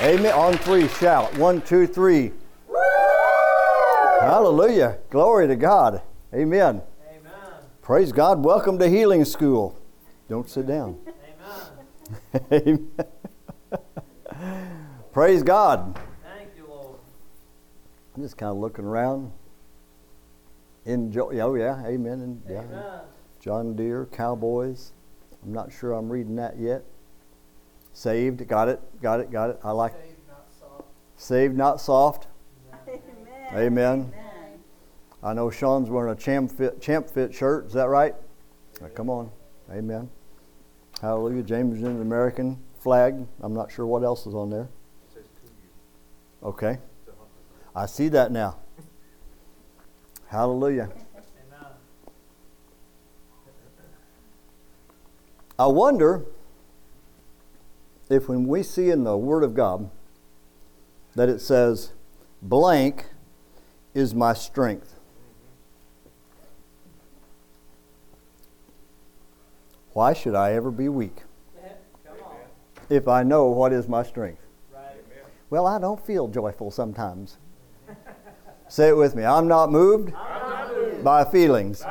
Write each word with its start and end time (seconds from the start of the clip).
Amen. 0.00 0.32
On 0.32 0.56
three, 0.58 0.86
shout. 0.86 1.36
One, 1.38 1.60
two, 1.60 1.84
three. 1.84 2.30
Hallelujah. 4.20 4.98
Glory 5.10 5.48
to 5.48 5.56
God. 5.56 6.02
Amen. 6.32 6.82
Amen. 7.10 7.32
Praise 7.82 8.12
God. 8.12 8.44
Welcome 8.44 8.78
to 8.78 8.88
Healing 8.88 9.24
School. 9.24 9.76
Don't 10.28 10.48
sit 10.48 10.68
down. 10.68 10.98
Amen. 12.52 12.88
Amen. 12.88 12.90
Praise 15.12 15.42
God. 15.42 15.98
Thank 16.22 16.50
you, 16.56 16.68
Lord. 16.68 17.00
I'm 18.14 18.22
just 18.22 18.36
kind 18.36 18.52
of 18.52 18.58
looking 18.58 18.84
around. 18.84 19.32
Enjoy. 20.84 21.40
Oh, 21.40 21.56
yeah. 21.56 21.84
Amen. 21.84 22.20
And, 22.20 22.42
yeah. 22.48 22.60
Amen. 22.60 23.00
John 23.40 23.74
Deere, 23.74 24.06
Cowboys. 24.06 24.92
I'm 25.42 25.52
not 25.52 25.72
sure 25.72 25.92
I'm 25.92 26.08
reading 26.08 26.36
that 26.36 26.56
yet. 26.56 26.84
Saved. 27.92 28.46
Got 28.46 28.68
it. 28.68 28.80
Got 29.02 29.20
it. 29.20 29.30
Got 29.30 29.50
it. 29.50 29.60
I 29.62 29.70
like 29.72 29.92
Saved, 29.92 30.26
not 30.28 30.46
soft. 30.58 30.84
Saved, 31.16 31.56
not 31.56 31.80
soft. 31.80 32.26
Amen. 33.52 34.12
Amen. 34.12 34.12
I 35.22 35.34
know 35.34 35.50
Sean's 35.50 35.90
wearing 35.90 36.12
a 36.12 36.16
champ 36.16 36.52
fit, 36.52 36.80
champ 36.80 37.08
fit 37.10 37.34
shirt. 37.34 37.66
Is 37.66 37.72
that 37.72 37.88
right? 37.88 38.14
Now, 38.80 38.88
come 38.88 39.10
on. 39.10 39.30
Amen. 39.70 40.08
Hallelujah. 41.00 41.42
James 41.42 41.78
is 41.78 41.82
in 41.82 41.96
the 41.96 42.02
American 42.02 42.58
flag. 42.80 43.26
I'm 43.40 43.54
not 43.54 43.72
sure 43.72 43.86
what 43.86 44.04
else 44.04 44.26
is 44.26 44.34
on 44.34 44.50
there. 44.50 44.68
Okay. 46.42 46.78
I 47.74 47.86
see 47.86 48.08
that 48.08 48.30
now. 48.30 48.58
Hallelujah. 50.28 50.90
I 55.58 55.66
wonder 55.66 56.24
if 58.08 58.28
when 58.28 58.46
we 58.46 58.62
see 58.62 58.90
in 58.90 59.04
the 59.04 59.16
Word 59.16 59.42
of 59.44 59.54
God 59.54 59.90
that 61.14 61.28
it 61.28 61.40
says, 61.40 61.92
blank 62.40 63.06
is 63.94 64.14
my 64.14 64.32
strength. 64.32 64.94
Why 69.92 70.12
should 70.12 70.34
I 70.34 70.52
ever 70.52 70.70
be 70.70 70.88
weak 70.88 71.22
if 72.88 73.08
I 73.08 73.22
know 73.24 73.46
what 73.46 73.72
is 73.72 73.88
my 73.88 74.02
strength? 74.02 74.42
Right. 74.72 74.82
Well, 75.50 75.66
I 75.66 75.80
don't 75.80 76.04
feel 76.04 76.28
joyful 76.28 76.70
sometimes. 76.70 77.38
Say 78.68 78.90
it 78.90 78.96
with 78.96 79.16
me. 79.16 79.24
I'm 79.24 79.48
not 79.48 79.72
moved 79.72 80.12
by 81.02 81.24
feelings. 81.24 81.82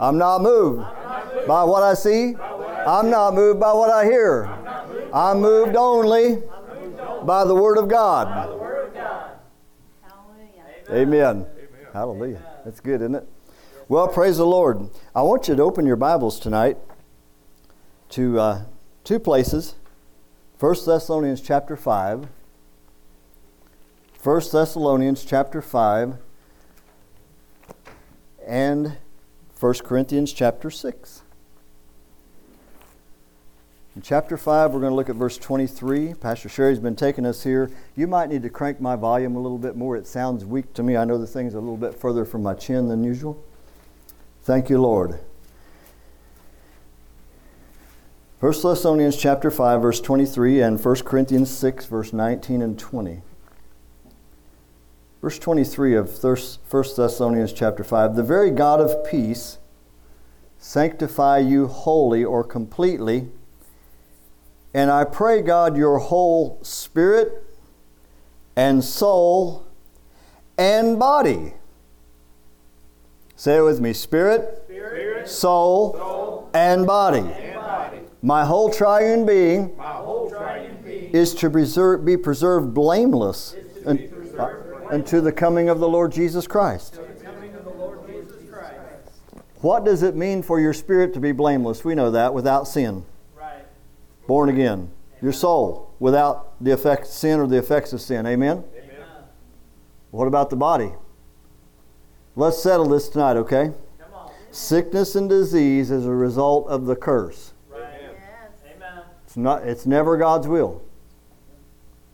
I'm 0.00 0.18
not 0.18 0.42
moved 0.42 0.80
by 1.46 1.62
what 1.62 1.82
I 1.82 1.94
see. 1.94 2.34
I'm 2.36 3.10
not 3.10 3.34
moved 3.34 3.60
by 3.60 3.72
what 3.72 3.90
I 3.90 4.04
hear. 4.04 4.55
I'm 5.16 5.40
moved 5.40 5.76
only 5.76 6.42
by 7.24 7.46
the 7.46 7.54
Word 7.54 7.78
of 7.78 7.88
God. 7.88 8.50
Amen. 10.90 11.46
Hallelujah. 11.94 12.42
That's 12.66 12.80
good, 12.80 13.00
isn't 13.00 13.14
it? 13.14 13.26
Well, 13.88 14.08
praise 14.08 14.36
the 14.36 14.44
Lord. 14.44 14.90
I 15.14 15.22
want 15.22 15.48
you 15.48 15.56
to 15.56 15.62
open 15.62 15.86
your 15.86 15.96
Bibles 15.96 16.38
tonight 16.38 16.76
to 18.10 18.38
uh, 18.38 18.62
two 19.04 19.18
places. 19.18 19.76
1 20.60 20.74
Thessalonians 20.84 21.40
chapter 21.40 21.78
5. 21.78 22.28
1 24.22 24.40
Thessalonians 24.52 25.24
chapter 25.24 25.62
5 25.62 26.16
and 28.46 28.98
1 29.58 29.74
Corinthians 29.76 30.34
chapter 30.34 30.70
6. 30.70 31.22
In 33.96 34.02
chapter 34.02 34.36
5, 34.36 34.72
we're 34.72 34.80
going 34.80 34.90
to 34.90 34.94
look 34.94 35.08
at 35.08 35.16
verse 35.16 35.38
23. 35.38 36.12
Pastor 36.12 36.50
Sherry's 36.50 36.78
been 36.78 36.96
taking 36.96 37.24
us 37.24 37.42
here. 37.42 37.70
You 37.96 38.06
might 38.06 38.28
need 38.28 38.42
to 38.42 38.50
crank 38.50 38.78
my 38.78 38.94
volume 38.94 39.36
a 39.36 39.40
little 39.40 39.56
bit 39.56 39.74
more. 39.74 39.96
It 39.96 40.06
sounds 40.06 40.44
weak 40.44 40.74
to 40.74 40.82
me. 40.82 40.98
I 40.98 41.06
know 41.06 41.16
the 41.16 41.26
thing's 41.26 41.54
a 41.54 41.60
little 41.60 41.78
bit 41.78 41.94
further 41.94 42.26
from 42.26 42.42
my 42.42 42.52
chin 42.52 42.88
than 42.88 43.02
usual. 43.02 43.42
Thank 44.42 44.68
you, 44.68 44.78
Lord. 44.78 45.18
1 48.40 48.52
Thessalonians 48.52 49.16
chapter 49.16 49.50
5, 49.50 49.80
verse 49.80 50.02
23, 50.02 50.60
and 50.60 50.84
1 50.84 50.96
Corinthians 50.96 51.50
6, 51.56 51.86
verse 51.86 52.12
19 52.12 52.60
and 52.60 52.78
20. 52.78 53.22
Verse 55.22 55.38
23 55.38 55.96
of 55.96 56.22
1 56.22 56.36
Thessalonians 56.70 57.54
chapter 57.54 57.82
5 57.82 58.14
The 58.14 58.22
very 58.22 58.50
God 58.50 58.78
of 58.78 59.10
peace 59.10 59.56
sanctify 60.58 61.38
you 61.38 61.66
wholly 61.66 62.22
or 62.22 62.44
completely. 62.44 63.30
And 64.76 64.90
I 64.90 65.04
pray, 65.04 65.40
God, 65.40 65.74
your 65.74 65.98
whole 65.98 66.58
spirit 66.60 67.42
and 68.56 68.84
soul 68.84 69.66
and 70.58 70.98
body. 70.98 71.54
Say 73.36 73.56
it 73.56 73.62
with 73.62 73.80
me 73.80 73.94
spirit, 73.94 74.64
Spirit, 74.66 75.26
soul, 75.30 75.94
soul, 75.94 76.50
and 76.52 76.86
body. 76.86 77.20
and 77.20 77.54
body. 77.54 78.00
My 78.20 78.44
whole 78.44 78.68
triune 78.68 79.24
being 79.24 79.74
whole 79.78 80.28
triune 80.28 80.76
being 80.84 81.10
is 81.10 81.34
to 81.36 81.48
preserve, 81.48 82.04
be 82.04 82.18
preserved 82.18 82.74
blameless 82.74 83.56
un- 83.86 83.96
be 83.96 84.08
preserved 84.08 84.84
uh, 84.84 84.94
unto 84.94 85.22
the 85.22 85.32
coming 85.32 85.70
of 85.70 85.80
the 85.80 85.88
Lord 85.88 86.12
Jesus 86.12 86.46
Christ. 86.46 86.98
until 86.98 87.14
the 87.14 87.24
coming 87.24 87.54
of 87.54 87.64
the 87.64 87.70
Lord 87.70 88.06
Jesus 88.06 88.50
Christ. 88.50 88.76
What 89.62 89.86
does 89.86 90.02
it 90.02 90.16
mean 90.16 90.42
for 90.42 90.60
your 90.60 90.74
spirit 90.74 91.14
to 91.14 91.20
be 91.20 91.32
blameless? 91.32 91.82
We 91.82 91.94
know 91.94 92.10
that 92.10 92.34
without 92.34 92.68
sin. 92.68 93.06
Born 94.26 94.48
again. 94.48 94.90
Your 95.22 95.32
soul 95.32 95.94
without 95.98 96.62
the 96.62 96.72
effects 96.72 97.10
sin 97.10 97.40
or 97.40 97.46
the 97.46 97.58
effects 97.58 97.92
of 97.92 98.00
sin. 98.00 98.26
Amen. 98.26 98.64
Amen. 98.76 99.06
What 100.10 100.28
about 100.28 100.50
the 100.50 100.56
body? 100.56 100.92
Let's 102.34 102.62
settle 102.62 102.88
this 102.88 103.08
tonight, 103.08 103.36
okay? 103.36 103.72
Come 103.98 104.14
on. 104.14 104.30
Sickness 104.50 105.16
and 105.16 105.28
disease 105.28 105.90
is 105.90 106.04
a 106.04 106.10
result 106.10 106.68
of 106.68 106.84
the 106.86 106.94
curse. 106.94 107.54
Right. 107.70 107.88
Yes. 108.00 108.74
Amen. 108.74 109.04
It's 109.24 109.36
not 109.36 109.62
it's 109.66 109.86
never 109.86 110.16
God's 110.16 110.46
will. 110.46 110.82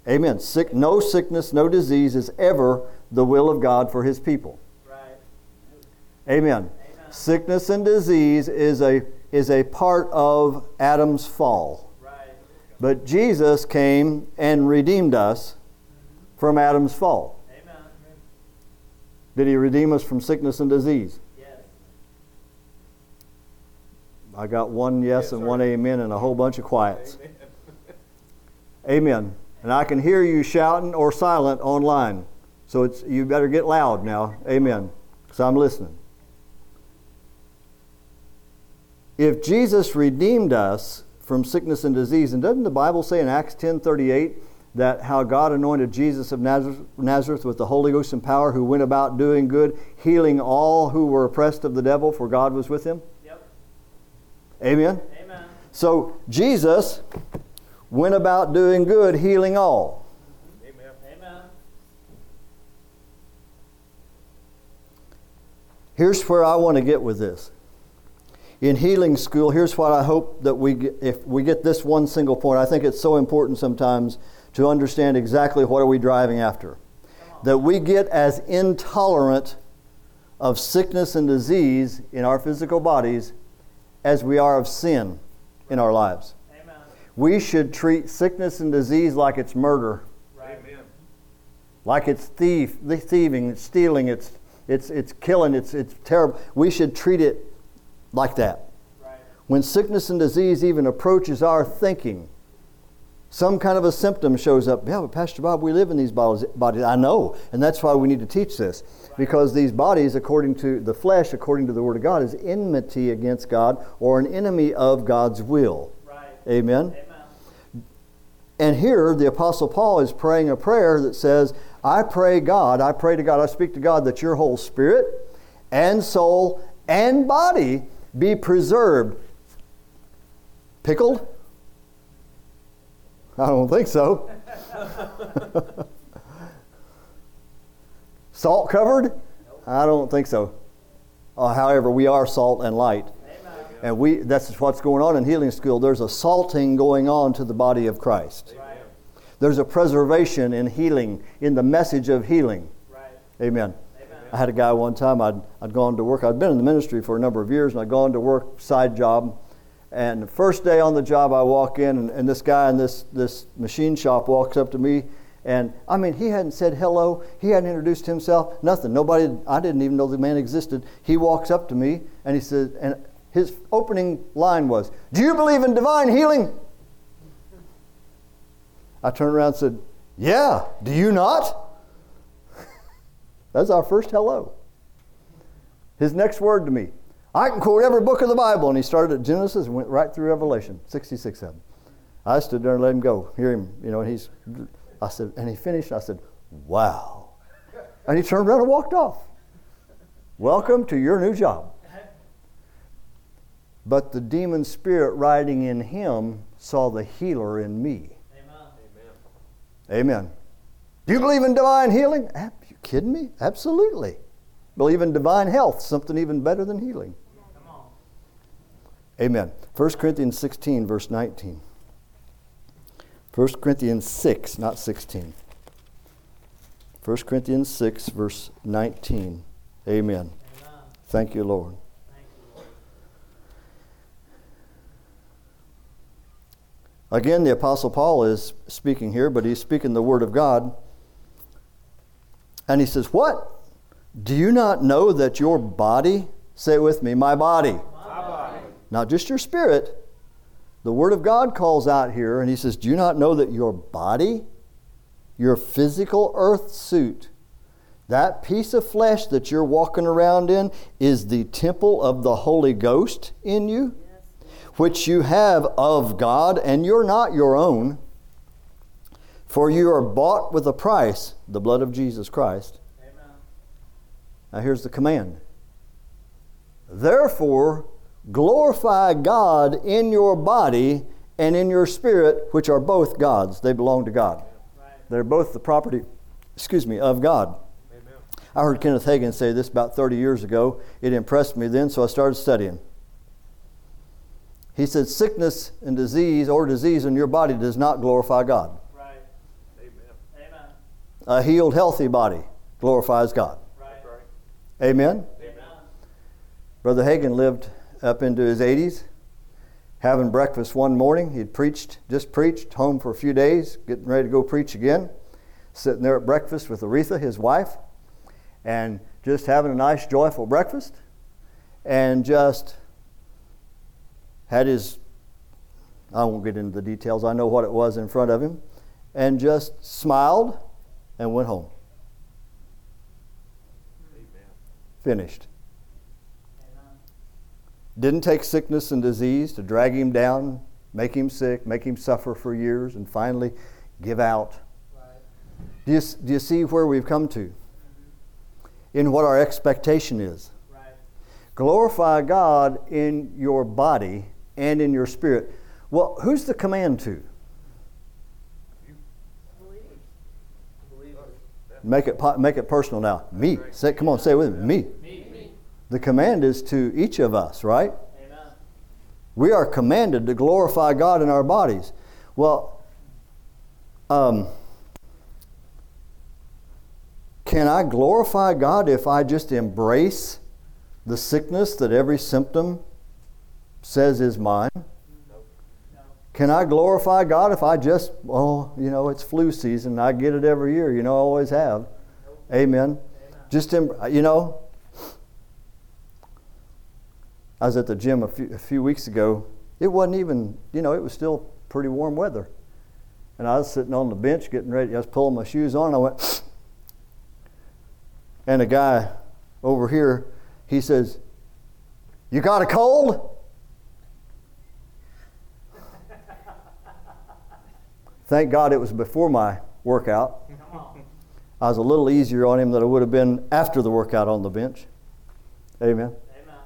Amen. 0.08 0.38
Sick 0.40 0.72
no 0.74 1.00
sickness, 1.00 1.52
no 1.52 1.68
disease 1.68 2.16
is 2.16 2.30
ever 2.38 2.88
the 3.10 3.24
will 3.24 3.50
of 3.50 3.60
God 3.60 3.90
for 3.90 4.04
his 4.04 4.20
people. 4.20 4.58
Right. 4.88 5.16
Amen. 6.28 6.70
Amen. 6.70 7.12
Sickness 7.12 7.68
and 7.68 7.84
disease 7.84 8.48
is 8.48 8.80
a 8.80 9.02
is 9.32 9.50
a 9.50 9.64
part 9.64 10.08
of 10.12 10.64
Adam's 10.78 11.26
fall. 11.26 11.91
But 12.82 13.06
Jesus 13.06 13.64
came 13.64 14.26
and 14.36 14.68
redeemed 14.68 15.14
us 15.14 15.54
from 16.36 16.58
Adam's 16.58 16.92
fall. 16.92 17.38
Amen. 17.48 17.76
Did 19.36 19.46
he 19.46 19.54
redeem 19.54 19.92
us 19.92 20.02
from 20.02 20.20
sickness 20.20 20.58
and 20.58 20.68
disease? 20.68 21.20
Yes. 21.38 21.60
I 24.36 24.48
got 24.48 24.70
one 24.70 25.00
yes, 25.00 25.30
and 25.30 25.46
one 25.46 25.60
amen 25.60 26.00
and 26.00 26.12
a 26.12 26.18
whole 26.18 26.34
bunch 26.34 26.58
of 26.58 26.64
quiets. 26.64 27.18
Amen. 28.90 29.36
And 29.62 29.72
I 29.72 29.84
can 29.84 30.02
hear 30.02 30.24
you 30.24 30.42
shouting 30.42 30.92
or 30.92 31.12
silent 31.12 31.60
online. 31.60 32.26
So 32.66 32.82
it's 32.82 33.04
you 33.04 33.24
better 33.24 33.46
get 33.46 33.64
loud 33.64 34.04
now. 34.04 34.34
Amen. 34.48 34.90
Because 35.22 35.38
I'm 35.38 35.54
listening. 35.54 35.96
If 39.18 39.40
Jesus 39.40 39.94
redeemed 39.94 40.52
us 40.52 41.04
from 41.22 41.44
sickness 41.44 41.84
and 41.84 41.94
disease, 41.94 42.32
and 42.32 42.42
doesn't 42.42 42.64
the 42.64 42.70
Bible 42.70 43.02
say 43.02 43.20
in 43.20 43.28
Acts 43.28 43.54
10:38 43.54 44.42
that 44.74 45.02
how 45.02 45.22
God 45.22 45.52
anointed 45.52 45.92
Jesus 45.92 46.32
of 46.32 46.40
Nazareth, 46.40 46.80
Nazareth 46.96 47.44
with 47.44 47.58
the 47.58 47.66
Holy 47.66 47.92
Ghost 47.92 48.12
and 48.12 48.22
power, 48.22 48.52
who 48.52 48.64
went 48.64 48.82
about 48.82 49.18
doing 49.18 49.46
good, 49.46 49.78
healing 49.96 50.40
all 50.40 50.90
who 50.90 51.06
were 51.06 51.24
oppressed 51.24 51.64
of 51.64 51.74
the 51.74 51.82
devil, 51.82 52.10
for 52.10 52.26
God 52.26 52.52
was 52.52 52.68
with 52.68 52.84
him? 52.84 53.02
Yep. 53.24 53.48
Amen. 54.64 55.00
Amen. 55.22 55.44
So 55.70 56.16
Jesus 56.28 57.02
went 57.90 58.14
about 58.14 58.52
doing 58.52 58.84
good, 58.84 59.16
healing 59.16 59.56
all. 59.56 60.06
Amen. 60.64 61.42
Here's 65.94 66.22
where 66.28 66.44
I 66.44 66.56
want 66.56 66.78
to 66.78 66.82
get 66.82 67.00
with 67.00 67.18
this. 67.18 67.51
In 68.62 68.76
healing 68.76 69.16
school, 69.16 69.50
here's 69.50 69.76
what 69.76 69.90
I 69.90 70.04
hope 70.04 70.44
that 70.44 70.54
we 70.54 70.90
if 71.00 71.26
we 71.26 71.42
get 71.42 71.64
this 71.64 71.84
one 71.84 72.06
single 72.06 72.36
point. 72.36 72.60
I 72.60 72.64
think 72.64 72.84
it's 72.84 73.00
so 73.00 73.16
important 73.16 73.58
sometimes 73.58 74.18
to 74.52 74.68
understand 74.68 75.16
exactly 75.16 75.64
what 75.64 75.80
are 75.80 75.86
we 75.86 75.98
driving 75.98 76.38
after. 76.38 76.78
That 77.42 77.58
we 77.58 77.80
get 77.80 78.06
as 78.06 78.38
intolerant 78.46 79.56
of 80.38 80.60
sickness 80.60 81.16
and 81.16 81.26
disease 81.26 82.02
in 82.12 82.24
our 82.24 82.38
physical 82.38 82.78
bodies 82.78 83.32
as 84.04 84.22
we 84.22 84.38
are 84.38 84.56
of 84.60 84.68
sin 84.68 85.18
in 85.68 85.80
our 85.80 85.92
lives. 85.92 86.36
Amen. 86.52 86.76
We 87.16 87.40
should 87.40 87.74
treat 87.74 88.08
sickness 88.08 88.60
and 88.60 88.70
disease 88.70 89.16
like 89.16 89.38
it's 89.38 89.56
murder. 89.56 90.04
Right. 90.36 90.60
like 91.84 92.06
it's 92.06 92.26
thief, 92.26 92.76
thieving, 92.80 93.50
it's 93.50 93.62
stealing, 93.62 94.06
it's 94.06 94.38
it's 94.68 94.88
it's 94.88 95.12
killing, 95.14 95.52
it's 95.52 95.74
it's 95.74 95.96
terrible. 96.04 96.40
We 96.54 96.70
should 96.70 96.94
treat 96.94 97.20
it 97.20 97.51
like 98.12 98.36
that. 98.36 98.70
Right. 99.02 99.18
When 99.46 99.62
sickness 99.62 100.10
and 100.10 100.20
disease 100.20 100.64
even 100.64 100.86
approaches 100.86 101.42
our 101.42 101.64
thinking, 101.64 102.28
some 103.30 103.58
kind 103.58 103.78
of 103.78 103.84
a 103.84 103.92
symptom 103.92 104.36
shows 104.36 104.68
up. 104.68 104.86
Yeah, 104.86 105.00
but 105.00 105.12
Pastor 105.12 105.40
Bob, 105.40 105.62
we 105.62 105.72
live 105.72 105.90
in 105.90 105.96
these 105.96 106.12
bodies. 106.12 106.82
I 106.82 106.96
know, 106.96 107.34
and 107.50 107.62
that's 107.62 107.82
why 107.82 107.94
we 107.94 108.06
need 108.06 108.20
to 108.20 108.26
teach 108.26 108.58
this. 108.58 108.84
Because 109.16 109.54
these 109.54 109.72
bodies, 109.72 110.14
according 110.14 110.56
to 110.56 110.80
the 110.80 110.92
flesh, 110.92 111.32
according 111.32 111.66
to 111.68 111.72
the 111.72 111.82
Word 111.82 111.96
of 111.96 112.02
God, 112.02 112.22
is 112.22 112.34
enmity 112.44 113.10
against 113.10 113.48
God 113.48 113.84
or 114.00 114.18
an 114.20 114.26
enemy 114.26 114.74
of 114.74 115.06
God's 115.06 115.42
will. 115.42 115.92
Right. 116.04 116.28
Amen? 116.46 116.86
Amen. 116.86 117.84
And 118.58 118.76
here, 118.76 119.14
the 119.14 119.26
Apostle 119.26 119.66
Paul 119.66 120.00
is 120.00 120.12
praying 120.12 120.50
a 120.50 120.56
prayer 120.56 121.00
that 121.00 121.14
says, 121.14 121.54
I 121.82 122.02
pray 122.02 122.38
God, 122.38 122.80
I 122.80 122.92
pray 122.92 123.16
to 123.16 123.22
God, 123.22 123.40
I 123.40 123.46
speak 123.46 123.74
to 123.74 123.80
God 123.80 124.04
that 124.04 124.22
your 124.22 124.36
whole 124.36 124.56
spirit 124.56 125.06
and 125.72 126.04
soul 126.04 126.62
and 126.86 127.26
body 127.26 127.84
be 128.18 128.34
preserved. 128.36 129.16
Pickled? 130.82 131.26
I 133.38 133.46
don't 133.46 133.68
think 133.68 133.86
so. 133.86 134.30
salt 138.32 138.68
covered? 138.68 139.18
I 139.66 139.86
don't 139.86 140.10
think 140.10 140.26
so. 140.26 140.54
Uh, 141.36 141.54
however, 141.54 141.90
we 141.90 142.06
are 142.06 142.26
salt 142.26 142.62
and 142.64 142.76
light. 142.76 143.06
Amen. 143.06 143.64
And 143.82 143.98
we 143.98 144.16
that's 144.16 144.60
what's 144.60 144.80
going 144.80 145.02
on 145.02 145.16
in 145.16 145.24
healing 145.24 145.50
school. 145.50 145.80
There's 145.80 146.00
a 146.00 146.08
salting 146.08 146.76
going 146.76 147.08
on 147.08 147.32
to 147.34 147.44
the 147.44 147.54
body 147.54 147.86
of 147.86 147.98
Christ. 147.98 148.54
Right. 148.58 148.76
There's 149.40 149.58
a 149.58 149.64
preservation 149.64 150.52
in 150.52 150.66
healing, 150.66 151.22
in 151.40 151.54
the 151.54 151.62
message 151.62 152.08
of 152.08 152.26
healing. 152.26 152.68
Right. 152.90 153.10
Amen. 153.40 153.74
I 154.32 154.38
had 154.38 154.48
a 154.48 154.52
guy 154.52 154.72
one 154.72 154.94
time, 154.94 155.20
I'd, 155.20 155.40
I'd 155.60 155.74
gone 155.74 155.96
to 155.98 156.04
work. 156.04 156.24
I'd 156.24 156.38
been 156.38 156.50
in 156.50 156.56
the 156.56 156.64
ministry 156.64 157.02
for 157.02 157.16
a 157.16 157.20
number 157.20 157.42
of 157.42 157.50
years, 157.50 157.72
and 157.72 157.82
I'd 157.82 157.90
gone 157.90 158.14
to 158.14 158.20
work, 158.20 158.60
side 158.60 158.96
job. 158.96 159.38
And 159.92 160.22
the 160.22 160.26
first 160.26 160.64
day 160.64 160.80
on 160.80 160.94
the 160.94 161.02
job, 161.02 161.34
I 161.34 161.42
walk 161.42 161.78
in, 161.78 161.98
and, 161.98 162.10
and 162.10 162.26
this 162.26 162.40
guy 162.40 162.70
in 162.70 162.78
this, 162.78 163.04
this 163.12 163.46
machine 163.58 163.94
shop 163.94 164.28
walks 164.28 164.56
up 164.56 164.70
to 164.72 164.78
me. 164.78 165.04
And 165.44 165.74
I 165.86 165.98
mean, 165.98 166.14
he 166.14 166.28
hadn't 166.28 166.52
said 166.52 166.74
hello, 166.74 167.24
he 167.40 167.50
hadn't 167.50 167.68
introduced 167.68 168.06
himself, 168.06 168.62
nothing. 168.62 168.94
Nobody, 168.94 169.36
I 169.46 169.60
didn't 169.60 169.82
even 169.82 169.98
know 169.98 170.06
the 170.06 170.16
man 170.16 170.38
existed. 170.38 170.86
He 171.02 171.18
walks 171.18 171.50
up 171.50 171.68
to 171.68 171.74
me, 171.74 172.00
and 172.24 172.34
he 172.34 172.40
says, 172.40 172.70
and 172.80 173.04
his 173.32 173.54
opening 173.70 174.24
line 174.34 174.68
was, 174.68 174.90
Do 175.12 175.20
you 175.20 175.34
believe 175.34 175.62
in 175.62 175.74
divine 175.74 176.08
healing? 176.08 176.58
I 179.02 179.10
turned 179.10 179.34
around 179.34 179.48
and 179.48 179.56
said, 179.56 179.78
Yeah, 180.16 180.64
do 180.82 180.92
you 180.92 181.12
not? 181.12 181.61
That's 183.52 183.70
our 183.70 183.82
first 183.82 184.10
hello. 184.10 184.52
His 185.98 186.14
next 186.14 186.40
word 186.40 186.64
to 186.66 186.72
me, 186.72 186.88
I 187.34 187.48
can 187.48 187.60
quote 187.60 187.84
every 187.84 188.00
book 188.00 188.22
of 188.22 188.28
the 188.28 188.34
Bible. 188.34 188.68
And 188.68 188.76
he 188.76 188.82
started 188.82 189.20
at 189.20 189.22
Genesis 189.22 189.66
and 189.66 189.74
went 189.74 189.88
right 189.88 190.12
through 190.12 190.28
Revelation, 190.28 190.80
66 190.86 191.42
of 191.42 191.48
them. 191.48 191.60
I 192.24 192.38
stood 192.40 192.62
there 192.62 192.74
and 192.74 192.82
let 192.82 192.90
him 192.90 193.00
go, 193.00 193.32
hear 193.36 193.52
him, 193.52 193.74
you 193.82 193.90
know, 193.90 194.00
and 194.00 194.10
he's, 194.10 194.30
I 195.00 195.08
said, 195.08 195.32
and 195.36 195.48
he 195.48 195.56
finished, 195.56 195.90
I 195.90 195.98
said, 195.98 196.20
wow. 196.50 197.30
And 198.06 198.16
he 198.16 198.22
turned 198.22 198.48
around 198.48 198.60
and 198.60 198.68
walked 198.68 198.94
off. 198.94 199.18
Welcome 200.38 200.84
to 200.86 200.96
your 200.96 201.20
new 201.20 201.34
job. 201.34 201.72
But 203.84 204.12
the 204.12 204.20
demon 204.20 204.64
spirit 204.64 205.12
riding 205.14 205.62
in 205.62 205.80
him 205.80 206.44
saw 206.58 206.90
the 206.90 207.02
healer 207.02 207.60
in 207.60 207.82
me. 207.82 208.10
Amen. 209.90 210.20
Amen. 210.20 210.30
Do 211.06 211.12
you 211.12 211.20
believe 211.20 211.42
in 211.42 211.54
divine 211.54 211.90
healing? 211.90 212.28
Kidding 212.82 213.12
me? 213.12 213.30
Absolutely. 213.40 214.16
Believe 214.76 215.02
in 215.02 215.12
divine 215.12 215.48
health, 215.48 215.80
something 215.80 216.18
even 216.18 216.42
better 216.42 216.64
than 216.64 216.80
healing. 216.80 217.14
Amen. 219.20 219.52
1 219.76 219.90
Corinthians 219.90 220.38
16, 220.38 220.86
verse 220.86 221.10
19. 221.10 221.60
1 223.34 223.48
Corinthians 223.60 224.06
6, 224.08 224.58
not 224.58 224.78
16. 224.78 225.32
1 227.04 227.16
Corinthians 227.18 227.68
6, 227.68 228.08
verse 228.08 228.50
19. 228.64 229.44
Amen. 229.86 230.14
Amen. 230.16 230.30
Thank 231.06 231.34
you, 231.34 231.44
Lord. 231.44 231.76
Again, 237.10 237.44
the 237.44 237.52
Apostle 237.52 237.90
Paul 237.90 238.24
is 238.24 238.54
speaking 238.66 239.12
here, 239.12 239.28
but 239.28 239.44
he's 239.44 239.60
speaking 239.60 239.92
the 239.92 240.02
Word 240.02 240.22
of 240.22 240.32
God. 240.32 240.74
And 242.72 242.80
he 242.80 242.86
says, 242.86 243.12
What? 243.12 243.50
Do 244.22 244.34
you 244.34 244.50
not 244.50 244.82
know 244.82 245.12
that 245.12 245.38
your 245.38 245.58
body, 245.58 246.28
say 246.54 246.76
it 246.76 246.82
with 246.82 247.02
me, 247.02 247.14
my 247.14 247.34
body, 247.34 247.72
My 247.72 248.22
body. 248.22 248.58
not 248.90 249.10
just 249.10 249.28
your 249.28 249.36
spirit, 249.36 249.90
the 250.82 250.92
Word 250.92 251.12
of 251.12 251.22
God 251.22 251.54
calls 251.54 251.86
out 251.86 252.12
here, 252.12 252.40
and 252.40 252.48
he 252.48 252.56
says, 252.56 252.78
Do 252.78 252.88
you 252.88 252.96
not 252.96 253.18
know 253.18 253.34
that 253.34 253.52
your 253.52 253.74
body, 253.74 254.44
your 255.36 255.54
physical 255.54 256.32
earth 256.34 256.70
suit, 256.70 257.28
that 258.08 258.42
piece 258.42 258.72
of 258.72 258.88
flesh 258.88 259.26
that 259.26 259.50
you're 259.50 259.62
walking 259.62 260.06
around 260.06 260.48
in, 260.50 260.70
is 260.98 261.26
the 261.26 261.44
temple 261.44 262.02
of 262.02 262.22
the 262.22 262.36
Holy 262.36 262.72
Ghost 262.72 263.32
in 263.42 263.68
you? 263.68 263.94
which 264.76 265.06
you 265.06 265.20
have 265.20 265.66
of 265.76 266.16
God, 266.16 266.58
and 266.58 266.86
you're 266.86 267.04
not 267.04 267.34
your 267.34 267.54
own. 267.54 267.98
For 269.52 269.68
you 269.68 269.90
are 269.90 270.00
bought 270.00 270.54
with 270.54 270.66
a 270.66 270.72
price, 270.72 271.34
the 271.46 271.60
blood 271.60 271.82
of 271.82 271.92
Jesus 271.92 272.30
Christ. 272.30 272.78
Amen. 273.02 273.36
Now 274.50 274.60
here's 274.60 274.82
the 274.82 274.88
command. 274.88 275.42
Therefore, 276.90 277.84
glorify 278.30 279.12
God 279.12 279.74
in 279.84 280.10
your 280.10 280.36
body 280.36 281.02
and 281.36 281.54
in 281.54 281.68
your 281.68 281.84
spirit, 281.84 282.48
which 282.52 282.70
are 282.70 282.80
both 282.80 283.18
God's. 283.18 283.60
They 283.60 283.74
belong 283.74 284.06
to 284.06 284.10
God. 284.10 284.42
Right. 284.78 284.88
They're 285.10 285.22
both 285.22 285.52
the 285.52 285.60
property, 285.60 286.00
excuse 286.56 286.86
me, 286.86 286.98
of 286.98 287.20
God. 287.20 287.54
Amen. 287.92 288.14
I 288.56 288.62
heard 288.62 288.80
Kenneth 288.80 289.04
Hagin 289.04 289.34
say 289.34 289.52
this 289.52 289.68
about 289.68 289.94
30 289.94 290.16
years 290.16 290.42
ago. 290.44 290.80
It 291.02 291.12
impressed 291.12 291.58
me 291.58 291.68
then, 291.68 291.90
so 291.90 292.02
I 292.02 292.06
started 292.06 292.36
studying. 292.36 292.78
He 294.74 294.86
said, 294.86 295.08
Sickness 295.08 295.72
and 295.82 295.94
disease 295.94 296.48
or 296.48 296.64
disease 296.64 297.04
in 297.04 297.14
your 297.14 297.26
body 297.26 297.52
does 297.52 297.76
not 297.76 298.00
glorify 298.00 298.44
God. 298.44 298.78
Right. 301.26 301.38
Amen. 301.38 301.38
Amen. 301.38 301.40
A 301.40 301.42
healed, 301.42 301.74
healthy 301.74 302.08
body 302.08 302.42
glorifies 302.80 303.32
God. 303.32 303.58
Right. 303.80 304.02
Amen? 304.82 305.26
Amen. 305.40 305.54
Brother 306.82 307.04
Hagin 307.04 307.34
lived 307.34 307.68
up 308.02 308.22
into 308.22 308.42
his 308.42 308.60
80s, 308.60 309.04
having 310.00 310.30
breakfast 310.30 310.74
one 310.74 310.96
morning. 310.96 311.32
He'd 311.32 311.54
preached, 311.54 311.98
just 312.10 312.32
preached, 312.32 312.74
home 312.74 312.98
for 312.98 313.10
a 313.10 313.14
few 313.14 313.32
days, 313.32 313.78
getting 313.86 314.04
ready 314.04 314.28
to 314.28 314.32
go 314.32 314.42
preach 314.42 314.74
again. 314.74 315.10
Sitting 315.72 316.02
there 316.02 316.16
at 316.16 316.26
breakfast 316.26 316.68
with 316.68 316.80
Oretha, 316.80 317.20
his 317.20 317.38
wife, 317.38 317.76
and 318.64 319.00
just 319.24 319.46
having 319.46 319.72
a 319.72 319.74
nice, 319.74 320.06
joyful 320.06 320.44
breakfast, 320.44 320.96
and 321.84 322.24
just 322.24 322.76
had 324.46 324.66
his, 324.66 324.98
I 326.12 326.24
won't 326.24 326.44
get 326.44 326.56
into 326.56 326.74
the 326.74 326.82
details, 326.82 327.24
I 327.24 327.32
know 327.32 327.46
what 327.46 327.64
it 327.64 327.72
was 327.72 327.96
in 327.96 328.08
front 328.08 328.30
of 328.30 328.42
him, 328.42 328.60
and 329.14 329.40
just 329.40 329.82
smiled 329.82 330.58
and 331.22 331.32
went 331.32 331.46
home. 331.46 331.66
Finished. 335.04 335.46
Didn't 337.98 338.22
take 338.22 338.42
sickness 338.42 338.90
and 338.90 339.02
disease 339.02 339.52
to 339.54 339.62
drag 339.62 339.94
him 339.94 340.12
down, 340.12 340.60
make 340.94 341.14
him 341.14 341.28
sick, 341.28 341.66
make 341.66 341.84
him 341.84 341.96
suffer 341.96 342.34
for 342.34 342.54
years, 342.54 342.96
and 342.96 343.08
finally 343.08 343.52
give 344.00 344.18
out. 344.18 344.54
Right. 344.94 345.04
Do 345.86 345.92
you, 345.92 346.00
do 346.24 346.32
you 346.32 346.38
see 346.38 346.64
where 346.64 346.86
we've 346.86 347.04
come 347.04 347.28
to? 347.28 347.52
In 348.94 349.12
what 349.12 349.24
our 349.24 349.40
expectation 349.40 350.20
is. 350.20 350.50
Right. 350.72 350.94
Glorify 351.54 352.22
God 352.22 352.78
in 352.90 353.32
your 353.36 353.64
body 353.64 354.24
and 354.56 354.80
in 354.80 354.92
your 354.92 355.06
spirit. 355.06 355.52
Well, 355.90 356.18
who's 356.22 356.44
the 356.44 356.54
command 356.54 357.00
to? 357.00 357.22
Believe 359.60 359.84
it. 359.90 359.98
Make 361.84 362.08
it, 362.08 362.20
make 362.38 362.56
it 362.56 362.68
personal 362.68 363.00
now. 363.00 363.24
Me. 363.32 363.58
Say, 363.70 363.92
come 363.92 364.08
on, 364.08 364.18
say 364.18 364.32
it 364.32 364.36
with 364.36 364.56
me. 364.56 364.86
Me. 365.02 365.22
The 365.92 365.98
command 365.98 366.42
is 366.42 366.62
to 366.64 366.90
each 366.96 367.18
of 367.18 367.34
us, 367.34 367.64
right? 367.64 367.92
Amen. 368.24 368.38
We 369.34 369.52
are 369.52 369.66
commanded 369.66 370.26
to 370.26 370.32
glorify 370.32 370.94
God 370.94 371.20
in 371.20 371.28
our 371.28 371.42
bodies. 371.42 371.92
Well, 372.34 372.82
um, 374.08 374.48
can 377.44 377.68
I 377.68 377.82
glorify 377.82 378.54
God 378.54 378.88
if 378.88 379.06
I 379.06 379.22
just 379.22 379.52
embrace 379.52 380.38
the 381.04 381.18
sickness 381.18 381.74
that 381.76 381.92
every 381.92 382.18
symptom 382.18 382.80
says 383.82 384.22
is 384.22 384.38
mine? 384.38 384.70
Can 386.32 386.50
I 386.50 386.64
glorify 386.64 387.24
God 387.24 387.52
if 387.52 387.62
I 387.62 387.76
just, 387.76 388.12
oh, 388.28 388.72
you 388.78 388.90
know, 388.90 389.10
it's 389.10 389.22
flu 389.22 389.52
season. 389.52 389.98
I 389.98 390.12
get 390.12 390.34
it 390.34 390.44
every 390.44 390.74
year. 390.74 390.94
You 390.94 391.02
know, 391.02 391.14
I 391.14 391.18
always 391.18 391.50
have. 391.50 391.88
Amen. 392.50 392.90
Amen. 392.90 392.98
Just, 393.50 393.74
em- 393.74 393.90
you 394.10 394.22
know, 394.22 394.60
I 397.60 397.66
was 397.66 397.76
at 397.76 397.86
the 397.86 397.94
gym 397.94 398.22
a 398.22 398.28
few, 398.28 398.50
a 398.52 398.58
few 398.58 398.82
weeks 398.82 399.06
ago. 399.06 399.46
It 399.78 399.88
wasn't 399.88 400.16
even, 400.16 400.56
you 400.72 400.80
know, 400.80 400.94
it 400.94 401.02
was 401.02 401.12
still 401.12 401.50
pretty 401.68 401.88
warm 401.88 402.16
weather. 402.16 402.48
And 403.38 403.46
I 403.46 403.58
was 403.58 403.72
sitting 403.72 403.92
on 403.92 404.08
the 404.08 404.14
bench 404.14 404.50
getting 404.50 404.70
ready. 404.70 404.94
I 404.94 404.98
was 404.98 405.06
pulling 405.06 405.34
my 405.34 405.44
shoes 405.44 405.74
on. 405.74 405.94
I 405.94 405.98
went, 405.98 406.42
and 408.46 408.62
a 408.62 408.66
guy 408.66 409.12
over 409.62 409.88
here, 409.88 410.26
he 410.66 410.80
says, 410.80 411.18
You 412.30 412.40
got 412.40 412.62
a 412.62 412.66
cold? 412.66 413.31
Thank 418.32 418.50
God 418.50 418.72
it 418.72 418.78
was 418.78 418.94
before 418.94 419.28
my 419.28 419.58
workout. 419.84 420.50
I 421.60 421.68
was 421.68 421.76
a 421.76 421.82
little 421.82 422.08
easier 422.08 422.46
on 422.46 422.58
him 422.58 422.70
than 422.70 422.82
I 422.82 422.86
would 422.86 423.02
have 423.02 423.10
been 423.10 423.46
after 423.52 423.82
the 423.82 423.90
workout 423.90 424.26
on 424.26 424.40
the 424.40 424.48
bench. 424.48 424.86
Amen. 425.82 426.06
Amen. 426.06 426.56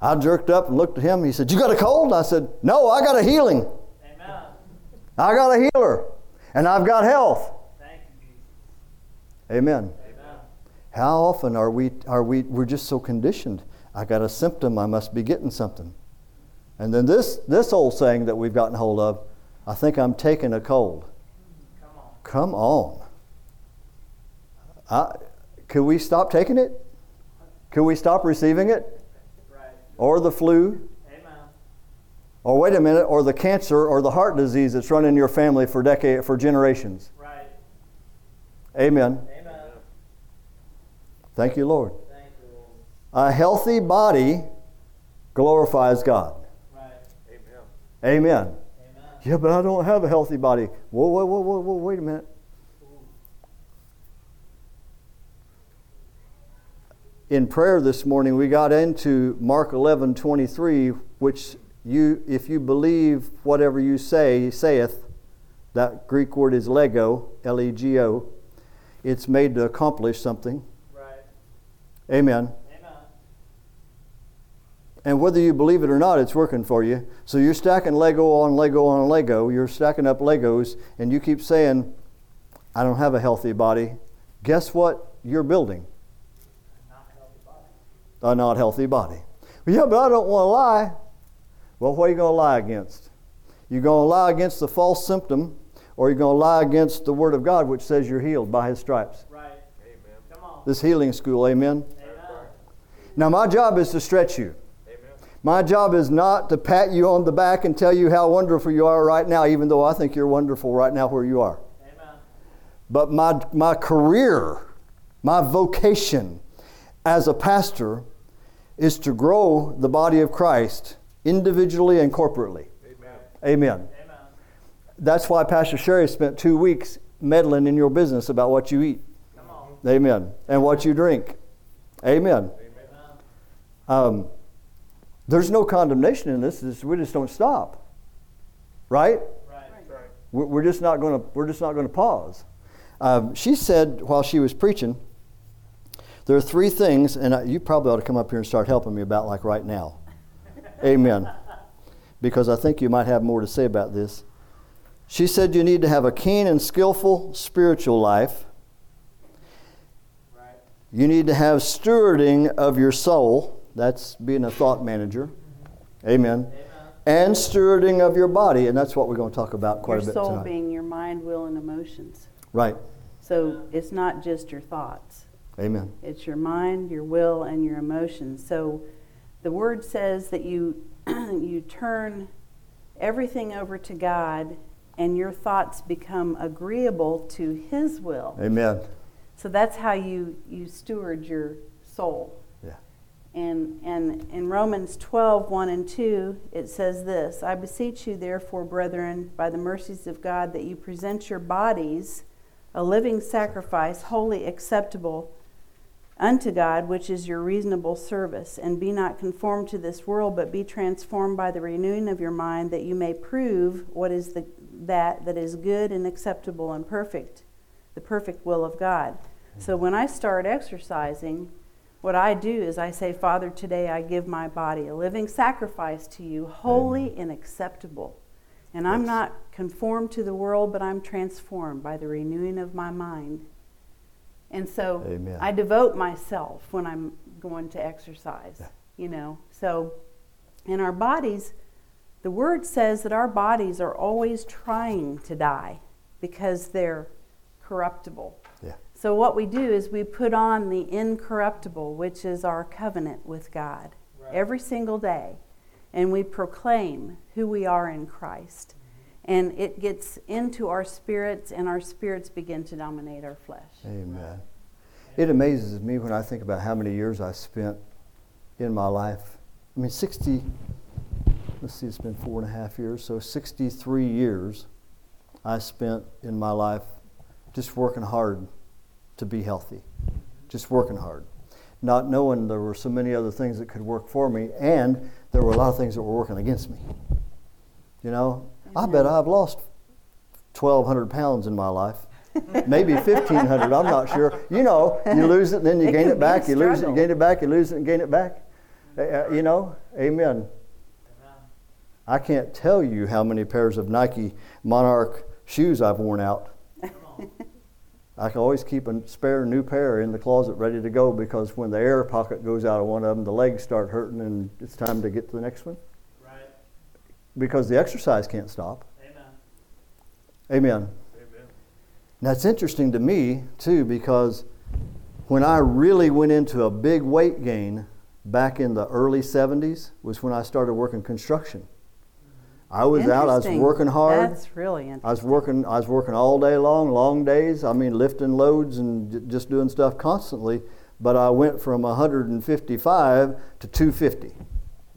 I 0.00 0.14
jerked 0.14 0.48
up 0.48 0.68
and 0.68 0.78
looked 0.78 0.96
at 0.96 1.04
him. 1.04 1.22
He 1.22 1.30
said, 1.32 1.52
You 1.52 1.58
got 1.58 1.70
a 1.70 1.76
cold? 1.76 2.14
I 2.14 2.22
said, 2.22 2.48
No, 2.62 2.88
I 2.88 3.02
got 3.02 3.18
a 3.18 3.22
healing. 3.22 3.70
Amen. 4.02 4.44
I 5.18 5.34
got 5.34 5.50
a 5.50 5.68
healer. 5.74 6.06
And 6.54 6.66
I've 6.66 6.86
got 6.86 7.04
health. 7.04 7.52
Thank 7.78 8.00
you, 8.22 9.54
Amen. 9.54 9.92
Amen. 10.02 10.36
How 10.92 11.18
often 11.18 11.54
are 11.54 11.70
we, 11.70 11.90
are 12.06 12.22
we, 12.22 12.44
we're 12.44 12.64
just 12.64 12.86
so 12.86 12.98
conditioned. 12.98 13.62
I 13.94 14.06
got 14.06 14.22
a 14.22 14.28
symptom, 14.30 14.78
I 14.78 14.86
must 14.86 15.12
be 15.12 15.22
getting 15.22 15.50
something. 15.50 15.92
And 16.78 16.94
then 16.94 17.04
this, 17.04 17.40
this 17.46 17.74
old 17.74 17.92
saying 17.92 18.24
that 18.24 18.36
we've 18.36 18.54
gotten 18.54 18.74
hold 18.74 19.00
of, 19.00 19.26
I 19.66 19.74
think 19.74 19.98
I'm 19.98 20.14
taking 20.14 20.54
a 20.54 20.60
cold. 20.60 21.04
Come 22.22 22.54
on. 22.54 23.00
Come 24.88 24.98
on. 24.98 25.06
I, 25.12 25.26
could 25.68 25.84
we 25.84 25.98
stop 25.98 26.30
taking 26.30 26.58
it? 26.58 26.72
Could 27.70 27.84
we 27.84 27.94
stop 27.94 28.24
receiving 28.24 28.70
it? 28.70 28.84
Right. 29.52 29.70
Or 29.96 30.20
the 30.20 30.32
flu? 30.32 30.88
Amen. 31.08 31.32
Or 32.42 32.58
wait 32.58 32.74
a 32.74 32.80
minute, 32.80 33.04
or 33.04 33.22
the 33.22 33.32
cancer 33.32 33.86
or 33.86 34.02
the 34.02 34.10
heart 34.10 34.36
disease 34.36 34.72
that's 34.72 34.90
run 34.90 35.04
in 35.04 35.14
your 35.14 35.28
family 35.28 35.66
for 35.66 35.82
decade 35.82 36.24
for 36.24 36.36
generations. 36.36 37.10
Right. 37.16 37.46
Amen. 38.78 39.20
Amen. 39.38 39.54
Thank 41.36 41.56
you, 41.56 41.66
Lord. 41.66 41.92
Thank 42.10 42.32
you, 42.42 42.52
Lord. 42.52 43.28
A 43.28 43.32
healthy 43.32 43.80
body 43.80 44.42
glorifies 45.34 46.02
God. 46.02 46.34
Right. 46.74 46.92
Amen. 48.04 48.26
Amen. 48.26 48.56
Yeah, 49.24 49.36
but 49.36 49.50
I 49.50 49.60
don't 49.60 49.84
have 49.84 50.02
a 50.02 50.08
healthy 50.08 50.36
body. 50.38 50.68
Whoa, 50.90 51.06
whoa, 51.08 51.24
whoa, 51.26 51.40
whoa, 51.40 51.58
whoa, 51.60 51.74
wait 51.74 51.98
a 51.98 52.02
minute. 52.02 52.26
In 57.28 57.46
prayer 57.46 57.80
this 57.80 58.06
morning, 58.06 58.36
we 58.36 58.48
got 58.48 58.72
into 58.72 59.36
Mark 59.38 59.72
11 59.72 60.14
23, 60.14 60.88
which 61.18 61.56
you, 61.84 62.22
if 62.26 62.48
you 62.48 62.58
believe 62.58 63.30
whatever 63.42 63.78
you 63.78 63.98
say, 63.98 64.50
saith, 64.50 65.04
that 65.74 66.08
Greek 66.08 66.36
word 66.36 66.54
is 66.54 66.66
lego, 66.66 67.28
L 67.44 67.60
E 67.60 67.70
G 67.72 68.00
O, 68.00 68.26
it's 69.04 69.28
made 69.28 69.54
to 69.54 69.62
accomplish 69.62 70.20
something. 70.20 70.64
Right. 70.92 71.22
Amen. 72.10 72.52
And 75.04 75.18
whether 75.18 75.40
you 75.40 75.54
believe 75.54 75.82
it 75.82 75.90
or 75.90 75.98
not, 75.98 76.18
it's 76.18 76.34
working 76.34 76.62
for 76.64 76.84
you. 76.84 77.06
So 77.24 77.38
you're 77.38 77.54
stacking 77.54 77.94
Lego 77.94 78.30
on 78.32 78.54
Lego 78.54 78.84
on 78.84 79.08
Lego. 79.08 79.48
You're 79.48 79.68
stacking 79.68 80.06
up 80.06 80.20
Legos, 80.20 80.78
and 80.98 81.10
you 81.10 81.20
keep 81.20 81.40
saying, 81.40 81.94
I 82.74 82.82
don't 82.82 82.98
have 82.98 83.14
a 83.14 83.20
healthy 83.20 83.52
body. 83.52 83.94
Guess 84.42 84.74
what 84.74 85.14
you're 85.24 85.42
building? 85.42 85.86
Not 86.88 87.06
healthy 87.14 87.38
body. 87.46 87.64
A 88.22 88.34
not 88.34 88.56
healthy 88.56 88.86
body. 88.86 89.22
Well, 89.64 89.76
yeah, 89.76 89.86
but 89.86 89.98
I 89.98 90.08
don't 90.10 90.26
want 90.26 90.42
to 90.42 90.46
lie. 90.46 90.92
Well, 91.78 91.96
what 91.96 92.06
are 92.06 92.10
you 92.10 92.16
going 92.16 92.32
to 92.32 92.36
lie 92.36 92.58
against? 92.58 93.10
You're 93.70 93.80
going 93.80 94.04
to 94.04 94.08
lie 94.08 94.30
against 94.30 94.60
the 94.60 94.68
false 94.68 95.06
symptom, 95.06 95.56
or 95.96 96.10
you're 96.10 96.18
going 96.18 96.34
to 96.34 96.38
lie 96.38 96.62
against 96.62 97.06
the 97.06 97.14
Word 97.14 97.32
of 97.32 97.42
God, 97.42 97.68
which 97.68 97.80
says 97.80 98.08
you're 98.08 98.20
healed 98.20 98.52
by 98.52 98.68
His 98.68 98.78
stripes. 98.78 99.24
Right. 99.30 99.52
Amen. 99.82 100.18
Come 100.30 100.44
on. 100.44 100.62
This 100.66 100.82
healing 100.82 101.14
school, 101.14 101.46
amen? 101.46 101.84
Amen. 102.02 102.14
Now, 103.16 103.30
my 103.30 103.46
job 103.46 103.78
is 103.78 103.90
to 103.90 104.00
stretch 104.00 104.38
you. 104.38 104.54
My 105.42 105.62
job 105.62 105.94
is 105.94 106.10
not 106.10 106.50
to 106.50 106.58
pat 106.58 106.92
you 106.92 107.08
on 107.08 107.24
the 107.24 107.32
back 107.32 107.64
and 107.64 107.76
tell 107.76 107.92
you 107.92 108.10
how 108.10 108.28
wonderful 108.28 108.70
you 108.70 108.86
are 108.86 109.04
right 109.04 109.26
now, 109.26 109.46
even 109.46 109.68
though 109.68 109.82
I 109.82 109.94
think 109.94 110.14
you're 110.14 110.26
wonderful 110.26 110.74
right 110.74 110.92
now 110.92 111.08
where 111.08 111.24
you 111.24 111.40
are. 111.40 111.58
Amen. 111.82 112.14
But 112.90 113.10
my, 113.10 113.40
my 113.52 113.74
career, 113.74 114.66
my 115.22 115.40
vocation 115.40 116.40
as 117.06 117.26
a 117.26 117.32
pastor 117.32 118.04
is 118.76 118.98
to 118.98 119.14
grow 119.14 119.74
the 119.78 119.88
body 119.88 120.20
of 120.20 120.30
Christ 120.30 120.96
individually 121.24 122.00
and 122.00 122.12
corporately. 122.12 122.66
Amen. 122.84 123.10
Amen. 123.44 123.72
Amen. 123.72 124.16
That's 124.98 125.30
why 125.30 125.44
Pastor 125.44 125.78
Sherry 125.78 126.06
spent 126.08 126.38
two 126.38 126.58
weeks 126.58 126.98
meddling 127.22 127.66
in 127.66 127.76
your 127.76 127.88
business 127.88 128.28
about 128.28 128.50
what 128.50 128.70
you 128.70 128.82
eat. 128.82 129.00
Come 129.34 129.48
on. 129.48 129.88
Amen. 129.88 130.32
And 130.48 130.62
what 130.62 130.84
you 130.84 130.92
drink. 130.92 131.36
Amen. 132.04 132.50
Amen. 132.50 132.50
Um, 133.88 134.28
there's 135.30 135.50
no 135.50 135.64
condemnation 135.64 136.30
in 136.30 136.40
this. 136.40 136.62
It's- 136.62 136.84
we 136.84 136.96
just 136.96 137.12
don't 137.12 137.30
stop. 137.30 137.86
Right? 138.88 139.20
Right. 139.48 139.70
Right. 139.88 139.98
We're 140.32 140.46
we're 140.46 140.64
just 140.64 140.82
not 140.82 140.98
going 141.00 141.20
to. 141.20 141.26
We're 141.34 141.46
just 141.46 141.60
not 141.60 141.72
going 141.74 141.86
to 141.86 141.92
pause. 141.92 142.44
Um, 143.00 143.34
she 143.34 143.54
said 143.54 144.02
while 144.02 144.22
she 144.22 144.40
was 144.40 144.52
preaching, 144.52 144.96
there 146.26 146.36
are 146.36 146.40
three 146.40 146.68
things, 146.68 147.16
and 147.16 147.34
I, 147.34 147.44
you 147.44 147.60
probably 147.60 147.92
ought 147.92 147.96
to 147.96 148.02
come 148.02 148.16
up 148.16 148.30
here 148.30 148.38
and 148.38 148.46
start 148.46 148.66
helping 148.66 148.94
me 148.94 149.02
about 149.02 149.26
like 149.26 149.44
right 149.44 149.64
now. 149.64 149.98
Amen. 150.84 151.30
Because 152.20 152.48
I 152.48 152.56
think 152.56 152.82
you 152.82 152.88
might 152.90 153.06
have 153.06 153.22
more 153.22 153.40
to 153.40 153.46
say 153.46 153.64
about 153.64 153.94
this. 153.94 154.24
She 155.06 155.26
said 155.26 155.54
you 155.54 155.64
need 155.64 155.82
to 155.82 155.88
have 155.88 156.04
a 156.04 156.12
keen 156.12 156.46
and 156.46 156.60
skillful 156.60 157.34
spiritual 157.34 158.00
life. 158.00 158.44
Right. 160.36 160.56
You 160.92 161.08
need 161.08 161.26
to 161.28 161.34
have 161.34 161.60
stewarding 161.60 162.48
of 162.56 162.78
your 162.78 162.92
soul. 162.92 163.59
That's 163.74 164.16
being 164.16 164.44
a 164.44 164.50
thought 164.50 164.84
manager. 164.84 165.30
Amen. 166.04 166.46
Amen. 166.46 166.52
And 167.06 167.34
stewarding 167.34 168.00
of 168.00 168.16
your 168.16 168.28
body, 168.28 168.66
and 168.66 168.76
that's 168.76 168.94
what 168.94 169.08
we're 169.08 169.16
going 169.16 169.30
to 169.30 169.34
talk 169.34 169.54
about 169.54 169.82
quite 169.82 169.94
your 169.94 170.02
a 170.02 170.06
bit 170.06 170.14
Your 170.14 170.24
soul 170.24 170.30
tonight. 170.30 170.44
being 170.44 170.70
your 170.70 170.82
mind, 170.82 171.22
will, 171.22 171.46
and 171.46 171.56
emotions. 171.56 172.28
Right. 172.52 172.76
So 173.20 173.62
it's 173.72 173.92
not 173.92 174.22
just 174.22 174.52
your 174.52 174.60
thoughts. 174.60 175.26
Amen. 175.58 175.92
It's 176.02 176.26
your 176.26 176.36
mind, 176.36 176.90
your 176.90 177.04
will, 177.04 177.42
and 177.42 177.64
your 177.64 177.78
emotions. 177.78 178.46
So 178.46 178.82
the 179.42 179.50
word 179.50 179.84
says 179.84 180.28
that 180.30 180.44
you 180.44 180.84
you 181.06 181.64
turn 181.66 182.28
everything 183.00 183.54
over 183.54 183.78
to 183.78 183.94
God 183.94 184.56
and 184.98 185.16
your 185.16 185.32
thoughts 185.32 185.80
become 185.80 186.36
agreeable 186.38 187.20
to 187.30 187.52
his 187.70 188.00
will. 188.00 188.36
Amen. 188.40 188.80
So 189.34 189.48
that's 189.48 189.78
how 189.78 189.92
you, 189.92 190.36
you 190.48 190.66
steward 190.66 191.24
your 191.24 191.56
soul. 191.82 192.39
And, 193.34 193.80
and 193.84 194.28
in 194.32 194.48
Romans 194.48 194.96
12, 194.96 195.50
1 195.50 195.68
and 195.68 195.88
2, 195.88 196.40
it 196.52 196.68
says 196.68 197.04
this 197.04 197.42
I 197.42 197.54
beseech 197.54 198.06
you, 198.06 198.16
therefore, 198.16 198.64
brethren, 198.64 199.30
by 199.36 199.50
the 199.50 199.58
mercies 199.58 200.06
of 200.06 200.20
God, 200.20 200.52
that 200.52 200.64
you 200.64 200.76
present 200.76 201.30
your 201.30 201.38
bodies 201.38 202.24
a 202.74 202.82
living 202.82 203.20
sacrifice, 203.20 204.02
wholly 204.02 204.44
acceptable 204.44 205.32
unto 206.18 206.52
God, 206.52 206.86
which 206.86 207.08
is 207.08 207.26
your 207.26 207.40
reasonable 207.40 207.96
service. 207.96 208.58
And 208.58 208.78
be 208.78 208.92
not 208.92 209.18
conformed 209.18 209.68
to 209.68 209.78
this 209.78 210.06
world, 210.06 210.36
but 210.36 210.52
be 210.52 210.62
transformed 210.62 211.36
by 211.36 211.50
the 211.50 211.60
renewing 211.60 212.08
of 212.08 212.20
your 212.20 212.30
mind, 212.30 212.70
that 212.70 212.82
you 212.82 212.94
may 212.94 213.14
prove 213.14 213.86
what 213.92 214.12
is 214.12 214.34
the, 214.34 214.46
that 214.72 215.24
that 215.24 215.36
is 215.36 215.56
good 215.56 215.90
and 215.90 216.06
acceptable 216.06 216.72
and 216.72 216.86
perfect, 216.86 217.42
the 217.94 218.00
perfect 218.00 218.44
will 218.44 218.64
of 218.64 218.78
God. 218.78 219.18
So 219.58 219.76
when 219.76 219.94
I 219.94 220.06
start 220.06 220.46
exercising, 220.46 221.50
what 222.00 222.14
I 222.14 222.34
do 222.34 222.62
is 222.62 222.78
I 222.78 222.90
say, 222.90 223.12
Father, 223.12 223.50
today 223.50 223.88
I 223.88 224.02
give 224.02 224.26
my 224.26 224.48
body 224.48 224.88
a 224.88 224.94
living 224.94 225.28
sacrifice 225.28 226.06
to 226.08 226.22
you, 226.22 226.46
holy 226.46 227.14
and 227.16 227.30
acceptable. 227.30 228.18
And 228.72 228.86
I'm 228.86 229.04
not 229.04 229.34
conformed 229.52 230.12
to 230.12 230.22
the 230.22 230.34
world, 230.34 230.72
but 230.72 230.80
I'm 230.80 231.00
transformed 231.00 231.82
by 231.82 231.96
the 231.96 232.06
renewing 232.06 232.58
of 232.58 232.74
my 232.74 232.90
mind. 232.90 233.44
And 234.50 234.68
so 234.68 235.04
Amen. 235.06 235.38
I 235.40 235.52
devote 235.52 235.96
myself 235.96 236.72
when 236.72 236.86
I'm 236.86 237.12
going 237.40 237.68
to 237.70 237.84
exercise, 237.84 238.56
Yeah. 238.60 238.68
you 238.96 239.08
know. 239.08 239.38
So 239.50 239.94
in 240.64 240.80
our 240.80 240.92
bodies, 240.92 241.52
the 242.22 242.30
word 242.30 242.64
says 242.64 243.02
that 243.02 243.12
our 243.12 243.28
bodies 243.28 243.80
are 243.80 243.94
always 243.94 244.44
trying 244.44 245.18
to 245.20 245.34
die 245.34 245.80
because 246.20 246.68
they're 246.68 247.08
corruptible. 247.62 248.36
Yeah. 249.00 249.02
So 249.02 249.14
what 249.14 249.34
we 249.34 249.46
do 249.46 249.72
is 249.72 249.88
we 249.88 250.04
put 250.04 250.34
on 250.34 250.68
the 250.68 250.92
incorruptible, 250.92 251.94
which 251.94 252.24
is 252.24 252.44
our 252.44 252.64
covenant 252.64 253.24
with 253.26 253.50
God, 253.50 253.94
Right. 254.20 254.34
every 254.34 254.58
single 254.58 254.98
day, 254.98 255.36
and 255.92 256.12
we 256.12 256.22
proclaim 256.22 257.16
who 257.34 257.46
we 257.46 257.64
are 257.64 257.88
in 257.88 258.06
Christ. 258.06 258.74
Mm-hmm. 258.74 259.32
And 259.32 259.58
it 259.58 259.80
gets 259.80 260.18
into 260.28 260.68
our 260.68 260.84
spirits, 260.84 261.50
and 261.50 261.68
our 261.68 261.80
spirits 261.80 262.28
begin 262.28 262.62
to 262.64 262.76
dominate 262.76 263.24
our 263.24 263.36
flesh. 263.36 263.74
Amen. 263.86 264.40
It 265.16 265.30
amazes 265.30 265.80
me 265.80 265.98
when 265.98 266.12
I 266.12 266.22
think 266.22 266.42
about 266.42 266.60
how 266.60 266.74
many 266.74 266.94
years 266.94 267.20
I 267.20 267.32
spent 267.32 267.78
in 268.58 268.74
my 268.74 268.86
life. 268.86 269.38
I 269.76 269.80
mean, 269.80 269.90
60, 269.90 270.42
let's 271.62 271.74
see, 271.74 271.86
it's 271.86 271.98
been 271.98 272.14
four 272.14 272.40
and 272.42 272.50
a 272.50 272.52
half 272.52 272.78
years, 272.78 273.02
so 273.04 273.18
63 273.18 274.06
years 274.06 274.66
I 275.44 275.58
spent 275.58 276.04
in 276.22 276.38
my 276.38 276.50
life 276.50 276.82
just 277.54 277.76
working 277.76 278.02
hard 278.02 278.46
to 279.20 279.26
be 279.26 279.42
healthy, 279.42 279.82
just 280.48 280.70
working 280.70 280.96
hard, 280.96 281.24
not 281.82 282.08
knowing 282.08 282.48
there 282.48 282.60
were 282.60 282.74
so 282.74 282.88
many 282.88 283.14
other 283.14 283.30
things 283.30 283.58
that 283.58 283.66
could 283.66 283.82
work 283.82 284.08
for 284.08 284.28
me, 284.28 284.48
and 284.58 285.10
there 285.30 285.42
were 285.42 285.52
a 285.52 285.56
lot 285.56 285.68
of 285.68 285.76
things 285.76 285.94
that 285.94 286.02
were 286.02 286.16
working 286.16 286.38
against 286.38 286.68
me. 286.70 286.78
You 288.02 288.10
know, 288.10 288.50
I 288.74 288.86
bet 288.86 289.06
I've 289.06 289.26
lost 289.26 289.58
1,200 290.58 291.10
pounds 291.10 291.46
in 291.46 291.54
my 291.54 291.68
life. 291.68 292.06
Maybe 292.66 292.94
1,500, 292.94 293.62
I'm 293.64 293.70
not 293.70 294.08
sure. 294.08 294.40
You 294.50 294.62
know, 294.62 295.00
you 295.06 295.26
lose 295.26 295.52
it 295.52 295.58
and 295.58 295.66
then 295.66 295.80
you 295.80 295.88
It 295.88 295.92
gain 295.92 296.08
it 296.08 296.18
back, 296.18 296.48
you 296.48 296.56
lose 296.56 296.82
it, 296.82 296.88
you 296.88 296.94
gain 296.94 297.10
it 297.10 297.18
back, 297.18 297.42
you 297.42 297.48
lose 297.48 297.72
it 297.72 297.76
and 297.76 297.86
gain 297.86 298.00
it 298.00 298.10
back. 298.10 298.42
Uh, 298.96 299.02
uh, 299.02 299.28
you 299.30 299.42
know, 299.42 299.76
amen. 299.98 300.46
I 302.06 302.18
can't 302.18 302.54
tell 302.54 302.82
you 302.82 303.06
how 303.06 303.22
many 303.22 303.44
pairs 303.44 303.76
of 303.76 303.88
Nike 303.88 304.34
Monarch 304.64 305.28
shoes 305.44 305.82
I've 305.82 305.98
worn 305.98 306.20
out. 306.20 306.54
I 308.20 308.28
can 308.28 308.42
always 308.42 308.62
keep 308.62 308.86
a 308.86 309.00
spare 309.08 309.46
new 309.46 309.62
pair 309.62 310.02
in 310.02 310.12
the 310.12 310.18
closet 310.18 310.52
ready 310.52 310.82
to 310.82 310.90
go 310.90 311.10
because 311.10 311.56
when 311.56 311.70
the 311.70 311.78
air 311.78 312.04
pocket 312.04 312.44
goes 312.44 312.66
out 312.66 312.78
of 312.78 312.86
one 312.86 313.02
of 313.02 313.16
them, 313.16 313.24
the 313.24 313.32
legs 313.32 313.62
start 313.62 313.88
hurting 313.88 314.20
and 314.20 314.50
it's 314.60 314.76
time 314.76 315.00
to 315.00 315.08
get 315.08 315.30
to 315.30 315.36
the 315.36 315.40
next 315.40 315.64
one 315.64 315.78
Right. 316.22 316.42
because 317.38 317.70
the 317.70 317.78
exercise 317.78 318.28
can't 318.28 318.50
stop. 318.50 318.84
Amen. 319.02 319.24
Amen. 320.50 320.88
Amen. 321.16 321.46
Now 322.20 322.32
it's 322.32 322.44
interesting 322.44 322.92
to 322.92 322.98
me 322.98 323.44
too 323.56 323.86
because 323.86 324.44
when 325.28 325.42
I 325.42 325.56
really 325.56 326.10
went 326.10 326.30
into 326.30 326.64
a 326.64 326.70
big 326.70 327.00
weight 327.00 327.42
gain 327.42 327.86
back 328.26 328.60
in 328.60 328.74
the 328.74 328.86
early 328.88 329.20
70s 329.20 329.92
was 330.02 330.22
when 330.22 330.34
I 330.34 330.42
started 330.42 330.74
working 330.74 331.02
construction. 331.02 331.66
I 332.72 332.84
was 332.84 333.08
out, 333.08 333.28
I 333.28 333.36
was 333.36 333.46
working 333.48 333.88
hard. 333.88 334.30
That's 334.30 334.56
really 334.56 334.84
interesting. 334.84 335.04
I 335.04 335.10
was 335.10 335.22
working. 335.24 335.66
I 335.66 335.78
was 335.78 335.88
working 335.88 336.14
all 336.14 336.38
day 336.38 336.56
long, 336.56 336.90
long 336.92 337.24
days. 337.24 337.64
I 337.64 337.72
mean, 337.72 337.94
lifting 337.98 338.36
loads 338.36 338.78
and 338.78 339.10
j- 339.10 339.18
just 339.26 339.50
doing 339.50 339.68
stuff 339.68 339.98
constantly. 339.98 340.62
But 341.00 341.16
I 341.16 341.30
went 341.30 341.60
from 341.60 341.82
155 341.82 343.36
to 343.58 343.66
250. 343.66 344.28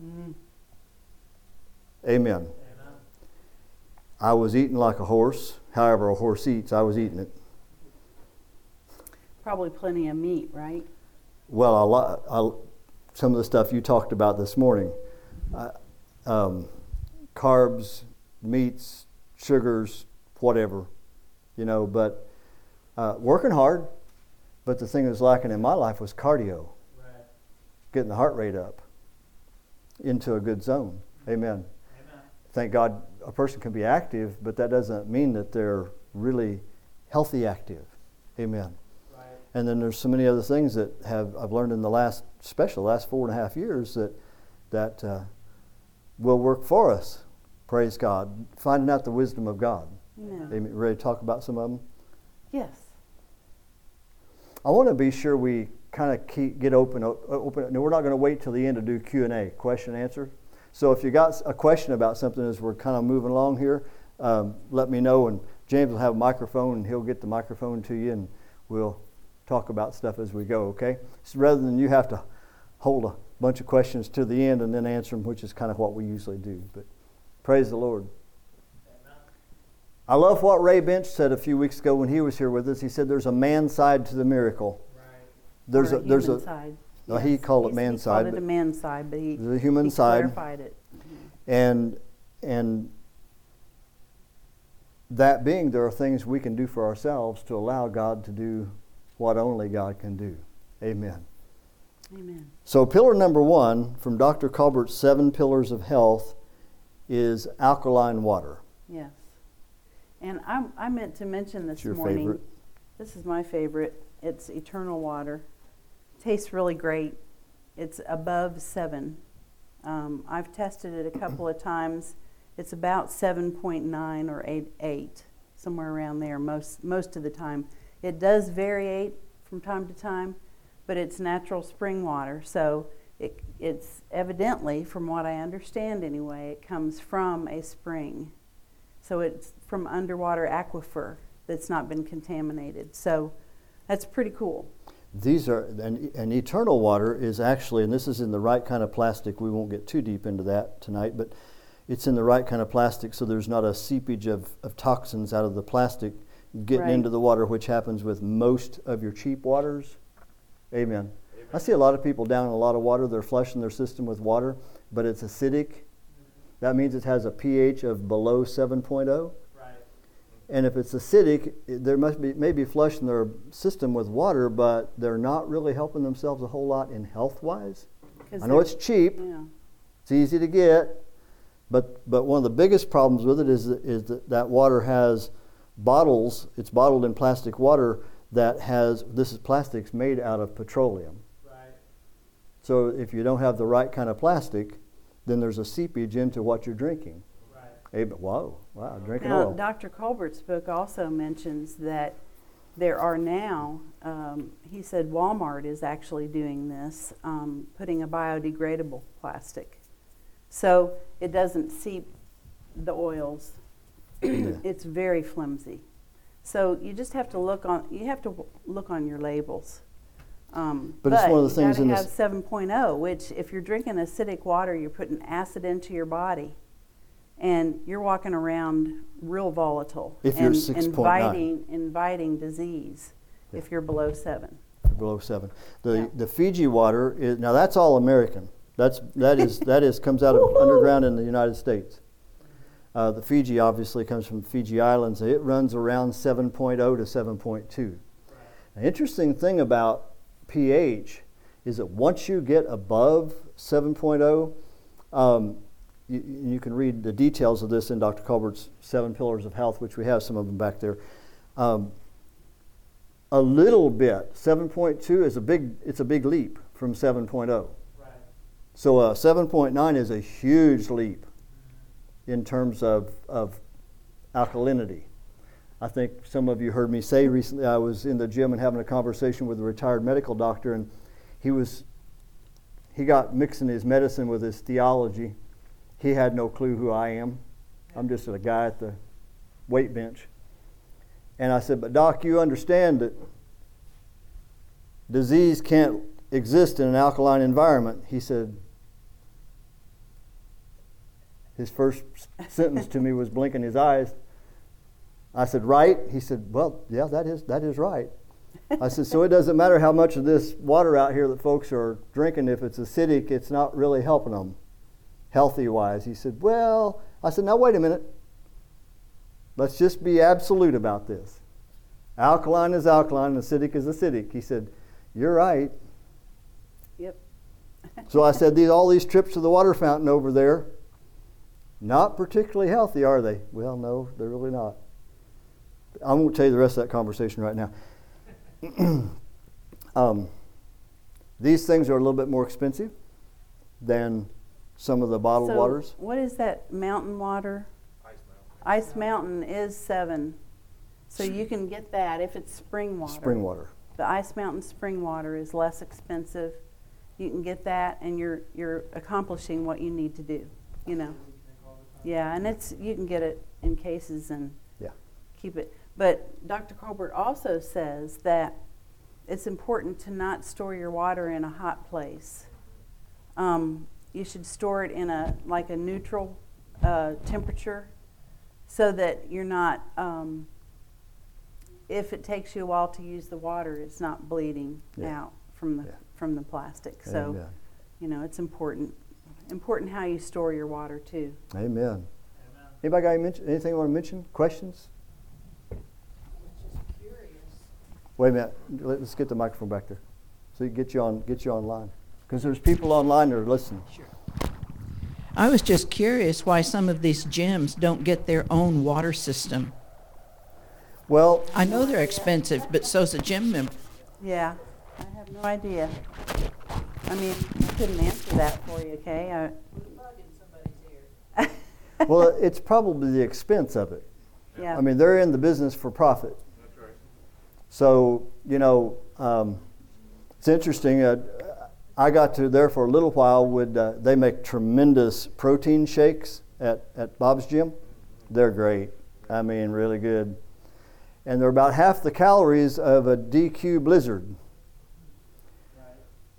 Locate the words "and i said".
291.40-291.82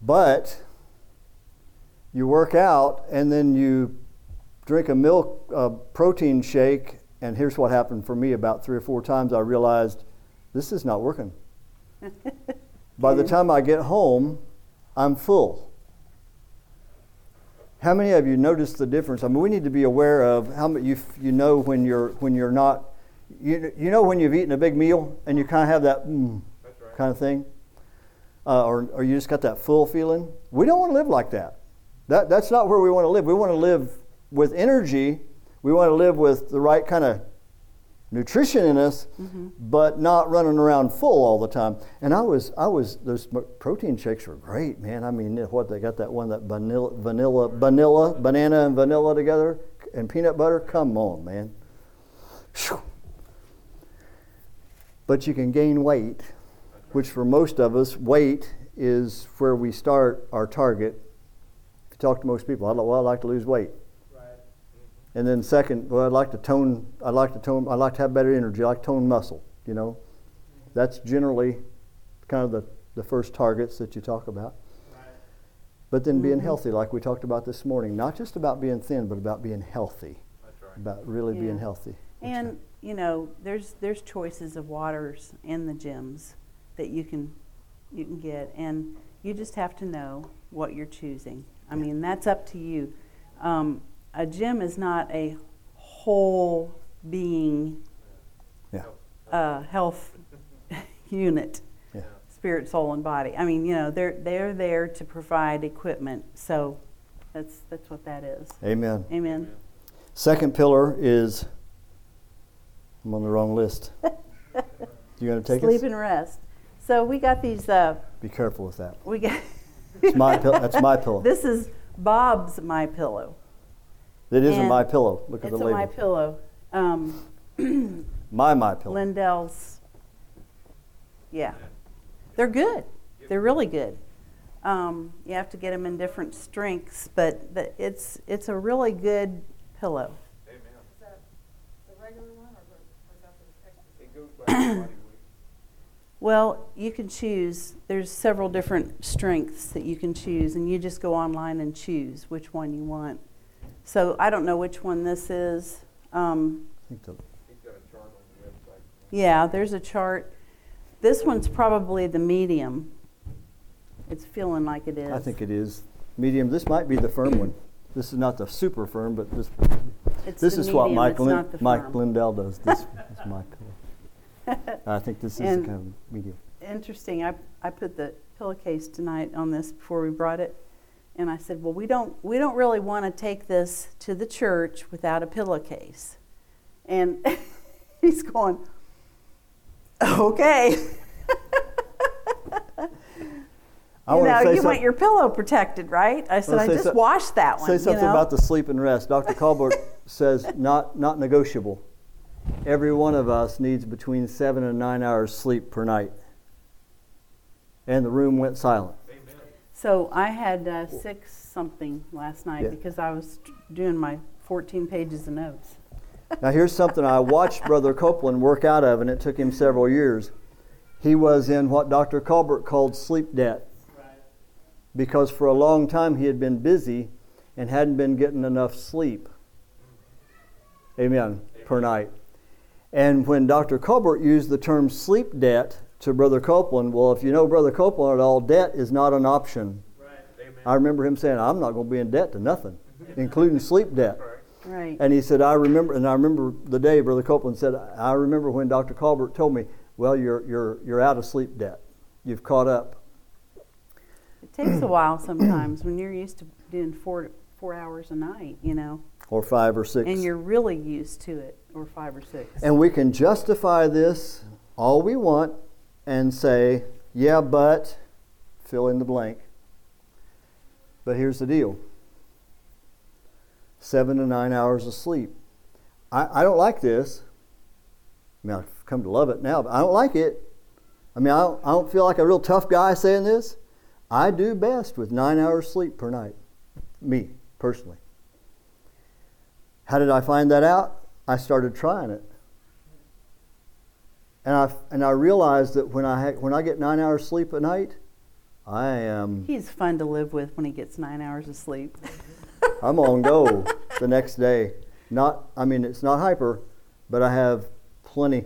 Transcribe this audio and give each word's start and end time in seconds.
Right. 0.04 0.06
But 0.06 0.62
you 2.12 2.26
work 2.26 2.54
out 2.54 3.04
and 3.10 3.32
then 3.32 3.56
you 3.56 3.96
drink 4.66 4.88
a 4.88 4.94
milk 4.94 5.50
uh, 5.54 5.68
protein 5.68 6.42
shake, 6.42 6.98
and 7.20 7.36
here's 7.36 7.58
what 7.58 7.70
happened 7.70 8.06
for 8.06 8.14
me 8.14 8.32
about 8.32 8.64
three 8.64 8.76
or 8.76 8.80
four 8.80 9.02
times. 9.02 9.32
I 9.32 9.40
realized 9.40 10.04
this 10.52 10.72
is 10.72 10.84
not 10.84 11.00
working. 11.00 11.32
By 12.98 13.14
the 13.14 13.24
time 13.24 13.50
I 13.50 13.60
get 13.60 13.80
home, 13.80 14.38
I'm 14.96 15.16
full. 15.16 15.70
How 17.80 17.92
many 17.92 18.12
of 18.12 18.26
you 18.26 18.36
noticed 18.36 18.78
the 18.78 18.86
difference? 18.86 19.22
I 19.24 19.28
mean, 19.28 19.40
we 19.40 19.50
need 19.50 19.64
to 19.64 19.70
be 19.70 19.82
aware 19.82 20.22
of 20.22 20.54
how 20.54 20.68
much 20.68 20.84
you 20.84 20.96
you 21.20 21.32
know 21.32 21.58
when 21.58 21.84
you're 21.84 22.10
when 22.20 22.34
you're 22.34 22.52
not. 22.52 22.84
You, 23.42 23.72
you 23.76 23.90
know 23.90 24.02
when 24.02 24.20
you've 24.20 24.34
eaten 24.34 24.52
a 24.52 24.56
big 24.56 24.76
meal 24.76 25.18
and 25.26 25.36
you 25.36 25.44
kind 25.44 25.62
of 25.62 25.68
have 25.68 25.82
that 25.82 26.06
mm, 26.06 26.40
right. 26.62 26.96
kind 26.96 27.10
of 27.10 27.18
thing, 27.18 27.44
uh, 28.46 28.64
or 28.64 28.88
or 28.92 29.04
you 29.04 29.14
just 29.14 29.28
got 29.28 29.40
that 29.42 29.58
full 29.58 29.86
feeling. 29.86 30.32
We 30.50 30.66
don't 30.66 30.78
want 30.78 30.90
to 30.90 30.94
live 30.94 31.08
like 31.08 31.30
that. 31.30 31.60
That 32.08 32.28
that's 32.28 32.50
not 32.50 32.68
where 32.68 32.80
we 32.80 32.90
want 32.90 33.04
to 33.04 33.08
live. 33.08 33.24
We 33.24 33.34
want 33.34 33.52
to 33.52 33.56
live 33.56 33.90
with 34.30 34.52
energy. 34.52 35.20
We 35.62 35.72
want 35.72 35.90
to 35.90 35.94
live 35.94 36.16
with 36.16 36.50
the 36.50 36.60
right 36.60 36.86
kind 36.86 37.04
of 37.04 37.22
nutrition 38.14 38.64
in 38.64 38.76
us, 38.76 39.08
but 39.58 39.98
not 40.00 40.30
running 40.30 40.58
around 40.58 40.92
full 40.92 41.24
all 41.24 41.38
the 41.38 41.48
time. 41.48 41.76
And 42.00 42.14
I 42.14 42.20
was, 42.20 42.52
I 42.56 42.66
was, 42.68 42.96
those 42.98 43.26
protein 43.58 43.96
shakes 43.96 44.26
were 44.26 44.36
great, 44.36 44.78
man. 44.78 45.04
I 45.04 45.10
mean, 45.10 45.36
what 45.36 45.68
they 45.68 45.80
got 45.80 45.96
that 45.96 46.12
one 46.12 46.28
that 46.28 46.42
vanilla, 46.42 46.90
vanilla, 46.94 47.48
vanilla, 47.48 48.14
banana 48.14 48.66
and 48.66 48.76
vanilla 48.76 49.14
together, 49.14 49.58
and 49.94 50.08
peanut 50.08 50.36
butter. 50.36 50.60
Come 50.60 50.96
on, 50.96 51.24
man. 51.24 51.52
But 55.06 55.26
you 55.26 55.34
can 55.34 55.52
gain 55.52 55.82
weight, 55.82 56.22
which 56.94 57.10
for 57.10 57.24
most 57.24 57.58
of 57.58 57.74
us, 57.74 57.96
weight 57.96 58.54
is 58.76 59.26
where 59.38 59.56
we 59.56 59.72
start 59.72 60.28
our 60.32 60.46
target. 60.46 60.94
If 61.90 61.94
you 61.94 61.98
talk 61.98 62.20
to 62.20 62.26
most 62.26 62.46
people, 62.46 62.68
I'd 62.68 62.76
like, 62.76 62.86
well, 62.86 63.00
I'd 63.00 63.10
like 63.10 63.20
to 63.22 63.26
lose 63.26 63.44
weight. 63.44 63.70
Right. 64.14 64.22
And 65.16 65.26
then 65.26 65.42
second, 65.42 65.90
well, 65.90 66.06
I'd 66.06 66.12
like 66.12 66.30
to 66.30 66.38
tone. 66.38 66.86
I'd 67.04 67.10
like 67.10 67.32
to 67.32 67.40
tone. 67.40 67.66
I'd 67.68 67.74
like 67.74 67.94
to 67.94 68.02
have 68.02 68.14
better 68.14 68.32
energy. 68.32 68.62
I 68.62 68.66
like 68.66 68.82
to 68.82 68.86
tone 68.86 69.08
muscle. 69.08 69.42
You 69.66 69.74
know, 69.74 69.98
that's 70.72 71.00
generally 71.00 71.58
kind 72.28 72.44
of 72.44 72.52
the, 72.52 72.64
the 72.94 73.02
first 73.02 73.34
targets 73.34 73.76
that 73.78 73.96
you 73.96 74.00
talk 74.00 74.28
about. 74.28 74.54
Right. 74.92 75.02
But 75.90 76.04
then 76.04 76.22
being 76.22 76.36
mm-hmm. 76.36 76.44
healthy, 76.44 76.70
like 76.70 76.92
we 76.92 77.00
talked 77.00 77.24
about 77.24 77.44
this 77.44 77.64
morning, 77.64 77.96
not 77.96 78.16
just 78.16 78.36
about 78.36 78.60
being 78.60 78.80
thin, 78.80 79.08
but 79.08 79.18
about 79.18 79.42
being 79.42 79.62
healthy. 79.62 80.20
That's 80.44 80.62
right. 80.62 80.76
about 80.76 81.04
really 81.08 81.34
being 81.34 81.58
healthy. 81.58 81.96
And 82.22 82.58
you 82.82 82.94
know, 82.94 83.30
there's 83.42 83.74
there's 83.80 84.00
choices 84.00 84.56
of 84.56 84.68
waters 84.68 85.34
in 85.42 85.66
the 85.66 85.72
gyms 85.72 86.34
that 86.76 86.88
you 86.90 87.04
can 87.04 87.32
you 87.92 88.04
can 88.04 88.18
get, 88.18 88.52
and 88.56 88.96
you 89.22 89.34
just 89.34 89.54
have 89.54 89.76
to 89.76 89.84
know 89.84 90.30
what 90.50 90.74
you're 90.74 90.86
choosing. 90.86 91.44
I 91.70 91.76
mean, 91.76 92.00
that's 92.00 92.26
up 92.26 92.44
to 92.50 92.58
you. 92.58 92.92
Um, 93.40 93.82
a 94.12 94.26
gym 94.26 94.60
is 94.60 94.76
not 94.76 95.10
a 95.12 95.36
whole 95.74 96.74
being 97.08 97.82
Yeah. 98.72 98.84
uh, 99.30 99.62
health 99.62 100.16
unit, 101.10 101.60
Yeah. 101.94 102.02
spirit, 102.28 102.68
soul, 102.68 102.92
and 102.92 103.04
body. 103.04 103.36
I 103.36 103.44
mean, 103.44 103.64
you 103.64 103.74
know, 103.74 103.90
they're 103.90 104.16
they're 104.18 104.52
there 104.52 104.88
to 104.88 105.04
provide 105.04 105.62
equipment. 105.64 106.24
So 106.34 106.78
that's 107.32 107.58
that's 107.70 107.88
what 107.90 108.04
that 108.04 108.24
is. 108.24 108.48
Amen. 108.62 109.04
Amen. 109.12 109.50
Second 110.14 110.54
pillar 110.54 110.96
is 110.98 111.46
I'm 113.04 113.14
on 113.14 113.22
the 113.22 113.28
wrong 113.28 113.54
list. 113.54 113.92
You 115.20 115.28
gonna 115.28 115.42
take 115.42 115.62
it? 115.62 115.66
Sleep 115.66 115.76
us? 115.76 115.82
and 115.84 115.96
rest. 115.96 116.40
So 116.86 117.02
we 117.02 117.18
got 117.18 117.40
these. 117.40 117.68
Uh, 117.68 117.96
Be 118.20 118.28
careful 118.28 118.66
with 118.66 118.76
that. 118.76 118.96
we 119.06 119.18
got. 119.18 119.40
It's 120.02 120.14
my 120.16 120.36
pill- 120.36 120.52
that's 120.52 120.80
my 120.82 120.96
pillow. 121.04 121.22
This 121.22 121.44
is 121.44 121.70
Bob's 121.96 122.60
my 122.60 122.84
pillow. 122.86 123.36
It 124.30 124.42
isn't 124.44 124.60
and 124.60 124.68
my 124.68 124.84
pillow. 124.84 125.22
Look 125.28 125.44
at 125.44 125.50
It's 125.52 125.58
the 125.60 125.66
a 125.66 125.70
my 125.70 125.86
pillow. 125.86 126.38
Um, 126.72 127.26
my 128.30 128.52
my 128.54 128.74
pillow. 128.74 128.94
Lindell's. 128.96 129.80
Yeah, 131.30 131.54
they're 132.36 132.48
good. 132.48 132.84
They're 133.28 133.40
really 133.40 133.66
good. 133.66 133.96
Um, 134.62 135.12
you 135.24 135.34
have 135.34 135.48
to 135.50 135.56
get 135.56 135.70
them 135.70 135.86
in 135.86 135.96
different 135.96 136.34
strengths, 136.34 137.08
but 137.14 137.54
the, 137.54 137.72
it's 137.82 138.20
it's 138.26 138.48
a 138.48 138.56
really 138.56 138.92
good 138.92 139.42
pillow. 139.80 140.14
Amen. 140.48 140.60
Is 140.92 141.00
that 141.00 141.20
the 141.88 142.02
regular 142.02 142.28
one 142.34 142.48
or 142.48 142.62
the, 142.68 142.76
or 143.08 143.14
is 143.16 143.22
that 143.22 143.34
the 143.38 143.46
extra? 143.66 143.82
It 144.00 144.14
goes 144.14 144.28
by 144.36 144.44
the 144.44 144.52
body 144.52 144.80
weight. 144.80 144.90
Well, 146.24 146.70
you 146.74 146.90
can 146.90 147.06
choose. 147.06 147.74
There's 147.86 148.10
several 148.10 148.48
different 148.48 149.04
strengths 149.04 149.66
that 149.66 149.82
you 149.84 149.94
can 149.94 150.14
choose, 150.14 150.54
and 150.56 150.66
you 150.66 150.78
just 150.78 151.02
go 151.02 151.14
online 151.14 151.60
and 151.60 151.76
choose 151.76 152.24
which 152.30 152.54
one 152.54 152.72
you 152.72 152.82
want. 152.82 153.20
So 153.84 154.16
I 154.18 154.30
don't 154.30 154.46
know 154.46 154.56
which 154.56 154.82
one 154.82 155.04
this 155.04 155.28
is. 155.28 155.84
Um, 156.14 156.62
the- 156.88 156.96
He's 156.96 156.98
got 157.62 157.74
a 157.74 157.92
chart 157.92 158.04
on 158.04 158.22
the 158.40 158.48
website. 158.48 158.80
Yeah, 159.10 159.46
there's 159.46 159.74
a 159.74 159.78
chart. 159.78 160.32
This 161.02 161.24
one's 161.24 161.46
probably 161.46 162.06
the 162.06 162.18
medium. 162.18 162.90
It's 164.08 164.24
feeling 164.24 164.64
like 164.64 164.88
it 164.88 164.96
is. 164.96 165.12
I 165.12 165.18
think 165.18 165.42
it 165.42 165.50
is 165.50 165.82
medium. 166.16 166.48
This 166.48 166.66
might 166.66 166.88
be 166.88 166.96
the 166.96 167.10
firm 167.10 167.38
one. 167.38 167.52
This 167.94 168.14
is 168.14 168.18
not 168.18 168.38
the 168.38 168.46
super 168.46 168.86
firm, 168.86 169.14
but 169.14 169.30
this 169.30 169.50
It's 170.26 170.40
this 170.40 170.56
is 170.56 170.70
what 170.70 170.90
Mike 170.90 171.18
Lin- 171.20 171.44
Mike. 171.60 171.94
Lindell 171.94 172.32
does. 172.32 172.56
This 172.60 172.78
is 172.80 172.86
pillow. 173.22 173.44
I 174.86 174.98
think 174.98 175.20
this 175.20 175.34
is 175.34 175.38
the 175.38 175.66
kind 175.66 175.70
of 175.70 176.12
medium. 176.12 176.36
Interesting. 176.60 177.24
I, 177.24 177.34
I 177.62 177.70
put 177.70 177.96
the 177.96 178.14
pillowcase 178.38 178.88
tonight 178.88 179.32
on 179.34 179.50
this 179.50 179.72
before 179.72 180.02
we 180.02 180.10
brought 180.10 180.40
it, 180.40 180.56
and 181.16 181.30
I 181.30 181.36
said, 181.36 181.62
"Well, 181.62 181.72
we 181.72 181.86
don't 181.86 182.14
we 182.22 182.38
don't 182.38 182.54
really 182.56 182.80
want 182.80 183.04
to 183.04 183.10
take 183.10 183.46
this 183.46 183.88
to 184.00 184.14
the 184.14 184.26
church 184.26 184.90
without 184.90 185.22
a 185.22 185.26
pillowcase." 185.26 186.18
And 186.86 187.24
he's 188.00 188.22
going, 188.22 188.58
"Okay." 190.02 190.76
I 194.06 194.18
you 194.18 194.24
know, 194.24 194.40
you 194.40 194.56
some- 194.56 194.66
want 194.66 194.80
your 194.82 194.92
pillow 194.92 195.30
protected, 195.30 195.90
right? 195.90 196.26
I 196.28 196.40
said, 196.40 196.56
Wanna 196.56 196.72
I 196.72 196.74
just 196.74 196.84
some- 196.84 196.96
washed 196.96 197.34
that 197.36 197.58
one. 197.58 197.66
Say 197.68 197.74
you 197.74 197.78
something 197.78 198.04
know? 198.04 198.10
about 198.10 198.28
the 198.30 198.36
sleep 198.36 198.68
and 198.68 198.78
rest. 198.80 199.08
Dr. 199.08 199.32
Colbert 199.32 199.72
says 200.06 200.46
not 200.56 200.98
not 200.98 201.18
negotiable. 201.18 201.80
Every 202.66 202.92
one 202.92 203.14
of 203.14 203.28
us 203.28 203.60
needs 203.60 203.84
between 203.84 204.26
seven 204.26 204.64
and 204.64 204.78
nine 204.78 205.02
hours 205.02 205.36
sleep 205.36 205.70
per 205.70 205.84
night. 205.84 206.12
And 207.86 208.04
the 208.04 208.10
room 208.10 208.38
went 208.38 208.56
silent. 208.56 208.96
Amen. 209.10 209.34
So 209.74 210.08
I 210.12 210.30
had 210.30 210.66
uh, 210.66 210.86
six 210.86 211.32
something 211.36 212.04
last 212.12 212.46
night 212.46 212.64
Yeah. 212.64 212.70
because 212.70 212.98
I 212.98 213.10
was 213.10 213.38
doing 213.72 213.96
my 213.96 214.18
14 214.46 214.86
pages 214.86 215.26
of 215.28 215.34
notes. 215.34 215.76
Now 216.40 216.50
here's 216.50 216.72
something 216.72 217.04
I 217.04 217.20
watched 217.20 217.64
Brother 217.64 217.92
Copeland 217.92 218.40
work 218.40 218.64
out 218.64 218.82
of, 218.82 219.00
and 219.00 219.10
it 219.10 219.20
took 219.20 219.36
him 219.38 219.52
several 219.52 219.88
years. 219.88 220.32
He 221.00 221.14
was 221.14 221.50
in 221.50 221.68
what 221.68 221.90
Dr. 221.90 222.20
Colbert 222.20 222.60
called 222.62 222.96
sleep 222.96 223.34
debt. 223.34 223.66
Because 224.96 225.30
for 225.30 225.46
a 225.46 225.52
long 225.52 225.86
time 225.86 226.16
he 226.16 226.24
had 226.26 226.40
been 226.40 226.58
busy 226.60 227.10
and 227.56 227.68
hadn't 227.68 227.96
been 227.96 228.16
getting 228.16 228.44
enough 228.44 228.74
sleep. 228.74 229.28
Amen. 230.98 231.40
Per 231.66 231.80
night. 231.80 232.10
And 232.94 233.26
when 233.26 233.48
Dr. 233.48 233.76
Colbert 233.78 234.22
used 234.22 234.48
the 234.48 234.56
term 234.56 234.88
sleep 234.88 235.38
debt 235.40 235.76
to 235.98 236.14
Brother 236.14 236.40
Copeland, 236.40 236.94
well, 236.94 237.10
if 237.10 237.24
you 237.24 237.32
know 237.32 237.46
Brother 237.46 237.72
Copeland 237.72 238.20
at 238.20 238.22
all, 238.22 238.40
debt 238.40 238.70
is 238.74 238.92
not 238.92 239.12
an 239.12 239.26
option. 239.26 239.82
Amen. 240.40 240.54
I 240.64 240.74
remember 240.74 241.04
him 241.04 241.16
saying, 241.16 241.38
I'm 241.38 241.58
not 241.58 241.72
going 241.72 241.88
to 241.88 241.90
be 241.90 241.98
in 241.98 242.12
debt 242.12 242.30
to 242.32 242.38
nothing, 242.38 242.78
including 243.16 243.58
sleep 243.58 243.92
debt. 243.94 244.18
Right. 244.20 244.30
Right. 244.66 244.96
And 245.00 245.12
he 245.12 245.20
said, 245.20 245.42
I 245.42 245.54
remember, 245.54 245.92
and 245.92 246.08
I 246.08 246.12
remember 246.12 246.54
the 246.64 246.78
day 246.78 247.00
Brother 247.00 247.22
Copeland 247.22 247.58
said, 247.58 247.74
I 247.74 248.12
remember 248.12 248.50
when 248.50 248.68
Dr. 248.68 248.94
Colbert 248.94 249.34
told 249.34 249.54
me, 249.54 249.64
well, 249.96 250.16
you're, 250.16 250.42
you're, 250.46 250.78
you're 250.86 251.00
out 251.02 251.18
of 251.18 251.24
sleep 251.26 251.58
debt. 251.58 251.80
You've 252.24 252.42
caught 252.42 252.66
up. 252.68 253.02
It 254.42 254.52
takes 254.54 254.80
a 254.80 254.86
while 254.86 255.18
sometimes 255.18 255.84
when 255.84 255.98
you're 255.98 256.12
used 256.12 256.38
to 256.38 256.46
doing 256.70 256.92
four 256.92 257.30
four 257.56 257.74
hours 257.74 258.10
a 258.10 258.14
night, 258.14 258.58
you 258.62 258.74
know, 258.74 259.02
Or 259.30 259.42
five 259.42 259.76
or 259.76 259.84
six. 259.84 260.08
and 260.08 260.22
you're 260.22 260.36
really 260.36 260.76
used 260.76 261.20
to 261.22 261.38
it, 261.38 261.56
or 261.74 261.86
five 261.86 262.16
or 262.16 262.22
six. 262.22 262.62
And 262.62 262.78
we 262.78 262.90
can 262.90 263.12
justify 263.12 263.86
this 263.86 264.44
all 264.76 265.02
we 265.02 265.16
want 265.16 265.52
and 266.06 266.32
say, 266.32 266.84
yeah, 267.14 267.40
but 267.40 267.98
fill 268.64 268.88
in 268.88 268.98
the 268.98 269.04
blank. 269.04 269.38
But 271.04 271.16
here's 271.16 271.38
the 271.38 271.46
deal 271.46 271.78
seven 273.78 274.16
to 274.16 274.26
nine 274.26 274.52
hours 274.52 274.86
of 274.86 274.94
sleep. 274.94 275.30
I, 276.10 276.40
I 276.40 276.42
don't 276.42 276.56
like 276.56 276.80
this. 276.80 277.22
I 278.42 278.48
mean, 278.48 278.56
I've 278.56 278.86
come 278.86 279.02
to 279.02 279.10
love 279.10 279.28
it 279.28 279.42
now, 279.42 279.62
but 279.62 279.72
I 279.72 279.80
don't 279.80 279.92
like 279.92 280.16
it. 280.16 280.42
I 281.14 281.20
mean, 281.20 281.32
I 281.32 281.40
don't, 281.40 281.60
I 281.64 281.72
don't 281.72 281.92
feel 281.92 282.04
like 282.04 282.18
a 282.18 282.26
real 282.26 282.40
tough 282.40 282.68
guy 282.68 282.94
saying 282.94 283.24
this. 283.24 283.56
I 284.10 284.30
do 284.30 284.54
best 284.54 284.96
with 284.96 285.12
nine 285.12 285.38
hours 285.38 285.70
sleep 285.70 285.98
per 285.98 286.10
night. 286.10 286.34
Me, 287.00 287.30
personally. 287.58 287.98
How 289.84 289.98
did 289.98 290.10
I 290.10 290.20
find 290.20 290.50
that 290.50 290.64
out? 290.64 291.03
I 291.26 291.36
started 291.36 291.74
trying 291.74 292.10
it. 292.10 292.22
And 294.44 294.54
I, 294.54 294.70
and 294.90 295.04
I 295.04 295.10
realized 295.10 295.74
that 295.74 295.88
when 295.88 296.04
I, 296.04 296.20
ha- 296.20 296.38
when 296.38 296.52
I 296.52 296.60
get 296.60 296.78
nine 296.78 297.00
hours 297.00 297.26
sleep 297.26 297.54
at 297.54 297.62
night, 297.62 297.96
I 298.66 298.88
am 298.96 299.44
He's 299.46 299.70
fun 299.70 299.98
to 299.98 300.04
live 300.04 300.32
with 300.32 300.56
when 300.56 300.64
he 300.64 300.72
gets 300.72 300.98
nine 300.98 301.20
hours 301.20 301.48
of 301.48 301.56
sleep. 301.56 301.96
I'm 302.82 302.98
on 302.98 303.22
go 303.22 303.64
the 304.00 304.08
next 304.08 304.36
day. 304.36 304.72
Not, 305.10 305.46
I 305.56 305.64
mean, 305.64 305.84
it's 305.84 306.02
not 306.02 306.18
hyper, 306.18 306.60
but 307.08 307.22
I 307.22 307.32
have 307.32 307.66
plenty. 308.04 308.44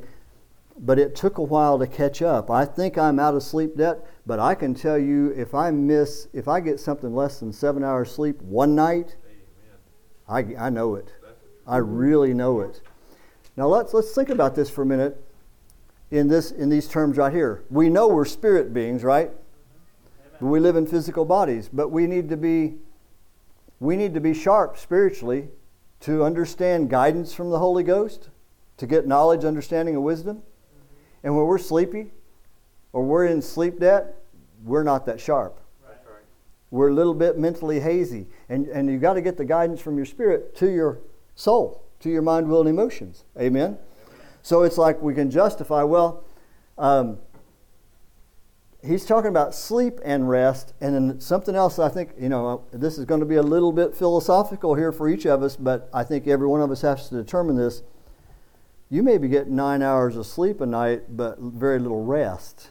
But 0.78 0.98
it 1.00 1.16
took 1.16 1.38
a 1.38 1.42
while 1.42 1.78
to 1.80 1.86
catch 1.86 2.22
up. 2.22 2.50
I 2.50 2.64
think 2.64 2.96
I'm 2.96 3.18
out 3.18 3.34
of 3.34 3.42
sleep 3.42 3.76
debt, 3.76 4.06
but 4.26 4.38
I 4.38 4.54
can 4.54 4.74
tell 4.74 4.98
you 4.98 5.32
if 5.36 5.54
I 5.54 5.72
miss, 5.72 6.28
if 6.32 6.46
I 6.46 6.60
get 6.60 6.78
something 6.78 7.14
less 7.14 7.40
than 7.40 7.52
seven 7.52 7.82
hours 7.82 8.12
sleep 8.12 8.40
one 8.42 8.76
night, 8.76 9.16
Amen. 10.28 10.56
I, 10.58 10.66
I 10.66 10.70
know 10.70 10.94
it. 10.94 11.12
I 11.68 11.76
really 11.76 12.32
know 12.32 12.60
it. 12.60 12.80
Now 13.56 13.68
let's 13.68 13.92
let's 13.92 14.14
think 14.14 14.30
about 14.30 14.54
this 14.54 14.70
for 14.70 14.82
a 14.82 14.86
minute. 14.86 15.22
In 16.10 16.28
this 16.28 16.50
in 16.50 16.70
these 16.70 16.88
terms 16.88 17.18
right 17.18 17.32
here, 17.32 17.62
we 17.68 17.90
know 17.90 18.08
we're 18.08 18.24
spirit 18.24 18.72
beings, 18.72 19.04
right? 19.04 19.30
But 20.40 20.46
we 20.46 20.60
live 20.60 20.76
in 20.76 20.86
physical 20.86 21.26
bodies. 21.26 21.68
But 21.70 21.90
we 21.90 22.06
need 22.06 22.30
to 22.30 22.36
be 22.38 22.76
we 23.80 23.96
need 23.96 24.14
to 24.14 24.20
be 24.20 24.32
sharp 24.32 24.78
spiritually 24.78 25.48
to 26.00 26.24
understand 26.24 26.88
guidance 26.88 27.34
from 27.34 27.50
the 27.50 27.58
Holy 27.58 27.82
Ghost, 27.82 28.30
to 28.78 28.86
get 28.86 29.06
knowledge, 29.06 29.44
understanding, 29.44 29.94
and 29.94 30.04
wisdom. 30.04 30.42
And 31.22 31.36
when 31.36 31.44
we're 31.46 31.58
sleepy 31.58 32.12
or 32.92 33.02
we're 33.02 33.26
in 33.26 33.42
sleep 33.42 33.80
debt, 33.80 34.14
we're 34.64 34.84
not 34.84 35.04
that 35.06 35.20
sharp. 35.20 35.60
Right. 35.86 35.98
We're 36.70 36.88
a 36.88 36.94
little 36.94 37.14
bit 37.14 37.36
mentally 37.36 37.80
hazy. 37.80 38.26
And, 38.48 38.68
and 38.68 38.88
you've 38.88 39.02
got 39.02 39.14
to 39.14 39.20
get 39.20 39.36
the 39.36 39.44
guidance 39.44 39.80
from 39.80 39.96
your 39.96 40.06
spirit 40.06 40.54
to 40.56 40.70
your 40.70 41.00
soul, 41.38 41.84
to 42.00 42.10
your 42.10 42.20
mind, 42.20 42.48
will, 42.48 42.60
and 42.60 42.68
emotions. 42.68 43.24
Amen? 43.38 43.78
So 44.42 44.64
it's 44.64 44.76
like 44.76 45.00
we 45.00 45.14
can 45.14 45.30
justify, 45.30 45.84
well, 45.84 46.24
um, 46.76 47.18
he's 48.84 49.06
talking 49.06 49.28
about 49.28 49.54
sleep 49.54 50.00
and 50.04 50.28
rest. 50.28 50.74
And 50.80 50.94
then 50.94 51.20
something 51.20 51.54
else 51.54 51.78
I 51.78 51.88
think, 51.88 52.10
you 52.18 52.28
know, 52.28 52.64
this 52.72 52.98
is 52.98 53.04
going 53.04 53.20
to 53.20 53.26
be 53.26 53.36
a 53.36 53.42
little 53.42 53.72
bit 53.72 53.94
philosophical 53.94 54.74
here 54.74 54.90
for 54.90 55.08
each 55.08 55.26
of 55.26 55.42
us, 55.44 55.54
but 55.54 55.88
I 55.94 56.02
think 56.02 56.26
every 56.26 56.48
one 56.48 56.60
of 56.60 56.72
us 56.72 56.82
has 56.82 57.08
to 57.08 57.14
determine 57.14 57.56
this. 57.56 57.82
You 58.90 59.04
may 59.04 59.16
be 59.16 59.28
getting 59.28 59.54
nine 59.54 59.80
hours 59.80 60.16
of 60.16 60.26
sleep 60.26 60.60
a 60.60 60.66
night, 60.66 61.16
but 61.16 61.38
very 61.38 61.78
little 61.78 62.04
rest. 62.04 62.70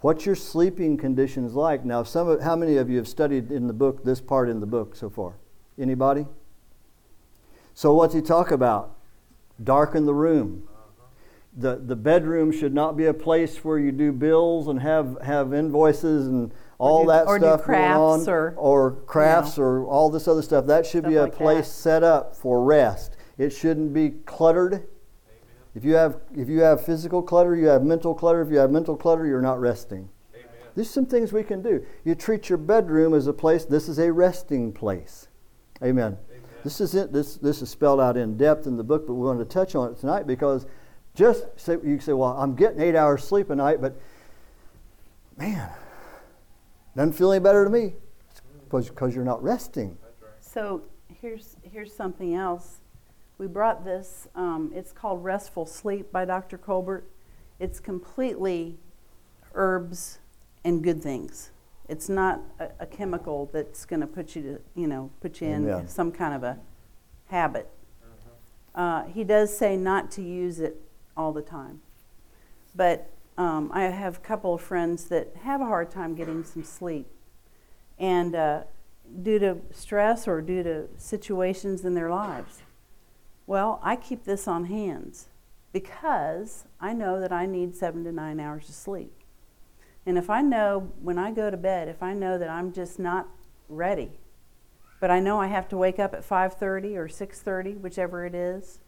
What's 0.00 0.24
your 0.24 0.36
sleeping 0.36 0.96
conditions 0.96 1.54
like? 1.54 1.84
Now, 1.84 2.02
some 2.02 2.28
of, 2.28 2.40
how 2.40 2.56
many 2.56 2.76
of 2.78 2.88
you 2.88 2.96
have 2.96 3.08
studied 3.08 3.52
in 3.52 3.66
the 3.66 3.72
book 3.72 4.04
this 4.04 4.22
part 4.22 4.48
in 4.48 4.60
the 4.60 4.66
book 4.66 4.96
so 4.96 5.10
far? 5.10 5.34
Anybody? 5.78 6.26
So 7.74 7.94
what's 7.94 8.14
he 8.14 8.20
talk 8.20 8.50
about? 8.50 8.96
Darken 9.62 10.06
the 10.06 10.14
room. 10.14 10.68
The, 11.54 11.76
the 11.76 11.96
bedroom 11.96 12.50
should 12.50 12.72
not 12.72 12.96
be 12.96 13.04
a 13.06 13.14
place 13.14 13.58
where 13.58 13.78
you 13.78 13.92
do 13.92 14.10
bills 14.10 14.68
and 14.68 14.80
have, 14.80 15.18
have 15.22 15.52
invoices 15.52 16.26
and 16.26 16.52
all 16.78 17.02
do- 17.02 17.10
that 17.10 17.26
or 17.26 17.38
stuff 17.38 17.62
crafts 17.62 17.96
going 17.96 18.28
on, 18.28 18.54
or, 18.56 18.92
crafts 19.06 19.58
or 19.58 19.84
all 19.84 20.08
this 20.08 20.26
other 20.26 20.42
stuff. 20.42 20.66
That 20.66 20.86
should 20.86 21.04
be 21.04 21.16
a 21.16 21.24
like 21.24 21.34
place 21.34 21.66
that. 21.66 21.74
set 21.74 22.02
up 22.02 22.34
for 22.34 22.64
rest. 22.64 23.16
It 23.36 23.50
shouldn't 23.50 23.92
be 23.92 24.10
cluttered. 24.24 24.88
If 25.74 25.84
you 25.84 25.94
have 25.94 26.18
if 26.36 26.48
you 26.48 26.60
have 26.60 26.84
physical 26.84 27.22
clutter, 27.22 27.56
you 27.56 27.66
have 27.66 27.82
mental 27.82 28.14
clutter. 28.14 28.42
If 28.42 28.50
you 28.50 28.58
have 28.58 28.70
mental 28.70 28.96
clutter, 28.96 29.26
you're 29.26 29.40
not 29.40 29.58
resting. 29.58 30.10
Amen. 30.34 30.46
There's 30.74 30.90
some 30.90 31.06
things 31.06 31.32
we 31.32 31.42
can 31.42 31.62
do. 31.62 31.84
You 32.04 32.14
treat 32.14 32.48
your 32.50 32.58
bedroom 32.58 33.14
as 33.14 33.26
a 33.26 33.32
place. 33.32 33.64
This 33.64 33.88
is 33.88 33.98
a 33.98 34.12
resting 34.12 34.72
place. 34.72 35.28
Amen. 35.82 36.18
This 36.64 36.80
is 36.80 36.94
it. 36.94 37.12
This 37.12 37.36
this 37.36 37.62
is 37.62 37.70
spelled 37.70 38.00
out 38.00 38.16
in 38.16 38.36
depth 38.36 38.66
in 38.66 38.76
the 38.76 38.84
book, 38.84 39.06
but 39.06 39.14
we're 39.14 39.32
going 39.32 39.38
to 39.38 39.44
touch 39.44 39.74
on 39.74 39.90
it 39.90 39.98
tonight 39.98 40.26
because 40.26 40.66
just 41.14 41.44
say 41.56 41.74
you 41.74 41.80
can 41.80 42.00
say, 42.00 42.12
well, 42.12 42.36
I'm 42.38 42.54
getting 42.54 42.80
eight 42.80 42.94
hours 42.94 43.24
sleep 43.24 43.50
a 43.50 43.56
night, 43.56 43.80
but 43.80 44.00
man, 45.36 45.68
doesn't 46.96 47.14
feel 47.14 47.32
any 47.32 47.42
better 47.42 47.64
to 47.64 47.70
me 47.70 47.94
because 48.64 48.88
because 48.88 49.14
you're 49.14 49.24
not 49.24 49.42
resting. 49.42 49.96
So 50.40 50.82
here's 51.20 51.56
here's 51.62 51.94
something 51.94 52.34
else. 52.34 52.78
We 53.38 53.46
brought 53.46 53.84
this. 53.84 54.28
Um, 54.34 54.70
it's 54.74 54.92
called 54.92 55.24
Restful 55.24 55.66
Sleep 55.66 56.12
by 56.12 56.24
Dr. 56.24 56.58
Colbert. 56.58 57.04
It's 57.58 57.80
completely 57.80 58.78
herbs 59.54 60.18
and 60.64 60.82
good 60.82 61.02
things. 61.02 61.51
It's 61.88 62.08
not 62.08 62.40
a, 62.58 62.68
a 62.80 62.86
chemical 62.86 63.50
that's 63.52 63.84
going 63.84 64.00
to 64.00 64.06
put 64.06 64.34
you 64.36 64.42
to 64.42 64.80
you 64.80 64.86
know 64.86 65.10
put 65.20 65.40
you 65.40 65.48
in 65.48 65.68
Amen. 65.68 65.88
some 65.88 66.12
kind 66.12 66.34
of 66.34 66.42
a 66.42 66.58
habit. 67.26 67.68
Uh, 68.74 69.04
he 69.04 69.22
does 69.22 69.54
say 69.54 69.76
not 69.76 70.10
to 70.10 70.22
use 70.22 70.58
it 70.58 70.76
all 71.14 71.32
the 71.32 71.42
time, 71.42 71.82
but 72.74 73.10
um, 73.36 73.70
I 73.72 73.84
have 73.84 74.16
a 74.16 74.20
couple 74.20 74.54
of 74.54 74.62
friends 74.62 75.04
that 75.06 75.36
have 75.42 75.60
a 75.60 75.66
hard 75.66 75.90
time 75.90 76.14
getting 76.14 76.42
some 76.42 76.64
sleep, 76.64 77.06
and 77.98 78.34
uh, 78.34 78.62
due 79.22 79.38
to 79.38 79.58
stress 79.72 80.26
or 80.26 80.40
due 80.40 80.62
to 80.62 80.88
situations 80.96 81.84
in 81.84 81.94
their 81.94 82.10
lives. 82.10 82.62
Well, 83.46 83.80
I 83.82 83.96
keep 83.96 84.24
this 84.24 84.48
on 84.48 84.64
hands 84.66 85.28
because 85.72 86.64
I 86.80 86.92
know 86.92 87.20
that 87.20 87.32
I 87.32 87.46
need 87.46 87.74
seven 87.74 88.04
to 88.04 88.12
nine 88.12 88.38
hours 88.38 88.68
of 88.68 88.74
sleep. 88.74 89.12
And 90.04 90.18
if 90.18 90.28
I 90.28 90.42
know 90.42 90.92
when 91.00 91.18
I 91.18 91.30
go 91.30 91.50
to 91.50 91.56
bed, 91.56 91.88
if 91.88 92.02
I 92.02 92.12
know 92.12 92.38
that 92.38 92.48
I'm 92.48 92.72
just 92.72 92.98
not 92.98 93.28
ready, 93.68 94.18
but 95.00 95.10
I 95.10 95.20
know 95.20 95.40
I 95.40 95.46
have 95.46 95.68
to 95.70 95.76
wake 95.76 95.98
up 95.98 96.14
at 96.14 96.24
5:30 96.24 96.96
or 96.96 97.08
6:30, 97.08 97.80
whichever 97.80 98.24
it 98.24 98.34
is, 98.34 98.80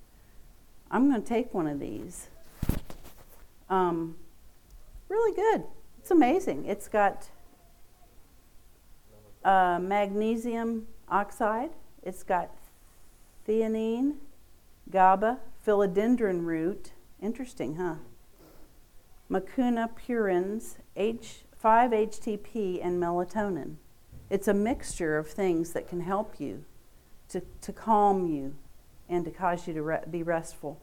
I'm 0.90 1.08
going 1.08 1.20
to 1.20 1.28
take 1.28 1.52
one 1.54 1.66
of 1.66 1.80
these. 1.80 2.28
Um, 3.68 4.16
really 5.08 5.34
good. 5.34 5.64
It's 5.98 6.10
amazing. 6.10 6.66
It's 6.66 6.88
got 6.88 7.30
uh, 9.44 9.78
magnesium 9.80 10.86
oxide. 11.08 11.70
It's 12.02 12.22
got 12.22 12.50
theanine, 13.48 14.16
GABA, 14.90 15.38
phellodendron 15.66 16.44
root. 16.44 16.92
Interesting, 17.20 17.76
huh? 17.76 17.96
Mucuna 19.34 19.90
pruriens, 19.90 20.76
H, 20.94 21.44
5-HTP, 21.62 22.78
and 22.80 23.02
melatonin. 23.02 23.74
It's 24.30 24.46
a 24.46 24.54
mixture 24.54 25.18
of 25.18 25.28
things 25.28 25.72
that 25.72 25.88
can 25.88 26.02
help 26.02 26.38
you 26.38 26.64
to, 27.30 27.42
to 27.62 27.72
calm 27.72 28.28
you 28.28 28.54
and 29.08 29.24
to 29.24 29.32
cause 29.32 29.66
you 29.66 29.74
to 29.74 29.82
re- 29.82 30.04
be 30.08 30.22
restful. 30.22 30.80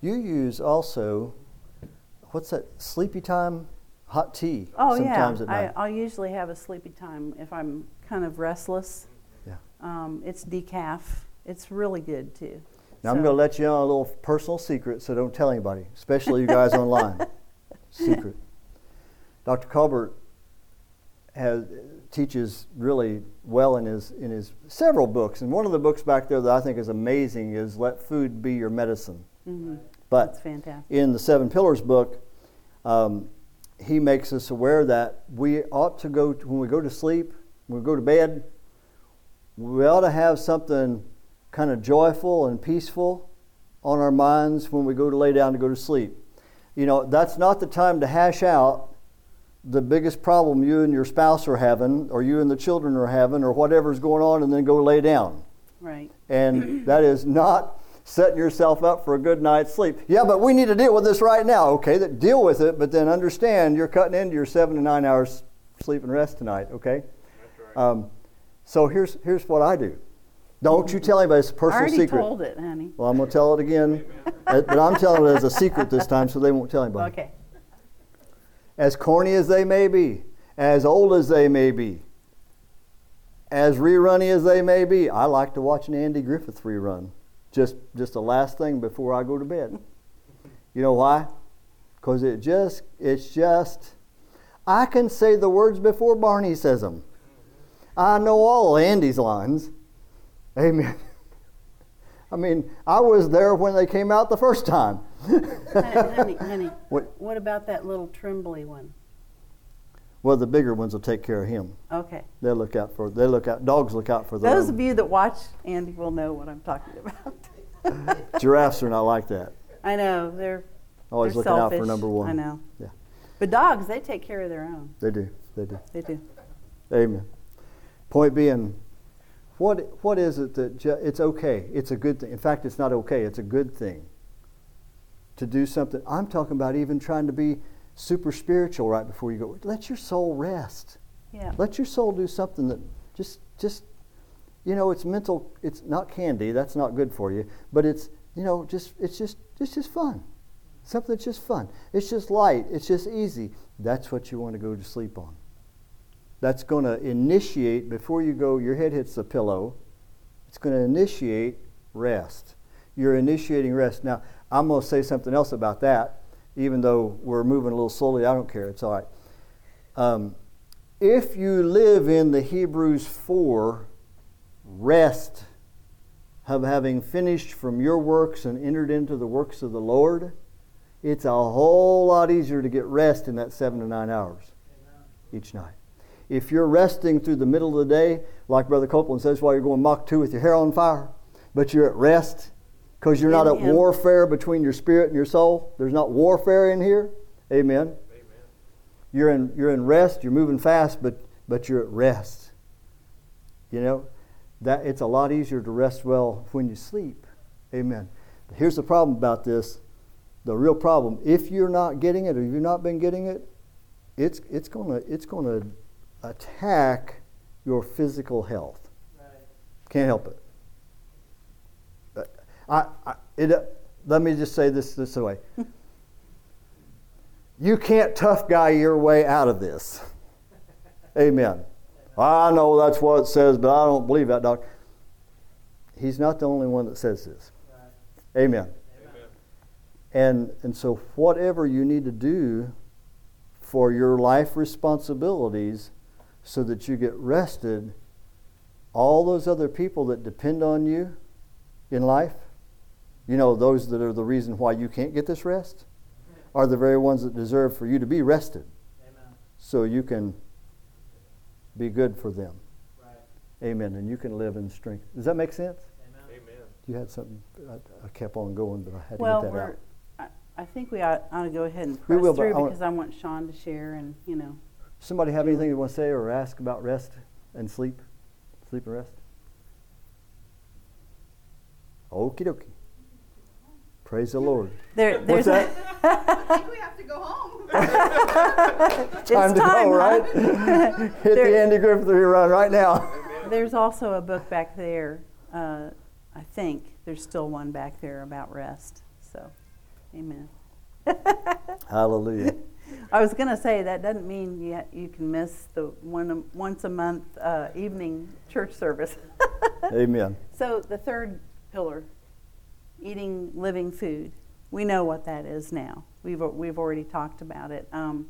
You 0.00 0.14
use 0.14 0.60
also 0.60 1.32
what's 2.32 2.50
that 2.50 2.66
sleepy 2.82 3.20
time 3.20 3.68
hot 4.06 4.34
tea 4.34 4.66
Oh 4.76 4.96
sometimes 4.96 5.38
yeah, 5.38 5.44
at 5.44 5.50
I, 5.50 5.62
night. 5.66 5.72
I'll 5.76 5.88
usually 5.88 6.32
have 6.32 6.48
a 6.48 6.56
sleepy 6.56 6.90
time 6.90 7.34
if 7.38 7.52
I'm 7.52 7.86
kind 8.08 8.24
of 8.24 8.40
restless. 8.40 9.06
Yeah. 9.46 9.54
Um, 9.80 10.22
it's 10.24 10.44
decaf. 10.44 11.02
It's 11.46 11.70
really 11.70 12.00
good 12.00 12.34
too. 12.34 12.60
Now 13.04 13.10
I'm 13.10 13.16
going 13.16 13.26
to 13.26 13.32
let 13.32 13.58
you 13.60 13.66
in 13.66 13.70
on 13.70 13.78
a 13.78 13.84
little 13.84 14.04
personal 14.22 14.58
secret, 14.58 15.02
so 15.02 15.14
don't 15.14 15.34
tell 15.34 15.50
anybody, 15.50 15.86
especially 15.94 16.40
you 16.40 16.46
guys 16.48 16.72
online. 16.74 17.26
Secret. 17.92 18.34
Dr. 19.44 19.68
Colbert 19.68 20.14
has 21.34 21.64
teaches 22.10 22.66
really 22.76 23.22
well 23.44 23.76
in 23.76 23.86
his 23.86 24.10
in 24.12 24.30
his 24.30 24.52
several 24.68 25.06
books, 25.06 25.40
and 25.40 25.50
one 25.50 25.64
of 25.64 25.72
the 25.72 25.78
books 25.78 26.02
back 26.02 26.28
there 26.28 26.40
that 26.40 26.50
I 26.50 26.60
think 26.60 26.78
is 26.78 26.88
amazing 26.88 27.54
is 27.54 27.78
"Let 27.78 28.00
Food 28.00 28.42
Be 28.42 28.54
Your 28.54 28.70
Medicine." 28.70 29.24
Mhm. 29.46 29.78
But 30.10 30.40
in 30.90 31.12
the 31.12 31.18
Seven 31.18 31.48
Pillars 31.48 31.80
book, 31.80 32.18
um, 32.84 33.28
he 33.78 33.98
makes 33.98 34.32
us 34.32 34.50
aware 34.50 34.84
that 34.84 35.24
we 35.34 35.64
ought 35.64 35.98
to 36.00 36.08
go 36.08 36.32
when 36.32 36.58
we 36.58 36.68
go 36.68 36.80
to 36.80 36.90
sleep, 36.90 37.32
when 37.66 37.80
we 37.80 37.84
go 37.84 37.96
to 37.96 38.02
bed, 38.02 38.44
we 39.56 39.86
ought 39.86 40.00
to 40.00 40.10
have 40.10 40.38
something 40.38 41.02
kind 41.50 41.70
of 41.70 41.82
joyful 41.82 42.46
and 42.46 42.60
peaceful 42.60 43.30
on 43.82 43.98
our 43.98 44.12
minds 44.12 44.70
when 44.70 44.84
we 44.84 44.94
go 44.94 45.10
to 45.10 45.16
lay 45.16 45.32
down 45.32 45.52
to 45.52 45.58
go 45.58 45.68
to 45.68 45.76
sleep. 45.76 46.16
You 46.74 46.86
know, 46.86 47.04
that's 47.04 47.36
not 47.38 47.60
the 47.60 47.66
time 47.66 48.00
to 48.00 48.06
hash 48.06 48.42
out 48.42 48.88
the 49.64 49.82
biggest 49.82 50.22
problem 50.22 50.64
you 50.64 50.82
and 50.82 50.92
your 50.92 51.04
spouse 51.04 51.46
are 51.46 51.56
having, 51.58 52.10
or 52.10 52.22
you 52.22 52.40
and 52.40 52.50
the 52.50 52.56
children 52.56 52.96
are 52.96 53.06
having, 53.06 53.44
or 53.44 53.52
whatever's 53.52 54.00
going 54.00 54.22
on, 54.22 54.42
and 54.42 54.52
then 54.52 54.64
go 54.64 54.82
lay 54.82 55.00
down 55.00 55.42
Right. 55.80 56.10
and 56.28 56.84
that 56.86 57.04
is 57.04 57.24
not 57.24 57.78
setting 58.04 58.36
yourself 58.36 58.82
up 58.82 59.04
for 59.04 59.14
a 59.14 59.18
good 59.18 59.40
night's 59.40 59.72
sleep. 59.72 59.98
Yeah, 60.08 60.24
but 60.24 60.40
we 60.40 60.52
need 60.52 60.66
to 60.66 60.74
deal 60.74 60.92
with 60.92 61.04
this 61.04 61.20
right 61.20 61.46
now. 61.46 61.68
Okay, 61.70 61.98
that 61.98 62.18
deal 62.18 62.42
with 62.42 62.60
it, 62.60 62.76
but 62.78 62.90
then 62.90 63.08
understand 63.08 63.76
you're 63.76 63.86
cutting 63.86 64.18
into 64.18 64.34
your 64.34 64.46
seven 64.46 64.74
to 64.74 64.82
nine 64.82 65.04
hours 65.04 65.44
sleep 65.80 66.02
and 66.02 66.10
rest 66.10 66.38
tonight. 66.38 66.66
Okay, 66.72 67.02
That's 67.40 67.76
right. 67.76 67.90
um, 67.90 68.10
so 68.64 68.88
here's 68.88 69.18
here's 69.22 69.48
what 69.48 69.62
I 69.62 69.76
do. 69.76 69.96
Don't 70.62 70.92
you 70.92 71.00
tell 71.00 71.18
anybody 71.18 71.40
it's 71.40 71.50
a 71.50 71.54
I 71.54 71.58
personal 71.58 71.88
secret. 71.88 71.90
I 71.90 71.96
already 71.96 72.06
secret. 72.06 72.20
told 72.20 72.42
it, 72.42 72.58
honey. 72.58 72.92
Well, 72.96 73.10
I'm 73.10 73.16
going 73.16 73.28
to 73.28 73.32
tell 73.32 73.54
it 73.54 73.60
again, 73.60 74.04
uh, 74.46 74.60
but 74.62 74.78
I'm 74.78 74.96
telling 74.96 75.24
it 75.24 75.36
as 75.36 75.44
a 75.44 75.50
secret 75.50 75.90
this 75.90 76.06
time, 76.06 76.28
so 76.28 76.38
they 76.38 76.52
won't 76.52 76.70
tell 76.70 76.84
anybody. 76.84 77.12
Okay. 77.12 77.30
As 78.78 78.96
corny 78.96 79.34
as 79.34 79.48
they 79.48 79.64
may 79.64 79.88
be, 79.88 80.22
as 80.56 80.84
old 80.84 81.14
as 81.14 81.28
they 81.28 81.48
may 81.48 81.72
be, 81.72 82.02
as 83.50 83.76
rerunny 83.76 84.30
as 84.30 84.44
they 84.44 84.62
may 84.62 84.84
be, 84.84 85.10
I 85.10 85.24
like 85.24 85.52
to 85.54 85.60
watch 85.60 85.88
an 85.88 85.94
Andy 85.94 86.22
Griffith 86.22 86.62
rerun. 86.62 87.10
Just 87.50 87.76
just 87.94 88.14
the 88.14 88.22
last 88.22 88.56
thing 88.56 88.80
before 88.80 89.12
I 89.12 89.24
go 89.24 89.36
to 89.36 89.44
bed. 89.44 89.78
You 90.72 90.80
know 90.80 90.94
why? 90.94 91.26
Because 91.96 92.22
it 92.22 92.40
just 92.40 92.82
it's 92.98 93.28
just 93.28 93.92
I 94.66 94.86
can 94.86 95.10
say 95.10 95.36
the 95.36 95.50
words 95.50 95.78
before 95.78 96.16
Barney 96.16 96.54
says 96.54 96.80
them. 96.80 97.04
I 97.94 98.18
know 98.18 98.38
all 98.38 98.78
Andy's 98.78 99.18
lines. 99.18 99.70
Amen. 100.58 100.96
I 102.30 102.36
mean, 102.36 102.70
I 102.86 103.00
was 103.00 103.28
there 103.28 103.54
when 103.54 103.74
they 103.74 103.86
came 103.86 104.10
out 104.10 104.30
the 104.30 104.36
first 104.36 104.64
time. 104.66 105.00
honey, 105.26 106.34
honey, 106.36 106.70
What? 106.88 107.12
what 107.20 107.36
about 107.36 107.66
that 107.66 107.84
little 107.86 108.08
trembly 108.08 108.64
one? 108.64 108.92
Well, 110.22 110.36
the 110.36 110.46
bigger 110.46 110.72
ones 110.72 110.92
will 110.92 111.00
take 111.00 111.22
care 111.22 111.42
of 111.42 111.48
him. 111.48 111.72
Okay. 111.90 112.22
They 112.40 112.52
look 112.52 112.76
out 112.76 112.94
for. 112.94 113.10
They 113.10 113.26
look 113.26 113.48
out. 113.48 113.64
Dogs 113.64 113.92
look 113.92 114.08
out 114.08 114.28
for 114.28 114.38
their 114.38 114.54
Those 114.54 114.68
own. 114.68 114.74
of 114.74 114.80
you 114.80 114.94
that 114.94 115.04
watch 115.08 115.36
Andy 115.64 115.92
will 115.92 116.12
know 116.12 116.32
what 116.32 116.48
I'm 116.48 116.60
talking 116.60 116.94
about. 116.98 118.28
Giraffes 118.40 118.82
are 118.84 118.88
not 118.88 119.00
like 119.02 119.26
that. 119.28 119.52
I 119.82 119.96
know 119.96 120.30
they're 120.30 120.64
Always 121.10 121.34
they're 121.34 121.38
looking 121.42 121.52
out 121.52 121.70
for 121.70 121.76
selfish. 121.78 121.88
number 121.88 122.08
one. 122.08 122.30
I 122.30 122.32
know. 122.34 122.60
Yeah. 122.78 122.86
But 123.40 123.50
dogs, 123.50 123.88
they 123.88 123.98
take 123.98 124.22
care 124.22 124.40
of 124.42 124.48
their 124.48 124.62
own. 124.62 124.94
They 125.00 125.10
do. 125.10 125.28
They 125.56 125.64
do. 125.66 125.78
They 125.92 126.00
do. 126.02 126.20
Amen. 126.94 127.24
Point 128.08 128.34
being, 128.34 128.76
what 129.62 130.02
what 130.02 130.18
is 130.18 130.40
it 130.40 130.54
that 130.54 130.76
ju- 130.76 130.98
it's 131.00 131.20
okay? 131.20 131.66
It's 131.72 131.92
a 131.92 131.96
good 131.96 132.18
thing. 132.18 132.32
In 132.32 132.38
fact, 132.38 132.66
it's 132.66 132.80
not 132.80 132.92
okay. 132.92 133.22
It's 133.22 133.38
a 133.38 133.44
good 133.44 133.72
thing 133.72 134.06
to 135.36 135.46
do 135.46 135.66
something. 135.66 136.02
I'm 136.04 136.26
talking 136.26 136.56
about 136.56 136.74
even 136.74 136.98
trying 136.98 137.28
to 137.28 137.32
be 137.32 137.58
super 137.94 138.32
spiritual 138.32 138.88
right 138.88 139.06
before 139.06 139.30
you 139.30 139.38
go. 139.38 139.58
Let 139.62 139.88
your 139.88 139.96
soul 139.96 140.34
rest. 140.34 140.98
Yeah. 141.32 141.52
Let 141.58 141.78
your 141.78 141.84
soul 141.84 142.10
do 142.10 142.26
something 142.26 142.66
that 142.68 142.80
just 143.14 143.38
just 143.56 143.84
you 144.64 144.74
know 144.74 144.90
it's 144.90 145.04
mental. 145.04 145.54
It's 145.62 145.82
not 145.82 146.10
candy. 146.10 146.50
That's 146.50 146.74
not 146.74 146.96
good 146.96 147.14
for 147.14 147.30
you. 147.30 147.48
But 147.72 147.86
it's 147.86 148.10
you 148.34 148.42
know 148.42 148.64
just 148.64 148.94
it's 148.98 149.16
just 149.16 149.36
it's 149.60 149.76
just 149.76 149.92
fun. 149.92 150.24
Something 150.82 151.14
that's 151.14 151.24
just 151.24 151.46
fun. 151.46 151.68
It's 151.92 152.10
just 152.10 152.32
light. 152.32 152.66
It's 152.68 152.88
just 152.88 153.06
easy. 153.06 153.52
That's 153.78 154.10
what 154.10 154.32
you 154.32 154.40
want 154.40 154.54
to 154.54 154.58
go 154.58 154.74
to 154.74 154.82
sleep 154.82 155.16
on. 155.18 155.36
That's 156.42 156.64
going 156.64 156.84
to 156.84 157.00
initiate 157.00 157.88
before 157.88 158.20
you 158.20 158.32
go. 158.32 158.58
Your 158.58 158.74
head 158.74 158.92
hits 158.92 159.14
the 159.14 159.22
pillow. 159.22 159.76
It's 160.48 160.58
going 160.58 160.74
to 160.74 160.82
initiate 160.82 161.58
rest. 161.94 162.56
You're 162.96 163.14
initiating 163.14 163.72
rest. 163.72 164.02
Now 164.02 164.22
I'm 164.50 164.66
going 164.66 164.82
to 164.82 164.86
say 164.86 165.02
something 165.02 165.32
else 165.32 165.52
about 165.52 165.80
that. 165.82 166.22
Even 166.56 166.80
though 166.80 167.16
we're 167.22 167.44
moving 167.44 167.70
a 167.70 167.76
little 167.76 167.88
slowly, 167.88 168.26
I 168.26 168.34
don't 168.34 168.52
care. 168.52 168.68
It's 168.68 168.82
all 168.82 168.90
right. 168.90 169.04
Um, 169.94 170.34
if 170.98 171.36
you 171.36 171.62
live 171.62 172.08
in 172.08 172.32
the 172.32 172.42
Hebrews 172.42 173.06
4 173.06 173.86
rest 174.64 175.44
of 176.48 176.64
having 176.64 177.00
finished 177.00 177.52
from 177.52 177.80
your 177.80 177.98
works 177.98 178.44
and 178.44 178.62
entered 178.62 178.90
into 178.90 179.16
the 179.16 179.28
works 179.28 179.62
of 179.62 179.70
the 179.70 179.80
Lord, 179.80 180.32
it's 181.04 181.24
a 181.24 181.30
whole 181.30 182.06
lot 182.06 182.32
easier 182.32 182.62
to 182.62 182.68
get 182.68 182.84
rest 182.84 183.28
in 183.28 183.36
that 183.36 183.52
seven 183.52 183.78
to 183.78 183.86
nine 183.86 184.10
hours 184.10 184.50
each 185.32 185.54
night. 185.54 185.74
If 186.32 186.50
you're 186.50 186.66
resting 186.66 187.20
through 187.20 187.36
the 187.36 187.46
middle 187.46 187.78
of 187.78 187.86
the 187.86 187.94
day, 187.94 188.22
like 188.48 188.66
Brother 188.66 188.86
Copeland 188.86 189.20
says, 189.20 189.42
while 189.42 189.52
you're 189.52 189.60
going 189.60 189.82
Mach 189.82 190.06
2 190.06 190.18
with 190.18 190.32
your 190.32 190.40
hair 190.40 190.54
on 190.54 190.72
fire, 190.72 191.10
but 191.54 191.74
you're 191.74 191.86
at 191.86 191.94
rest 191.94 192.52
because 192.98 193.20
you're 193.20 193.30
not 193.30 193.46
In 193.46 193.68
at 193.68 193.74
warfare 193.74 194.26
between 194.26 194.62
your 194.62 194.72
spirit 194.72 195.08
and 195.08 195.14
your 195.14 195.26
soul. 195.26 195.74
There's 195.76 195.92
not 195.92 196.10
warfare 196.10 196.70
in 196.70 196.80
here. 196.80 197.10
Amen. 197.52 197.88
Amen. 197.88 197.96
You're 199.12 199.28
in, 199.28 199.52
you're 199.54 199.72
in 199.72 199.84
rest, 199.84 200.22
you're 200.22 200.32
moving 200.32 200.58
fast, 200.58 201.02
but, 201.02 201.20
but 201.48 201.68
you're 201.68 201.82
at 201.82 201.90
rest. 201.90 202.52
You 203.70 203.82
know, 203.82 204.06
that 204.62 204.86
it's 204.86 205.02
a 205.02 205.06
lot 205.06 205.32
easier 205.32 205.60
to 205.60 205.70
rest 205.70 206.02
well 206.02 206.48
when 206.52 206.66
you 206.66 206.76
sleep. 206.76 207.26
Amen. 207.74 208.08
But 208.48 208.56
here's 208.56 208.76
the 208.76 208.82
problem 208.82 209.18
about 209.18 209.44
this. 209.44 209.80
The 210.46 210.56
real 210.56 210.74
problem, 210.74 211.18
if 211.26 211.50
you're 211.50 211.68
not 211.68 212.00
getting 212.00 212.24
it 212.24 212.38
or 212.38 212.42
you've 212.42 212.62
not 212.62 212.82
been 212.82 212.98
getting 212.98 213.26
it, 213.26 213.46
it's, 214.16 214.40
it's 214.50 214.68
gonna 214.68 215.00
it's 215.06 215.24
gonna 215.24 215.62
attack 216.22 217.20
your 217.64 217.82
physical 217.82 218.42
health. 218.42 218.88
Can't 219.88 220.06
help 220.06 220.26
it. 220.26 220.38
I, 222.68 222.86
I 223.06 223.14
it, 223.36 223.52
uh, 223.52 223.62
let 224.06 224.22
me 224.22 224.34
just 224.34 224.54
say 224.54 224.70
this 224.70 224.94
this 224.94 225.16
way. 225.16 225.38
you 227.60 227.76
can't 227.76 228.16
tough 228.16 228.48
guy 228.48 228.70
your 228.70 228.96
way 228.96 229.24
out 229.24 229.48
of 229.48 229.60
this. 229.60 230.00
Amen. 231.18 231.64
I 232.16 232.50
know 232.52 232.78
that's 232.78 233.02
what 233.02 233.22
it 233.22 233.26
says, 233.26 233.58
but 233.58 233.68
I 233.70 233.84
don't 233.86 234.06
believe 234.06 234.28
that, 234.28 234.42
Doc. 234.42 234.62
He's 235.98 236.18
not 236.18 236.38
the 236.38 236.48
only 236.48 236.66
one 236.66 236.86
that 236.86 236.96
says 236.96 237.24
this. 237.24 237.52
Amen. 238.36 238.68
Amen. 238.68 238.70
And 240.12 240.52
and 240.62 240.74
so 240.74 240.96
whatever 241.14 241.66
you 241.66 241.84
need 241.84 242.04
to 242.06 242.12
do 242.12 242.72
for 243.60 243.92
your 243.92 244.18
life 244.18 244.56
responsibilities 244.56 245.90
so 246.42 246.62
that 246.64 246.88
you 246.88 246.96
get 246.96 247.14
rested, 247.14 247.94
all 248.92 249.24
those 249.24 249.46
other 249.46 249.68
people 249.68 250.04
that 250.06 250.22
depend 250.22 250.62
on 250.62 250.86
you 250.86 251.16
in 251.90 252.02
life, 252.02 252.34
you 253.26 253.36
know, 253.36 253.54
those 253.54 253.88
that 253.88 254.02
are 254.02 254.12
the 254.12 254.24
reason 254.24 254.58
why 254.58 254.72
you 254.72 254.88
can't 254.88 255.14
get 255.14 255.26
this 255.26 255.44
rest, 255.44 255.84
are 256.54 256.66
the 256.66 256.76
very 256.76 256.98
ones 256.98 257.22
that 257.22 257.34
deserve 257.34 257.76
for 257.76 257.86
you 257.86 257.98
to 257.98 258.06
be 258.06 258.20
rested. 258.22 258.64
So 259.56 259.84
you 259.84 260.02
can 260.02 260.34
be 261.78 261.88
good 261.88 262.16
for 262.16 262.30
them. 262.30 262.56
Amen. 263.62 263.94
And 263.94 264.08
you 264.08 264.16
can 264.16 264.36
live 264.36 264.56
in 264.56 264.68
strength. 264.68 265.06
Does 265.14 265.24
that 265.26 265.36
make 265.36 265.52
sense? 265.52 265.78
Amen. 266.28 266.56
You 266.88 266.96
had 266.96 267.08
something, 267.08 267.40
I, 267.70 267.74
I 268.04 268.08
kept 268.12 268.36
on 268.36 268.54
going, 268.56 268.82
but 268.82 268.94
I 268.94 269.00
had 269.08 269.18
to 269.18 269.22
Well, 269.22 269.42
get 269.42 269.52
that 269.52 269.58
out. 269.58 269.78
I, 270.18 270.62
I 270.62 270.64
think 270.64 270.90
we 270.90 271.00
ought, 271.00 271.22
ought 271.30 271.44
to 271.44 271.50
go 271.50 271.62
ahead 271.62 271.86
and 271.86 272.02
press 272.02 272.20
will, 272.20 272.32
but 272.32 272.36
through 272.38 272.50
I 272.50 272.52
wanna- 272.54 272.64
because 272.66 272.82
I 272.82 272.88
want 272.88 273.14
Sean 273.14 273.46
to 273.46 273.52
share 273.56 273.94
and, 273.94 274.16
you 274.26 274.34
know. 274.34 274.58
Somebody 275.02 275.32
have 275.32 275.48
anything 275.48 275.66
they 275.68 275.74
want 275.74 275.88
to 275.90 275.94
say 275.96 276.10
or 276.10 276.30
ask 276.30 276.60
about 276.60 276.80
rest 276.84 277.10
and 277.54 277.68
sleep? 277.68 278.00
Sleep 278.70 278.86
and 278.86 278.94
rest? 278.94 279.10
Okie 282.12 282.42
dokie. 282.46 282.70
Praise 284.04 284.30
the 284.30 284.38
Lord. 284.38 284.70
There, 284.94 285.18
What's 285.18 285.26
there's 285.26 285.46
a- 285.48 285.50
that? 285.50 286.38
I 286.48 286.56
think 286.58 286.70
we 286.70 286.76
have 286.78 286.96
to 286.96 287.02
go 287.02 287.20
home. 287.20 287.62
it's 289.18 289.30
Time 289.32 289.54
to 289.54 289.60
go, 289.60 289.66
huh? 289.66 289.88
right? 289.90 290.24
Hit 291.22 291.22
There- 291.34 291.50
the 291.50 291.58
Andy 291.58 291.78
Griffith 291.78 292.06
run 292.06 292.50
right 292.50 292.70
now. 292.70 293.12
There's 293.50 293.74
also 293.74 294.12
a 294.12 294.20
book 294.20 294.48
back 294.48 294.76
there. 294.76 295.24
Uh, 295.52 295.90
I 296.36 296.42
think 296.42 296.84
there's 297.06 297.24
still 297.24 297.48
one 297.50 297.72
back 297.72 298.00
there 298.00 298.22
about 298.22 298.54
rest. 298.54 299.02
So, 299.20 299.50
amen. 300.14 300.48
Hallelujah. 301.90 302.54
I 303.12 303.20
was 303.20 303.34
going 303.34 303.48
to 303.48 303.56
say 303.56 303.82
that 303.82 304.02
doesn't 304.02 304.26
mean 304.26 304.60
you, 304.60 304.82
you 304.92 305.08
can 305.08 305.30
miss 305.30 305.68
the 305.74 305.92
one 306.02 306.44
once 306.54 306.84
a 306.84 306.88
month 306.88 307.24
uh, 307.38 307.68
evening 307.74 308.28
church 308.48 308.72
service. 308.72 309.16
Amen. 309.92 310.36
So 310.56 310.80
the 310.80 310.98
third 310.98 311.40
pillar, 311.72 312.04
eating 313.00 313.50
living 313.54 313.90
food. 313.92 314.32
We 314.70 314.84
know 314.84 315.04
what 315.04 315.24
that 315.26 315.44
is 315.44 315.72
now. 315.72 316.04
We've 316.22 316.40
we've 316.40 316.78
already 316.78 317.04
talked 317.04 317.42
about 317.42 317.70
it. 317.70 317.88
Um, 317.92 318.28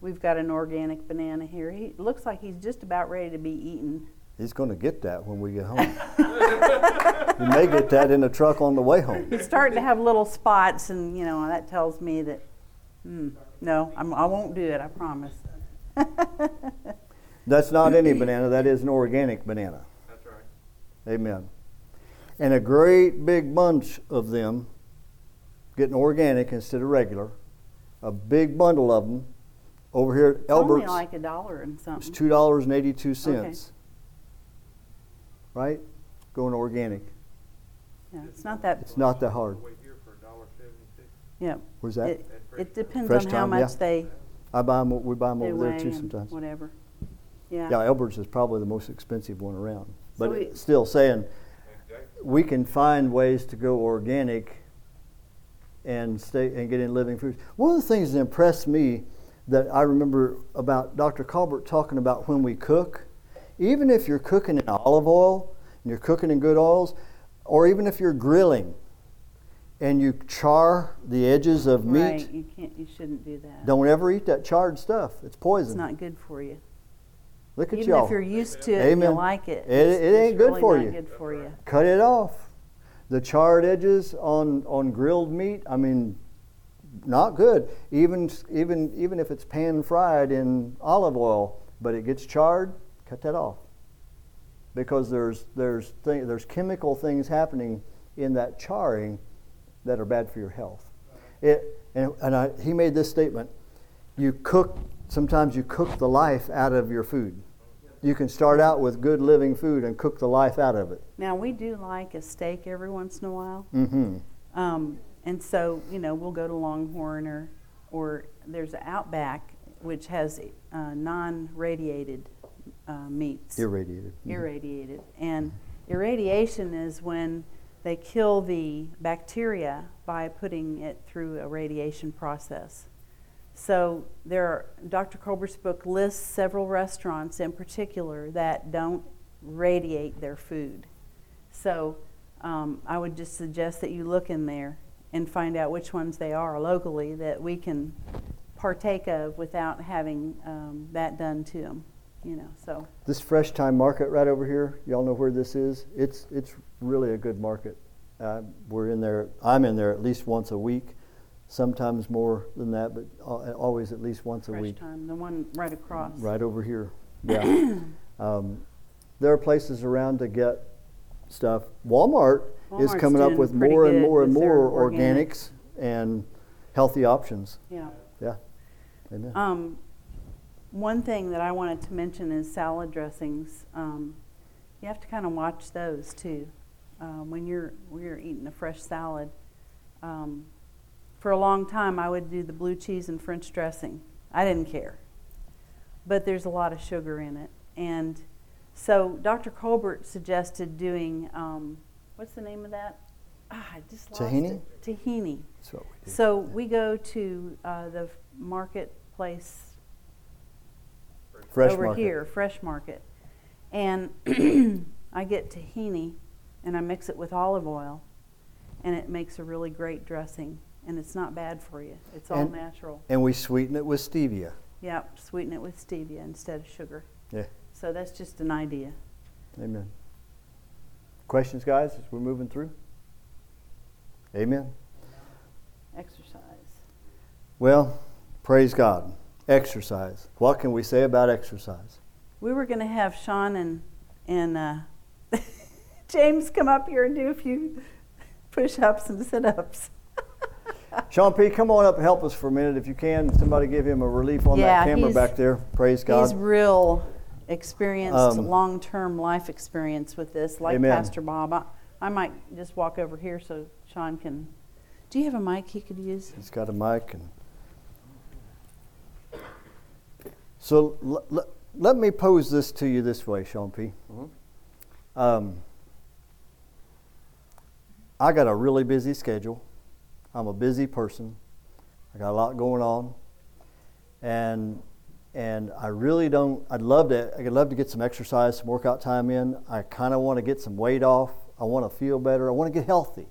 we've 0.00 0.20
got 0.20 0.36
an 0.36 0.50
organic 0.50 1.06
banana 1.06 1.46
here. 1.46 1.70
He 1.70 1.86
it 1.86 2.00
looks 2.00 2.26
like 2.26 2.40
he's 2.40 2.56
just 2.56 2.82
about 2.82 3.10
ready 3.10 3.30
to 3.30 3.38
be 3.38 3.50
eaten. 3.50 4.08
He's 4.38 4.54
going 4.54 4.70
to 4.70 4.74
get 4.74 5.02
that 5.02 5.26
when 5.26 5.38
we 5.38 5.52
get 5.52 5.66
home. 5.66 5.78
you 6.18 7.46
may 7.46 7.66
get 7.66 7.90
that 7.90 8.10
in 8.10 8.22
the 8.22 8.28
truck 8.30 8.62
on 8.62 8.74
the 8.74 8.80
way 8.80 9.02
home. 9.02 9.26
He's 9.28 9.44
starting 9.44 9.74
to 9.74 9.82
have 9.82 10.00
little 10.00 10.24
spots, 10.24 10.88
and 10.88 11.16
you 11.16 11.24
know 11.24 11.46
that 11.46 11.68
tells 11.68 12.00
me 12.00 12.22
that. 12.22 12.42
Hmm, 13.02 13.28
no, 13.60 13.92
I'm, 13.96 14.14
I 14.14 14.24
won't 14.26 14.54
do 14.54 14.62
it. 14.62 14.80
I 14.80 14.88
promise. 14.88 15.34
That's 17.46 17.72
not 17.72 17.94
any 17.94 18.12
banana, 18.12 18.48
that 18.48 18.66
is 18.66 18.82
an 18.82 18.88
organic 18.88 19.44
banana. 19.44 19.84
That's 20.08 20.26
right. 20.26 21.12
Amen. 21.12 21.48
And 22.38 22.54
a 22.54 22.60
great 22.60 23.24
big 23.26 23.54
bunch 23.54 24.00
of 24.08 24.30
them, 24.30 24.66
getting 25.76 25.94
organic 25.94 26.52
instead 26.52 26.80
of 26.80 26.88
regular, 26.88 27.30
a 28.02 28.10
big 28.10 28.56
bundle 28.56 28.92
of 28.92 29.04
them 29.06 29.26
over 29.92 30.14
here 30.14 30.28
at 30.28 30.40
It's 30.42 30.50
only 30.50 30.86
like 30.86 31.12
a 31.12 31.18
dollar 31.18 31.62
and 31.62 31.78
something. 31.80 32.08
It's 32.08 32.16
two 32.16 32.28
dollars 32.28 32.64
and 32.64 32.72
eighty-two 32.72 33.14
cents. 33.14 33.72
Right? 35.52 35.80
Going 36.32 36.54
organic. 36.54 37.02
Yeah, 38.12 38.20
it's 38.28 38.44
not 38.44 38.62
that. 38.62 38.78
It's 38.82 38.96
not 38.96 39.20
that 39.20 39.30
hard. 39.30 39.60
Wait 39.62 39.74
here 39.82 39.96
for 40.04 40.12
a 40.14 40.20
dollar 40.24 40.46
seventy-six. 40.56 41.08
Yeah, 41.40 41.56
Where's 41.80 41.96
that? 41.96 42.10
it, 42.10 42.39
it 42.58 42.74
depends 42.74 43.06
Fresh 43.08 43.26
on 43.26 43.30
how 43.30 43.40
time, 43.40 43.50
much 43.50 43.70
yeah. 43.72 43.76
they 43.78 44.06
I 44.52 44.62
buy 44.62 44.78
them. 44.80 45.04
We 45.04 45.14
buy 45.14 45.28
them 45.30 45.40
they 45.40 45.52
over 45.52 45.62
there 45.64 45.72
weigh 45.72 45.78
too 45.78 45.88
and 45.88 45.96
sometimes. 45.96 46.30
whatever. 46.32 46.70
Yeah. 47.50 47.68
Yeah, 47.70 47.84
Elbert's 47.84 48.18
is 48.18 48.26
probably 48.26 48.60
the 48.60 48.66
most 48.66 48.88
expensive 48.90 49.40
one 49.40 49.54
around. 49.54 49.86
So 50.14 50.26
But 50.26 50.30
we- 50.30 50.36
it's 50.46 50.60
still 50.60 50.84
saying 50.86 51.24
we 52.22 52.42
can 52.42 52.64
find 52.64 53.12
ways 53.12 53.44
to 53.46 53.56
go 53.56 53.78
organic 53.80 54.56
and 55.84 56.20
stay 56.20 56.54
and 56.54 56.68
get 56.68 56.80
in 56.80 56.92
living 56.92 57.18
foods. 57.18 57.38
One 57.56 57.74
of 57.74 57.80
the 57.82 57.88
things 57.88 58.12
that 58.12 58.20
impressed 58.20 58.68
me 58.68 59.04
that 59.48 59.66
I 59.72 59.82
remember 59.82 60.36
about 60.54 60.96
Dr. 60.96 61.24
Colbert 61.24 61.64
talking 61.66 61.98
about 61.98 62.28
when 62.28 62.42
we 62.42 62.54
cook, 62.54 63.06
even 63.58 63.90
if 63.90 64.06
you're 64.06 64.18
cooking 64.18 64.58
in 64.58 64.68
olive 64.68 65.08
oil 65.08 65.54
and 65.82 65.90
you're 65.90 65.98
cooking 65.98 66.30
in 66.30 66.38
good 66.38 66.56
oils, 66.58 66.94
or 67.46 67.66
even 67.66 67.86
if 67.86 67.98
you're 67.98 68.12
grilling 68.12 68.74
and 69.80 70.00
you 70.00 70.12
char 70.28 70.96
the 71.08 71.26
edges 71.26 71.66
of 71.66 71.84
meat, 71.86 72.00
Right. 72.02 72.30
You 72.30 72.44
can't. 72.56 72.78
You 72.78 72.86
shouldn't 72.96 73.24
do 73.24 73.38
that. 73.38 73.64
don't 73.66 73.88
ever 73.88 74.10
eat 74.10 74.26
that 74.26 74.44
charred 74.44 74.78
stuff. 74.78 75.12
It's 75.24 75.36
poison. 75.36 75.72
It's 75.72 75.76
not 75.78 75.98
good 75.98 76.16
for 76.18 76.42
you. 76.42 76.58
Look 77.56 77.72
at 77.72 77.78
Even 77.80 77.90
y'all. 77.90 78.04
if 78.04 78.10
you're 78.10 78.20
used 78.20 78.62
to 78.62 78.72
it 78.72 78.80
and 78.80 78.88
Amen. 78.90 79.10
you 79.10 79.16
like 79.16 79.48
it, 79.48 79.66
It- 79.68 80.02
it 80.02 80.14
ain't 80.16 80.38
good 80.38 80.48
really 80.50 80.60
for 80.60 80.78
you. 80.78 80.90
Good 80.90 81.08
for 81.08 81.34
you. 81.34 81.52
cut 81.64 81.84
it 81.86 82.00
off. 82.00 82.50
The 83.08 83.20
charred 83.20 83.64
edges 83.64 84.14
on, 84.14 84.64
on 84.66 84.92
grilled 84.92 85.32
meat, 85.32 85.62
I 85.68 85.76
mean, 85.76 86.16
not 87.06 87.30
good. 87.34 87.68
Even 87.90 88.30
even 88.50 88.92
even 88.94 89.18
if 89.18 89.30
it's 89.30 89.44
pan 89.44 89.82
fried 89.82 90.30
in 90.32 90.76
olive 90.80 91.16
oil, 91.16 91.56
but 91.80 91.94
it 91.94 92.04
gets 92.04 92.24
charred, 92.26 92.74
cut 93.06 93.20
that 93.22 93.34
off. 93.34 93.56
Because 94.74 95.10
there's 95.10 95.46
there's 95.56 95.90
thing, 96.04 96.26
there's 96.28 96.44
chemical 96.44 96.94
things 96.94 97.26
happening 97.28 97.82
in 98.16 98.32
that 98.34 98.58
charring 98.58 99.18
that 99.84 99.98
are 100.00 100.04
bad 100.04 100.30
for 100.30 100.38
your 100.40 100.50
health. 100.50 100.90
It 101.42 101.62
and, 101.94 102.12
and 102.22 102.36
I, 102.36 102.50
he 102.62 102.72
made 102.72 102.94
this 102.94 103.08
statement: 103.10 103.50
you 104.16 104.32
cook 104.42 104.78
sometimes 105.08 105.56
you 105.56 105.62
cook 105.64 105.98
the 105.98 106.08
life 106.08 106.48
out 106.50 106.72
of 106.72 106.90
your 106.90 107.02
food. 107.04 107.40
You 108.02 108.14
can 108.14 108.28
start 108.28 108.60
out 108.60 108.80
with 108.80 109.00
good 109.02 109.20
living 109.20 109.54
food 109.54 109.84
and 109.84 109.98
cook 109.98 110.18
the 110.18 110.28
life 110.28 110.58
out 110.58 110.74
of 110.74 110.90
it. 110.92 111.02
Now 111.18 111.34
we 111.34 111.52
do 111.52 111.76
like 111.76 112.14
a 112.14 112.22
steak 112.22 112.66
every 112.66 112.90
once 112.90 113.18
in 113.18 113.26
a 113.26 113.32
while, 113.32 113.66
Mm-hmm. 113.74 114.18
um, 114.58 114.98
and 115.24 115.42
so 115.42 115.82
you 115.90 115.98
know 115.98 116.14
we'll 116.14 116.32
go 116.32 116.46
to 116.46 116.54
Longhorn 116.54 117.26
or 117.26 117.50
or 117.90 118.24
there's 118.46 118.74
Outback 118.74 119.52
which 119.82 120.06
has 120.08 120.38
uh, 120.72 120.92
non-radiated 120.94 122.28
uh, 122.86 123.08
meats. 123.08 123.58
Irradiated. 123.58 124.12
Mhm. 124.26 124.30
irradiated. 124.32 125.00
And 125.18 125.52
irradiation 125.88 126.74
is 126.74 127.00
when 127.02 127.44
they 127.82 127.96
kill 127.96 128.40
the 128.40 128.86
bacteria 129.00 129.84
by 130.06 130.28
putting 130.28 130.80
it 130.80 131.00
through 131.06 131.38
a 131.40 131.48
radiation 131.48 132.12
process. 132.12 132.86
So 133.54 134.06
there 134.24 134.46
are, 134.46 134.66
Dr. 134.88 135.18
Colbert's 135.18 135.56
book 135.56 135.84
lists 135.84 136.24
several 136.24 136.66
restaurants 136.66 137.40
in 137.40 137.52
particular 137.52 138.30
that 138.30 138.70
don't 138.70 139.02
radiate 139.42 140.20
their 140.20 140.36
food. 140.36 140.86
So 141.50 141.96
um, 142.40 142.80
I 142.86 142.98
would 142.98 143.16
just 143.16 143.36
suggest 143.36 143.80
that 143.82 143.90
you 143.90 144.04
look 144.04 144.30
in 144.30 144.46
there 144.46 144.78
and 145.12 145.28
find 145.28 145.56
out 145.56 145.70
which 145.70 145.92
ones 145.92 146.18
they 146.18 146.32
are 146.32 146.60
locally 146.60 147.14
that 147.16 147.42
we 147.42 147.56
can 147.56 147.92
partake 148.56 149.08
of 149.08 149.36
without 149.36 149.82
having 149.82 150.34
um, 150.46 150.88
that 150.92 151.18
done 151.18 151.44
to 151.44 151.62
them. 151.62 151.84
You 152.22 152.36
know, 152.36 152.48
so 152.64 152.86
This 153.06 153.18
Fresh 153.18 153.52
Thyme 153.52 153.78
Market 153.78 154.08
right 154.10 154.28
over 154.28 154.46
here, 154.46 154.80
y'all 154.86 155.02
know 155.02 155.14
where 155.14 155.30
this 155.30 155.54
is? 155.54 155.86
It's, 155.96 156.26
it's 156.30 156.54
really 156.80 157.12
a 157.12 157.18
good 157.18 157.40
market. 157.40 157.76
Uh, 158.18 158.42
we're 158.68 158.90
in 158.90 159.00
there. 159.00 159.28
I'm 159.42 159.64
in 159.64 159.76
there 159.76 159.92
at 159.92 160.02
least 160.02 160.26
once 160.26 160.50
a 160.50 160.58
week, 160.58 160.88
sometimes 161.48 162.10
more 162.10 162.46
than 162.56 162.70
that, 162.72 162.94
but 162.94 163.04
al- 163.20 163.52
always 163.54 163.92
at 163.92 164.02
least 164.02 164.24
once 164.26 164.48
a 164.48 164.52
Fresh 164.52 164.62
week. 164.62 164.78
time, 164.78 165.06
the 165.06 165.14
one 165.14 165.46
right 165.54 165.72
across. 165.72 166.18
Right 166.20 166.42
over 166.42 166.62
here. 166.62 166.90
Yeah. 167.22 167.78
um, 168.18 168.62
there 169.20 169.30
are 169.30 169.36
places 169.38 169.84
around 169.84 170.20
to 170.20 170.28
get 170.28 170.62
stuff. 171.28 171.64
Walmart 171.86 172.44
is 172.78 172.90
Walmart's 172.90 172.94
coming 173.00 173.20
up 173.20 173.28
doing 173.28 173.38
with 173.38 173.58
pretty 173.58 173.74
more 173.74 173.84
and 173.86 174.00
good 174.00 174.02
more 174.08 174.22
and 174.22 174.34
with 174.34 174.40
their 174.42 174.54
more 174.54 174.70
organic. 174.70 175.30
organics 175.34 175.50
and 175.78 176.24
healthy 176.74 177.04
options. 177.04 177.58
Yeah. 177.70 177.88
Yeah. 178.22 178.36
Amen. 179.12 179.32
Um, 179.34 179.78
one 180.70 181.02
thing 181.02 181.30
that 181.32 181.42
I 181.42 181.52
wanted 181.52 181.82
to 181.82 181.92
mention 181.92 182.32
is 182.32 182.50
salad 182.52 182.90
dressings. 182.90 183.66
Um, 183.74 184.14
you 184.80 184.88
have 184.88 185.00
to 185.00 185.06
kind 185.08 185.26
of 185.26 185.32
watch 185.32 185.72
those 185.72 186.14
too. 186.14 186.48
Um, 187.00 187.30
when 187.30 187.46
you're 187.46 187.72
when 187.88 188.02
you're 188.02 188.18
eating 188.18 188.46
a 188.46 188.50
fresh 188.50 188.80
salad. 188.80 189.30
Um, 190.02 190.46
for 191.18 191.30
a 191.30 191.38
long 191.38 191.68
time, 191.68 191.98
I 191.98 192.08
would 192.08 192.30
do 192.30 192.42
the 192.42 192.52
blue 192.52 192.74
cheese 192.74 193.08
and 193.08 193.20
French 193.20 193.52
dressing. 193.52 194.00
I 194.32 194.44
didn't 194.44 194.70
care, 194.70 194.98
but 196.06 196.24
there's 196.24 196.46
a 196.46 196.48
lot 196.50 196.72
of 196.72 196.80
sugar 196.80 197.20
in 197.20 197.36
it, 197.36 197.50
and 197.76 198.20
so 198.74 199.18
Dr. 199.20 199.50
Colbert 199.50 200.06
suggested 200.06 200.78
doing 200.78 201.28
um, 201.34 201.76
what's 202.16 202.32
the 202.32 202.40
name 202.40 202.64
of 202.64 202.70
that? 202.70 202.98
Ah, 203.50 203.66
I 203.74 203.82
just 203.90 204.10
lost 204.10 204.22
Tahini? 204.22 204.52
it. 204.52 204.82
Tahini. 204.82 205.40
That's 205.58 205.72
what 205.72 205.84
we 205.84 206.04
do. 206.04 206.10
So 206.10 206.36
we 206.38 206.66
go 206.66 206.96
to 206.96 207.58
uh, 207.64 207.88
the 207.88 208.08
marketplace 208.38 209.74
Fresh 211.50 211.72
over 211.72 211.84
market. 211.86 212.00
here, 212.00 212.24
Fresh 212.24 212.62
Market, 212.62 213.02
and 213.72 214.10
I 215.12 215.24
get 215.24 215.50
tahini, 215.50 216.14
and 216.64 216.76
I 216.76 216.80
mix 216.80 217.08
it 217.08 217.16
with 217.16 217.32
olive 217.32 217.66
oil, 217.66 218.02
and 218.84 218.94
it 218.94 219.08
makes 219.08 219.38
a 219.38 219.44
really 219.44 219.70
great 219.70 220.04
dressing, 220.04 220.58
and 220.86 220.98
it's 220.98 221.14
not 221.14 221.34
bad 221.34 221.62
for 221.62 221.82
you. 221.82 221.98
It's 222.14 222.30
all 222.30 222.38
And- 222.40 222.52
natural. 222.52 223.02
And 223.08 223.22
we 223.22 223.32
sweeten 223.32 223.76
it 223.76 223.84
with 223.86 224.00
stevia. 224.00 224.52
Yep, 224.80 225.18
sweeten 225.18 225.52
it 225.52 225.60
with 225.60 225.76
stevia 225.76 226.24
instead 226.24 226.60
of 226.60 226.66
sugar. 226.66 227.04
Yeah. 227.30 227.44
So 227.72 227.92
that's 227.92 228.12
just 228.12 228.40
an 228.40 228.50
idea. 228.50 228.92
Amen. 229.60 229.90
Questions, 231.28 231.64
guys, 231.64 231.94
as 231.94 232.10
we're 232.10 232.18
moving 232.20 232.48
through? 232.48 232.70
Amen. 234.34 234.72
Exercise. 235.96 236.40
Well, 237.58 238.00
praise 238.42 238.74
God. 238.74 239.12
Exercise. 239.48 240.28
What 240.38 240.60
can 240.60 240.72
we 240.72 240.82
say 240.82 241.02
about 241.02 241.28
exercise? 241.28 241.98
We 242.40 242.52
were 242.52 242.64
going 242.64 242.80
to 242.80 242.86
have 242.86 243.14
Sean 243.14 243.56
and 243.56 243.82
and 244.26 244.56
uh, 244.56 244.76
James 246.10 246.50
come 246.50 246.68
up 246.68 246.88
here 246.88 247.04
and 247.04 247.14
do 247.14 247.28
a 247.28 247.34
few 247.34 247.80
push-ups 248.50 249.08
and 249.10 249.24
sit-ups. 249.24 249.90
Sean 251.10 251.32
P., 251.32 251.48
come 251.50 251.70
on 251.70 251.84
up 251.84 251.94
and 251.94 252.02
help 252.02 252.24
us 252.24 252.34
for 252.34 252.48
a 252.48 252.52
minute 252.52 252.76
if 252.76 252.86
you 252.86 252.94
can. 252.94 253.32
Somebody 253.38 253.68
give 253.68 253.86
him 253.86 254.02
a 254.02 254.08
relief 254.08 254.46
on 254.46 254.58
Yeah, 254.58 254.84
that 254.84 254.86
camera 254.86 255.12
back 255.12 255.36
there. 255.36 255.56
Praise 255.74 256.02
God. 256.02 256.22
He's 256.22 256.32
God. 256.32 256.40
real 256.42 257.06
experienced, 257.48 258.18
Um, 258.38 258.48
long-term 258.48 259.18
life 259.18 259.48
experience 259.48 260.16
with 260.16 260.32
this, 260.32 260.60
like 260.60 260.74
Amen. 260.76 260.90
Pastor 260.90 261.20
Bob. 261.20 261.52
I, 261.52 261.62
I 262.00 262.08
might 262.08 262.32
just 262.56 262.76
walk 262.76 262.98
over 262.98 263.16
here 263.16 263.38
so 263.38 263.66
Sean 263.92 264.16
can. 264.16 264.48
Do 265.10 265.18
you 265.20 265.24
have 265.26 265.34
a 265.34 265.40
mic 265.40 265.68
he 265.68 265.80
could 265.80 265.98
use? 265.98 266.32
He's 266.36 266.50
got 266.50 266.68
a 266.68 266.72
mic 266.72 267.14
and. 267.14 267.28
So 270.58 270.98
l- 271.04 271.24
l- 271.32 271.48
let 271.76 271.96
me 271.96 272.10
pose 272.10 272.50
this 272.50 272.70
to 272.72 272.86
you 272.86 273.00
this 273.02 273.26
way, 273.26 273.44
Sean 273.44 273.70
P. 273.70 273.92
Um, 275.16 275.56
I 278.20 278.32
got 278.32 278.46
a 278.46 278.54
really 278.54 278.84
busy 278.84 279.14
schedule. 279.14 279.64
I'm 280.34 280.46
a 280.46 280.52
busy 280.52 280.86
person. 280.86 281.34
I 282.14 282.18
got 282.18 282.30
a 282.30 282.32
lot 282.32 282.58
going 282.58 282.82
on, 282.82 283.14
and 284.20 284.82
and 285.32 285.72
I 285.80 285.86
really 285.86 286.28
don't. 286.28 286.66
I'd 286.70 286.82
love 286.82 287.08
to. 287.08 287.32
I'd 287.38 287.46
love 287.46 287.70
to 287.70 287.74
get 287.74 287.88
some 287.88 288.02
exercise, 288.02 288.58
some 288.58 288.66
workout 288.66 289.00
time 289.00 289.30
in. 289.30 289.56
I 289.70 289.80
kind 289.82 290.12
of 290.12 290.20
want 290.20 290.36
to 290.36 290.42
get 290.42 290.60
some 290.60 290.76
weight 290.76 291.02
off. 291.02 291.30
I 291.58 291.64
want 291.64 291.90
to 291.90 291.98
feel 291.98 292.18
better. 292.18 292.48
I 292.48 292.52
want 292.52 292.72
to 292.72 292.78
get 292.78 292.86
healthy. 292.86 293.26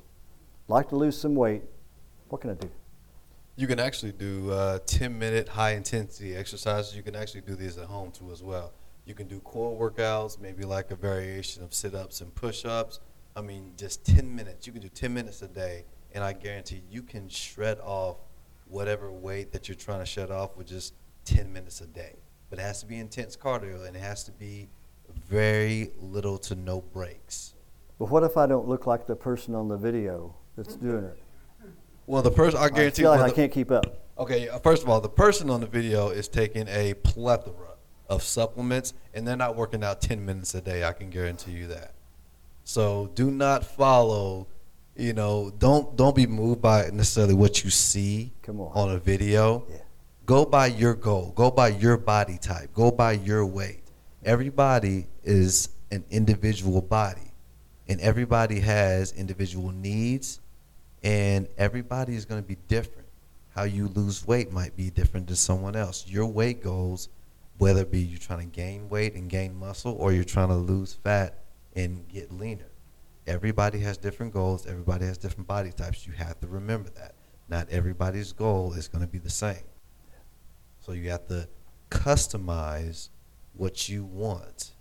Like 0.67 0.89
to 0.89 0.95
lose 0.95 1.15
some 1.15 1.35
weight. 1.35 1.61
What 2.29 2.41
can 2.41 2.49
I 2.49 2.55
do? 2.55 2.69
You 3.57 3.67
can 3.67 3.79
actually 3.79 4.13
do 4.13 4.51
uh, 4.51 4.79
10 4.85 5.19
minute 5.19 5.49
high 5.49 5.71
intensity 5.71 6.35
exercises. 6.35 6.95
You 6.95 7.03
can 7.03 7.15
actually 7.15 7.41
do 7.41 7.55
these 7.55 7.77
at 7.77 7.85
home 7.85 8.11
too 8.11 8.31
as 8.31 8.41
well. 8.41 8.71
You 9.05 9.13
can 9.13 9.27
do 9.27 9.39
core 9.41 9.91
workouts, 9.91 10.39
maybe 10.39 10.63
like 10.63 10.91
a 10.91 10.95
variation 10.95 11.63
of 11.63 11.73
sit 11.73 11.93
ups 11.93 12.21
and 12.21 12.33
push 12.33 12.65
ups. 12.65 12.99
I 13.39 13.41
mean, 13.41 13.71
just 13.77 14.05
10 14.05 14.35
minutes. 14.35 14.67
You 14.67 14.73
can 14.73 14.81
do 14.81 14.89
10 14.89 15.13
minutes 15.13 15.41
a 15.41 15.47
day, 15.47 15.85
and 16.13 16.25
I 16.25 16.33
guarantee 16.33 16.83
you 16.91 17.01
can 17.01 17.29
shred 17.29 17.79
off 17.79 18.17
whatever 18.67 19.09
weight 19.09 19.53
that 19.53 19.69
you're 19.69 19.75
trying 19.75 19.99
to 19.99 20.05
shed 20.05 20.29
off 20.29 20.57
with 20.57 20.67
just 20.67 20.93
10 21.23 21.51
minutes 21.53 21.79
a 21.79 21.87
day. 21.87 22.17
But 22.49 22.59
it 22.59 22.63
has 22.63 22.81
to 22.81 22.85
be 22.85 22.97
intense 22.97 23.37
cardio, 23.37 23.87
and 23.87 23.95
it 23.95 24.01
has 24.01 24.25
to 24.25 24.33
be 24.33 24.67
very 25.29 25.91
little 26.01 26.37
to 26.39 26.55
no 26.55 26.81
breaks. 26.81 27.55
But 27.97 28.09
what 28.09 28.23
if 28.23 28.35
I 28.35 28.45
don't 28.45 28.67
look 28.67 28.85
like 28.85 29.07
the 29.07 29.15
person 29.15 29.55
on 29.55 29.69
the 29.69 29.77
video 29.77 30.35
that's 30.57 30.75
doing 30.75 31.05
it? 31.05 31.17
Well, 32.07 32.21
the 32.21 32.31
person 32.31 32.59
I 32.59 32.63
I 32.63 32.69
guarantee 32.69 33.03
feel 33.03 33.11
like 33.11 33.21
well, 33.21 33.31
I 33.31 33.33
can't 33.33 33.53
keep 33.53 33.71
up. 33.71 33.85
Okay, 34.17 34.49
uh, 34.49 34.59
first 34.59 34.83
of 34.83 34.89
all, 34.89 34.99
the 34.99 35.07
person 35.07 35.49
on 35.49 35.61
the 35.61 35.67
video 35.67 36.09
is 36.09 36.27
taking 36.27 36.67
a 36.67 36.93
plethora 36.95 37.75
of 38.09 38.21
supplements, 38.21 38.93
and 39.13 39.25
they're 39.25 39.37
not 39.37 39.55
working 39.55 39.81
out 39.81 40.01
10 40.01 40.25
minutes 40.25 40.53
a 40.55 40.61
day. 40.61 40.83
I 40.83 40.91
can 40.91 41.09
guarantee 41.09 41.51
you 41.51 41.67
that. 41.67 41.93
So 42.69 43.09
do 43.15 43.31
not 43.31 43.65
follow. 43.65 44.45
You 44.95 45.13
know, 45.13 45.51
don't 45.57 45.97
don't 45.97 46.15
be 46.15 46.27
moved 46.27 46.61
by 46.61 46.91
necessarily 46.93 47.33
what 47.33 47.63
you 47.63 47.71
see 47.71 48.31
Come 48.43 48.61
on. 48.61 48.71
on 48.75 48.95
a 48.95 48.99
video. 48.99 49.65
Yeah. 49.67 49.77
Go 50.27 50.45
by 50.45 50.67
your 50.67 50.93
goal. 50.93 51.33
Go 51.35 51.49
by 51.49 51.69
your 51.69 51.97
body 51.97 52.37
type. 52.37 52.71
Go 52.75 52.91
by 52.91 53.13
your 53.13 53.43
weight. 53.43 53.81
Everybody 54.23 55.07
is 55.23 55.69
an 55.89 56.05
individual 56.11 56.79
body, 56.79 57.31
and 57.87 57.99
everybody 58.01 58.59
has 58.59 59.13
individual 59.13 59.71
needs, 59.71 60.39
and 61.01 61.47
everybody 61.57 62.13
is 62.13 62.25
going 62.25 62.39
to 62.39 62.47
be 62.47 62.57
different. 62.67 63.07
How 63.55 63.63
you 63.63 63.87
lose 63.87 64.27
weight 64.27 64.51
might 64.51 64.77
be 64.77 64.91
different 64.91 65.25
than 65.25 65.37
someone 65.37 65.75
else. 65.75 66.05
Your 66.07 66.27
weight 66.27 66.61
goals, 66.61 67.09
whether 67.57 67.81
it 67.81 67.91
be 67.91 68.01
you're 68.01 68.19
trying 68.19 68.47
to 68.47 68.55
gain 68.55 68.89
weight 68.89 69.15
and 69.15 69.27
gain 69.27 69.55
muscle, 69.57 69.95
or 69.97 70.13
you're 70.13 70.23
trying 70.23 70.49
to 70.49 70.55
lose 70.55 70.93
fat 70.93 71.33
and 71.85 72.07
get 72.09 72.31
leaner. 72.31 72.71
Everybody 73.27 73.79
has 73.79 73.97
different 73.97 74.33
goals. 74.33 74.65
Everybody 74.65 75.05
has 75.05 75.17
different 75.17 75.47
body 75.47 75.71
types. 75.71 76.05
You 76.05 76.13
have 76.13 76.39
to 76.41 76.47
remember 76.47 76.89
that. 76.91 77.15
Not 77.47 77.69
everybody's 77.69 78.31
goal 78.31 78.73
is 78.73 78.87
going 78.87 79.03
to 79.03 79.07
be 79.07 79.17
the 79.17 79.29
same. 79.29 79.63
So 80.79 80.91
you 80.91 81.09
have 81.09 81.27
to 81.27 81.47
customize 81.89 83.09
what 83.53 83.87
you 83.89 84.03
want. 84.03 84.71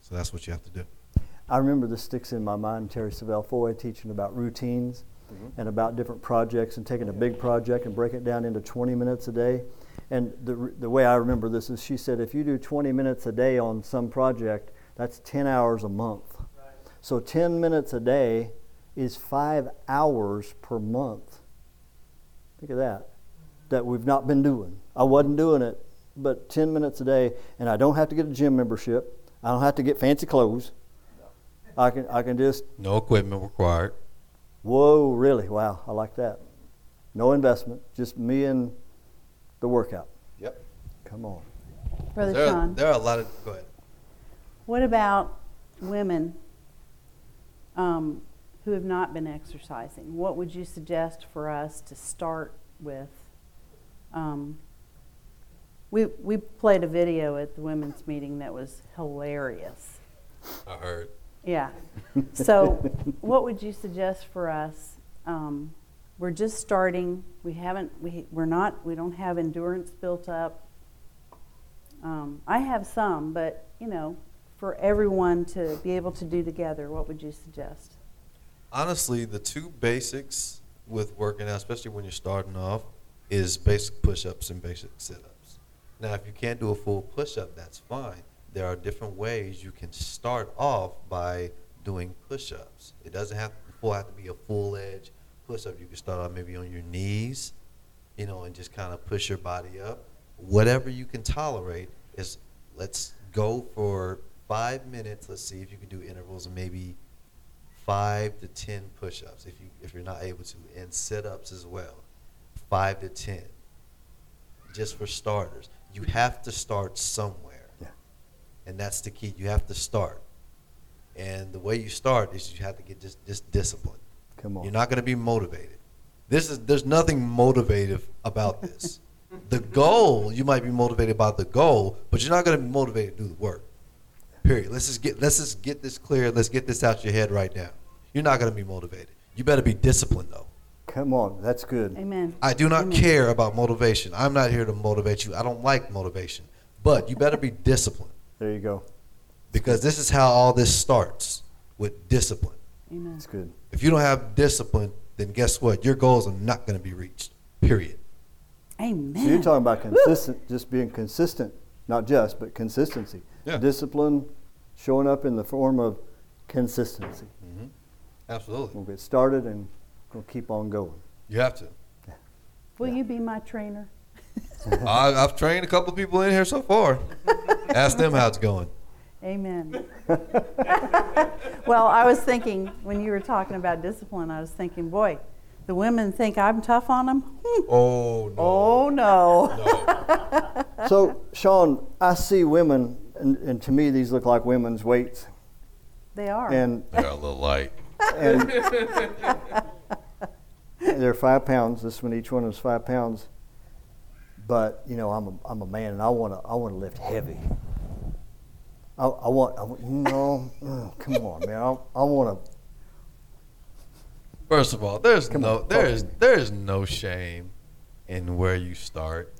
So 0.00 0.14
that's 0.14 0.32
what 0.32 0.46
you 0.46 0.52
have 0.52 0.62
to 0.64 0.70
do. 0.70 0.84
I 1.48 1.58
remember 1.58 1.86
this 1.86 2.02
sticks 2.02 2.32
in 2.32 2.42
my 2.42 2.56
mind, 2.56 2.90
Terri 2.90 3.14
Savelle 3.14 3.46
Foy 3.46 3.72
teaching 3.72 4.10
about 4.10 4.36
routines 4.36 5.04
mm-hmm. 5.32 5.60
and 5.60 5.68
about 5.68 5.96
different 5.96 6.22
projects 6.22 6.76
and 6.76 6.86
taking 6.86 7.08
a 7.08 7.12
big 7.12 7.38
project 7.38 7.86
and 7.86 7.94
break 7.94 8.14
it 8.14 8.24
down 8.24 8.44
into 8.44 8.60
20 8.60 8.94
minutes 8.94 9.28
a 9.28 9.32
day. 9.32 9.62
And 10.10 10.32
the, 10.44 10.72
the 10.78 10.90
way 10.90 11.04
I 11.04 11.14
remember 11.14 11.48
this 11.48 11.70
is 11.70 11.82
she 11.82 11.96
said, 11.96 12.20
if 12.20 12.34
you 12.34 12.42
do 12.42 12.58
20 12.58 12.92
minutes 12.92 13.26
a 13.26 13.32
day 13.32 13.58
on 13.58 13.82
some 13.82 14.08
project, 14.08 14.72
that's 14.96 15.20
10 15.20 15.46
hours 15.46 15.84
a 15.84 15.88
month. 15.88 16.36
So 17.00 17.20
10 17.20 17.60
minutes 17.60 17.92
a 17.92 18.00
day 18.00 18.50
is 18.96 19.14
five 19.14 19.68
hours 19.86 20.54
per 20.62 20.78
month. 20.78 21.40
Think 22.58 22.72
of 22.72 22.78
that. 22.78 23.10
That 23.68 23.84
we've 23.84 24.06
not 24.06 24.26
been 24.26 24.42
doing. 24.42 24.80
I 24.96 25.04
wasn't 25.04 25.36
doing 25.36 25.62
it, 25.62 25.78
but 26.16 26.48
10 26.48 26.72
minutes 26.72 27.00
a 27.00 27.04
day, 27.04 27.34
and 27.58 27.68
I 27.68 27.76
don't 27.76 27.94
have 27.96 28.08
to 28.08 28.14
get 28.14 28.26
a 28.26 28.30
gym 28.30 28.56
membership. 28.56 29.30
I 29.42 29.50
don't 29.50 29.62
have 29.62 29.74
to 29.76 29.82
get 29.82 30.00
fancy 30.00 30.26
clothes. 30.26 30.72
I 31.78 31.90
can 31.90 32.06
I 32.08 32.22
can 32.22 32.38
just 32.38 32.64
No 32.78 32.96
equipment 32.96 33.42
required. 33.42 33.92
whoa 34.62 35.12
really 35.12 35.46
wow 35.48 35.80
I 35.86 35.92
like 35.92 36.16
that. 36.16 36.40
No 37.14 37.32
investment, 37.32 37.82
just 37.94 38.16
me 38.16 38.46
and 38.46 38.72
the 39.60 39.68
workout. 39.68 40.08
Yep. 40.38 40.62
Come 41.04 41.26
on. 41.26 41.42
Brother 42.14 42.32
There 42.32 42.46
are, 42.46 42.50
Sean, 42.50 42.74
there 42.74 42.86
are 42.88 42.94
a 42.94 42.98
lot 42.98 43.18
of. 43.18 43.28
Go 43.44 43.50
ahead. 43.52 43.64
What 44.66 44.82
about 44.82 45.38
women 45.80 46.34
um, 47.76 48.22
who 48.64 48.72
have 48.72 48.84
not 48.84 49.14
been 49.14 49.26
exercising? 49.26 50.16
What 50.16 50.36
would 50.36 50.54
you 50.54 50.64
suggest 50.64 51.26
for 51.32 51.48
us 51.48 51.80
to 51.82 51.94
start 51.94 52.52
with? 52.80 53.08
Um, 54.12 54.58
we 55.90 56.06
we 56.06 56.36
played 56.36 56.82
a 56.82 56.88
video 56.88 57.36
at 57.36 57.54
the 57.54 57.60
women's 57.60 58.06
meeting 58.06 58.40
that 58.40 58.52
was 58.52 58.82
hilarious. 58.96 59.98
I 60.66 60.76
heard. 60.76 61.08
Yeah. 61.44 61.70
So, 62.32 62.72
what 63.20 63.44
would 63.44 63.62
you 63.62 63.72
suggest 63.72 64.26
for 64.32 64.50
us? 64.50 64.96
Um, 65.26 65.74
we're 66.18 66.32
just 66.32 66.58
starting. 66.58 67.22
We 67.44 67.52
haven't. 67.52 67.92
We 68.02 68.26
we're 68.32 68.46
not. 68.46 68.84
We 68.84 68.94
don't 68.94 69.12
have 69.12 69.38
endurance 69.38 69.90
built 69.90 70.28
up. 70.28 70.66
Um, 72.02 72.42
I 72.46 72.58
have 72.58 72.86
some, 72.86 73.32
but 73.32 73.68
you 73.78 73.86
know, 73.86 74.16
for 74.58 74.74
everyone 74.76 75.44
to 75.46 75.78
be 75.82 75.92
able 75.92 76.12
to 76.12 76.24
do 76.24 76.42
together, 76.42 76.88
what 76.88 77.08
would 77.08 77.22
you 77.22 77.32
suggest? 77.32 77.94
Honestly, 78.72 79.24
the 79.24 79.38
two 79.38 79.70
basics 79.80 80.60
with 80.86 81.16
working 81.16 81.48
out, 81.48 81.56
especially 81.56 81.90
when 81.90 82.04
you're 82.04 82.12
starting 82.12 82.56
off, 82.56 82.82
is 83.28 83.56
basic 83.56 84.02
push-ups 84.02 84.50
and 84.50 84.62
basic 84.62 84.90
sit-ups. 84.98 85.58
Now, 86.00 86.14
if 86.14 86.26
you 86.26 86.32
can't 86.32 86.60
do 86.60 86.70
a 86.70 86.74
full 86.74 87.02
push-up, 87.02 87.56
that's 87.56 87.78
fine. 87.78 88.22
There 88.52 88.66
are 88.66 88.76
different 88.76 89.16
ways 89.16 89.62
you 89.62 89.72
can 89.72 89.92
start 89.92 90.52
off 90.56 90.92
by 91.08 91.50
doing 91.84 92.14
push-ups. 92.28 92.94
It 93.04 93.12
doesn't 93.12 93.36
have 93.36 93.50
to 93.82 93.92
have 93.92 94.06
to 94.06 94.12
be 94.20 94.28
a 94.28 94.34
full 94.34 94.76
edge 94.76 95.10
push-up. 95.46 95.78
You 95.78 95.86
can 95.86 95.96
start 95.96 96.18
off 96.20 96.32
maybe 96.32 96.56
on 96.56 96.70
your 96.72 96.82
knees, 96.82 97.52
you 98.16 98.26
know, 98.26 98.44
and 98.44 98.54
just 98.54 98.72
kind 98.72 98.92
of 98.92 99.04
push 99.06 99.28
your 99.28 99.38
body 99.38 99.80
up. 99.80 100.04
Whatever 100.38 100.90
you 100.90 101.04
can 101.04 101.22
tolerate 101.22 101.88
is. 102.16 102.38
Let's 102.74 103.14
go 103.32 103.66
for 103.74 104.18
five 104.48 104.86
minutes. 104.86 105.28
Let's 105.28 105.42
see 105.44 105.60
if 105.60 105.70
you 105.70 105.78
can 105.78 105.88
do 105.88 106.02
intervals 106.02 106.46
of 106.46 106.52
maybe 106.52 106.96
five 107.84 108.38
to 108.38 108.48
ten 108.48 108.82
push-ups 109.00 109.46
if 109.46 109.54
you 109.60 109.66
if 109.82 109.94
you're 109.94 110.02
not 110.02 110.22
able 110.22 110.44
to, 110.44 110.56
and 110.76 110.92
sit-ups 110.92 111.52
as 111.52 111.66
well, 111.66 112.02
five 112.70 113.00
to 113.00 113.08
ten. 113.08 113.44
Just 114.74 114.98
for 114.98 115.06
starters, 115.06 115.70
you 115.94 116.02
have 116.02 116.42
to 116.42 116.52
start 116.52 116.98
somewhere, 116.98 117.68
Yeah. 117.80 117.88
and 118.66 118.78
that's 118.78 119.00
the 119.00 119.10
key. 119.10 119.34
You 119.38 119.48
have 119.48 119.66
to 119.68 119.74
start, 119.74 120.20
and 121.16 121.52
the 121.52 121.58
way 121.58 121.76
you 121.76 121.88
start 121.88 122.34
is 122.34 122.52
you 122.58 122.64
have 122.64 122.76
to 122.76 122.82
get 122.82 123.00
just 123.00 123.24
just 123.26 123.50
discipline. 123.50 123.98
Come 124.36 124.56
on. 124.58 124.64
You're 124.64 124.72
not 124.72 124.90
going 124.90 124.98
to 124.98 125.02
be 125.02 125.14
motivated. 125.14 125.78
This 126.28 126.50
is 126.50 126.58
there's 126.60 126.84
nothing 126.84 127.20
motivative 127.20 128.02
about 128.24 128.60
this. 128.62 129.00
the 129.48 129.60
goal 129.60 130.32
you 130.32 130.44
might 130.44 130.62
be 130.62 130.70
motivated 130.70 131.16
by 131.16 131.30
the 131.30 131.44
goal, 131.44 131.96
but 132.10 132.22
you're 132.22 132.30
not 132.34 132.44
going 132.44 132.58
to 132.58 132.62
be 132.62 132.70
motivated 132.70 133.16
to 133.16 133.22
do 133.22 133.28
the 133.28 133.34
work. 133.34 133.64
Period. 134.46 134.70
Let's 134.70 134.86
just 134.86 135.02
get 135.02 135.20
let's 135.20 135.38
just 135.38 135.60
get 135.62 135.82
this 135.82 135.98
clear. 135.98 136.30
Let's 136.30 136.48
get 136.48 136.66
this 136.66 136.84
out 136.84 137.02
your 137.04 137.12
head 137.12 137.30
right 137.32 137.54
now. 137.54 137.70
You're 138.12 138.22
not 138.24 138.38
going 138.38 138.50
to 138.50 138.54
be 138.56 138.62
motivated. 138.64 139.08
You 139.34 139.44
better 139.44 139.62
be 139.62 139.74
disciplined 139.74 140.28
though. 140.30 140.46
Come 140.86 141.12
on. 141.12 141.42
That's 141.42 141.64
good. 141.64 141.96
Amen. 141.98 142.34
I 142.40 142.54
do 142.54 142.68
not 142.68 142.84
Amen. 142.84 142.96
care 142.98 143.28
about 143.28 143.56
motivation. 143.56 144.12
I'm 144.14 144.32
not 144.32 144.50
here 144.50 144.64
to 144.64 144.72
motivate 144.72 145.24
you. 145.26 145.34
I 145.34 145.42
don't 145.42 145.62
like 145.64 145.90
motivation. 145.92 146.44
But 146.82 147.10
you 147.10 147.16
better 147.16 147.36
be 147.36 147.50
disciplined 147.50 148.12
There 148.38 148.52
you 148.52 148.60
go. 148.60 148.84
because 149.50 149.82
this 149.82 149.98
is 149.98 150.08
how 150.08 150.28
all 150.28 150.52
this 150.52 150.72
starts 150.72 151.42
with 151.76 152.08
discipline. 152.08 152.56
Amen. 152.92 153.12
That's 153.14 153.26
good. 153.26 153.52
If 153.72 153.82
you 153.82 153.90
don't 153.90 154.00
have 154.00 154.36
discipline, 154.36 154.92
then 155.16 155.32
guess 155.32 155.60
what? 155.60 155.84
Your 155.84 155.96
goals 155.96 156.28
are 156.28 156.32
not 156.34 156.66
going 156.66 156.78
to 156.78 156.82
be 156.82 156.94
reached. 156.94 157.32
Period. 157.60 157.98
Amen. 158.80 159.22
So 159.24 159.28
you're 159.28 159.42
talking 159.42 159.58
about 159.62 159.82
consistent, 159.82 160.48
just 160.48 160.70
being 160.70 160.88
consistent, 160.90 161.52
not 161.88 162.06
just, 162.06 162.38
but 162.40 162.54
consistency. 162.54 163.22
Yeah. 163.44 163.58
Discipline 163.58 164.26
showing 164.76 165.06
up 165.06 165.24
in 165.24 165.36
the 165.36 165.44
form 165.44 165.78
of 165.78 165.98
consistency. 166.48 167.26
Mm-hmm. 167.44 167.66
Absolutely. 168.28 168.74
We'll 168.74 168.84
get 168.84 169.00
started 169.00 169.44
and 169.44 169.68
we'll 170.12 170.24
keep 170.24 170.50
on 170.50 170.70
going. 170.70 170.94
You 171.28 171.40
have 171.40 171.54
to. 171.56 171.68
Will 172.78 172.92
you 172.92 173.04
be 173.04 173.18
my 173.18 173.38
trainer? 173.40 173.88
I, 174.86 175.14
I've 175.14 175.36
trained 175.36 175.64
a 175.64 175.68
couple 175.68 175.90
of 175.90 175.96
people 175.96 176.20
in 176.22 176.30
here 176.30 176.44
so 176.44 176.60
far. 176.60 176.98
Ask 177.70 177.96
them 177.96 178.12
how 178.12 178.26
it's 178.26 178.38
going. 178.38 178.68
Amen. 179.24 179.84
well, 181.66 181.86
I 181.86 182.04
was 182.04 182.20
thinking 182.20 182.66
when 182.82 183.00
you 183.00 183.10
were 183.10 183.20
talking 183.20 183.56
about 183.56 183.80
discipline, 183.80 184.30
I 184.30 184.40
was 184.40 184.50
thinking, 184.50 184.90
boy, 184.90 185.18
the 185.66 185.74
women 185.74 186.12
think 186.12 186.38
I'm 186.38 186.62
tough 186.62 186.88
on 186.88 187.06
them. 187.06 187.24
Oh, 187.68 188.30
no. 188.36 188.38
Oh 188.38 188.88
no. 188.88 189.46
no. 189.56 190.62
So, 190.88 191.22
Sean, 191.32 191.86
I 192.00 192.14
see 192.14 192.44
women, 192.44 192.96
and, 193.16 193.36
and 193.38 193.60
to 193.62 193.72
me, 193.72 193.90
these 193.90 194.12
look 194.12 194.24
like 194.26 194.44
women's 194.44 194.84
weights. 194.84 195.26
They 196.14 196.28
are. 196.28 196.52
And, 196.52 196.84
They're 196.92 197.06
a 197.06 197.14
little 197.14 197.38
light. 197.38 197.72
and 198.14 198.42
they're 200.80 201.14
five 201.14 201.44
pounds. 201.44 201.82
This 201.82 202.02
one, 202.02 202.14
each 202.14 202.30
one 202.30 202.44
is 202.44 202.58
five 202.58 202.86
pounds. 202.86 203.28
But 204.46 204.82
you 204.86 204.96
know, 204.96 205.10
I'm 205.10 205.26
a, 205.28 205.32
I'm 205.46 205.62
a 205.62 205.66
man, 205.66 205.94
and 205.94 206.02
I 206.02 206.08
want 206.08 206.34
to 206.34 206.48
I 206.48 206.54
want 206.54 206.74
to 206.74 206.78
lift 206.78 206.98
heavy. 206.98 207.38
I, 208.96 209.06
I 209.06 209.28
want, 209.28 209.58
I 209.58 209.62
want 209.64 209.80
you 209.82 209.90
know, 209.90 210.50
mm, 210.62 210.98
come 210.98 211.16
on, 211.16 211.40
man. 211.46 211.56
I, 211.56 211.70
I 211.98 212.04
want 212.04 212.44
to. 212.44 212.50
First 214.48 214.74
of 214.74 214.84
all, 214.84 214.98
there's 214.98 215.28
Come 215.28 215.42
no 215.42 215.60
on, 215.60 215.68
there 215.68 215.82
talk 215.82 215.90
is 215.90 216.02
to 216.02 216.08
me. 216.08 216.14
there 216.20 216.38
is 216.38 216.52
no 216.52 216.84
shame 216.84 217.50
in 218.08 218.36
where 218.36 218.56
you 218.56 218.74
start. 218.74 219.34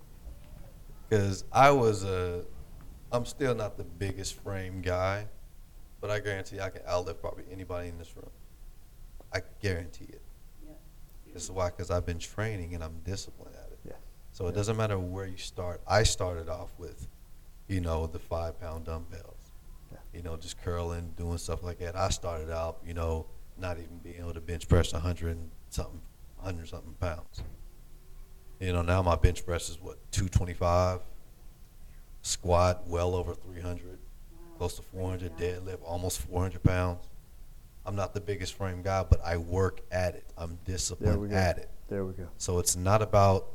Cause 1.11 1.45
I 1.53 1.71
was 1.71 2.03
a 2.05 2.45
I'm 3.13 3.25
still 3.25 3.55
not 3.55 3.77
the 3.77 3.85
biggest 3.85 4.35
frame 4.43 4.83
guy, 4.83 5.27
but 6.01 6.11
I 6.11 6.19
guarantee 6.19 6.61
I 6.61 6.71
can 6.71 6.83
outlift 6.83 7.21
probably 7.21 7.45
anybody 7.53 7.89
in 7.89 7.99
this 7.99 8.17
room. 8.17 8.31
I 9.33 9.43
guarantee 9.63 10.07
it. 10.09 10.23
This 11.33 11.45
is 11.45 11.51
why, 11.51 11.67
because 11.69 11.91
I've 11.91 12.07
been 12.07 12.19
training 12.19 12.75
and 12.75 12.83
I'm 12.83 12.99
disciplined 13.05 13.55
at 13.57 13.71
it. 13.71 13.79
Yeah. 13.85 13.93
So 14.33 14.47
it 14.49 14.55
doesn't 14.55 14.77
matter 14.77 14.99
where 14.99 15.27
you 15.27 15.37
start. 15.37 15.83
I 15.87 16.03
started 16.03 16.49
off 16.49 16.73
with, 16.79 17.07
you 17.69 17.81
know, 17.83 18.07
the 18.07 18.19
five 18.19 18.59
pound 18.59 18.87
dumbbells. 18.87 19.53
Yeah. 19.93 19.99
You 20.15 20.23
know, 20.23 20.37
just 20.39 20.61
curling, 20.63 21.13
doing 21.17 21.37
stuff 21.37 21.63
like 21.63 21.79
that. 21.81 21.95
I 21.95 22.09
started 22.09 22.51
out, 22.51 22.79
you 22.87 22.95
know, 22.95 23.27
not 23.59 23.79
even 23.79 23.99
being 24.03 24.17
able 24.19 24.35
to 24.35 24.41
bench 24.41 24.69
press 24.69 24.93
hundred 24.93 25.37
and 25.37 25.51
something, 25.71 26.01
hundred 26.39 26.69
something 26.69 26.95
pounds. 27.01 27.43
You 28.61 28.73
know, 28.73 28.83
now 28.83 29.03
my 29.03 29.17
bench 29.17 29.45
press 29.45 29.69
is 29.69 29.81
what 29.81 29.99
two 30.13 30.29
twenty 30.29 30.55
five. 30.55 31.01
Squat 32.23 32.89
well 32.89 33.15
over 33.15 33.35
three 33.35 33.61
hundred, 33.61 33.99
close 34.59 34.77
to 34.77 34.83
four 34.83 35.11
hundred. 35.11 35.37
Deadlift 35.37 35.79
almost 35.85 36.21
four 36.23 36.43
hundred 36.43 36.63
pounds. 36.63 37.09
I'm 37.85 37.95
not 37.95 38.15
the 38.15 38.21
biggest 38.21 38.55
frame 38.55 38.83
guy, 38.83 39.05
but 39.09 39.21
I 39.25 39.37
work 39.37 39.81
at 39.93 40.17
it. 40.17 40.25
I'm 40.37 40.59
disciplined 40.65 41.33
at 41.33 41.59
it. 41.59 41.71
There 41.89 42.05
we 42.05 42.15
go. 42.15 42.27
So 42.37 42.59
it's 42.59 42.75
not 42.75 43.01
about 43.01 43.47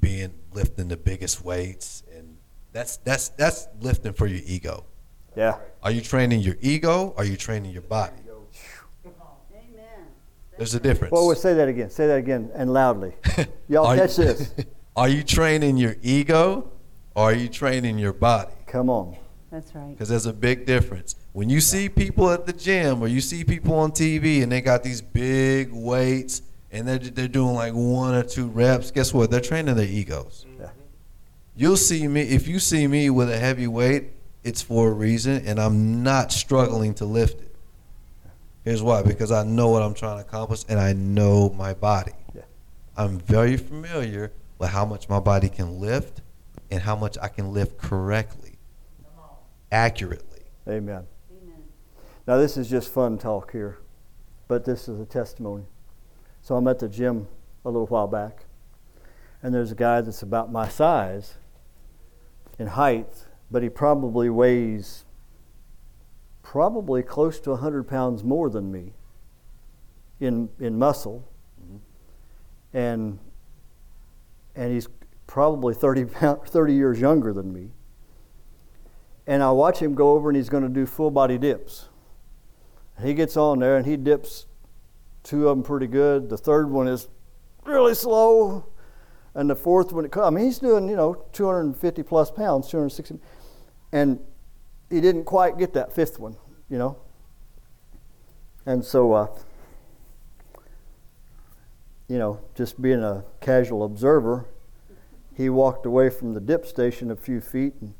being 0.00 0.32
lifting 0.52 0.88
the 0.88 0.96
biggest 0.96 1.44
weights 1.44 2.02
and 2.14 2.36
that's 2.72 2.98
that's 2.98 3.30
that's 3.30 3.68
lifting 3.80 4.12
for 4.12 4.26
your 4.26 4.40
ego. 4.44 4.84
Yeah. 5.36 5.58
Are 5.82 5.90
you 5.90 6.00
training 6.00 6.40
your 6.40 6.56
ego? 6.60 7.14
Or 7.16 7.22
are 7.22 7.24
you 7.24 7.36
training 7.36 7.72
your 7.72 7.82
body? 7.82 8.16
There's 10.58 10.74
a 10.74 10.80
difference. 10.80 11.12
Well, 11.12 11.26
we'll 11.26 11.36
say 11.36 11.54
that 11.54 11.68
again. 11.68 11.88
Say 11.88 12.08
that 12.08 12.18
again 12.18 12.50
and 12.54 12.72
loudly. 12.72 13.14
Y'all 13.68 13.96
catch 13.96 14.18
you- 14.18 14.24
this. 14.24 14.52
Are 14.96 15.08
you 15.08 15.22
training 15.22 15.76
your 15.76 15.94
ego 16.02 16.72
or 17.14 17.26
are 17.26 17.32
you 17.32 17.48
training 17.48 17.98
your 18.00 18.12
body? 18.12 18.50
Come 18.66 18.90
on. 18.90 19.16
That's 19.52 19.72
right. 19.72 19.92
Because 19.92 20.08
there's 20.08 20.26
a 20.26 20.32
big 20.32 20.66
difference. 20.66 21.14
When 21.32 21.48
you 21.48 21.60
see 21.60 21.88
people 21.88 22.28
at 22.32 22.46
the 22.46 22.52
gym 22.52 23.00
or 23.00 23.06
you 23.06 23.20
see 23.20 23.44
people 23.44 23.74
on 23.74 23.92
TV 23.92 24.42
and 24.42 24.50
they 24.50 24.60
got 24.60 24.82
these 24.82 25.00
big 25.00 25.70
weights 25.70 26.42
and 26.72 26.88
they're, 26.88 26.98
they're 26.98 27.28
doing 27.28 27.54
like 27.54 27.74
one 27.74 28.12
or 28.16 28.24
two 28.24 28.48
reps, 28.48 28.90
guess 28.90 29.14
what? 29.14 29.30
They're 29.30 29.40
training 29.40 29.76
their 29.76 29.86
egos. 29.86 30.46
Yeah. 30.58 30.70
You'll 31.54 31.76
see 31.76 32.08
me, 32.08 32.22
if 32.22 32.48
you 32.48 32.58
see 32.58 32.88
me 32.88 33.08
with 33.08 33.30
a 33.30 33.38
heavy 33.38 33.68
weight, 33.68 34.06
it's 34.42 34.62
for 34.62 34.88
a 34.88 34.92
reason 34.92 35.46
and 35.46 35.60
I'm 35.60 36.02
not 36.02 36.32
struggling 36.32 36.92
to 36.94 37.04
lift 37.04 37.40
it. 37.40 37.47
Here's 38.68 38.82
why 38.82 39.00
because 39.00 39.32
I 39.32 39.44
know 39.44 39.70
what 39.70 39.80
I'm 39.82 39.94
trying 39.94 40.18
to 40.18 40.28
accomplish 40.28 40.66
and 40.68 40.78
I 40.78 40.92
know 40.92 41.48
my 41.48 41.72
body. 41.72 42.12
Yeah. 42.34 42.42
I'm 42.98 43.18
very 43.18 43.56
familiar 43.56 44.30
with 44.58 44.68
how 44.68 44.84
much 44.84 45.08
my 45.08 45.20
body 45.20 45.48
can 45.48 45.80
lift 45.80 46.20
and 46.70 46.82
how 46.82 46.94
much 46.94 47.16
I 47.22 47.28
can 47.28 47.54
lift 47.54 47.78
correctly, 47.78 48.58
accurately. 49.72 50.42
Amen. 50.68 51.06
Now, 52.26 52.36
this 52.36 52.58
is 52.58 52.68
just 52.68 52.92
fun 52.92 53.16
talk 53.16 53.52
here, 53.52 53.78
but 54.48 54.66
this 54.66 54.86
is 54.86 55.00
a 55.00 55.06
testimony. 55.06 55.64
So, 56.42 56.54
I'm 56.54 56.68
at 56.68 56.78
the 56.78 56.90
gym 56.90 57.26
a 57.64 57.70
little 57.70 57.86
while 57.86 58.06
back, 58.06 58.44
and 59.42 59.54
there's 59.54 59.72
a 59.72 59.76
guy 59.76 60.02
that's 60.02 60.20
about 60.20 60.52
my 60.52 60.68
size 60.68 61.36
in 62.58 62.66
height, 62.66 63.24
but 63.50 63.62
he 63.62 63.70
probably 63.70 64.28
weighs 64.28 65.06
probably 66.50 67.02
close 67.02 67.38
to 67.40 67.50
100 67.50 67.84
pounds 67.84 68.24
more 68.24 68.48
than 68.48 68.72
me 68.72 68.92
in, 70.20 70.48
in 70.58 70.78
muscle. 70.78 71.28
Mm-hmm. 71.62 72.76
And, 72.76 73.18
and 74.56 74.72
he's 74.72 74.88
probably 75.26 75.74
30, 75.74 76.04
pound, 76.06 76.40
30 76.46 76.72
years 76.72 77.00
younger 77.00 77.32
than 77.32 77.52
me 77.52 77.70
and 79.28 79.42
I 79.42 79.50
watch 79.50 79.80
him 79.80 79.94
go 79.94 80.12
over 80.12 80.30
and 80.30 80.36
he's 80.36 80.48
going 80.48 80.62
to 80.62 80.70
do 80.70 80.86
full 80.86 81.10
body 81.10 81.36
dips. 81.36 81.88
And 82.96 83.06
he 83.06 83.12
gets 83.12 83.36
on 83.36 83.58
there 83.58 83.76
and 83.76 83.84
he 83.84 83.98
dips 83.98 84.46
two 85.22 85.48
of 85.48 85.56
them 85.58 85.62
pretty 85.62 85.86
good. 85.86 86.30
The 86.30 86.38
third 86.38 86.70
one 86.70 86.88
is 86.88 87.08
really 87.66 87.94
slow. 87.94 88.64
And 89.34 89.50
the 89.50 89.54
fourth 89.54 89.92
one, 89.92 90.08
I 90.16 90.30
mean, 90.30 90.46
he's 90.46 90.58
doing, 90.58 90.88
you 90.88 90.96
know, 90.96 91.26
250 91.32 92.02
plus 92.04 92.30
pounds, 92.30 92.68
260. 92.68 93.18
And 93.92 94.18
he 94.90 95.00
didn't 95.00 95.24
quite 95.24 95.58
get 95.58 95.72
that 95.74 95.92
fifth 95.92 96.18
one, 96.18 96.36
you 96.68 96.78
know. 96.78 96.96
And 98.64 98.84
so, 98.84 99.12
uh, 99.12 99.28
you 102.08 102.18
know, 102.18 102.40
just 102.54 102.80
being 102.80 103.02
a 103.02 103.24
casual 103.40 103.84
observer, 103.84 104.46
he 105.34 105.48
walked 105.48 105.86
away 105.86 106.10
from 106.10 106.34
the 106.34 106.40
dip 106.40 106.66
station 106.66 107.10
a 107.10 107.16
few 107.16 107.40
feet 107.40 107.74
and 107.80 107.94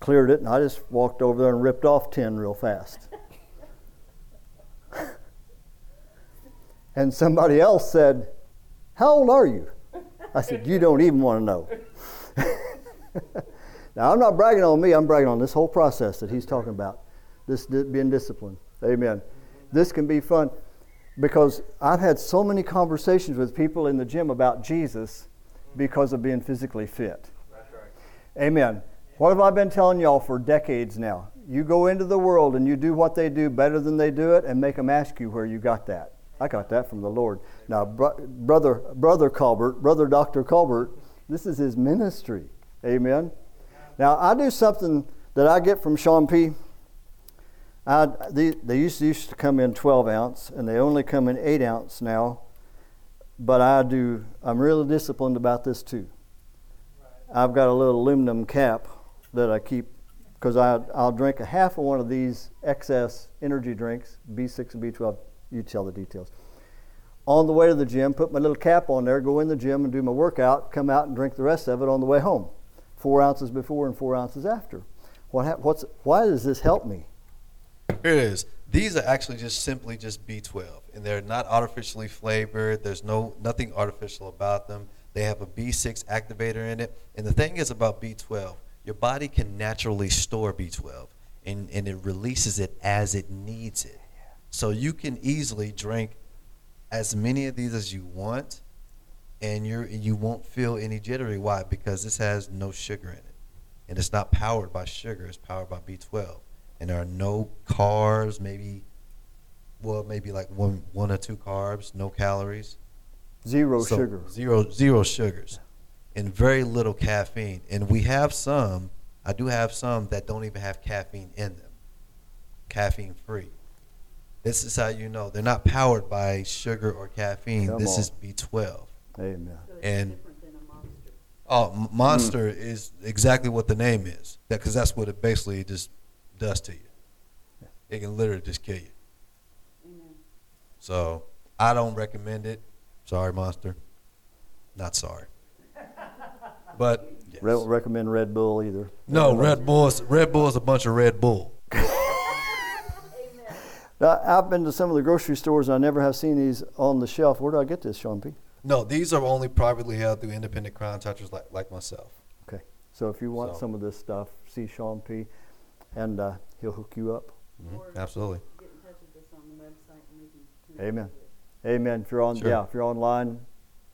cleared 0.00 0.30
it, 0.30 0.40
and 0.40 0.48
I 0.48 0.60
just 0.60 0.82
walked 0.90 1.22
over 1.22 1.42
there 1.42 1.54
and 1.54 1.62
ripped 1.62 1.84
off 1.84 2.10
10 2.10 2.36
real 2.36 2.54
fast. 2.54 3.08
and 6.96 7.14
somebody 7.14 7.60
else 7.60 7.90
said, 7.90 8.28
How 8.94 9.08
old 9.08 9.30
are 9.30 9.46
you? 9.46 9.70
I 10.34 10.42
said, 10.42 10.66
You 10.66 10.78
don't 10.78 11.00
even 11.00 11.20
want 11.20 11.40
to 11.40 11.44
know. 11.44 11.68
now, 13.96 14.12
I'm 14.12 14.18
not 14.18 14.36
bragging 14.36 14.64
on 14.64 14.80
me, 14.80 14.92
I'm 14.92 15.06
bragging 15.06 15.28
on 15.28 15.38
this 15.38 15.52
whole 15.52 15.68
process 15.68 16.18
that 16.20 16.30
he's 16.30 16.44
talking 16.44 16.70
about, 16.70 17.00
this 17.46 17.66
being 17.66 18.10
disciplined. 18.10 18.56
Amen. 18.82 19.22
This 19.72 19.92
can 19.92 20.06
be 20.06 20.20
fun 20.20 20.50
because 21.20 21.62
I've 21.80 22.00
had 22.00 22.18
so 22.18 22.42
many 22.42 22.62
conversations 22.62 23.38
with 23.38 23.54
people 23.54 23.86
in 23.86 23.96
the 23.96 24.04
gym 24.04 24.30
about 24.30 24.64
Jesus 24.64 25.28
because 25.76 26.12
of 26.12 26.22
being 26.22 26.40
physically 26.40 26.86
fit. 26.86 27.30
Amen. 28.40 28.82
What 29.18 29.28
have 29.28 29.40
I 29.40 29.50
been 29.50 29.70
telling 29.70 30.00
y'all 30.00 30.18
for 30.18 30.38
decades 30.40 30.98
now? 30.98 31.28
You 31.48 31.62
go 31.62 31.86
into 31.86 32.04
the 32.04 32.18
world 32.18 32.56
and 32.56 32.66
you 32.66 32.76
do 32.76 32.94
what 32.94 33.14
they 33.14 33.28
do 33.28 33.48
better 33.48 33.78
than 33.78 33.96
they 33.96 34.10
do 34.10 34.32
it 34.32 34.44
and 34.44 34.60
make 34.60 34.76
them 34.76 34.90
ask 34.90 35.20
you 35.20 35.30
where 35.30 35.46
you 35.46 35.58
got 35.58 35.86
that. 35.86 36.14
I 36.40 36.48
got 36.48 36.68
that 36.70 36.90
from 36.90 37.00
the 37.00 37.08
Lord. 37.08 37.38
Now, 37.68 37.84
bro- 37.84 38.16
brother, 38.26 38.82
brother 38.94 39.30
Colbert, 39.30 39.82
brother 39.82 40.06
Dr. 40.06 40.42
Colbert, 40.42 40.90
this 41.28 41.46
is 41.46 41.58
his 41.58 41.76
ministry. 41.76 42.46
Amen. 42.84 43.30
Now, 43.98 44.18
I 44.18 44.34
do 44.34 44.50
something 44.50 45.06
that 45.34 45.46
I 45.46 45.60
get 45.60 45.82
from 45.82 45.96
Sean 45.96 46.26
P. 46.26 46.52
I, 47.86 48.08
they, 48.30 48.50
they 48.50 48.78
used, 48.78 48.98
to, 49.00 49.06
used 49.06 49.28
to 49.28 49.34
come 49.34 49.60
in 49.60 49.74
12 49.74 50.08
ounce, 50.08 50.50
and 50.50 50.68
they 50.68 50.78
only 50.78 51.02
come 51.02 51.28
in 51.28 51.36
8 51.38 51.62
ounce 51.62 52.00
now. 52.00 52.40
But 53.38 53.60
I 53.60 53.82
do, 53.82 54.24
I'm 54.42 54.58
really 54.58 54.86
disciplined 54.88 55.36
about 55.36 55.64
this 55.64 55.82
too. 55.82 56.08
I've 57.34 57.52
got 57.52 57.68
a 57.68 57.72
little 57.72 58.00
aluminum 58.00 58.46
cap 58.46 58.86
that 59.32 59.50
I 59.50 59.58
keep 59.58 59.86
because 60.34 60.56
I'll 60.56 61.12
drink 61.12 61.40
a 61.40 61.44
half 61.46 61.78
of 61.78 61.84
one 61.84 62.00
of 62.00 62.08
these 62.08 62.50
XS 62.66 63.28
energy 63.40 63.74
drinks, 63.74 64.18
B6 64.34 64.74
and 64.74 64.82
B12. 64.82 65.16
You 65.50 65.62
tell 65.62 65.84
the 65.84 65.92
details. 65.92 66.30
On 67.26 67.46
the 67.46 67.52
way 67.52 67.66
to 67.66 67.74
the 67.74 67.86
gym, 67.86 68.12
put 68.12 68.30
my 68.30 68.38
little 68.38 68.54
cap 68.54 68.90
on 68.90 69.06
there, 69.06 69.22
go 69.22 69.40
in 69.40 69.48
the 69.48 69.56
gym 69.56 69.84
and 69.84 69.92
do 69.92 70.02
my 70.02 70.12
workout, 70.12 70.70
come 70.70 70.90
out 70.90 71.06
and 71.06 71.16
drink 71.16 71.34
the 71.36 71.42
rest 71.42 71.66
of 71.66 71.80
it 71.80 71.88
on 71.88 72.00
the 72.00 72.06
way 72.06 72.20
home. 72.20 72.48
Four 73.04 73.20
ounces 73.20 73.50
before 73.50 73.86
and 73.86 73.94
four 73.94 74.16
ounces 74.16 74.46
after. 74.46 74.80
What 75.28 75.60
what's, 75.60 75.84
why 76.04 76.24
does 76.24 76.42
this 76.42 76.60
help 76.60 76.86
me? 76.86 77.04
Here 78.02 78.14
it 78.14 78.18
is. 78.18 78.46
These 78.70 78.96
are 78.96 79.04
actually 79.04 79.36
just 79.36 79.62
simply 79.62 79.98
just 79.98 80.26
B12, 80.26 80.64
and 80.94 81.04
they're 81.04 81.20
not 81.20 81.44
artificially 81.44 82.08
flavored. 82.08 82.82
There's 82.82 83.04
no 83.04 83.34
nothing 83.42 83.74
artificial 83.74 84.28
about 84.28 84.68
them. 84.68 84.88
They 85.12 85.24
have 85.24 85.42
a 85.42 85.46
B6 85.46 86.06
activator 86.06 86.72
in 86.72 86.80
it. 86.80 86.98
And 87.14 87.26
the 87.26 87.32
thing 87.34 87.58
is 87.58 87.70
about 87.70 88.00
B12, 88.00 88.56
your 88.86 88.94
body 88.94 89.28
can 89.28 89.58
naturally 89.58 90.08
store 90.08 90.54
B12, 90.54 91.08
and, 91.44 91.68
and 91.72 91.86
it 91.86 91.98
releases 92.04 92.58
it 92.58 92.74
as 92.82 93.14
it 93.14 93.28
needs 93.28 93.84
it. 93.84 94.00
So 94.48 94.70
you 94.70 94.94
can 94.94 95.18
easily 95.20 95.72
drink 95.72 96.12
as 96.90 97.14
many 97.14 97.48
of 97.48 97.54
these 97.54 97.74
as 97.74 97.92
you 97.92 98.06
want, 98.06 98.62
and 99.44 99.66
you're 99.66 99.86
you 99.86 100.16
won't 100.16 100.44
feel 100.44 100.76
any 100.76 100.98
jittery. 100.98 101.38
Why? 101.38 101.62
Because 101.62 102.02
this 102.04 102.18
has 102.18 102.50
no 102.50 102.72
sugar 102.72 103.10
in 103.10 103.16
it, 103.18 103.34
and 103.88 103.98
it's 103.98 104.12
not 104.12 104.32
powered 104.32 104.72
by 104.72 104.84
sugar. 104.84 105.26
It's 105.26 105.36
powered 105.36 105.68
by 105.68 105.78
B12 105.78 106.40
and 106.80 106.90
there 106.90 107.00
are 107.00 107.04
no 107.06 107.48
carbs, 107.66 108.40
maybe, 108.40 108.82
well, 109.82 110.04
maybe 110.04 110.32
like 110.32 110.50
one, 110.50 110.82
one 110.92 111.10
or 111.10 111.16
two 111.16 111.36
carbs, 111.36 111.94
no 111.94 112.10
calories, 112.10 112.76
Zero 113.46 113.82
So, 113.82 113.96
sugar. 113.96 114.22
zero, 114.28 114.70
zero 114.70 115.02
sugars, 115.02 115.60
and 116.16 116.34
very 116.34 116.64
little 116.64 116.94
caffeine. 116.94 117.60
And 117.70 117.88
we 117.90 118.02
have 118.02 118.32
some, 118.32 118.90
I 119.24 119.32
do 119.32 119.46
have 119.46 119.72
some 119.72 120.08
that 120.08 120.26
don't 120.26 120.44
even 120.44 120.60
have 120.62 120.82
caffeine 120.82 121.30
in 121.36 121.56
them, 121.56 121.70
caffeine 122.68 123.14
free. 123.26 123.50
This 124.42 124.64
is 124.64 124.76
how 124.76 124.88
you 124.88 125.08
know 125.08 125.30
they're 125.30 125.42
not 125.42 125.64
powered 125.64 126.08
by 126.10 126.42
sugar 126.42 126.92
or 126.92 127.08
caffeine. 127.08 127.68
Come 127.68 127.78
this 127.78 127.94
on. 127.94 128.00
is 128.00 128.10
B12. 128.10 128.86
Amen. 129.18 129.58
And 129.82 130.18
oh, 131.48 131.72
M- 131.72 131.88
Monster 131.92 132.48
is 132.48 132.92
exactly 133.02 133.48
what 133.50 133.68
the 133.68 133.74
name 133.76 134.06
is. 134.06 134.38
That 134.48 134.58
because 134.60 134.74
that's 134.74 134.96
what 134.96 135.08
it 135.08 135.20
basically 135.22 135.62
just 135.64 135.90
does 136.38 136.60
to 136.62 136.72
you. 136.72 136.78
It 137.90 138.00
can 138.00 138.16
literally 138.16 138.40
just 138.42 138.62
kill 138.62 138.76
you. 138.76 138.88
Amen. 139.86 140.14
So 140.80 141.24
I 141.58 141.74
don't 141.74 141.94
recommend 141.94 142.46
it. 142.46 142.60
Sorry, 143.04 143.32
Monster. 143.32 143.76
Not 144.76 144.96
sorry. 144.96 145.26
But 146.76 147.12
yes. 147.30 147.40
Re- 147.40 147.54
recommend 147.64 148.10
Red 148.10 148.34
Bull 148.34 148.60
either. 148.60 148.90
no, 149.06 149.32
Red 149.36 149.64
Bull 149.64 149.86
is 149.86 150.02
Red 150.02 150.32
Bull 150.32 150.48
is 150.48 150.56
a 150.56 150.60
bunch 150.60 150.86
of 150.86 150.94
Red 150.94 151.20
Bull. 151.20 151.54
Now, 154.00 154.20
I've 154.26 154.50
been 154.50 154.64
to 154.64 154.72
some 154.72 154.90
of 154.90 154.96
the 154.96 155.02
grocery 155.02 155.36
stores 155.36 155.68
and 155.68 155.74
I 155.76 155.78
never 155.78 156.00
have 156.02 156.16
seen 156.16 156.36
these 156.36 156.64
on 156.76 156.98
the 156.98 157.06
shelf. 157.06 157.40
Where 157.40 157.52
do 157.52 157.60
I 157.60 157.64
get 157.64 157.80
this, 157.82 157.96
Sean 157.96 158.20
P? 158.20 158.34
No, 158.64 158.82
these 158.82 159.12
are 159.12 159.22
only 159.22 159.48
privately 159.48 159.96
held 159.98 160.20
through 160.22 160.30
independent 160.30 160.74
contractors 160.74 161.30
like, 161.32 161.44
like 161.52 161.70
myself. 161.70 162.12
Okay. 162.48 162.62
So 162.92 163.08
if 163.10 163.20
you 163.20 163.30
want 163.30 163.52
So- 163.54 163.60
some 163.60 163.74
of 163.74 163.80
this 163.80 163.96
stuff, 163.96 164.30
see 164.46 164.66
Sean 164.66 165.00
P. 165.00 165.26
And 165.96 166.18
uh, 166.18 166.34
he'll 166.60 166.72
hook 166.72 166.94
you 166.96 167.14
up. 167.14 167.30
Mhm, 167.62 167.94
Absolutely. 167.96 168.40
Get 168.58 168.68
in 168.70 168.78
touch 168.78 168.96
with 169.00 169.22
us 169.22 169.28
on 169.32 169.42
the 169.48 169.62
website 169.62 170.00
and 170.10 170.20
we 170.20 170.26
can. 170.28 170.40
connect 170.66 170.88
Amen. 170.88 171.04
with 171.04 171.12
you. 171.64 171.70
Amen. 171.70 172.00
If 172.02 172.10
you're 172.10 172.22
on, 172.22 172.36
Sure. 172.36 172.48
yeah, 172.48 172.64
if 172.64 172.74
you're 172.74 172.82
online, 172.82 173.40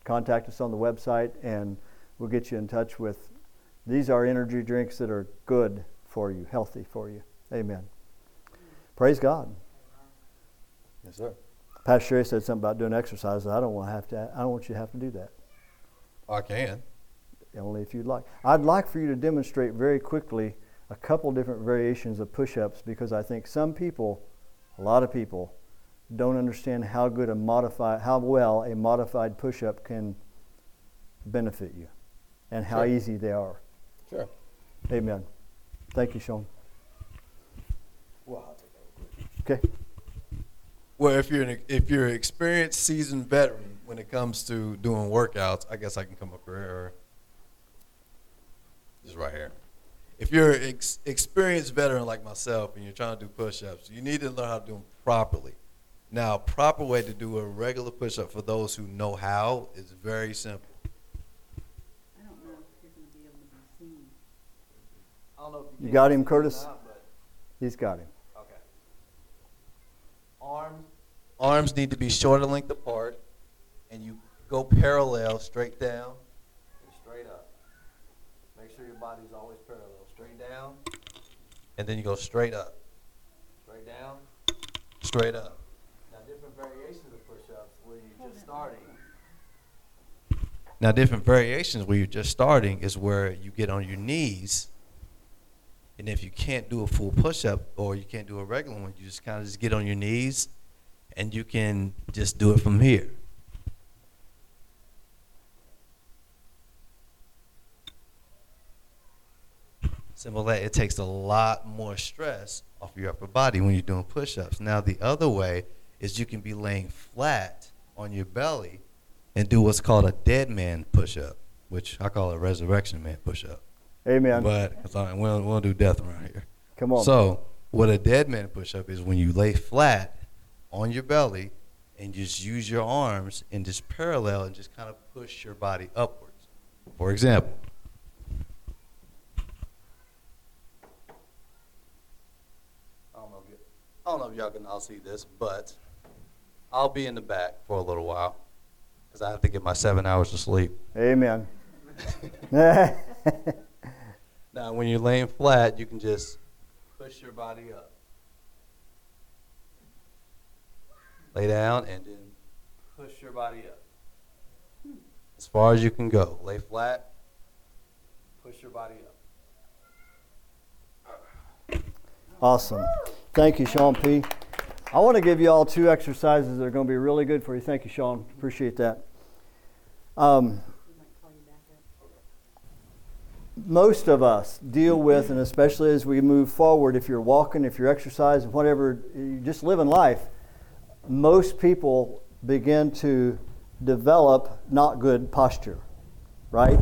contact 0.04 0.48
us 0.48 0.60
on 0.62 0.70
the 0.70 0.78
website, 0.78 1.32
and 1.42 1.76
we'll 2.18 2.30
get 2.30 2.50
you 2.50 2.56
in 2.58 2.66
touch 2.68 2.98
with. 2.98 3.28
These 3.86 4.08
are 4.08 4.24
energy 4.24 4.62
drinks 4.62 4.96
that 4.98 5.10
are 5.10 5.26
good 5.46 5.84
for 6.06 6.30
you, 6.30 6.44
healthy 6.50 6.84
for 6.84 7.10
you. 7.10 7.22
Amen. 7.52 7.86
Praise 8.96 9.18
God. 9.20 9.54
Yes, 11.04 11.16
sir. 11.16 11.34
Pastor 11.90 12.06
Sherry 12.06 12.24
said 12.24 12.44
something 12.44 12.60
about 12.60 12.78
doing 12.78 12.92
exercise. 12.92 13.48
I 13.48 13.58
don't 13.58 13.72
want 13.72 13.88
to 13.88 13.92
have 13.92 14.06
to. 14.08 14.30
I 14.36 14.42
don't 14.42 14.52
want 14.52 14.68
you 14.68 14.74
to 14.76 14.78
have 14.78 14.92
to 14.92 14.96
do 14.96 15.10
that. 15.10 15.30
I 16.28 16.40
can. 16.40 16.80
Only 17.58 17.82
if 17.82 17.92
you'd 17.92 18.06
like. 18.06 18.22
I'd 18.44 18.60
like 18.60 18.86
for 18.86 19.00
you 19.00 19.08
to 19.08 19.16
demonstrate 19.16 19.72
very 19.72 19.98
quickly 19.98 20.54
a 20.90 20.94
couple 20.94 21.32
different 21.32 21.62
variations 21.64 22.20
of 22.20 22.32
push-ups 22.32 22.80
because 22.80 23.12
I 23.12 23.24
think 23.24 23.48
some 23.48 23.74
people, 23.74 24.22
a 24.78 24.82
lot 24.82 25.02
of 25.02 25.12
people, 25.12 25.52
don't 26.14 26.36
understand 26.36 26.84
how 26.84 27.08
good 27.08 27.28
a 27.28 27.34
modified, 27.34 28.02
how 28.02 28.20
well 28.20 28.62
a 28.62 28.76
modified 28.76 29.36
push-up 29.36 29.82
can 29.82 30.14
benefit 31.26 31.74
you, 31.76 31.88
and 32.52 32.64
how 32.64 32.84
Sure. 32.84 32.86
easy 32.86 33.16
they 33.16 33.32
are. 33.32 33.60
Sure. 34.10 34.28
Amen. 34.92 35.24
Thank 35.92 36.14
you, 36.14 36.20
Sean. 36.20 36.46
Okay. 39.40 39.60
Well, 41.00 41.14
if 41.18 41.30
you're 41.30 41.44
an, 41.44 41.58
if 41.66 41.88
you're 41.88 42.08
an 42.08 42.14
experienced, 42.14 42.78
seasoned 42.82 43.26
veteran 43.26 43.78
when 43.86 43.98
it 43.98 44.10
comes 44.10 44.42
to 44.48 44.76
doing 44.76 45.08
workouts, 45.08 45.64
I 45.70 45.76
guess 45.76 45.96
I 45.96 46.04
can 46.04 46.14
come 46.14 46.34
up 46.34 46.42
here 46.44 46.92
just 49.02 49.16
right 49.16 49.32
here. 49.32 49.50
If 50.18 50.30
you're 50.30 50.52
an 50.52 50.62
ex- 50.62 50.98
experienced 51.06 51.74
veteran 51.74 52.04
like 52.04 52.22
myself 52.22 52.76
and 52.76 52.84
you're 52.84 52.92
trying 52.92 53.16
to 53.16 53.24
do 53.24 53.30
push-ups, 53.30 53.88
you 53.88 54.02
need 54.02 54.20
to 54.20 54.28
learn 54.28 54.46
how 54.46 54.58
to 54.58 54.66
do 54.66 54.72
them 54.74 54.82
properly. 55.02 55.54
Now, 56.10 56.34
a 56.34 56.38
proper 56.38 56.84
way 56.84 57.00
to 57.00 57.14
do 57.14 57.38
a 57.38 57.46
regular 57.46 57.90
push-up 57.90 58.30
for 58.30 58.42
those 58.42 58.74
who 58.74 58.82
know 58.82 59.16
how 59.16 59.70
is 59.74 59.92
very 60.02 60.34
simple. 60.34 60.68
I 60.84 62.24
don't 62.28 62.44
know 62.44 62.58
if 62.60 62.82
you're 62.82 62.92
gonna 62.92 63.06
be 63.14 63.20
able 63.26 63.38
to 63.38 63.46
be 63.56 63.86
seen. 63.94 64.06
I 65.38 65.42
don't 65.44 65.52
know 65.52 65.58
if 65.60 65.64
You 65.80 65.86
can 65.86 65.92
got 65.94 66.12
him, 66.12 66.20
see 66.20 66.20
it 66.20 66.24
or 66.24 66.28
Curtis? 66.28 66.62
not, 66.64 66.84
but- 66.84 67.02
He's 67.58 67.74
got 67.76 67.98
him. 68.00 68.08
Okay. 68.36 68.60
Arms, 70.42 70.84
Arms 71.40 71.74
need 71.74 71.90
to 71.90 71.96
be 71.96 72.10
shoulder 72.10 72.44
length 72.44 72.70
apart, 72.70 73.18
and 73.90 74.04
you 74.04 74.18
go 74.48 74.62
parallel 74.62 75.38
straight 75.38 75.80
down. 75.80 76.12
and 76.82 76.92
straight 77.02 77.26
up. 77.26 77.48
Make 78.60 78.76
sure 78.76 78.84
your 78.84 78.96
body's 78.96 79.32
always 79.34 79.56
parallel. 79.66 79.88
Straight 80.12 80.38
down, 80.38 80.74
and 81.78 81.88
then 81.88 81.96
you 81.96 82.04
go 82.04 82.14
straight 82.14 82.52
up, 82.52 82.76
straight 83.64 83.86
down. 83.86 84.18
straight 85.00 85.34
up. 85.34 85.58
Now, 86.12 86.18
different 86.28 86.54
variations 86.56 87.06
of 87.14 87.26
push-ups 87.26 87.72
where 87.84 87.96
you're 87.96 88.28
just 88.28 88.44
starting. 88.44 88.78
Now, 90.78 90.92
different 90.92 91.24
variations 91.24 91.86
where 91.86 91.96
you're 91.96 92.06
just 92.06 92.30
starting 92.30 92.80
is 92.80 92.98
where 92.98 93.32
you 93.32 93.50
get 93.50 93.70
on 93.70 93.88
your 93.88 93.96
knees, 93.96 94.68
and 95.98 96.06
if 96.06 96.22
you 96.22 96.30
can't 96.30 96.68
do 96.68 96.82
a 96.82 96.86
full 96.86 97.12
push-up 97.12 97.62
or 97.76 97.94
you 97.94 98.04
can't 98.04 98.28
do 98.28 98.38
a 98.40 98.44
regular 98.44 98.78
one, 98.78 98.92
you 98.98 99.06
just 99.06 99.24
kind 99.24 99.40
of 99.40 99.46
just 99.46 99.58
get 99.58 99.72
on 99.72 99.86
your 99.86 99.96
knees, 99.96 100.50
and 101.16 101.34
you 101.34 101.44
can 101.44 101.94
just 102.12 102.38
do 102.38 102.52
it 102.52 102.60
from 102.60 102.80
here. 102.80 103.10
Simple 110.14 110.44
that 110.44 110.62
it 110.62 110.74
takes 110.74 110.98
a 110.98 111.04
lot 111.04 111.66
more 111.66 111.96
stress 111.96 112.62
off 112.82 112.92
your 112.94 113.08
upper 113.08 113.26
body 113.26 113.60
when 113.62 113.72
you're 113.72 113.80
doing 113.80 114.04
push-ups. 114.04 114.60
Now, 114.60 114.82
the 114.82 114.98
other 115.00 115.28
way 115.28 115.64
is 115.98 116.18
you 116.18 116.26
can 116.26 116.40
be 116.40 116.52
laying 116.52 116.88
flat 116.88 117.70
on 117.96 118.12
your 118.12 118.26
belly 118.26 118.80
and 119.34 119.48
do 119.48 119.62
what's 119.62 119.80
called 119.80 120.04
a 120.04 120.12
dead 120.12 120.50
man 120.50 120.84
push 120.92 121.16
up, 121.16 121.38
which 121.70 121.96
I 122.00 122.10
call 122.10 122.32
a 122.32 122.38
resurrection 122.38 123.02
man 123.02 123.16
push 123.24 123.46
up. 123.46 123.62
Amen. 124.06 124.42
But 124.42 124.82
cause 124.82 124.94
I, 124.94 125.14
we, 125.14 125.24
don't, 125.24 125.44
we 125.44 125.52
don't 125.52 125.62
do 125.62 125.72
death 125.72 126.00
around 126.00 126.22
here. 126.32 126.44
Come 126.76 126.92
on. 126.92 127.02
So 127.02 127.40
what 127.70 127.88
a 127.88 127.96
dead 127.96 128.28
man 128.28 128.48
push 128.48 128.74
up 128.74 128.90
is 128.90 129.00
when 129.00 129.16
you 129.16 129.32
lay 129.32 129.54
flat 129.54 130.19
on 130.72 130.92
your 130.92 131.02
belly 131.02 131.50
and 131.98 132.14
just 132.14 132.44
use 132.44 132.70
your 132.70 132.82
arms 132.82 133.44
and 133.52 133.64
just 133.64 133.88
parallel 133.88 134.44
and 134.44 134.54
just 134.54 134.74
kind 134.76 134.88
of 134.88 134.96
push 135.12 135.44
your 135.44 135.54
body 135.54 135.90
upwards. 135.94 136.48
For 136.96 137.10
example. 137.10 137.52
I 143.14 143.18
don't 143.18 143.30
know 143.30 143.42
if 143.44 143.50
you, 143.50 143.56
I 144.06 144.10
don't 144.10 144.20
know 144.20 144.30
if 144.30 144.36
y'all 144.36 144.50
can 144.50 144.66
all 144.66 144.80
see 144.80 144.98
this, 144.98 145.24
but 145.24 145.74
I'll 146.72 146.88
be 146.88 147.06
in 147.06 147.14
the 147.14 147.20
back 147.20 147.54
for 147.66 147.78
a 147.78 147.82
little 147.82 148.04
while 148.04 148.36
because 149.08 149.22
I 149.22 149.30
have 149.30 149.40
to 149.42 149.48
get 149.48 149.62
my 149.62 149.72
seven 149.72 150.06
hours 150.06 150.32
of 150.32 150.40
sleep. 150.40 150.72
Amen. 150.96 151.46
Now, 154.52 154.72
when 154.72 154.88
you're 154.88 154.98
laying 154.98 155.28
flat, 155.28 155.78
you 155.78 155.86
can 155.86 156.00
just 156.00 156.38
push 156.98 157.22
your 157.22 157.30
body 157.30 157.72
up. 157.72 157.89
Lay 161.34 161.46
down 161.46 161.86
and 161.86 162.04
then 162.04 162.18
push 162.96 163.22
your 163.22 163.32
body 163.32 163.60
up. 163.60 163.78
As 165.38 165.46
far 165.46 165.72
as 165.72 165.82
you 165.82 165.90
can 165.90 166.08
go. 166.08 166.38
Lay 166.42 166.58
flat, 166.58 167.12
push 168.42 168.60
your 168.62 168.70
body 168.70 168.96
up. 171.70 171.82
Awesome. 172.42 172.84
Thank 173.34 173.58
you, 173.58 173.66
Sean 173.66 173.94
P. 173.94 174.22
I 174.92 174.98
want 174.98 175.14
to 175.14 175.20
give 175.20 175.40
you 175.40 175.50
all 175.50 175.64
two 175.64 175.88
exercises 175.88 176.58
that 176.58 176.64
are 176.64 176.70
going 176.70 176.86
to 176.86 176.90
be 176.90 176.96
really 176.96 177.24
good 177.24 177.44
for 177.44 177.54
you. 177.54 177.60
Thank 177.60 177.84
you, 177.84 177.90
Sean. 177.90 178.24
Appreciate 178.36 178.76
that. 178.76 179.06
Um, 180.16 180.60
most 183.66 184.08
of 184.08 184.22
us 184.22 184.58
deal 184.58 185.00
with, 185.00 185.30
and 185.30 185.38
especially 185.38 185.90
as 185.90 186.04
we 186.04 186.20
move 186.20 186.50
forward, 186.50 186.96
if 186.96 187.08
you're 187.08 187.20
walking, 187.20 187.64
if 187.64 187.78
you're 187.78 187.88
exercising, 187.88 188.50
whatever, 188.52 188.98
you 189.14 189.40
just 189.44 189.62
living 189.62 189.86
life, 189.86 190.22
most 191.10 191.58
people 191.58 192.22
begin 192.46 192.90
to 192.92 193.36
develop 193.82 194.62
not 194.70 195.00
good 195.00 195.32
posture, 195.32 195.78
right? 196.52 196.78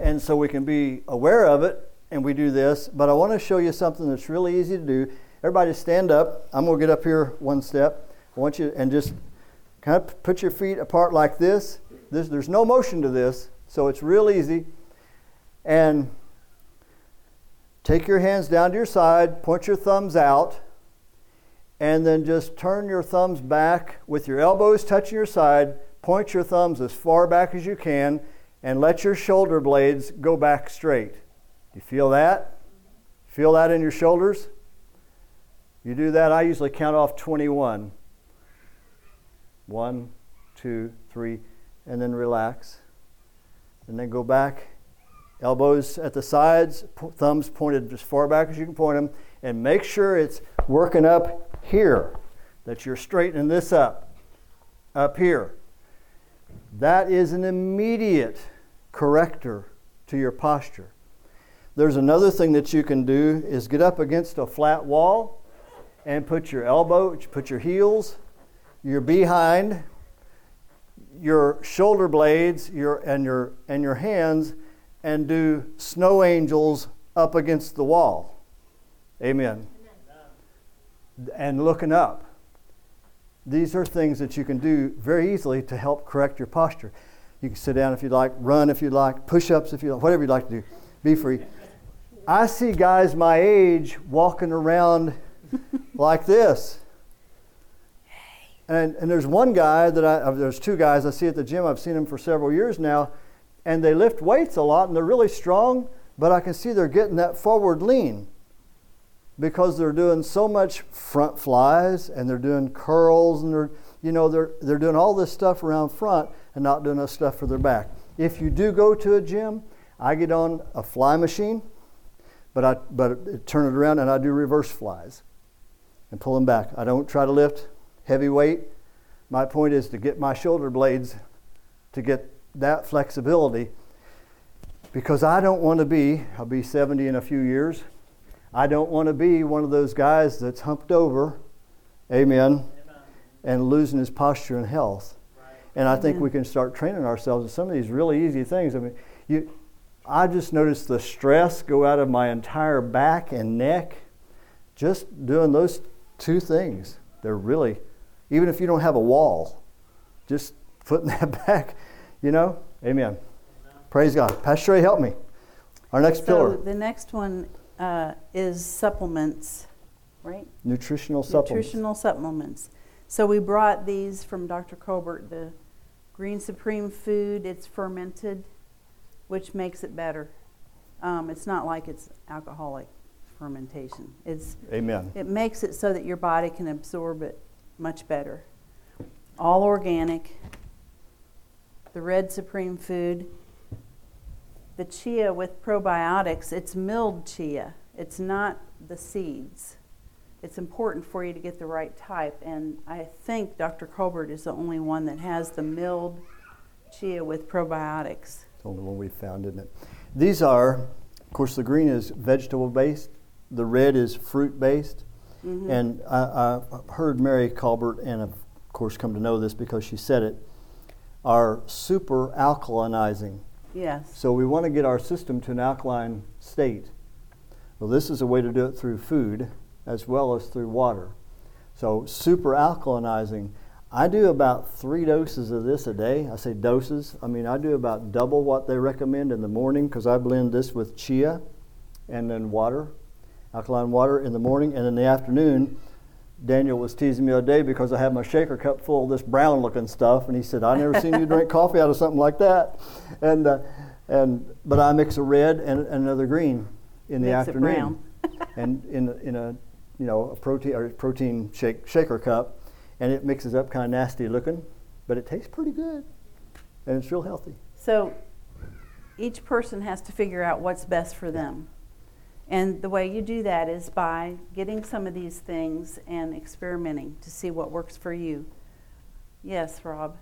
And 0.00 0.22
so 0.22 0.36
we 0.36 0.48
can 0.48 0.64
be 0.64 1.02
aware 1.08 1.46
of 1.46 1.62
it, 1.64 1.90
and 2.10 2.24
we 2.24 2.32
do 2.32 2.50
this, 2.52 2.88
but 2.88 3.08
I 3.08 3.12
want 3.12 3.32
to 3.32 3.38
show 3.38 3.58
you 3.58 3.72
something 3.72 4.08
that's 4.08 4.28
really 4.28 4.58
easy 4.58 4.76
to 4.76 4.84
do. 4.84 5.12
Everybody 5.42 5.72
stand 5.72 6.12
up. 6.12 6.48
I'm 6.52 6.64
going 6.64 6.78
to 6.78 6.86
get 6.86 6.90
up 6.90 7.02
here 7.02 7.34
one 7.40 7.60
step. 7.60 8.08
I 8.36 8.40
want 8.40 8.58
you 8.58 8.72
and 8.76 8.90
just 8.90 9.12
kind 9.80 9.96
of 9.96 10.22
put 10.22 10.42
your 10.42 10.50
feet 10.52 10.78
apart 10.78 11.12
like 11.12 11.38
this. 11.38 11.80
this 12.10 12.28
there's 12.28 12.48
no 12.48 12.64
motion 12.64 13.02
to 13.02 13.08
this, 13.08 13.50
so 13.66 13.88
it's 13.88 14.02
real 14.02 14.30
easy. 14.30 14.66
And 15.64 16.10
take 17.82 18.06
your 18.06 18.20
hands 18.20 18.46
down 18.46 18.70
to 18.70 18.76
your 18.76 18.86
side, 18.86 19.42
point 19.42 19.66
your 19.66 19.76
thumbs 19.76 20.14
out, 20.14 20.60
and 21.80 22.06
then 22.06 22.24
just 22.24 22.56
turn 22.56 22.88
your 22.88 23.02
thumbs 23.02 23.40
back 23.40 24.00
with 24.06 24.26
your 24.26 24.40
elbows 24.40 24.84
touching 24.84 25.16
your 25.16 25.26
side. 25.26 25.74
Point 26.02 26.32
your 26.34 26.42
thumbs 26.42 26.80
as 26.80 26.92
far 26.92 27.26
back 27.26 27.54
as 27.54 27.66
you 27.66 27.76
can, 27.76 28.20
and 28.62 28.80
let 28.80 29.04
your 29.04 29.14
shoulder 29.14 29.60
blades 29.60 30.10
go 30.12 30.36
back 30.36 30.70
straight. 30.70 31.16
You 31.74 31.80
feel 31.80 32.10
that? 32.10 32.58
Feel 33.26 33.52
that 33.52 33.70
in 33.70 33.82
your 33.82 33.90
shoulders? 33.90 34.48
You 35.84 35.94
do 35.94 36.10
that, 36.12 36.32
I 36.32 36.42
usually 36.42 36.70
count 36.70 36.96
off 36.96 37.16
21. 37.16 37.92
One, 39.66 40.10
two, 40.54 40.92
three, 41.10 41.40
and 41.86 42.00
then 42.00 42.14
relax. 42.14 42.78
And 43.86 43.98
then 43.98 44.10
go 44.10 44.24
back 44.24 44.68
elbows 45.42 45.98
at 45.98 46.12
the 46.12 46.22
sides, 46.22 46.84
thumbs 47.16 47.50
pointed 47.50 47.92
as 47.92 48.00
far 48.00 48.26
back 48.26 48.48
as 48.48 48.58
you 48.58 48.64
can 48.64 48.74
point 48.74 48.96
them, 48.96 49.10
and 49.42 49.62
make 49.62 49.84
sure 49.84 50.16
it's 50.16 50.40
working 50.66 51.04
up 51.04 51.45
here, 51.66 52.16
that 52.64 52.86
you're 52.86 52.96
straightening 52.96 53.48
this 53.48 53.72
up, 53.72 54.14
up 54.94 55.16
here. 55.16 55.54
That 56.78 57.10
is 57.10 57.32
an 57.32 57.44
immediate 57.44 58.38
corrector 58.92 59.66
to 60.06 60.16
your 60.16 60.32
posture. 60.32 60.90
There's 61.74 61.96
another 61.96 62.30
thing 62.30 62.52
that 62.52 62.72
you 62.72 62.82
can 62.82 63.04
do 63.04 63.42
is 63.46 63.68
get 63.68 63.82
up 63.82 63.98
against 63.98 64.38
a 64.38 64.46
flat 64.46 64.84
wall 64.84 65.42
and 66.06 66.26
put 66.26 66.52
your 66.52 66.64
elbow, 66.64 67.16
put 67.16 67.50
your 67.50 67.58
heels, 67.58 68.16
your 68.82 69.00
behind, 69.00 69.82
your 71.20 71.58
shoulder 71.62 72.08
blades, 72.08 72.70
your 72.70 72.96
and 72.98 73.24
your 73.24 73.52
and 73.68 73.82
your 73.82 73.96
hands 73.96 74.54
and 75.02 75.28
do 75.28 75.64
snow 75.76 76.22
angels 76.22 76.88
up 77.14 77.34
against 77.34 77.76
the 77.76 77.84
wall. 77.84 78.42
Amen. 79.22 79.66
And 81.36 81.64
looking 81.64 81.92
up. 81.92 82.24
These 83.46 83.74
are 83.76 83.86
things 83.86 84.18
that 84.18 84.36
you 84.36 84.44
can 84.44 84.58
do 84.58 84.92
very 84.98 85.32
easily 85.32 85.62
to 85.62 85.76
help 85.76 86.04
correct 86.04 86.38
your 86.38 86.46
posture. 86.46 86.92
You 87.40 87.48
can 87.48 87.56
sit 87.56 87.74
down 87.74 87.92
if 87.92 88.02
you'd 88.02 88.12
like, 88.12 88.32
run 88.38 88.70
if 88.70 88.82
you'd 88.82 88.92
like, 88.92 89.26
push 89.26 89.50
ups 89.50 89.72
if 89.72 89.82
you 89.82 89.94
like, 89.94 90.02
whatever 90.02 90.24
you'd 90.24 90.30
like 90.30 90.48
to 90.48 90.60
do. 90.60 90.62
Be 91.04 91.14
free. 91.14 91.40
I 92.26 92.46
see 92.46 92.72
guys 92.72 93.14
my 93.14 93.40
age 93.40 93.98
walking 94.08 94.50
around 94.50 95.14
like 95.94 96.26
this. 96.26 96.78
And, 98.68 98.96
and 98.96 99.08
there's 99.08 99.28
one 99.28 99.52
guy 99.52 99.90
that 99.90 100.04
I, 100.04 100.14
uh, 100.14 100.32
there's 100.32 100.58
two 100.58 100.76
guys 100.76 101.06
I 101.06 101.10
see 101.10 101.28
at 101.28 101.36
the 101.36 101.44
gym, 101.44 101.64
I've 101.64 101.78
seen 101.78 101.94
them 101.94 102.04
for 102.04 102.18
several 102.18 102.52
years 102.52 102.80
now 102.80 103.10
and 103.66 103.82
they 103.82 103.92
lift 103.92 104.22
weights 104.22 104.56
a 104.56 104.62
lot 104.62 104.88
and 104.88 104.96
they're 104.96 105.04
really 105.04 105.28
strong, 105.28 105.88
but 106.16 106.32
I 106.32 106.40
can 106.40 106.54
see 106.54 106.72
they're 106.72 106.88
getting 106.88 107.16
that 107.16 107.36
forward 107.36 107.82
lean 107.82 108.28
because 109.38 109.76
they're 109.76 109.92
doing 109.92 110.22
so 110.22 110.48
much 110.48 110.80
front 110.90 111.38
flies 111.38 112.08
and 112.08 112.28
they're 112.28 112.38
doing 112.38 112.70
curls 112.70 113.42
and 113.42 113.52
they're 113.52 113.70
you 114.02 114.12
know 114.12 114.28
they're 114.28 114.50
they're 114.62 114.78
doing 114.78 114.96
all 114.96 115.14
this 115.14 115.32
stuff 115.32 115.62
around 115.62 115.90
front 115.90 116.30
and 116.54 116.64
not 116.64 116.82
doing 116.82 116.96
enough 116.96 117.10
stuff 117.10 117.38
for 117.38 117.46
their 117.46 117.58
back. 117.58 117.90
If 118.18 118.40
you 118.40 118.50
do 118.50 118.72
go 118.72 118.94
to 118.94 119.14
a 119.14 119.20
gym, 119.20 119.62
I 120.00 120.14
get 120.14 120.32
on 120.32 120.62
a 120.74 120.82
fly 120.82 121.16
machine, 121.16 121.62
but 122.54 122.64
I 122.64 122.74
but 122.90 123.46
turn 123.46 123.66
it 123.66 123.76
around 123.76 123.98
and 123.98 124.10
I 124.10 124.18
do 124.18 124.30
reverse 124.30 124.70
flies 124.70 125.22
and 126.10 126.20
pull 126.20 126.34
them 126.34 126.46
back. 126.46 126.70
I 126.76 126.84
don't 126.84 127.08
try 127.08 127.26
to 127.26 127.32
lift 127.32 127.68
heavy 128.04 128.28
weight. 128.28 128.60
My 129.28 129.44
point 129.44 129.74
is 129.74 129.88
to 129.88 129.98
get 129.98 130.18
my 130.18 130.34
shoulder 130.34 130.70
blades 130.70 131.16
to 131.92 132.02
get 132.02 132.30
that 132.54 132.86
flexibility 132.86 133.70
because 134.92 135.22
I 135.22 135.40
don't 135.40 135.60
want 135.60 135.80
to 135.80 135.84
be, 135.84 136.24
I'll 136.38 136.46
be 136.46 136.62
70 136.62 137.06
in 137.06 137.16
a 137.16 137.20
few 137.20 137.40
years. 137.40 137.82
I 138.56 138.66
don't 138.66 138.88
want 138.88 139.08
to 139.08 139.12
be 139.12 139.44
one 139.44 139.64
of 139.64 139.70
those 139.70 139.92
guys 139.92 140.38
that's 140.38 140.62
humped 140.62 140.90
over, 140.90 141.38
amen, 142.10 142.52
amen. 142.52 142.64
and 143.44 143.68
losing 143.68 143.98
his 143.98 144.08
posture 144.08 144.56
and 144.56 144.66
health. 144.66 145.18
Right. 145.36 145.56
And 145.74 145.86
I 145.86 145.96
think 145.96 146.18
we 146.18 146.30
can 146.30 146.42
start 146.42 146.74
training 146.74 147.04
ourselves 147.04 147.44
in 147.44 147.50
some 147.50 147.68
of 147.68 147.74
these 147.74 147.90
really 147.90 148.26
easy 148.26 148.44
things. 148.44 148.74
I 148.74 148.78
mean, 148.78 148.94
you, 149.28 149.50
I 150.06 150.26
just 150.26 150.54
noticed 150.54 150.88
the 150.88 150.98
stress 150.98 151.60
go 151.60 151.84
out 151.84 151.98
of 151.98 152.08
my 152.08 152.30
entire 152.30 152.80
back 152.80 153.30
and 153.30 153.58
neck 153.58 153.98
just 154.74 155.26
doing 155.26 155.52
those 155.52 155.82
two 156.16 156.40
things. 156.40 156.98
They're 157.22 157.36
really, 157.36 157.76
even 158.30 158.48
if 158.48 158.58
you 158.58 158.66
don't 158.66 158.80
have 158.80 158.94
a 158.94 159.00
wall, 159.00 159.62
just 160.26 160.54
putting 160.84 161.08
that 161.08 161.46
back 161.46 161.76
you 162.22 162.32
know? 162.32 162.58
Amen. 162.84 163.06
Amen. 163.06 163.18
Praise 163.90 164.14
God. 164.14 164.42
Pastor 164.42 164.72
Ray, 164.72 164.80
help 164.80 165.00
me. 165.00 165.12
Our 165.92 166.00
next 166.00 166.20
so 166.20 166.24
pillar. 166.26 166.56
The 166.56 166.74
next 166.74 167.12
one 167.12 167.48
uh, 167.78 168.14
is 168.34 168.64
supplements, 168.64 169.66
right? 170.22 170.46
Nutritional 170.64 171.22
supplements. 171.22 171.50
Nutritional 171.50 171.94
supplements. 171.94 172.70
So 173.08 173.26
we 173.26 173.38
brought 173.38 173.86
these 173.86 174.24
from 174.24 174.46
Dr. 174.46 174.76
Colbert, 174.76 175.30
the 175.30 175.52
Green 176.12 176.40
Supreme 176.40 176.90
food. 176.90 177.46
It's 177.46 177.66
fermented, 177.66 178.44
which 179.28 179.54
makes 179.54 179.84
it 179.84 179.94
better. 179.94 180.30
Um, 181.02 181.30
it's 181.30 181.46
not 181.46 181.66
like 181.66 181.88
it's 181.88 182.10
alcoholic 182.28 182.88
fermentation. 183.38 184.12
It's 184.24 184.56
Amen. 184.72 185.12
It 185.14 185.26
makes 185.26 185.62
it 185.62 185.74
so 185.74 185.92
that 185.92 186.04
your 186.04 186.16
body 186.16 186.50
can 186.50 186.68
absorb 186.68 187.22
it 187.22 187.38
much 187.78 188.08
better. 188.08 188.44
All 189.38 189.62
organic, 189.62 190.36
the 191.92 192.00
red 192.00 192.32
supreme 192.32 192.76
food, 192.76 193.26
the 194.76 194.84
chia 194.84 195.32
with 195.32 195.62
probiotics, 195.62 196.52
it's 196.52 196.74
milled 196.74 197.26
chia. 197.26 197.74
It's 197.96 198.18
not 198.18 198.60
the 198.88 198.96
seeds. 198.96 199.76
It's 200.42 200.58
important 200.58 201.04
for 201.04 201.24
you 201.24 201.32
to 201.32 201.40
get 201.40 201.58
the 201.58 201.66
right 201.66 201.96
type, 201.96 202.40
and 202.44 202.78
I 202.86 203.08
think 203.22 203.56
Dr. 203.56 203.86
Colbert 203.86 204.30
is 204.30 204.44
the 204.44 204.52
only 204.52 204.78
one 204.78 205.06
that 205.06 205.18
has 205.18 205.50
the 205.50 205.62
milled 205.62 206.20
chia 206.96 207.24
with 207.24 207.48
probiotics. 207.48 208.44
It's 208.54 208.62
the 208.62 208.68
only 208.68 208.82
one 208.82 208.98
we 208.98 209.08
found, 209.08 209.46
isn't 209.46 209.58
it? 209.58 209.74
These 210.14 210.42
are, 210.42 210.88
of 211.20 211.32
course, 211.32 211.56
the 211.56 211.62
green 211.62 211.88
is 211.88 212.10
vegetable 212.10 212.68
based, 212.68 213.10
the 213.50 213.64
red 213.64 213.96
is 213.96 214.14
fruit 214.14 214.60
based. 214.60 215.04
Mm-hmm. 215.44 215.70
And 215.70 216.02
I, 216.08 216.60
I 216.70 216.92
heard 216.92 217.20
Mary 217.20 217.48
Colbert, 217.48 218.00
and 218.00 218.20
of 218.20 218.34
course, 218.72 218.96
come 218.96 219.14
to 219.14 219.20
know 219.20 219.38
this 219.38 219.54
because 219.54 219.84
she 219.84 219.96
said 219.96 220.22
it 220.22 220.36
are 221.24 221.60
super 221.66 222.28
alkalinizing. 222.38 223.40
Yes. 223.76 224.10
So 224.14 224.32
we 224.32 224.46
want 224.46 224.64
to 224.64 224.70
get 224.70 224.86
our 224.86 224.98
system 224.98 225.38
to 225.42 225.50
an 225.50 225.60
alkaline 225.60 226.22
state. 226.40 226.86
Well, 227.78 227.90
this 227.90 228.08
is 228.08 228.22
a 228.22 228.26
way 228.26 228.40
to 228.40 228.50
do 228.50 228.64
it 228.64 228.72
through 228.72 228.96
food 228.96 229.50
as 229.84 230.08
well 230.08 230.34
as 230.34 230.46
through 230.46 230.68
water. 230.68 231.10
So 231.74 232.06
super 232.06 232.52
alkalinizing. 232.52 233.50
I 233.92 234.08
do 234.08 234.30
about 234.30 234.74
three 234.78 235.04
doses 235.04 235.50
of 235.50 235.64
this 235.64 235.86
a 235.86 235.92
day. 235.92 236.26
I 236.32 236.36
say 236.36 236.54
doses. 236.54 237.16
I 237.22 237.26
mean, 237.26 237.46
I 237.46 237.58
do 237.58 237.74
about 237.74 238.12
double 238.12 238.42
what 238.42 238.66
they 238.66 238.78
recommend 238.78 239.30
in 239.30 239.42
the 239.42 239.48
morning 239.48 239.88
because 239.88 240.06
I 240.06 240.16
blend 240.16 240.52
this 240.52 240.72
with 240.72 240.96
chia 240.96 241.42
and 242.08 242.30
then 242.30 242.50
water, 242.50 242.88
alkaline 243.52 243.90
water 243.90 244.18
in 244.18 244.32
the 244.32 244.38
morning, 244.38 244.74
and 244.74 244.86
in 244.86 244.94
the 244.94 245.04
afternoon. 245.04 245.76
Daniel 246.44 246.78
was 246.78 246.94
teasing 246.94 247.24
me 247.24 247.32
the 247.32 247.38
other 247.38 247.46
day 247.46 247.62
because 247.62 247.92
I 247.92 247.98
had 247.98 248.12
my 248.12 248.22
shaker 248.22 248.56
cup 248.56 248.80
full 248.80 249.04
of 249.04 249.10
this 249.10 249.22
brown 249.22 249.60
looking 249.60 249.88
stuff, 249.88 250.28
and 250.28 250.36
he 250.36 250.42
said, 250.42 250.62
"I 250.62 250.76
never 250.76 251.00
seen 251.00 251.18
you 251.18 251.26
drink 251.26 251.48
coffee 251.48 251.80
out 251.80 251.88
of 251.88 251.96
something 251.96 252.18
like 252.18 252.38
that." 252.38 252.78
And 253.22 253.46
uh, 253.46 253.60
and 254.08 254.44
but 254.64 254.78
I 254.78 254.92
mix 254.92 255.16
a 255.16 255.22
red 255.22 255.58
and, 255.60 255.80
and 255.86 256.04
another 256.04 256.26
green 256.26 256.68
in 257.08 257.22
the 257.22 257.28
Mix 257.28 257.48
it 257.48 257.56
afternoon, 257.56 257.60
brown. 258.22 258.48
and 258.56 258.84
in 258.86 259.08
a- 259.08 259.16
in 259.16 259.36
a 259.36 259.56
you 259.98 260.06
know 260.06 260.30
a 260.30 260.36
protein 260.36 260.74
or 260.74 260.88
protein 260.90 261.50
shake 261.52 261.86
shaker 261.88 262.18
cup, 262.18 262.58
and 263.00 263.12
it 263.12 263.24
mixes 263.24 263.54
up 263.54 263.70
kind 263.70 263.86
of 263.86 263.90
nasty 263.90 264.28
looking, 264.28 264.62
but 265.06 265.16
it 265.16 265.26
tastes 265.26 265.48
pretty 265.48 265.70
good, 265.72 266.04
and 266.86 267.02
it's 267.02 267.10
real 267.10 267.22
healthy. 267.22 267.54
So 267.76 268.12
each 269.16 269.42
person 269.44 269.80
has 269.82 270.02
to 270.02 270.12
figure 270.12 270.42
out 270.42 270.60
what's 270.60 270.84
best 270.84 271.16
for 271.16 271.30
them. 271.30 271.68
And 272.48 272.80
the 272.80 272.88
way 272.88 273.10
you 273.10 273.22
do 273.22 273.42
that 273.42 273.68
is 273.68 273.90
by 273.90 274.36
getting 274.54 274.84
some 274.84 275.06
of 275.06 275.14
these 275.14 275.40
things 275.40 275.98
and 276.06 276.34
experimenting 276.34 277.16
to 277.22 277.30
see 277.30 277.50
what 277.50 277.72
works 277.72 277.96
for 277.96 278.12
you. 278.12 278.46
Yes, 279.42 279.84
Rob. 279.84 280.16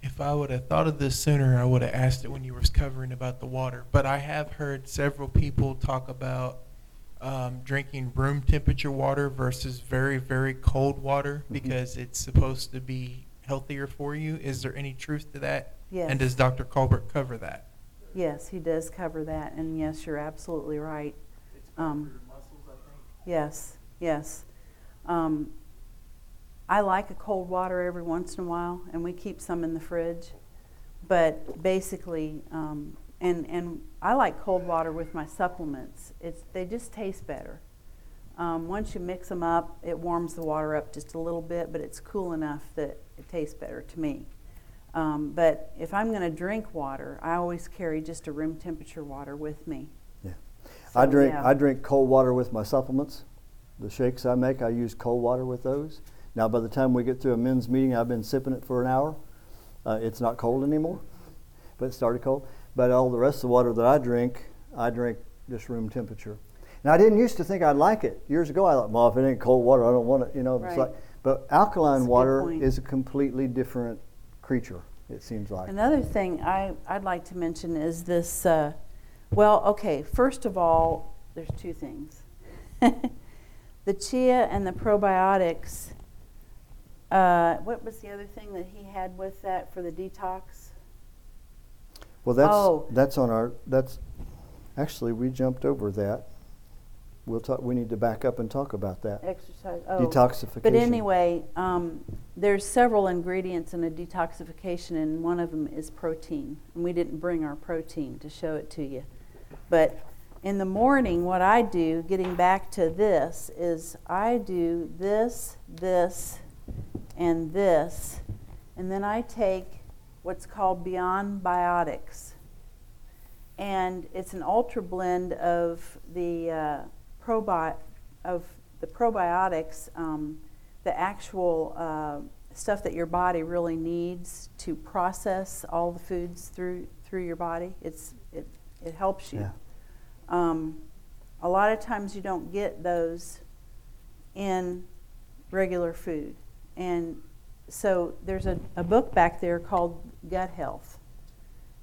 If 0.00 0.20
I 0.20 0.32
would 0.32 0.50
have 0.50 0.68
thought 0.68 0.86
of 0.86 1.00
this 1.00 1.18
sooner, 1.18 1.58
I 1.58 1.64
would 1.64 1.82
have 1.82 1.92
asked 1.92 2.24
it 2.24 2.28
when 2.28 2.44
you 2.44 2.54
were 2.54 2.62
covering 2.72 3.10
about 3.10 3.40
the 3.40 3.46
water. 3.46 3.84
But 3.90 4.06
I 4.06 4.18
have 4.18 4.52
heard 4.52 4.86
several 4.86 5.28
people 5.28 5.74
talk 5.74 6.08
about 6.08 6.58
um, 7.20 7.62
drinking 7.64 8.12
room 8.14 8.42
temperature 8.42 8.92
water 8.92 9.28
versus 9.28 9.80
very, 9.80 10.18
very 10.18 10.54
cold 10.54 11.02
water 11.02 11.44
because 11.50 11.96
it's 11.96 12.20
supposed 12.20 12.70
to 12.72 12.80
be 12.80 13.23
healthier 13.46 13.86
for 13.86 14.14
you. 14.14 14.36
Is 14.36 14.62
there 14.62 14.74
any 14.74 14.94
truth 14.94 15.32
to 15.32 15.38
that? 15.40 15.74
Yes. 15.90 16.10
And 16.10 16.18
does 16.18 16.34
Dr. 16.34 16.64
Colbert 16.64 17.08
cover 17.12 17.36
that? 17.38 17.68
Yes, 18.14 18.48
he 18.48 18.58
does 18.58 18.90
cover 18.90 19.24
that, 19.24 19.54
and 19.54 19.78
yes, 19.78 20.06
you're 20.06 20.18
absolutely 20.18 20.78
right. 20.78 21.14
Um, 21.76 22.20
muscles, 22.28 22.62
I 22.66 22.70
think. 22.70 23.26
Yes, 23.26 23.76
yes. 23.98 24.44
Um, 25.06 25.50
I 26.68 26.80
like 26.80 27.10
a 27.10 27.14
cold 27.14 27.48
water 27.48 27.82
every 27.82 28.02
once 28.02 28.36
in 28.36 28.44
a 28.44 28.46
while, 28.46 28.82
and 28.92 29.02
we 29.02 29.12
keep 29.12 29.40
some 29.40 29.64
in 29.64 29.74
the 29.74 29.80
fridge. 29.80 30.28
But 31.06 31.62
basically, 31.62 32.42
um, 32.50 32.96
and 33.20 33.46
and 33.50 33.82
I 34.00 34.14
like 34.14 34.40
cold 34.40 34.66
water 34.66 34.92
with 34.92 35.12
my 35.12 35.26
supplements. 35.26 36.14
It's 36.20 36.42
they 36.52 36.64
just 36.64 36.92
taste 36.92 37.26
better. 37.26 37.60
Um, 38.38 38.66
once 38.68 38.94
you 38.94 39.00
mix 39.00 39.28
them 39.28 39.42
up, 39.42 39.78
it 39.82 39.98
warms 39.98 40.34
the 40.34 40.42
water 40.42 40.74
up 40.74 40.92
just 40.92 41.14
a 41.14 41.18
little 41.18 41.42
bit, 41.42 41.70
but 41.70 41.80
it's 41.80 42.00
cool 42.00 42.32
enough 42.32 42.62
that 42.74 42.98
it 43.18 43.28
tastes 43.28 43.54
better 43.54 43.82
to 43.82 44.00
me. 44.00 44.26
Um, 44.94 45.32
but 45.32 45.72
if 45.78 45.92
I'm 45.92 46.10
going 46.10 46.22
to 46.22 46.30
drink 46.30 46.72
water, 46.72 47.18
I 47.20 47.34
always 47.34 47.66
carry 47.66 48.00
just 48.00 48.28
a 48.28 48.32
room 48.32 48.56
temperature 48.56 49.02
water 49.02 49.34
with 49.34 49.66
me. 49.66 49.88
Yeah. 50.22 50.32
So, 50.92 51.00
I 51.00 51.06
drink 51.06 51.32
yeah. 51.32 51.44
I 51.44 51.52
drink 51.54 51.82
cold 51.82 52.08
water 52.08 52.32
with 52.32 52.52
my 52.52 52.62
supplements. 52.62 53.24
The 53.80 53.90
shakes 53.90 54.24
I 54.24 54.36
make, 54.36 54.62
I 54.62 54.68
use 54.68 54.94
cold 54.94 55.20
water 55.20 55.44
with 55.44 55.64
those. 55.64 56.00
Now, 56.36 56.48
by 56.48 56.60
the 56.60 56.68
time 56.68 56.94
we 56.94 57.02
get 57.02 57.20
through 57.20 57.32
a 57.32 57.36
men's 57.36 57.68
meeting, 57.68 57.94
I've 57.94 58.08
been 58.08 58.22
sipping 58.22 58.52
it 58.52 58.64
for 58.64 58.80
an 58.80 58.88
hour. 58.88 59.16
Uh, 59.84 59.98
it's 60.00 60.20
not 60.20 60.36
cold 60.36 60.62
anymore, 60.62 61.00
but 61.78 61.86
it 61.86 61.94
started 61.94 62.22
cold. 62.22 62.46
But 62.76 62.92
all 62.92 63.10
the 63.10 63.18
rest 63.18 63.38
of 63.38 63.42
the 63.42 63.48
water 63.48 63.72
that 63.72 63.84
I 63.84 63.98
drink, 63.98 64.46
I 64.76 64.90
drink 64.90 65.18
just 65.50 65.68
room 65.68 65.88
temperature. 65.88 66.38
And 66.84 66.92
I 66.92 66.98
didn't 66.98 67.18
used 67.18 67.36
to 67.38 67.44
think 67.44 67.62
I'd 67.62 67.76
like 67.76 68.04
it. 68.04 68.22
Years 68.28 68.50
ago, 68.50 68.66
I 68.66 68.74
thought, 68.74 68.90
well, 68.90 69.08
if 69.08 69.16
it 69.16 69.26
ain't 69.26 69.40
cold 69.40 69.64
water, 69.64 69.84
I 69.84 69.90
don't 69.90 70.06
want 70.06 70.22
it. 70.22 70.32
You 70.36 70.44
know, 70.44 70.62
it's 70.62 70.76
like. 70.76 70.94
But 71.24 71.46
alkaline 71.50 72.02
That's 72.02 72.08
water 72.08 72.52
is 72.52 72.76
a 72.76 72.82
completely 72.82 73.48
different 73.48 73.98
creature. 74.42 74.82
It 75.08 75.22
seems 75.22 75.50
like. 75.50 75.70
Another 75.70 76.00
thing 76.00 76.40
I, 76.42 76.74
I'd 76.86 77.02
like 77.02 77.24
to 77.26 77.36
mention 77.36 77.76
is 77.76 78.04
this. 78.04 78.46
Uh, 78.46 78.74
well, 79.32 79.62
okay, 79.64 80.02
first 80.02 80.44
of 80.44 80.56
all, 80.56 81.16
there's 81.34 81.48
two 81.58 81.72
things 81.72 82.22
the 82.80 83.94
chia 83.94 84.44
and 84.50 84.66
the 84.66 84.72
probiotics. 84.72 85.92
Uh, 87.10 87.56
what 87.56 87.82
was 87.82 87.98
the 87.98 88.10
other 88.10 88.26
thing 88.26 88.52
that 88.52 88.66
he 88.74 88.84
had 88.84 89.16
with 89.16 89.40
that 89.42 89.72
for 89.72 89.80
the 89.82 89.90
detox? 89.90 90.42
Well, 92.24 92.34
that's 92.36 92.52
Oh. 92.52 92.86
that's 92.90 93.16
on 93.16 93.30
our. 93.30 93.52
That's 93.66 93.98
actually 94.76 95.12
we 95.12 95.30
jumped 95.30 95.64
over 95.64 95.90
that. 95.92 96.28
We'll 97.26 97.40
talk. 97.40 97.62
We 97.62 97.74
need 97.74 97.88
to 97.90 97.96
back 97.96 98.24
up 98.24 98.38
and 98.38 98.50
talk 98.50 98.74
about 98.74 99.02
that. 99.02 99.20
Exercise. 99.22 99.80
Oh. 99.88 100.06
Detoxification. 100.06 100.62
But 100.62 100.74
anyway, 100.74 101.42
um, 101.56 102.04
there's 102.36 102.66
several 102.66 103.08
ingredients 103.08 103.72
in 103.72 103.82
a 103.84 103.90
detoxification, 103.90 105.02
and 105.02 105.22
one 105.22 105.40
of 105.40 105.50
them 105.50 105.66
is 105.66 105.90
protein. 105.90 106.58
And 106.74 106.84
we 106.84 106.92
didn't 106.92 107.18
bring 107.18 107.42
our 107.44 107.56
protein 107.56 108.18
to 108.18 108.28
show 108.28 108.56
it 108.56 108.70
to 108.72 108.84
you. 108.84 109.04
But 109.70 110.04
in 110.42 110.58
the 110.58 110.66
morning, 110.66 111.24
what 111.24 111.40
I 111.40 111.62
do, 111.62 112.04
getting 112.06 112.34
back 112.34 112.70
to 112.72 112.90
this, 112.90 113.50
is 113.56 113.96
I 114.06 114.36
do 114.36 114.92
this, 114.98 115.56
this, 115.66 116.40
and 117.16 117.54
this, 117.54 118.20
and 118.76 118.92
then 118.92 119.02
I 119.02 119.22
take 119.22 119.80
what's 120.22 120.44
called 120.44 120.84
Beyond 120.84 121.42
Biotics. 121.42 122.32
And 123.56 124.06
it's 124.12 124.34
an 124.34 124.42
ultra 124.42 124.82
blend 124.82 125.32
of 125.34 125.98
the 126.12 126.50
uh, 126.50 126.78
probi- 127.26 127.76
of 128.24 128.44
the 128.80 128.86
probiotics, 128.86 129.88
um, 129.96 130.38
the 130.84 130.98
actual 130.98 131.74
uh, 131.76 132.18
stuff 132.54 132.82
that 132.82 132.92
your 132.92 133.06
body 133.06 133.42
really 133.42 133.76
needs 133.76 134.50
to 134.58 134.74
process 134.74 135.64
all 135.68 135.92
the 135.92 135.98
foods 135.98 136.48
through 136.48 136.86
through 137.04 137.24
your 137.24 137.36
body. 137.36 137.74
It's 137.82 138.14
it 138.32 138.46
it 138.84 138.94
helps 138.94 139.32
you. 139.32 139.40
Yeah. 139.40 139.50
Um, 140.28 140.78
a 141.42 141.48
lot 141.48 141.72
of 141.72 141.80
times 141.80 142.16
you 142.16 142.22
don't 142.22 142.52
get 142.52 142.82
those 142.82 143.40
in 144.34 144.84
regular 145.50 145.92
food, 145.92 146.34
and 146.76 147.20
so 147.68 148.14
there's 148.24 148.46
a, 148.46 148.58
a 148.76 148.82
book 148.84 149.14
back 149.14 149.40
there 149.40 149.58
called 149.58 150.00
Gut 150.28 150.50
Health, 150.50 150.98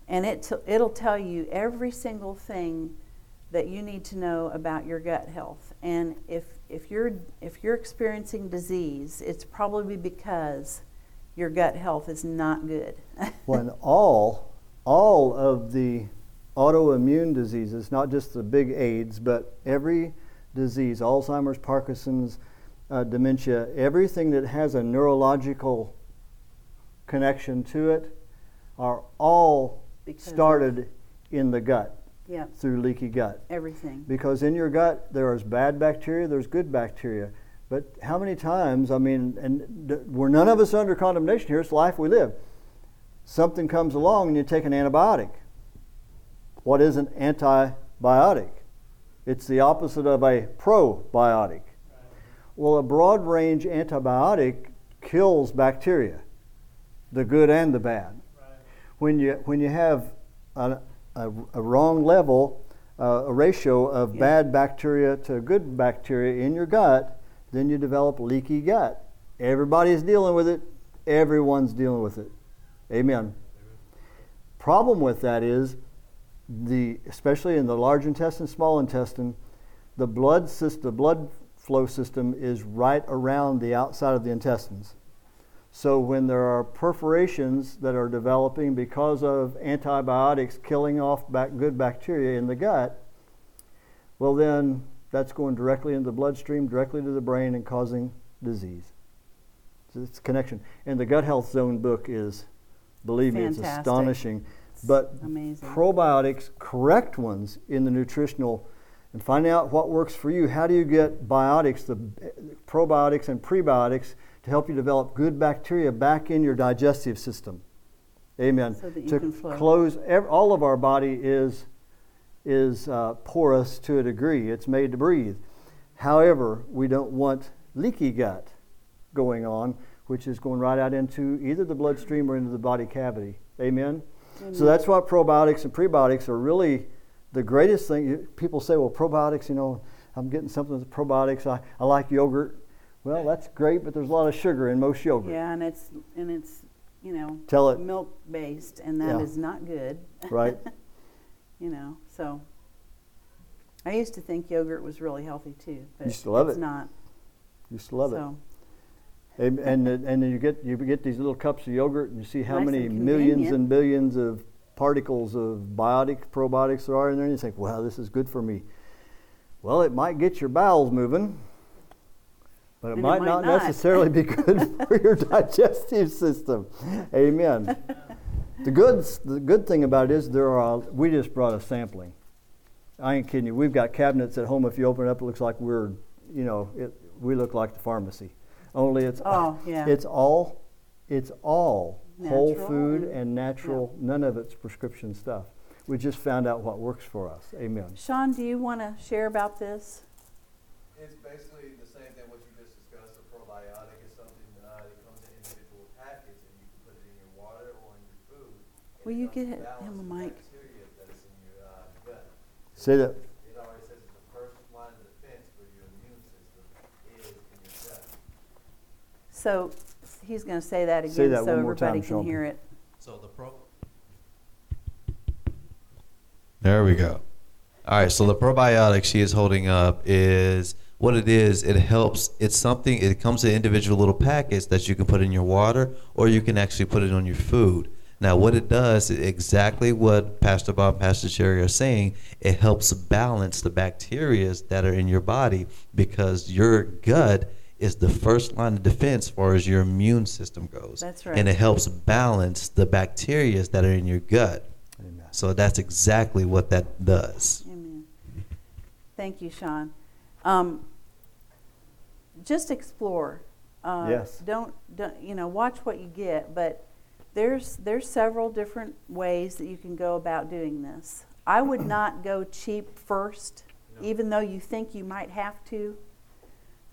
and 0.07 0.25
it 0.25 0.43
t- 0.43 0.55
it'll 0.65 0.89
tell 0.89 1.17
you 1.17 1.47
every 1.51 1.91
single 1.91 2.35
thing 2.35 2.95
that 3.51 3.67
you 3.67 3.81
need 3.81 4.03
to 4.05 4.17
know 4.17 4.47
about 4.49 4.85
your 4.85 4.99
gut 4.99 5.27
health. 5.27 5.73
And 5.81 6.15
if 6.27 6.45
if 6.69 6.89
you're 6.89 7.13
if 7.41 7.63
you're 7.63 7.75
experiencing 7.75 8.49
disease, 8.49 9.21
it's 9.21 9.43
probably 9.43 9.97
because 9.97 10.81
your 11.35 11.49
gut 11.49 11.75
health 11.75 12.09
is 12.09 12.23
not 12.23 12.67
good. 12.67 12.95
when 13.45 13.69
all 13.81 14.53
all 14.85 15.35
of 15.35 15.71
the 15.71 16.05
autoimmune 16.55 17.33
diseases, 17.33 17.91
not 17.91 18.09
just 18.09 18.33
the 18.33 18.43
big 18.43 18.71
AIDS, 18.71 19.19
but 19.19 19.57
every 19.65 20.13
disease, 20.55 20.99
Alzheimer's, 21.01 21.57
Parkinson's, 21.57 22.39
uh, 22.89 23.03
dementia, 23.03 23.69
everything 23.75 24.31
that 24.31 24.45
has 24.45 24.75
a 24.75 24.83
neurological 24.83 25.95
connection 27.07 27.63
to 27.63 27.91
it, 27.91 28.17
are 28.77 29.03
all 29.17 29.83
Because 30.05 30.23
started 30.23 30.89
in 31.31 31.51
the 31.51 31.61
gut 31.61 32.00
yeah, 32.31 32.45
through 32.55 32.81
leaky 32.81 33.09
gut. 33.09 33.43
everything. 33.49 34.05
Because 34.07 34.41
in 34.41 34.55
your 34.55 34.69
gut, 34.69 35.11
there's 35.11 35.43
bad 35.43 35.77
bacteria, 35.77 36.29
there's 36.29 36.47
good 36.47 36.71
bacteria. 36.71 37.29
But 37.67 37.93
how 38.01 38.17
many 38.17 38.35
times, 38.35 38.89
I 38.89 38.99
mean, 38.99 39.37
and 39.41 39.89
th- 39.89 40.01
we're 40.07 40.29
none 40.29 40.47
of 40.47 40.59
us 40.59 40.73
under 40.73 40.95
condemnation 40.95 41.47
here, 41.47 41.59
it's 41.59 41.73
life 41.73 41.99
we 41.99 42.07
live. 42.07 42.31
Something 43.25 43.67
comes 43.67 43.95
along 43.95 44.29
and 44.29 44.37
you 44.37 44.43
take 44.43 44.63
an 44.63 44.71
antibiotic. 44.71 45.31
What 46.63 46.81
is 46.81 46.95
an 46.95 47.07
antibiotic? 47.19 48.51
It's 49.25 49.45
the 49.45 49.59
opposite 49.59 50.07
of 50.07 50.23
a 50.23 50.47
probiotic. 50.57 51.63
Well, 52.55 52.77
a 52.77 52.83
broad 52.83 53.25
range 53.25 53.65
antibiotic 53.65 54.67
kills 55.01 55.51
bacteria, 55.51 56.21
the 57.11 57.25
good 57.25 57.49
and 57.49 57.73
the 57.73 57.79
bad. 57.79 58.21
When 58.99 59.19
you, 59.19 59.41
when 59.45 59.59
you 59.59 59.69
have 59.69 60.13
a, 60.55 60.79
a, 61.15 61.29
a 61.53 61.61
wrong 61.61 62.03
level, 62.03 62.65
uh, 62.99 63.25
a 63.27 63.33
ratio 63.33 63.87
of 63.87 64.15
Yeah. 64.15 64.19
bad 64.19 64.51
bacteria 64.51 65.17
to 65.17 65.41
good 65.41 65.75
bacteria 65.75 66.45
in 66.45 66.53
your 66.53 66.65
gut, 66.65 67.19
then 67.51 67.69
you 67.69 67.77
develop 67.77 68.19
leaky 68.19 68.61
gut. 68.61 69.03
Everybody's 69.39 70.03
dealing 70.03 70.35
with 70.35 70.47
it, 70.47 70.61
everyone's 71.07 71.73
dealing 71.73 72.01
with 72.03 72.17
it. 72.17 72.31
Amen. 72.91 73.33
Problem 74.59 74.99
with 74.99 75.21
that 75.21 75.41
is 75.43 75.77
the 76.47 76.99
especially 77.07 77.57
in 77.57 77.65
the 77.65 77.77
large 77.77 78.05
intestine, 78.05 78.45
small 78.47 78.79
intestine, 78.79 79.35
the 79.97 80.07
blood 80.07 80.49
system, 80.49 80.81
the 80.83 80.91
blood 80.91 81.29
flow 81.55 81.85
system 81.85 82.35
is 82.37 82.63
right 82.63 83.03
around 83.07 83.59
the 83.59 83.73
outside 83.73 84.13
of 84.13 84.23
the 84.23 84.31
intestines. 84.31 84.95
So 85.71 85.99
when 85.99 86.27
there 86.27 86.43
are 86.43 86.63
perforations 86.63 87.77
that 87.77 87.95
are 87.95 88.09
developing 88.09 88.75
because 88.75 89.23
of 89.23 89.55
antibiotics 89.61 90.59
killing 90.61 90.99
off 90.99 91.31
back 91.31 91.55
good 91.57 91.77
bacteria 91.77 92.37
in 92.37 92.47
the 92.47 92.55
gut, 92.55 93.01
well 94.19 94.35
then 94.35 94.83
that's 95.11 95.31
going 95.31 95.55
directly 95.55 95.93
into 95.93 96.05
the 96.05 96.11
bloodstream, 96.11 96.67
directly 96.67 97.01
to 97.01 97.11
the 97.11 97.21
brain, 97.21 97.55
and 97.55 97.65
causing 97.65 98.11
disease. 98.43 98.93
So 99.93 100.01
it's 100.01 100.19
a 100.19 100.21
connection. 100.21 100.61
And 100.85 100.99
the 100.99 101.05
gut 101.05 101.23
health 101.23 101.51
zone 101.51 101.79
book 101.79 102.05
is, 102.07 102.45
believe 103.05 103.33
me, 103.33 103.43
it's 103.43 103.57
Fantastic. 103.57 103.81
astonishing. 103.81 104.45
But 104.85 105.15
Amazing. 105.21 105.69
probiotics, 105.69 106.49
correct 106.59 107.17
ones 107.17 107.59
in 107.67 107.83
the 107.83 107.91
nutritional, 107.91 108.67
and 109.13 109.21
finding 109.21 109.51
out 109.51 109.71
what 109.71 109.89
works 109.89 110.15
for 110.15 110.31
you. 110.31 110.47
How 110.47 110.65
do 110.65 110.73
you 110.73 110.85
get 110.85 111.27
biotics, 111.27 111.85
the 111.85 111.97
eh, 112.25 112.29
probiotics 112.65 113.27
and 113.27 113.41
prebiotics, 113.41 114.15
to 114.43 114.49
help 114.49 114.69
you 114.69 114.75
develop 114.75 115.13
good 115.13 115.39
bacteria 115.39 115.91
back 115.91 116.31
in 116.31 116.43
your 116.43 116.55
digestive 116.55 117.17
system? 117.17 117.61
Amen. 118.39 118.75
So 118.75 118.89
that 118.89 119.03
you 119.03 119.09
to 119.09 119.19
can 119.19 119.31
flow. 119.31 119.57
close, 119.57 119.97
ev- 120.07 120.25
all 120.25 120.53
of 120.53 120.63
our 120.63 120.77
body 120.77 121.19
is 121.21 121.65
is 122.43 122.87
uh, 122.87 123.13
porous 123.23 123.77
to 123.77 123.99
a 123.99 124.03
degree. 124.03 124.49
It's 124.49 124.67
made 124.67 124.91
to 124.93 124.97
breathe. 124.97 125.37
However, 125.95 126.63
we 126.67 126.87
don't 126.87 127.11
want 127.11 127.51
leaky 127.75 128.11
gut 128.11 128.47
going 129.13 129.45
on, 129.45 129.77
which 130.07 130.25
is 130.25 130.39
going 130.39 130.59
right 130.59 130.79
out 130.79 130.93
into 130.93 131.39
either 131.43 131.63
the 131.63 131.75
bloodstream 131.75 132.31
or 132.31 132.37
into 132.37 132.49
the 132.49 132.57
body 132.57 132.87
cavity. 132.87 133.37
Amen. 133.59 134.01
So 134.53 134.65
that's 134.65 134.87
why 134.87 134.99
probiotics 135.01 135.65
and 135.65 135.73
prebiotics 135.73 136.27
are 136.27 136.39
really 136.39 136.87
the 137.31 137.43
greatest 137.43 137.87
thing. 137.87 138.27
People 138.35 138.59
say, 138.59 138.75
well, 138.75 138.89
probiotics, 138.89 139.49
you 139.49 139.55
know, 139.55 139.83
I'm 140.15 140.29
getting 140.29 140.49
something 140.49 140.79
with 140.79 140.89
probiotics. 140.89 141.45
I, 141.45 141.59
I 141.79 141.85
like 141.85 142.09
yogurt. 142.09 142.57
Well, 143.03 143.23
that's 143.25 143.47
great, 143.49 143.83
but 143.83 143.93
there's 143.93 144.09
a 144.09 144.11
lot 144.11 144.27
of 144.27 144.35
sugar 144.35 144.69
in 144.69 144.79
most 144.79 145.03
yogurt. 145.03 145.31
Yeah, 145.31 145.51
and 145.51 145.63
it's 145.63 145.89
and 146.15 146.29
it's 146.29 146.63
you 147.01 147.13
know 147.13 147.39
Tell 147.47 147.69
it. 147.69 147.79
milk 147.79 148.15
based, 148.29 148.79
and 148.79 149.01
that 149.01 149.19
is 149.21 149.35
Yeah. 149.35 149.41
not 149.41 149.65
good. 149.65 149.97
Right. 150.29 150.57
you 151.59 151.69
know, 151.69 151.97
so 152.09 152.41
I 153.85 153.93
used 153.93 154.13
to 154.15 154.21
think 154.21 154.49
yogurt 154.51 154.83
was 154.83 155.01
really 155.01 155.23
healthy 155.23 155.53
too, 155.57 155.85
but 155.97 156.07
Used 156.07 156.23
to 156.23 156.31
love 156.31 156.47
it's 156.49 156.57
it. 156.57 156.61
not. 156.61 156.89
Used 157.71 157.89
to 157.89 157.95
love 157.95 158.13
it. 158.13 158.17
so 158.17 158.37
And 159.39 159.57
and, 159.59 159.87
and 159.87 160.05
then 160.21 160.29
you 160.29 160.37
get 160.37 160.63
you 160.63 160.77
get 160.77 161.01
these 161.03 161.17
little 161.17 161.33
cups 161.35 161.65
of 161.65 161.73
yogurt, 161.73 162.09
and 162.11 162.19
you 162.19 162.25
see 162.25 162.43
how 162.43 162.57
Nice 162.59 162.65
many 162.65 162.85
and 162.85 162.99
millions 162.99 163.31
convenient. 163.49 163.55
and 163.55 163.69
billions 163.69 164.15
of 164.15 164.43
particles 164.75 165.35
of 165.35 165.59
biotic 165.75 166.19
probiotics 166.31 166.85
there 166.85 166.95
are 166.97 167.09
in 167.09 167.15
there, 167.15 167.25
and 167.25 167.31
you 167.33 167.37
think, 167.37 167.57
"Wow, 167.57 167.81
this 167.81 167.97
is 167.97 168.09
good 168.09 168.29
for 168.29 168.41
me." 168.43 168.61
Well, 169.63 169.81
it 169.81 169.91
might 169.93 170.17
get 170.19 170.39
your 170.41 170.49
bowels 170.49 170.91
moving, 170.91 171.39
but 172.81 172.89
it 172.89 172.91
And 172.91 172.99
it 172.99 173.01
might, 173.03 173.19
might 173.19 173.25
not, 173.25 173.45
not. 173.45 173.63
necessarily 173.63 174.09
be 174.09 174.23
good 174.23 174.83
for 174.87 174.99
your 175.01 175.15
digestive 175.15 176.11
system. 176.11 176.67
Amen. 177.13 177.75
The 178.63 178.71
good 178.71 179.03
the 179.25 179.39
good 179.39 179.65
thing 179.67 179.83
about 179.83 180.11
it 180.11 180.15
is 180.15 180.29
there 180.29 180.49
are. 180.59 180.77
We 180.79 181.09
just 181.09 181.33
brought 181.33 181.53
a 181.53 181.59
sampling. 181.61 182.13
I 182.99 183.15
ain't 183.15 183.27
kidding 183.27 183.47
you. 183.47 183.55
We've 183.55 183.71
got 183.73 183.93
cabinets 183.93 184.37
at 184.37 184.45
home. 184.45 184.65
If 184.65 184.77
you 184.77 184.85
open 184.85 185.07
it 185.07 185.09
up, 185.09 185.21
it 185.21 185.25
looks 185.25 185.41
like 185.41 185.59
we're, 185.59 185.89
you 186.31 186.43
know, 186.43 186.69
it, 186.77 186.93
we 187.19 187.33
look 187.35 187.53
like 187.55 187.73
the 187.73 187.79
pharmacy. 187.79 188.33
Only 188.75 189.05
it's 189.05 189.21
Oh, 189.25 189.57
yeah. 189.65 189.87
it's 189.87 190.05
all 190.05 190.61
it's 191.09 191.31
all 191.41 192.03
whole 192.27 192.53
food 192.53 193.01
and- 193.03 193.11
and 193.11 193.35
natural. 193.35 193.95
None 193.99 194.23
of 194.23 194.37
it's 194.37 194.53
prescription 194.53 195.13
stuff. 195.15 195.45
We 195.87 195.97
just 195.97 196.19
found 196.19 196.47
out 196.47 196.61
what 196.61 196.77
works 196.77 197.03
for 197.03 197.27
us. 197.27 197.43
Amen. 197.57 197.95
Sean, 197.95 198.31
do 198.31 198.43
you 198.43 198.59
want 198.59 198.79
to 198.81 198.93
share 199.03 199.25
about 199.25 199.57
this? 199.59 200.03
It's 201.01 201.15
basically 201.15 201.73
the 201.81 201.87
same 201.89 202.13
thing 202.13 202.29
what 202.29 202.39
you 202.45 202.53
just 202.63 202.77
discussed. 202.77 203.17
A 203.17 203.23
probiotic 203.35 203.97
is 204.05 204.13
something 204.15 204.45
uh, 204.61 204.77
that 204.85 204.93
comes 205.03 205.19
in 205.25 205.33
individual 205.41 205.89
packets, 205.97 206.37
and 206.45 206.53
you 206.61 206.69
can 206.69 206.79
put 206.85 206.93
it 206.95 207.03
in 207.09 207.17
your 207.17 207.33
water 207.43 207.73
or 207.81 207.97
in 207.97 208.03
your 208.07 208.21
food. 208.29 208.53
and 208.53 208.90
Will 209.03 209.13
you 209.13 209.27
get 209.27 209.47
him 209.47 209.57
a 209.57 210.03
mic? 210.13 210.35
Bacteria 210.35 210.85
that 210.97 211.09
is 211.13 211.21
in 211.25 211.33
your 211.47 211.65
gut. 212.05 212.27
Say 212.75 212.97
that. 212.97 213.09
It 213.09 213.57
already 213.57 213.81
says 213.81 213.97
the 213.97 214.39
first 214.39 214.55
line 214.73 214.87
of 214.89 215.21
defense 215.21 215.47
for 215.57 215.65
your 215.75 215.85
immune 215.97 216.21
system 216.29 216.63
is 217.19 217.29
in 217.29 217.59
your 217.63 217.95
gut. 217.95 218.03
So 219.31 219.71
he's 220.27 220.43
going 220.43 220.61
to 220.61 220.65
say 220.65 220.85
that 220.85 221.03
again 221.03 221.15
Say 221.15 221.27
that 221.29 221.45
so 221.45 221.51
everybody 221.51 221.79
time, 221.79 221.93
can 221.93 222.03
Sean. 222.03 222.25
hear 222.25 222.43
it. 222.43 222.59
So 222.99 223.17
the 223.21 223.27
pro. 223.27 223.51
There 226.61 226.83
we 226.83 226.93
go. 226.93 227.21
All 227.87 227.99
right, 227.99 228.11
so 228.11 228.27
the 228.27 228.35
probiotic 228.35 229.03
she 229.03 229.21
is 229.21 229.31
holding 229.31 229.67
up 229.67 230.03
is 230.05 230.75
what 230.99 231.15
it 231.15 231.27
is. 231.27 231.63
It 231.63 231.75
helps. 231.75 232.29
It's 232.39 232.55
something. 232.55 232.99
It 232.99 233.19
comes 233.19 233.43
in 233.43 233.55
individual 233.55 233.97
little 233.97 234.13
packets 234.13 234.67
that 234.67 234.87
you 234.87 234.93
can 234.93 235.07
put 235.07 235.21
in 235.21 235.31
your 235.31 235.41
water, 235.41 235.95
or 236.13 236.27
you 236.27 236.41
can 236.41 236.59
actually 236.59 236.85
put 236.85 237.01
it 237.01 237.11
on 237.11 237.25
your 237.25 237.35
food. 237.35 237.89
Now, 238.21 238.35
what 238.35 238.53
it 238.53 238.69
does 238.69 239.09
is 239.09 239.17
exactly 239.17 239.91
what 239.91 240.39
Pastor 240.39 240.73
Bob, 240.73 240.93
and 240.93 241.01
Pastor 241.01 241.27
Sherry 241.27 241.59
are 241.61 241.67
saying. 241.67 242.15
It 242.39 242.59
helps 242.59 242.93
balance 242.93 243.61
the 243.61 243.71
bacteria 243.71 244.53
that 244.69 244.85
are 244.85 244.93
in 244.93 245.07
your 245.07 245.21
body 245.21 245.65
because 245.95 246.51
your 246.51 246.83
gut 246.83 247.51
is 247.79 247.95
the 247.95 248.09
first 248.09 248.55
line 248.55 248.73
of 248.73 248.83
defense 248.83 249.25
as 249.25 249.31
far 249.31 249.55
as 249.55 249.67
your 249.67 249.81
immune 249.81 250.27
system 250.27 250.67
goes. 250.67 250.99
That's 251.01 251.25
right. 251.25 251.35
And 251.35 251.49
it 251.49 251.55
helps 251.55 251.87
balance 251.87 252.69
the 252.69 252.85
bacteria 252.85 253.63
that 253.63 253.83
are 253.83 253.91
in 253.91 254.05
your 254.05 254.19
gut. 254.19 254.69
Amen. 254.99 255.25
So 255.31 255.53
that's 255.53 255.79
exactly 255.79 256.45
what 256.45 256.69
that 256.69 257.03
does. 257.03 257.63
Amen. 257.65 258.05
Thank 259.17 259.41
you, 259.41 259.49
Sean. 259.49 259.93
Um, 260.45 260.85
just 262.45 262.69
explore. 262.69 263.41
Uh, 263.83 264.05
Yes. 264.11 264.43
Don't, 264.45 264.75
don't 264.95 265.19
you 265.23 265.33
know? 265.33 265.47
Watch 265.47 265.79
what 265.79 265.99
you 265.99 266.05
get, 266.05 266.53
but 266.53 266.85
there's 267.33 267.77
there's 267.77 268.07
several 268.09 268.51
different 268.51 268.95
ways 269.07 269.55
that 269.55 269.65
you 269.67 269.77
can 269.77 269.95
go 269.95 270.15
about 270.15 270.49
doing 270.49 270.81
this. 270.81 271.25
I 271.47 271.61
would 271.61 271.81
not 271.85 272.23
go 272.23 272.43
cheap 272.43 272.97
first, 272.97 273.63
even 274.01 274.29
though 274.29 274.39
you 274.39 274.59
think 274.59 274.93
you 274.93 275.03
might 275.03 275.29
have 275.31 275.63
to. 275.65 275.97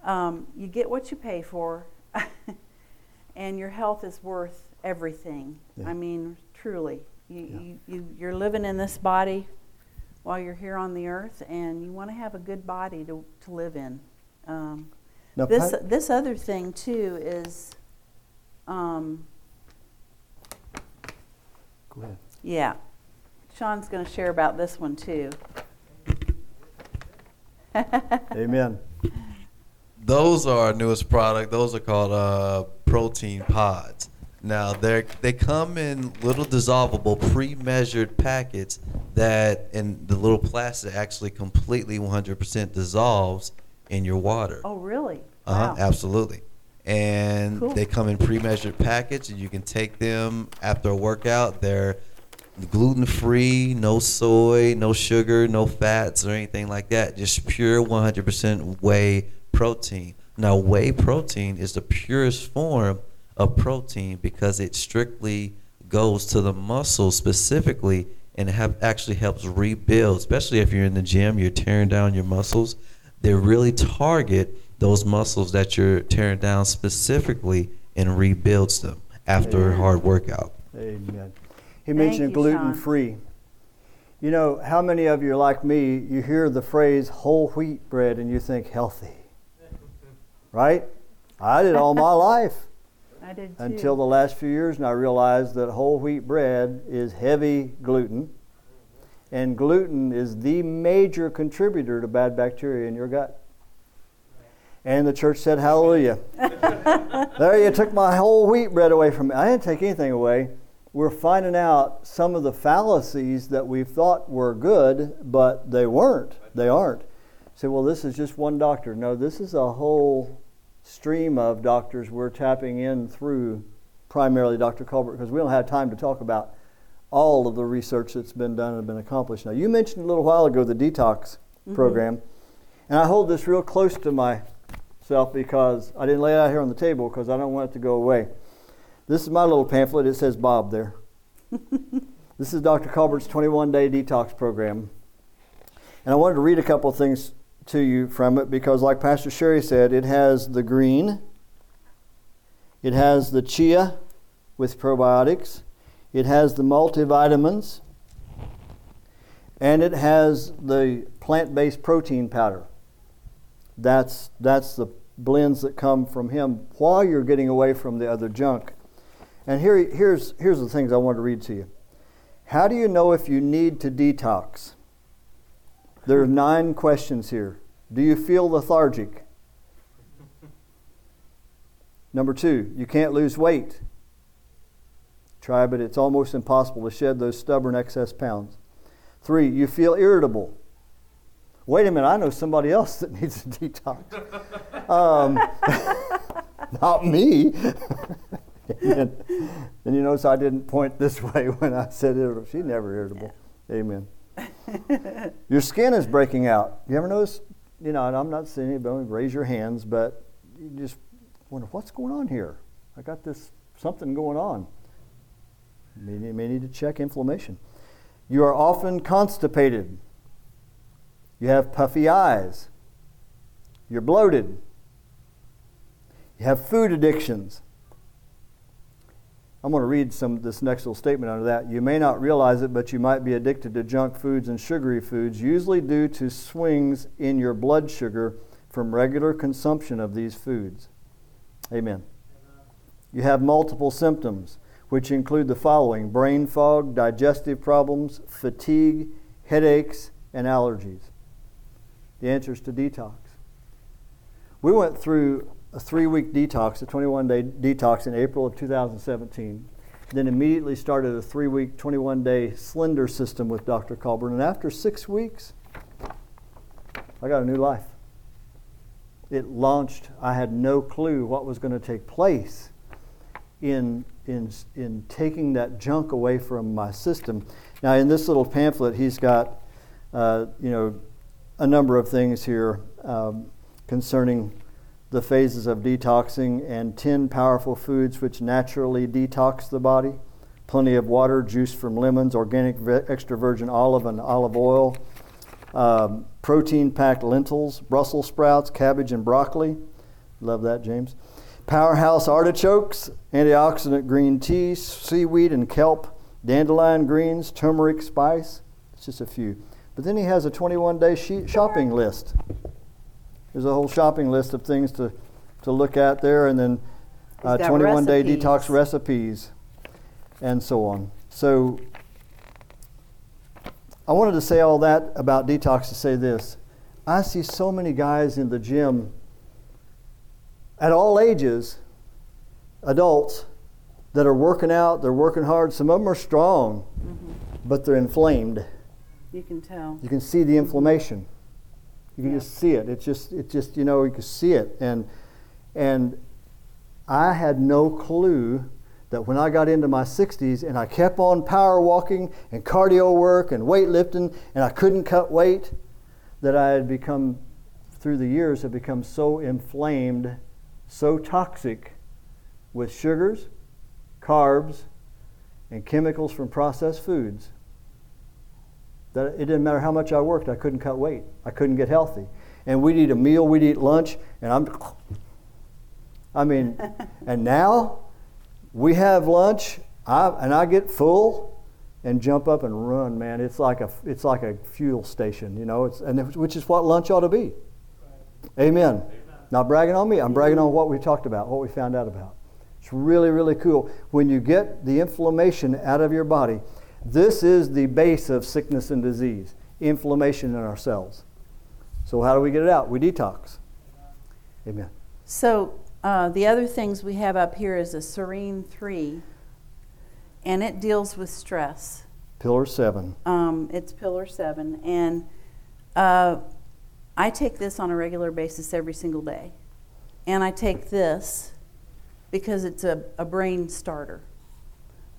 Um, 0.04 0.46
you 0.56 0.68
get 0.68 0.88
what 0.88 1.10
you 1.10 1.16
pay 1.16 1.42
for, 1.42 1.86
and 3.36 3.58
your 3.58 3.70
health 3.70 4.04
is 4.04 4.20
worth 4.22 4.68
everything. 4.84 5.58
Yeah. 5.76 5.88
I 5.88 5.94
mean, 5.94 6.36
truly, 6.54 7.00
you, 7.28 7.40
Yeah. 7.40 7.60
you, 7.60 7.78
you 7.86 8.08
you're 8.18 8.34
living 8.34 8.64
in 8.64 8.76
this 8.76 8.96
body 8.96 9.48
while 10.22 10.38
you're 10.38 10.54
here 10.54 10.76
on 10.76 10.94
the 10.94 11.08
earth, 11.08 11.42
and 11.48 11.82
you 11.82 11.90
want 11.90 12.10
to 12.10 12.14
have 12.14 12.34
a 12.34 12.38
good 12.38 12.66
body 12.66 13.04
to, 13.04 13.24
to 13.40 13.50
live 13.50 13.74
in. 13.76 13.98
Um, 14.46 14.90
Now, 15.36 15.46
this 15.46 15.70
Pat- 15.72 15.88
this 15.88 16.10
other 16.10 16.36
thing 16.36 16.72
too 16.72 17.18
is, 17.20 17.72
um, 18.68 19.26
go 21.98 22.04
ahead. 22.06 22.18
yeah, 22.42 22.74
Sean's 23.56 23.88
going 23.88 24.04
to 24.04 24.10
share 24.10 24.30
about 24.30 24.56
this 24.56 24.78
one 24.78 24.96
too. 24.96 25.30
Amen. 28.34 28.78
Those 30.04 30.46
are 30.46 30.58
our 30.68 30.72
newest 30.72 31.08
product. 31.10 31.50
Those 31.50 31.74
are 31.74 31.80
called 31.80 32.12
uh, 32.12 32.64
protein 32.86 33.42
pods. 33.42 34.08
Now 34.42 34.72
they 34.72 35.04
they 35.20 35.32
come 35.32 35.76
in 35.76 36.12
little 36.22 36.44
dissolvable, 36.44 37.20
pre-measured 37.32 38.16
packets 38.16 38.78
that 39.14 39.68
in 39.72 40.06
the 40.06 40.16
little 40.16 40.38
plastic 40.38 40.94
actually 40.94 41.30
completely 41.30 41.98
100% 41.98 42.72
dissolves 42.72 43.52
in 43.90 44.04
your 44.04 44.16
water. 44.18 44.60
Oh, 44.64 44.76
really? 44.76 45.20
Uh-huh, 45.46 45.74
Wow. 45.76 45.76
absolutely. 45.78 46.42
And 46.88 47.60
Cool. 47.60 47.74
they 47.74 47.84
come 47.84 48.08
in 48.08 48.16
pre-measured 48.16 48.78
packets, 48.78 49.28
and 49.28 49.38
you 49.38 49.48
can 49.50 49.60
take 49.62 49.98
them 49.98 50.48
after 50.62 50.88
a 50.88 50.96
workout. 50.96 51.60
They're 51.60 51.98
gluten-free, 52.70 53.74
no 53.74 53.98
soy, 53.98 54.74
no 54.74 54.92
sugar, 54.92 55.46
no 55.46 55.66
fats 55.66 56.24
or 56.26 56.30
anything 56.30 56.66
like 56.66 56.88
that. 56.88 57.16
Just 57.16 57.46
pure 57.46 57.82
100% 57.84 58.82
whey 58.82 59.26
protein. 59.52 60.14
Now, 60.36 60.56
whey 60.56 60.90
protein 60.92 61.58
is 61.58 61.74
the 61.74 61.82
purest 61.82 62.50
form 62.52 63.00
of 63.36 63.56
protein 63.56 64.18
because 64.22 64.58
it 64.58 64.74
strictly 64.74 65.54
goes 65.88 66.26
to 66.26 66.40
the 66.40 66.52
muscle 66.52 67.10
specifically 67.10 68.06
and 68.34 68.48
have 68.48 68.76
actually 68.82 69.16
helps 69.16 69.44
rebuild, 69.44 70.18
especially 70.18 70.60
if 70.60 70.72
you're 70.72 70.84
in 70.84 70.94
the 70.94 71.02
gym, 71.02 71.38
you're 71.38 71.50
tearing 71.50 71.88
down 71.88 72.14
your 72.14 72.24
muscles. 72.24 72.76
They 73.20 73.34
really 73.34 73.72
target 73.72 74.54
those 74.78 75.04
muscles 75.04 75.52
that 75.52 75.76
you're 75.76 76.00
tearing 76.00 76.38
down 76.38 76.64
specifically 76.64 77.70
and 77.96 78.16
rebuilds 78.16 78.80
them 78.80 79.02
after 79.26 79.72
a 79.72 79.76
hard 79.76 80.02
workout. 80.02 80.52
Amen. 80.76 81.32
He 81.84 81.92
Thank 81.92 81.98
mentioned 81.98 82.34
gluten 82.34 82.74
free. 82.74 83.16
You 84.20 84.30
know, 84.30 84.60
how 84.64 84.82
many 84.82 85.06
of 85.06 85.22
you 85.22 85.32
are 85.32 85.36
like 85.36 85.64
me, 85.64 85.96
you 85.96 86.22
hear 86.22 86.50
the 86.50 86.62
phrase 86.62 87.08
whole 87.08 87.48
wheat 87.50 87.88
bread 87.88 88.18
and 88.18 88.30
you 88.30 88.40
think 88.40 88.70
healthy? 88.70 89.14
Right? 90.50 90.84
I 91.38 91.62
did 91.62 91.76
all 91.76 91.94
my 91.94 92.12
life 92.14 92.68
I 93.22 93.34
did 93.34 93.56
too. 93.58 93.62
until 93.62 93.96
the 93.96 94.04
last 94.04 94.36
few 94.36 94.48
years, 94.48 94.78
and 94.78 94.86
I 94.86 94.92
realized 94.92 95.54
that 95.56 95.70
whole 95.70 95.98
wheat 95.98 96.20
bread 96.20 96.82
is 96.88 97.12
heavy 97.12 97.74
gluten, 97.82 98.30
and 99.30 99.56
gluten 99.58 100.10
is 100.12 100.40
the 100.40 100.62
major 100.62 101.28
contributor 101.28 102.00
to 102.00 102.08
bad 102.08 102.34
bacteria 102.34 102.88
in 102.88 102.94
your 102.94 103.08
gut. 103.08 103.42
And 104.84 105.06
the 105.06 105.12
church 105.12 105.38
said, 105.38 105.58
Hallelujah. 105.58 106.18
there 107.38 107.62
you 107.62 107.70
took 107.70 107.92
my 107.92 108.16
whole 108.16 108.46
wheat 108.46 108.68
bread 108.68 108.92
away 108.92 109.10
from 109.10 109.28
me. 109.28 109.34
I 109.34 109.50
didn't 109.50 109.62
take 109.62 109.82
anything 109.82 110.12
away. 110.12 110.50
We're 110.92 111.10
finding 111.10 111.54
out 111.54 112.06
some 112.06 112.34
of 112.34 112.42
the 112.42 112.52
fallacies 112.52 113.48
that 113.48 113.66
we 113.66 113.84
thought 113.84 114.30
were 114.30 114.54
good, 114.54 115.16
but 115.22 115.70
they 115.70 115.86
weren't. 115.86 116.34
They 116.54 116.68
aren't. 116.68 117.02
Say, 117.54 117.68
well, 117.68 117.82
this 117.82 118.04
is 118.04 118.16
just 118.16 118.38
one 118.38 118.56
doctor. 118.56 118.94
No, 118.94 119.14
this 119.14 119.40
is 119.40 119.54
a 119.54 119.72
whole 119.72 120.40
stream 120.82 121.38
of 121.38 121.60
doctors 121.60 122.10
we're 122.10 122.30
tapping 122.30 122.78
in 122.78 123.08
through 123.08 123.62
primarily 124.08 124.56
Dr. 124.56 124.84
Colbert 124.84 125.12
because 125.12 125.30
we 125.30 125.38
don't 125.38 125.50
have 125.50 125.66
time 125.66 125.90
to 125.90 125.96
talk 125.96 126.20
about 126.20 126.54
all 127.10 127.46
of 127.46 127.54
the 127.54 127.64
research 127.64 128.14
that's 128.14 128.32
been 128.32 128.56
done 128.56 128.74
and 128.74 128.86
been 128.86 128.98
accomplished. 128.98 129.46
Now, 129.46 129.52
you 129.52 129.68
mentioned 129.68 130.04
a 130.04 130.06
little 130.06 130.24
while 130.24 130.46
ago 130.46 130.64
the 130.64 130.74
detox 130.74 131.38
mm-hmm. 131.60 131.74
program, 131.74 132.22
and 132.88 132.98
I 132.98 133.06
hold 133.06 133.28
this 133.28 133.46
real 133.46 133.62
close 133.62 133.96
to 133.98 134.12
myself 135.08 135.32
because 135.32 135.90
I 135.98 136.04
didn't 136.04 136.20
lay 136.20 136.34
it 136.34 136.36
out 136.36 136.50
here 136.50 136.60
on 136.60 136.68
the 136.68 136.74
table 136.74 137.08
because 137.08 137.30
I 137.30 137.38
don't 137.38 137.52
want 137.52 137.70
it 137.70 137.72
to 137.74 137.78
go 137.78 137.94
away. 137.94 138.28
This 139.06 139.22
is 139.22 139.30
my 139.30 139.42
little 139.42 139.64
pamphlet. 139.64 140.06
It 140.06 140.14
says 140.14 140.36
Bob 140.36 140.70
there. 140.70 140.96
this 142.38 142.52
is 142.52 142.60
Dr. 142.60 142.90
Colbert's 142.90 143.26
21 143.26 143.72
day 143.72 143.88
detox 143.88 144.36
program. 144.36 144.90
And 146.04 146.12
I 146.12 146.14
wanted 146.14 146.34
to 146.34 146.42
read 146.42 146.58
a 146.58 146.62
couple 146.62 146.90
of 146.90 146.96
things 146.96 147.32
to 147.66 147.78
you 147.80 148.06
from 148.06 148.36
it 148.36 148.50
because, 148.50 148.82
like 148.82 149.00
Pastor 149.00 149.30
Sherry 149.30 149.62
said, 149.62 149.94
it 149.94 150.04
has 150.04 150.50
the 150.50 150.62
green, 150.62 151.22
it 152.82 152.92
has 152.92 153.30
the 153.30 153.40
chia 153.40 153.98
with 154.58 154.78
probiotics, 154.78 155.62
it 156.12 156.26
has 156.26 156.54
the 156.54 156.62
multivitamins, 156.62 157.80
and 159.58 159.82
it 159.82 159.92
has 159.92 160.52
the 160.52 161.06
plant 161.20 161.54
based 161.54 161.82
protein 161.82 162.28
powder. 162.28 162.64
That's, 163.78 164.30
that's 164.40 164.74
the 164.74 164.88
blends 165.16 165.62
that 165.62 165.76
come 165.76 166.04
from 166.04 166.30
him 166.30 166.66
while 166.76 167.04
you're 167.04 167.22
getting 167.22 167.48
away 167.48 167.72
from 167.72 167.98
the 167.98 168.10
other 168.10 168.28
junk. 168.28 168.72
And 169.46 169.60
here, 169.60 169.78
here's, 169.78 170.34
here's 170.38 170.60
the 170.60 170.68
things 170.68 170.92
I 170.92 170.96
want 170.96 171.16
to 171.16 171.22
read 171.22 171.40
to 171.42 171.54
you. 171.54 171.70
How 172.46 172.66
do 172.66 172.74
you 172.74 172.88
know 172.88 173.12
if 173.12 173.28
you 173.28 173.40
need 173.40 173.80
to 173.80 173.90
detox? 173.90 174.74
There 176.06 176.20
are 176.20 176.26
nine 176.26 176.74
questions 176.74 177.30
here. 177.30 177.60
Do 177.92 178.02
you 178.02 178.16
feel 178.16 178.50
lethargic? 178.50 179.24
Number 182.12 182.34
two, 182.34 182.72
you 182.76 182.86
can't 182.86 183.12
lose 183.12 183.38
weight. 183.38 183.80
Try, 185.40 185.66
but 185.66 185.80
it's 185.80 185.96
almost 185.96 186.34
impossible 186.34 186.88
to 186.88 186.94
shed 186.94 187.18
those 187.18 187.38
stubborn 187.38 187.76
excess 187.76 188.12
pounds. 188.12 188.58
Three, 189.22 189.48
you 189.48 189.66
feel 189.66 189.94
irritable. 189.94 190.56
Wait 191.68 191.86
a 191.86 191.90
minute, 191.90 192.06
I 192.06 192.16
know 192.16 192.30
somebody 192.30 192.70
else 192.70 193.00
that 193.00 193.12
needs 193.12 193.44
a 193.44 193.48
detox. 193.50 194.14
Um, 194.88 195.34
not 196.80 197.04
me. 197.04 197.52
and, 198.80 199.14
and 199.84 199.94
you 199.94 200.00
notice 200.00 200.24
I 200.24 200.36
didn't 200.36 200.62
point 200.62 200.98
this 200.98 201.22
way 201.34 201.48
when 201.50 201.74
I 201.74 201.90
said 201.90 202.16
irritable. 202.16 202.46
She's 202.46 202.64
never 202.64 202.96
irritable. 202.96 203.34
Amen. 203.70 204.06
Your 205.50 205.60
skin 205.60 205.92
is 205.92 206.06
breaking 206.06 206.46
out. 206.46 206.80
You 206.88 206.96
ever 206.96 207.06
notice? 207.06 207.42
You 207.84 207.92
know, 207.92 208.08
and 208.08 208.16
I'm 208.16 208.30
not 208.30 208.48
saying 208.48 208.70
anybody 208.70 209.04
raise 209.04 209.34
your 209.34 209.44
hands, 209.44 209.84
but 209.84 210.24
you 210.58 210.70
just 210.74 210.96
wonder 211.50 211.68
what's 211.70 211.90
going 211.90 212.14
on 212.14 212.28
here. 212.28 212.60
I 212.96 213.02
got 213.02 213.22
this 213.22 213.52
something 213.76 214.14
going 214.14 214.38
on. 214.38 214.66
May 215.94 216.12
need, 216.12 216.34
may 216.34 216.48
need 216.48 216.62
to 216.62 216.68
check 216.68 216.98
inflammation. 216.98 217.58
You 218.30 218.42
are 218.44 218.54
often 218.54 219.00
constipated. 219.00 219.98
You 221.40 221.48
have 221.48 221.72
puffy 221.72 222.08
eyes. 222.08 222.68
You're 223.88 224.00
bloated. 224.00 224.58
You 226.38 226.44
have 226.44 226.66
food 226.66 226.92
addictions. 226.92 227.62
I'm 229.62 229.72
going 229.72 229.82
to 229.82 229.86
read 229.86 230.12
some 230.12 230.40
this 230.40 230.62
next 230.62 230.82
little 230.82 230.94
statement 230.94 231.30
under 231.30 231.44
that. 231.44 231.68
You 231.68 231.80
may 231.80 231.98
not 231.98 232.20
realize 232.20 232.62
it, 232.62 232.72
but 232.72 232.92
you 232.92 233.00
might 233.00 233.24
be 233.24 233.34
addicted 233.34 233.74
to 233.74 233.82
junk 233.82 234.16
foods 234.16 234.48
and 234.48 234.60
sugary 234.60 235.00
foods, 235.00 235.42
usually 235.42 235.80
due 235.80 236.06
to 236.08 236.30
swings 236.30 237.08
in 237.18 237.38
your 237.38 237.54
blood 237.54 237.90
sugar 237.90 238.36
from 238.70 238.94
regular 238.94 239.34
consumption 239.34 239.98
of 239.98 240.14
these 240.14 240.34
foods. 240.34 240.88
Amen. 241.72 242.04
You 243.12 243.22
have 243.22 243.42
multiple 243.42 243.90
symptoms, 243.90 244.58
which 244.90 245.10
include 245.10 245.48
the 245.48 245.56
following 245.56 246.10
brain 246.10 246.46
fog, 246.46 246.94
digestive 246.94 247.60
problems, 247.60 248.20
fatigue, 248.28 249.08
headaches, 249.46 250.12
and 250.32 250.46
allergies. 250.46 251.10
The 252.20 252.28
answer 252.28 252.52
is 252.52 252.60
to 252.62 252.72
detox. 252.72 253.14
We 254.60 254.72
went 254.72 254.98
through 254.98 255.50
a 255.72 255.80
three 255.80 256.06
week 256.06 256.32
detox, 256.32 256.82
a 256.82 256.86
21 256.86 257.28
day 257.28 257.42
detox 257.42 258.06
in 258.06 258.14
April 258.14 258.46
of 258.46 258.56
2017. 258.56 259.68
Then 260.10 260.26
immediately 260.26 260.74
started 260.74 261.14
a 261.14 261.22
three 261.22 261.48
week, 261.48 261.76
21 261.76 262.24
day 262.24 262.54
slender 262.54 263.06
system 263.06 263.48
with 263.48 263.64
Dr. 263.66 263.94
Colbert. 263.94 264.30
And 264.30 264.42
after 264.42 264.70
six 264.70 265.06
weeks, 265.06 265.52
I 267.22 267.28
got 267.28 267.42
a 267.42 267.44
new 267.44 267.56
life. 267.56 267.84
It 269.30 269.46
launched, 269.46 270.08
I 270.22 270.32
had 270.32 270.52
no 270.52 270.80
clue 270.80 271.26
what 271.26 271.44
was 271.44 271.58
going 271.58 271.78
to 271.78 271.78
take 271.78 272.06
place 272.06 272.70
in, 273.60 274.04
in, 274.26 274.50
in 274.74 275.04
taking 275.08 275.52
that 275.52 275.78
junk 275.78 276.12
away 276.12 276.38
from 276.38 276.74
my 276.74 276.90
system. 276.90 277.46
Now, 277.82 277.94
in 277.94 278.08
this 278.08 278.28
little 278.28 278.44
pamphlet, 278.44 278.96
he's 278.96 279.18
got, 279.18 279.60
uh, 280.14 280.46
you 280.60 280.70
know, 280.70 280.98
a 281.58 281.66
number 281.66 281.96
of 281.96 282.08
things 282.08 282.44
here 282.44 282.80
um, 283.04 283.50
concerning 283.86 284.62
the 285.10 285.22
phases 285.22 285.66
of 285.66 285.78
detoxing 285.78 286.68
and 286.68 286.96
10 286.96 287.28
powerful 287.28 287.74
foods 287.74 288.20
which 288.20 288.40
naturally 288.40 289.06
detox 289.06 289.68
the 289.68 289.80
body. 289.80 290.12
Plenty 290.66 290.94
of 290.94 291.06
water, 291.06 291.42
juice 291.42 291.72
from 291.72 291.96
lemons, 291.96 292.34
organic 292.34 292.76
extra 293.08 293.36
virgin 293.38 293.70
olive 293.70 294.04
and 294.04 294.20
olive 294.20 294.56
oil, 294.56 294.96
um, 295.74 296.26
protein 296.42 296.90
packed 296.90 297.22
lentils, 297.22 297.80
Brussels 297.80 298.26
sprouts, 298.26 298.68
cabbage, 298.68 299.10
and 299.12 299.24
broccoli. 299.24 299.78
Love 300.40 300.62
that, 300.62 300.82
James. 300.82 301.16
Powerhouse 301.66 302.28
artichokes, 302.28 303.10
antioxidant 303.32 304.06
green 304.06 304.38
tea, 304.38 304.74
seaweed 304.74 305.52
and 305.52 305.68
kelp, 305.68 306.18
dandelion 306.44 307.06
greens, 307.06 307.50
turmeric 307.50 308.02
spice. 308.02 308.60
It's 308.92 309.06
just 309.06 309.20
a 309.20 309.26
few. 309.26 309.62
But 309.98 310.04
then 310.04 310.16
he 310.16 310.22
has 310.22 310.44
a 310.44 310.50
21 310.50 311.00
day 311.00 311.16
shopping 311.48 311.90
list. 311.90 312.36
There's 313.52 313.64
a 313.64 313.74
whole 313.74 313.88
shopping 313.88 314.30
list 314.30 314.54
of 314.54 314.62
things 314.62 314.92
to, 314.92 315.12
to 315.62 315.72
look 315.72 315.96
at 315.96 316.22
there, 316.22 316.46
and 316.46 316.56
then 316.56 316.80
uh, 317.42 317.56
21 317.56 318.04
day 318.04 318.22
detox 318.22 318.68
recipes, 318.68 319.50
and 320.40 320.62
so 320.62 320.84
on. 320.84 321.10
So 321.30 321.80
I 324.06 324.12
wanted 324.12 324.34
to 324.34 324.40
say 324.40 324.60
all 324.60 324.78
that 324.78 325.10
about 325.16 325.48
detox 325.48 325.88
to 325.88 325.96
say 325.96 326.14
this. 326.14 326.58
I 327.04 327.20
see 327.22 327.42
so 327.42 327.72
many 327.72 327.92
guys 327.92 328.38
in 328.38 328.50
the 328.50 328.60
gym 328.60 329.12
at 330.78 330.92
all 330.92 331.18
ages, 331.18 331.78
adults, 332.84 333.46
that 334.12 334.28
are 334.28 334.34
working 334.34 334.70
out, 334.70 335.02
they're 335.02 335.12
working 335.12 335.42
hard. 335.42 335.72
Some 335.72 335.90
of 335.90 335.98
them 335.98 336.08
are 336.08 336.14
strong, 336.14 336.86
mm-hmm. 337.04 337.32
but 337.64 337.84
they're 337.84 337.96
inflamed. 337.96 338.64
You 339.32 339.42
can 339.42 339.60
tell. 339.60 339.98
You 340.02 340.08
can 340.08 340.20
see 340.20 340.42
the 340.42 340.56
inflammation. 340.56 341.26
You 342.16 342.24
can 342.24 342.32
yeah. 342.32 342.38
just 342.38 342.54
see 342.54 342.72
it. 342.72 342.88
It's 342.88 343.04
just, 343.04 343.32
it's 343.32 343.52
just, 343.52 343.76
you 343.76 343.84
know, 343.84 344.04
you 344.04 344.10
can 344.10 344.22
see 344.22 344.54
it. 344.54 344.76
And, 344.80 345.08
and 345.74 346.18
I 347.06 347.32
had 347.32 347.60
no 347.60 347.90
clue 347.90 348.64
that 349.10 349.22
when 349.22 349.38
I 349.38 349.50
got 349.50 349.68
into 349.68 349.88
my 349.88 350.02
60s 350.02 350.66
and 350.66 350.78
I 350.78 350.86
kept 350.86 351.18
on 351.18 351.44
power 351.44 351.80
walking 351.80 352.32
and 352.52 352.64
cardio 352.64 353.14
work 353.14 353.52
and 353.52 353.62
weightlifting 353.64 354.34
and 354.54 354.64
I 354.64 354.70
couldn't 354.70 355.04
cut 355.04 355.30
weight, 355.30 355.72
that 356.40 356.56
I 356.56 356.70
had 356.70 356.88
become, 356.88 357.38
through 358.00 358.16
the 358.18 358.26
years, 358.26 358.62
had 358.62 358.72
become 358.72 359.02
so 359.02 359.40
inflamed, 359.40 360.36
so 360.86 361.18
toxic 361.18 361.94
with 362.72 362.94
sugars, 362.94 363.48
carbs, 364.20 364.82
and 365.70 365.84
chemicals 365.84 366.32
from 366.32 366.48
processed 366.48 367.04
foods 367.04 367.50
that 369.18 369.34
it 369.34 369.46
didn't 369.46 369.64
matter 369.64 369.80
how 369.80 369.90
much 369.90 370.12
I 370.12 370.20
worked, 370.20 370.48
I 370.48 370.54
couldn't 370.54 370.78
cut 370.78 370.96
weight. 370.96 371.24
I 371.44 371.50
couldn't 371.50 371.76
get 371.76 371.88
healthy. 371.88 372.26
And 372.66 372.82
we'd 372.82 372.96
eat 372.96 373.10
a 373.10 373.16
meal, 373.16 373.46
we'd 373.46 373.62
eat 373.62 373.78
lunch, 373.78 374.16
and 374.40 374.52
I'm, 374.52 374.68
I 376.34 376.44
mean, 376.44 376.80
and 377.26 377.42
now 377.42 378.00
we 378.72 378.94
have 378.94 379.26
lunch, 379.26 379.80
I, 380.06 380.28
and 380.40 380.54
I 380.54 380.66
get 380.66 380.90
full 380.90 381.64
and 382.04 382.20
jump 382.20 382.46
up 382.46 382.62
and 382.62 382.88
run, 382.88 383.18
man. 383.18 383.40
It's 383.40 383.58
like 383.58 383.80
a, 383.80 383.90
it's 384.04 384.22
like 384.22 384.42
a 384.42 384.56
fuel 384.56 385.02
station, 385.02 385.56
you 385.56 385.64
know, 385.64 385.86
it's, 385.86 386.00
and 386.00 386.34
which 386.36 386.54
is 386.54 386.68
what 386.68 386.84
lunch 386.84 387.10
ought 387.10 387.20
to 387.20 387.28
be. 387.28 387.52
Amen. 388.58 389.02
Amen. 389.02 389.02
Not 389.50 389.66
bragging 389.66 389.96
on 389.96 390.08
me, 390.08 390.20
I'm 390.20 390.32
bragging 390.32 390.58
on 390.58 390.72
what 390.72 390.88
we 390.88 390.98
talked 390.98 391.26
about, 391.26 391.48
what 391.48 391.60
we 391.60 391.68
found 391.68 391.96
out 391.96 392.06
about. 392.06 392.36
It's 392.80 392.92
really, 392.92 393.30
really 393.30 393.54
cool. 393.54 393.90
When 394.10 394.28
you 394.28 394.40
get 394.40 394.84
the 394.86 395.00
inflammation 395.00 395.80
out 395.82 396.00
of 396.00 396.12
your 396.12 396.24
body, 396.24 396.60
this 397.04 397.42
is 397.42 397.72
the 397.72 397.86
base 397.86 398.30
of 398.30 398.44
sickness 398.44 398.90
and 398.90 399.02
disease 399.02 399.54
inflammation 399.80 400.54
in 400.54 400.60
our 400.60 400.76
cells. 400.76 401.24
So, 402.04 402.22
how 402.22 402.34
do 402.34 402.40
we 402.40 402.50
get 402.50 402.62
it 402.62 402.68
out? 402.68 402.88
We 402.88 402.98
detox. 402.98 403.58
Amen. 404.66 404.90
So 405.24 405.78
uh, 406.02 406.28
the 406.30 406.46
other 406.46 406.66
things 406.66 407.04
we 407.04 407.14
have 407.14 407.36
up 407.36 407.56
here 407.56 407.76
is 407.76 407.94
a 407.94 408.00
Serene 408.00 408.62
3, 408.62 409.22
and 410.44 410.62
it 410.62 410.80
deals 410.80 411.16
with 411.16 411.30
stress. 411.30 412.04
Pillar 412.38 412.66
seven. 412.66 413.16
Um, 413.26 413.68
it's 413.72 413.92
pillar 413.92 414.24
seven, 414.24 414.80
and 414.84 415.24
uh, 415.96 416.36
I 417.16 417.30
take 417.30 417.58
this 417.58 417.80
on 417.80 417.90
a 417.90 417.96
regular 417.96 418.30
basis 418.30 418.72
every 418.72 418.94
single 418.94 419.22
day. 419.22 419.52
And 420.26 420.44
I 420.44 420.50
take 420.50 420.90
this 420.90 421.52
because 422.30 422.64
it's 422.64 422.84
a, 422.84 423.04
a 423.18 423.24
brain 423.24 423.68
starter. 423.68 424.22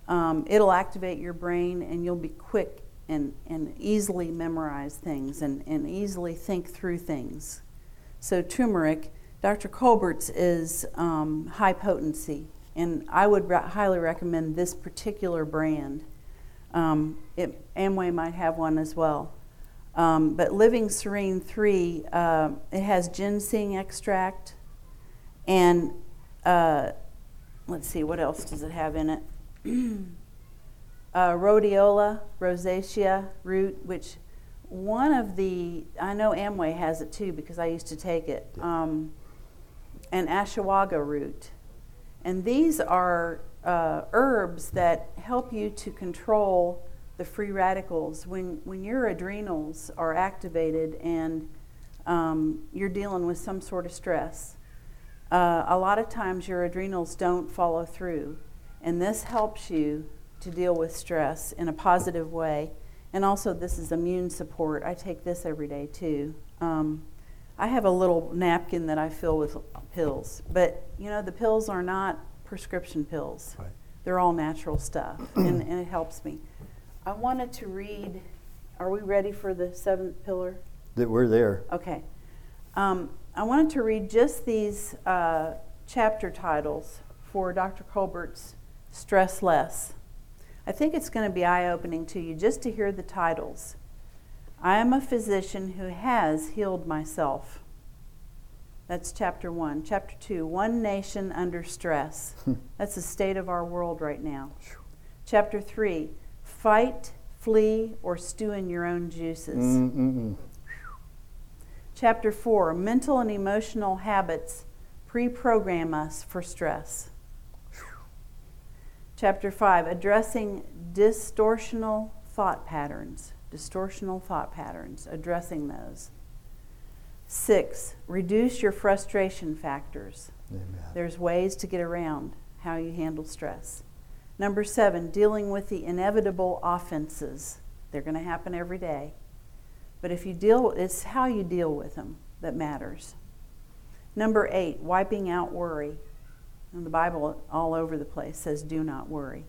Um, 0.10 0.44
it'll 0.48 0.74
activate 0.74 1.20
your 1.20 1.32
brain, 1.32 1.82
and 1.82 2.04
you'll 2.04 2.18
be 2.18 2.30
quick 2.30 2.82
and, 3.08 3.34
and 3.48 3.74
easily 3.80 4.30
memorize 4.30 4.96
things 4.96 5.42
and, 5.42 5.64
and 5.66 5.88
easily 5.88 6.34
think 6.34 6.68
through 6.68 6.98
things. 6.98 7.62
So, 8.20 8.42
turmeric, 8.42 9.14
Dr. 9.42 9.70
Colbert's 9.70 10.30
is 10.30 10.86
um, 10.96 11.48
high 11.48 11.72
potency, 11.72 12.48
and 12.76 13.06
I 13.10 13.28
would 13.28 13.48
re- 13.48 13.62
highly 13.62 14.00
recommend 14.00 14.58
this 14.58 14.74
particular 14.74 15.46
brand. 15.46 16.04
Um, 16.74 17.18
it, 17.38 17.74
Amway 17.76 18.14
might 18.14 18.34
have 18.34 18.58
one 18.58 18.78
as 18.78 18.96
well. 18.96 19.34
Um, 19.96 20.36
but 20.36 20.52
Living 20.52 20.90
Serene 20.90 21.40
3, 21.40 22.04
uh, 22.12 22.50
it 22.72 22.82
has 22.82 23.08
ginseng 23.08 23.78
extract 23.78 24.56
and 25.50 25.94
uh, 26.46 26.92
let's 27.68 27.88
see, 27.88 28.04
what 28.04 28.20
else 28.20 28.44
does 28.44 28.62
it 28.62 28.72
have 28.72 28.96
in 28.96 29.10
it? 29.10 29.24
uh, 29.66 31.32
rhodiola, 31.34 32.22
rosea 32.40 33.30
root, 33.44 33.86
which 33.86 34.16
one 34.70 35.14
of 35.14 35.36
the, 35.36 35.84
I 36.00 36.14
know 36.14 36.32
Amway 36.32 36.78
has 36.78 37.02
it 37.02 37.12
too 37.12 37.34
because 37.34 37.60
I 37.60 37.66
used 37.66 37.88
to 37.88 37.96
take 37.96 38.28
it, 38.28 38.48
um, 38.60 39.12
and 40.12 40.28
ashwagandha 40.28 41.06
root. 41.06 41.52
And 42.24 42.46
these 42.46 42.80
are 42.80 43.42
uh, 43.64 44.04
herbs 44.14 44.72
that 44.72 45.10
help 45.18 45.52
you 45.52 45.70
to 45.72 45.92
control 45.92 46.86
the 47.18 47.26
free 47.26 47.52
radicals. 47.52 48.26
When, 48.26 48.62
when 48.64 48.84
your 48.84 49.08
adrenals 49.08 49.92
are 49.98 50.14
activated 50.14 50.96
and 50.96 51.50
um, 52.06 52.64
you're 52.72 52.90
dealing 52.90 53.26
with 53.26 53.38
some 53.38 53.62
sort 53.62 53.86
of 53.86 53.92
stress, 53.92 54.56
uh, 55.32 55.66
a 55.68 55.78
lot 55.78 56.00
of 56.00 56.10
times 56.10 56.48
your 56.48 56.64
adrenals 56.64 57.16
don't 57.16 57.52
follow 57.52 57.86
through. 57.86 58.38
And 58.82 59.02
this 59.02 59.24
helps 59.24 59.70
you 59.70 60.10
to 60.42 60.50
deal 60.50 60.74
with 60.74 60.96
stress 60.96 61.52
in 61.52 61.68
a 61.68 61.74
positive 61.74 62.32
way. 62.32 62.72
And 63.12 63.26
also, 63.26 63.54
this 63.54 63.78
is 63.78 63.92
immune 63.92 64.30
support. 64.30 64.84
I 64.84 64.94
take 64.94 65.24
this 65.24 65.46
every 65.46 65.68
day 65.68 65.88
too. 65.92 66.36
Um, 66.62 67.04
I 67.58 67.68
have 67.68 67.84
a 67.84 67.92
little 67.92 68.32
napkin 68.34 68.86
that 68.86 68.98
I 68.98 69.10
fill 69.10 69.38
with 69.38 69.58
pills, 69.94 70.44
but 70.52 70.88
you 70.98 71.10
know, 71.10 71.22
the 71.22 71.32
pills 71.32 71.68
are 71.68 71.84
not 71.84 72.20
prescription 72.46 73.04
pills. 73.04 73.56
Right. 73.60 73.70
They're 74.06 74.20
all 74.20 74.32
natural 74.32 74.78
stuff, 74.78 75.20
and, 75.36 75.62
and 75.62 75.74
it 75.74 75.88
helps 75.88 76.24
me. 76.24 76.40
I 77.06 77.12
wanted 77.12 77.52
to 77.54 77.68
read. 77.68 78.22
Are 78.80 78.90
we 78.90 79.02
ready 79.02 79.34
for 79.34 79.54
the 79.54 79.76
seventh 79.76 80.24
pillar? 80.24 80.56
That 80.96 81.10
we're 81.10 81.28
there. 81.28 81.64
Okay. 81.72 82.04
Um, 82.76 83.10
I 83.36 83.44
wanted 83.44 83.72
to 83.72 83.84
read 83.84 84.10
just 84.10 84.46
these 84.46 84.96
uh, 85.06 85.56
chapter 85.86 86.32
titles 86.32 87.00
for 87.32 87.52
Dr. 87.52 87.84
Colbert's 87.84 88.56
Stress 88.92 89.42
Less. 89.42 89.94
I 90.68 90.72
think 90.72 90.94
it's 90.94 91.10
going 91.10 91.28
to 91.28 91.34
be 91.34 91.46
eye 91.46 91.70
opening 91.70 92.06
to 92.08 92.20
you 92.20 92.36
just 92.36 92.62
to 92.64 92.72
hear 92.72 92.92
the 92.92 93.04
titles. 93.04 93.76
I 94.62 94.78
am 94.78 94.94
a 94.94 95.02
physician 95.02 95.74
who 95.74 95.88
has 95.88 96.50
healed 96.50 96.86
myself. 96.86 97.64
That's 98.88 99.12
chapter 99.12 99.52
one. 99.52 99.84
Chapter 99.84 100.16
two, 100.20 100.46
One 100.46 100.82
Nation 100.82 101.32
Under 101.32 101.64
Stress. 101.64 102.36
Hmm. 102.44 102.54
That's 102.78 102.96
the 102.96 103.02
state 103.02 103.38
of 103.38 103.48
our 103.48 103.64
world 103.64 104.02
right 104.02 104.22
now. 104.22 104.52
Chapter 105.26 105.62
three, 105.62 106.10
Fight, 106.44 107.14
Flee, 107.40 107.94
or 108.04 108.18
Stew 108.18 108.52
in 108.52 108.70
Your 108.70 108.86
Own 108.86 109.10
Juices. 109.10 109.56
Mm-mm-mm. 109.56 110.36
Chapter 111.96 112.32
4 112.32 112.74
Mental 112.74 113.20
and 113.20 113.30
Emotional 113.30 113.98
Habits 113.98 114.66
Pre 115.06 115.28
Program 115.30 115.94
Us 115.94 116.24
for 116.24 116.42
Stress. 116.42 117.09
Chapter 119.20 119.52
5 119.52 119.86
Addressing 119.86 120.64
Distortional 120.94 122.12
Thought 122.32 122.66
Patterns. 122.66 123.34
Distortional 123.52 124.24
thought 124.24 124.54
patterns, 124.54 125.10
addressing 125.12 125.68
those. 125.68 126.12
6. 127.28 127.96
Reduce 128.08 128.62
your 128.62 128.72
frustration 128.72 129.58
factors. 129.58 130.32
Amen. 130.50 130.82
There's 130.94 131.18
ways 131.18 131.58
to 131.58 131.68
get 131.68 131.82
around 131.82 132.32
how 132.60 132.78
you 132.78 132.94
handle 132.94 133.26
stress. 133.26 133.84
Number 134.38 134.64
7. 134.64 135.12
Dealing 135.12 135.50
with 135.50 135.68
the 135.68 135.84
inevitable 135.84 136.62
offenses. 136.64 137.58
They're 137.92 138.02
going 138.02 138.14
to 138.14 138.24
happen 138.24 138.56
every 138.56 138.78
day. 138.78 139.16
But 140.00 140.12
if 140.12 140.26
you 140.26 140.34
deal, 140.34 140.72
it's 140.72 141.04
how 141.04 141.26
you 141.26 141.44
deal 141.44 141.76
with 141.76 141.96
them 141.96 142.16
that 142.40 142.56
matters. 142.56 143.16
Number 144.16 144.48
eight, 144.54 144.80
wiping 144.80 145.30
out 145.30 145.52
worry. 145.52 145.98
And 146.74 146.86
the 146.86 146.90
Bible 146.90 147.42
all 147.52 147.74
over 147.74 147.98
the 147.98 148.06
place 148.06 148.38
says, 148.38 148.62
do 148.62 148.84
not 148.84 149.10
worry. 149.10 149.46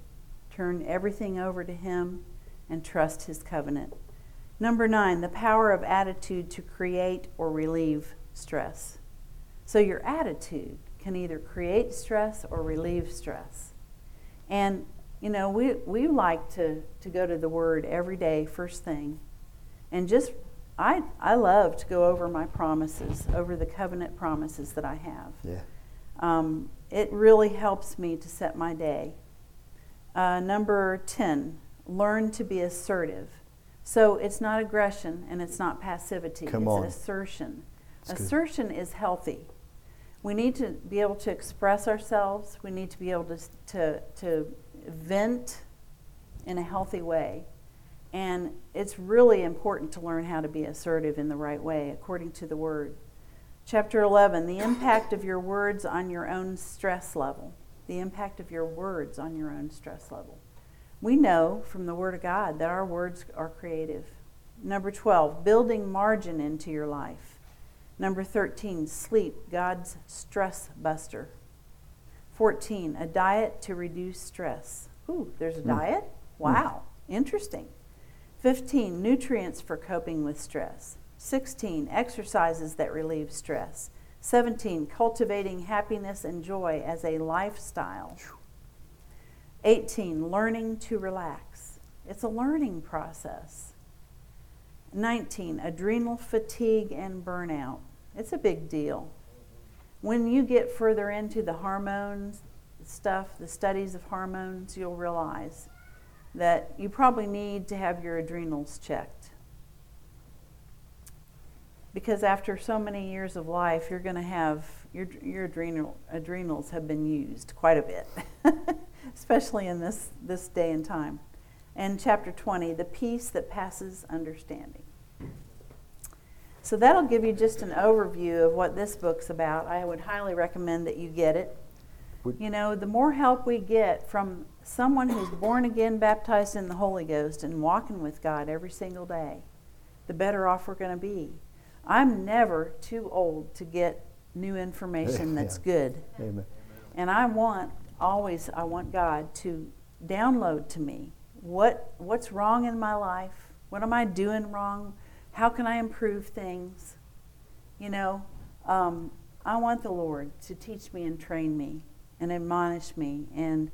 Turn 0.51 0.85
everything 0.87 1.39
over 1.39 1.65
to 1.65 1.75
Him 1.75 2.25
and 2.69 2.85
trust 2.85 3.25
His 3.25 3.43
covenant. 3.43 3.95
Number 4.59 4.89
nine, 4.89 5.21
the 5.21 5.29
power 5.29 5.71
of 5.71 5.83
attitude 5.83 6.51
to 6.51 6.63
create 6.63 7.29
or 7.39 7.51
relieve 7.51 8.15
stress. 8.33 8.99
So 9.65 9.79
your 9.79 10.05
attitude 10.05 10.79
can 10.99 11.17
either 11.17 11.39
create 11.39 11.95
stress 11.95 12.45
or 12.51 12.63
relieve 12.63 13.11
stress. 13.13 13.73
And, 14.49 14.85
you 15.21 15.31
know, 15.31 15.49
we, 15.51 15.75
we 15.87 16.09
like 16.09 16.51
to, 16.55 16.83
to 17.01 17.09
go 17.09 17.27
to 17.27 17.39
the 17.39 17.49
Word 17.49 17.85
every 17.85 18.17
day, 18.17 18.47
first 18.47 18.85
thing, 18.85 19.21
and 19.93 20.09
just 20.09 20.33
I 20.79 21.03
I 21.21 21.35
love 21.35 21.77
to 21.79 21.87
go 21.87 22.05
over 22.05 22.27
my 22.27 22.47
promises, 22.47 23.27
over 23.35 23.55
the 23.55 23.67
covenant 23.67 24.17
promises 24.17 24.73
that 24.73 24.85
I 24.85 24.95
have. 24.95 25.33
Yeah. 25.45 25.61
Um, 26.21 26.71
it 26.91 27.11
really 27.13 27.51
helps 27.51 27.99
me 27.99 28.17
to 28.17 28.29
set 28.29 28.57
my 28.57 28.75
day. 28.75 29.15
Uh, 30.15 30.41
number 30.41 31.03
ten, 31.07 31.59
learn 31.87 32.31
to 32.33 32.45
be 32.45 32.61
assertive. 32.61 33.29
So 33.83 34.17
it's 34.17 34.41
not 34.41 34.61
aggression 34.61 35.27
and 35.29 35.43
it's 35.43 35.59
not 35.59 35.81
passivity. 35.81 36.47
Come 36.47 36.65
it's 36.65 36.71
on. 36.71 36.85
assertion. 36.85 37.63
That's 38.07 38.21
good. 38.21 38.27
assertion 38.27 38.71
is 38.71 38.93
healthy. 38.93 39.47
We 40.23 40.35
need 40.35 40.55
to 40.57 40.71
be 40.89 41.01
able 41.01 41.17
to 41.17 41.31
express 41.31 41.89
ourselves. 41.89 42.59
We 42.63 42.71
need 42.71 42.91
to 42.91 42.99
be 42.99 43.11
able 43.11 43.25
to 43.25 43.39
to, 43.69 44.03
to 44.17 44.55
vent 44.87 45.63
in 46.47 46.59
a 46.59 46.63
healthy 46.63 47.03
way. 47.03 47.45
And 48.13 48.51
it's 48.75 48.99
really 48.99 49.43
important 49.43 49.93
to 49.93 50.01
learn 50.01 50.25
how 50.25 50.41
to 50.41 50.49
be 50.49 50.65
assertive 50.65 51.19
in 51.19 51.29
the 51.29 51.37
right 51.37 51.63
way, 51.63 51.91
according 51.91 52.33
to 52.33 52.47
the 52.47 52.57
Word. 52.57 52.97
Chapter 53.71 54.03
11 54.03 54.47
The 54.47 54.59
impact 54.59 55.13
of 55.13 55.23
your 55.23 55.39
words 55.39 55.85
on 55.85 56.11
your 56.11 56.29
own 56.29 56.57
stress 56.57 57.15
level. 57.15 57.55
The 57.87 58.01
impact 58.01 58.41
of 58.41 58.51
your 58.51 58.65
words 58.67 59.17
on 59.17 59.37
your 59.37 59.53
own 59.53 59.71
stress 59.71 60.11
level. 60.11 60.39
We 61.01 61.15
know 61.15 61.63
from 61.69 61.87
the 61.87 61.95
Word 61.95 62.17
of 62.17 62.21
God 62.21 62.59
that 62.59 62.69
our 62.69 62.85
words 62.85 63.27
are 63.37 63.49
creative. 63.49 64.07
Number 64.61 64.91
12 64.91 65.45
Building 65.45 65.89
margin 65.89 66.41
into 66.41 66.73
your 66.73 66.89
life. 66.89 67.39
Number 67.97 68.25
13 68.25 68.89
Sleep, 68.89 69.37
God's 69.53 69.99
stress 70.05 70.71
buster. 70.77 71.29
14 72.33 72.97
A 72.99 73.07
diet 73.07 73.63
to 73.63 73.77
reduce 73.77 74.19
stress. 74.19 74.89
Ooh, 75.09 75.33
there's 75.39 75.59
a 75.59 75.61
hmm. 75.61 75.69
diet? 75.69 76.05
Hmm. 76.39 76.43
Wow, 76.43 76.83
interesting. 77.09 77.69
15. 78.41 79.01
Nutrients 79.01 79.61
for 79.61 79.77
coping 79.77 80.25
with 80.25 80.41
stress. 80.41 80.97
16. 81.23 81.87
Exercises 81.91 82.77
that 82.77 82.95
relieve 82.95 83.31
stress. 83.31 83.91
17. 84.23 84.87
Cultivating 84.87 85.61
happiness 85.61 86.25
and 86.25 86.43
joy 86.43 86.83
as 86.85 87.05
a 87.05 87.19
lifestyle. 87.19 88.17
18. 89.63 90.31
Learning 90.31 90.79
to 90.79 90.99
relax. 90.99 91.79
It's 92.09 92.23
a 92.23 92.29
learning 92.29 92.81
process. 92.81 93.75
19. 94.95 95.61
Adrenal 95.61 96.17
fatigue 96.17 96.91
and 96.91 97.23
burnout. 97.23 97.81
It's 98.17 98.33
a 98.33 98.39
big 98.39 98.71
deal. 98.71 99.13
When 100.01 100.27
you 100.27 100.43
get 100.43 100.73
further 100.73 101.11
into 101.11 101.43
the 101.43 101.53
hormones 101.53 102.41
stuff, 102.83 103.39
the 103.39 103.47
studies 103.47 103.95
of 103.95 104.05
hormones, 104.05 104.75
you'll 104.75 104.97
realize 104.97 105.69
that 106.35 106.73
you 106.79 106.89
probably 106.89 107.27
need 107.27 107.69
to 107.69 107.77
have 107.77 108.03
your 108.03 108.17
adrenals 108.17 108.79
checked. 108.79 109.20
Because 111.93 112.23
after 112.23 112.57
so 112.57 112.79
many 112.79 113.11
years 113.11 113.35
of 113.37 113.49
life, 113.49 113.89
you're 113.91 113.99
going 113.99 114.15
to 114.17 114.23
have 114.23 114.65
your, 114.93 115.09
your 115.23 115.45
adrenal, 115.47 115.97
adrenals 116.13 116.71
have 116.71 116.87
been 116.87 117.05
used 117.05 117.55
quite 117.57 117.79
a 117.79 117.83
bit, 117.83 118.07
especially 119.15 119.67
in 119.67 119.81
this, 119.81 120.11
this 120.23 120.49
day 120.49 120.71
and 120.71 120.85
time. 120.85 121.21
And 121.75 121.99
chapter 121.99 122.31
20, 122.31 122.75
the 122.75 122.85
peace 122.85 123.29
that 123.31 123.51
passes 123.51 124.05
understanding. 124.09 124.83
So 126.63 126.77
that'll 126.77 127.07
give 127.07 127.25
you 127.25 127.33
just 127.33 127.63
an 127.63 127.71
overview 127.71 128.47
of 128.47 128.53
what 128.53 128.77
this 128.77 128.95
book's 128.95 129.31
about. 129.31 129.67
I 129.67 129.85
would 129.85 130.01
highly 130.01 130.35
recommend 130.35 130.87
that 130.87 130.97
you 130.97 131.09
get 131.09 131.37
it. 131.37 131.57
Would- 132.23 132.37
You 132.39 132.51
know, 132.51 132.77
the 132.77 132.87
more 132.87 133.13
help 133.13 133.47
we 133.47 133.59
get 133.59 134.09
from 134.09 134.47
someone 134.63 135.09
who's 135.09 135.31
born 135.31 135.65
again, 135.65 135.99
baptized 135.99 136.55
in 136.55 136.69
the 136.69 136.75
Holy 136.75 137.05
Ghost, 137.05 137.43
and 137.43 137.63
walking 137.63 138.03
with 138.03 138.23
God 138.23 138.49
every 138.49 138.71
single 138.71 139.07
day, 139.07 139.39
the 140.07 140.15
better 140.15 140.47
off 140.47 140.69
we're 140.69 140.75
going 140.75 140.91
to 140.93 140.97
be. 140.97 141.33
I'm 141.91 142.25
never 142.25 142.73
too 142.81 143.11
old 143.11 143.53
to 143.57 143.65
get 143.65 144.07
new 144.33 144.57
information 144.57 145.35
that's 145.35 145.59
good. 145.59 146.01
Amen. 146.21 146.47
And 146.95 147.11
I 147.11 147.27
want 147.27 147.73
always 148.01 148.49
I 148.55 148.63
want 148.63 148.93
God 148.93 149.35
to 149.35 149.71
download 150.07 150.69
to 150.69 150.81
me 150.81 151.13
what 151.41 151.93
what's 151.99 152.31
wrong 152.31 152.65
in 152.65 152.79
my 152.79 152.95
life? 152.95 153.53
What 153.71 153.83
am 153.83 153.93
I 153.93 154.05
doing 154.05 154.53
wrong? 154.53 154.95
How 155.33 155.49
can 155.49 155.67
I 155.67 155.79
improve 155.79 156.29
things? 156.29 156.97
You 157.81 157.91
know, 157.91 158.23
um, 158.67 159.11
I 159.45 159.57
want 159.57 159.83
the 159.83 159.91
Lord 159.91 160.31
to 160.43 160.55
teach 160.55 160.93
me 160.93 161.05
and 161.05 161.19
train 161.19 161.57
me 161.57 161.83
and 162.21 162.31
admonish 162.33 162.97
me 162.97 163.27
and 163.35 163.69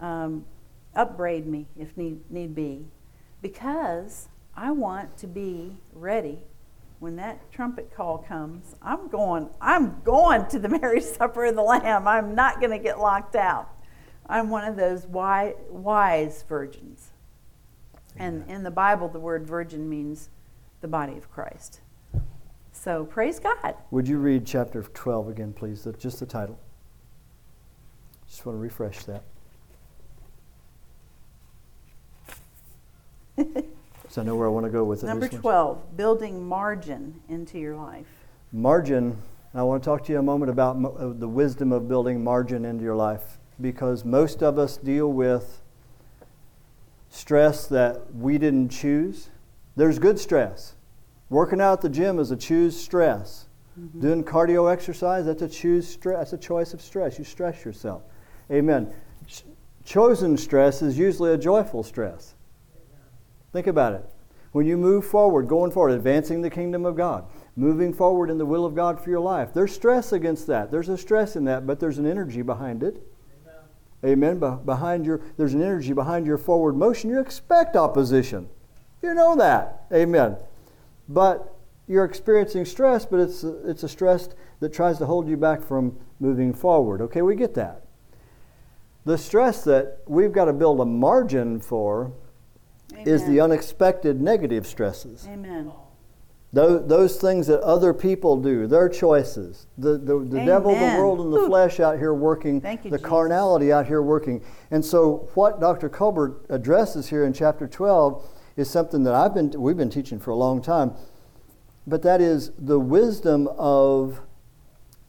um, 0.00 0.46
upbraid 0.94 1.46
me 1.46 1.66
if 1.76 1.94
need 1.98 2.30
need 2.30 2.54
be, 2.54 2.86
because 3.42 4.30
I 4.56 4.70
want 4.70 5.18
to 5.18 5.26
be 5.26 5.76
ready 5.92 6.38
when 7.00 7.16
that 7.16 7.50
trumpet 7.52 7.94
call 7.94 8.18
comes, 8.18 8.74
I'm 8.82 9.08
going, 9.08 9.48
I'm 9.60 10.00
going 10.04 10.46
to 10.48 10.58
the 10.58 10.68
marriage 10.80 11.04
supper 11.04 11.46
of 11.46 11.54
the 11.54 11.62
Lamb. 11.62 12.08
I'm 12.08 12.34
not 12.34 12.60
going 12.60 12.72
to 12.72 12.78
get 12.78 12.98
locked 12.98 13.36
out. 13.36 13.68
I'm 14.26 14.50
one 14.50 14.64
of 14.64 14.76
those 14.76 15.06
wise, 15.06 15.54
wise 15.70 16.44
virgins. 16.48 17.10
And 18.16 18.48
in 18.50 18.64
the 18.64 18.70
Bible, 18.70 19.08
the 19.08 19.20
word 19.20 19.46
virgin 19.46 19.88
means 19.88 20.28
the 20.80 20.88
body 20.88 21.16
of 21.16 21.30
Christ. 21.30 21.80
So 22.72 23.04
praise 23.04 23.38
God. 23.38 23.76
Would 23.90 24.08
you 24.08 24.18
read 24.18 24.44
chapter 24.44 24.82
12 24.82 25.28
again, 25.28 25.52
please? 25.52 25.86
Just 25.98 26.20
the 26.20 26.26
title. 26.26 26.58
Just 28.28 28.44
want 28.44 28.56
to 28.56 28.60
refresh 28.60 29.04
that. 29.04 29.24
so 34.08 34.22
I 34.22 34.24
know 34.24 34.36
where 34.36 34.46
I 34.46 34.50
want 34.50 34.66
to 34.66 34.70
go 34.70 34.84
with 34.84 35.02
it. 35.02 35.06
Number 35.06 35.26
This 35.26 35.32
one's- 35.34 35.42
12, 35.42 35.96
building 35.96 36.46
margin 36.48 37.20
into 37.28 37.58
your 37.58 37.76
life. 37.76 38.06
Margin. 38.52 39.16
I 39.54 39.62
want 39.62 39.82
to 39.82 39.88
talk 39.88 40.04
to 40.04 40.12
you 40.12 40.18
a 40.18 40.22
moment 40.22 40.50
about 40.50 40.76
uh, 40.76 41.08
the 41.18 41.28
wisdom 41.28 41.72
of 41.72 41.88
building 41.88 42.22
margin 42.22 42.64
into 42.64 42.84
your 42.84 42.96
life 42.96 43.38
because 43.60 44.04
most 44.04 44.42
of 44.42 44.58
us 44.58 44.76
deal 44.76 45.10
with 45.12 45.60
stress 47.10 47.66
that 47.66 48.14
we 48.14 48.38
didn't 48.38 48.68
choose. 48.68 49.30
There's 49.76 49.98
good 49.98 50.18
stress. 50.18 50.74
Working 51.30 51.60
out 51.60 51.74
at 51.74 51.80
the 51.80 51.88
gym 51.88 52.18
is 52.18 52.30
a 52.30 52.36
choose 52.36 52.78
stress. 52.78 53.46
Doing 54.00 54.24
cardio 54.24 54.72
exercise, 54.72 55.26
that's 55.26 55.42
a 55.42 55.48
choose 55.48 55.86
stress. 55.86 56.18
That's 56.18 56.32
a 56.32 56.38
choice 56.38 56.74
of 56.74 56.82
stress. 56.82 57.16
You 57.16 57.24
stress 57.24 57.64
yourself. 57.64 58.02
Amen. 58.50 58.92
Ch- 59.28 59.44
chosen 59.84 60.36
stress 60.36 60.82
is 60.82 60.98
usually 60.98 61.32
a 61.32 61.38
joyful 61.38 61.84
stress. 61.84 62.34
Think 63.52 63.66
about 63.66 63.94
it. 63.94 64.04
When 64.52 64.66
you 64.66 64.76
move 64.76 65.04
forward, 65.04 65.48
going 65.48 65.70
forward, 65.70 65.92
advancing 65.92 66.40
the 66.40 66.50
kingdom 66.50 66.84
of 66.86 66.96
God, 66.96 67.24
moving 67.54 67.92
forward 67.92 68.30
in 68.30 68.38
the 68.38 68.46
will 68.46 68.64
of 68.64 68.74
God 68.74 69.00
for 69.00 69.10
your 69.10 69.20
life, 69.20 69.52
there's 69.52 69.74
stress 69.74 70.12
against 70.12 70.46
that. 70.46 70.70
There's 70.70 70.88
a 70.88 70.96
stress 70.96 71.36
in 71.36 71.44
that, 71.44 71.66
but 71.66 71.80
there's 71.80 71.98
an 71.98 72.06
energy 72.06 72.42
behind 72.42 72.82
it. 72.82 73.02
Amen. 74.04 74.38
Be- 74.38 74.64
behind 74.64 75.04
your, 75.04 75.20
there's 75.36 75.54
an 75.54 75.62
energy 75.62 75.92
behind 75.92 76.24
your 76.26 76.38
forward 76.38 76.76
motion. 76.76 77.10
You 77.10 77.20
expect 77.20 77.76
opposition. 77.76 78.48
You 79.02 79.14
know 79.14 79.36
that. 79.36 79.84
Amen. 79.92 80.36
But 81.08 81.54
you're 81.88 82.04
experiencing 82.04 82.64
stress, 82.64 83.04
but 83.04 83.18
it's 83.18 83.42
a, 83.44 83.68
it's 83.68 83.82
a 83.82 83.88
stress 83.88 84.28
that 84.60 84.72
tries 84.72 84.98
to 84.98 85.06
hold 85.06 85.28
you 85.28 85.36
back 85.36 85.62
from 85.62 85.98
moving 86.20 86.52
forward. 86.52 87.00
Okay, 87.00 87.22
we 87.22 87.34
get 87.34 87.54
that. 87.54 87.82
The 89.04 89.18
stress 89.18 89.64
that 89.64 90.02
we've 90.06 90.32
got 90.32 90.44
to 90.46 90.52
build 90.52 90.80
a 90.80 90.84
margin 90.84 91.60
for 91.60 92.12
is 93.04 93.26
the 93.26 93.40
unexpected 93.40 94.20
negative 94.20 94.66
stresses. 94.66 95.26
Amen. 95.28 95.72
Those, 96.50 96.88
those 96.88 97.16
things 97.20 97.46
that 97.48 97.60
other 97.60 97.92
people 97.92 98.38
do, 98.40 98.66
their 98.66 98.88
choices, 98.88 99.66
the, 99.76 99.98
the, 99.98 100.18
the 100.18 100.42
devil, 100.46 100.74
the 100.74 100.96
world, 100.98 101.20
and 101.20 101.30
the 101.32 101.46
flesh 101.46 101.78
out 101.78 101.98
here 101.98 102.14
working, 102.14 102.60
Thank 102.62 102.86
you, 102.86 102.90
the 102.90 102.96
Jesus. 102.96 103.08
carnality 103.08 103.70
out 103.70 103.86
here 103.86 104.00
working. 104.00 104.42
And 104.70 104.82
so, 104.82 105.28
what 105.34 105.60
Dr. 105.60 105.90
Colbert 105.90 106.40
addresses 106.48 107.08
here 107.08 107.24
in 107.24 107.34
chapter 107.34 107.68
12 107.68 108.24
is 108.56 108.70
something 108.70 109.02
that 109.04 109.14
I've 109.14 109.34
been, 109.34 109.50
we've 109.60 109.76
been 109.76 109.90
teaching 109.90 110.18
for 110.18 110.30
a 110.30 110.36
long 110.36 110.62
time, 110.62 110.92
but 111.86 112.00
that 112.02 112.22
is 112.22 112.50
the 112.58 112.80
wisdom 112.80 113.46
of 113.58 114.22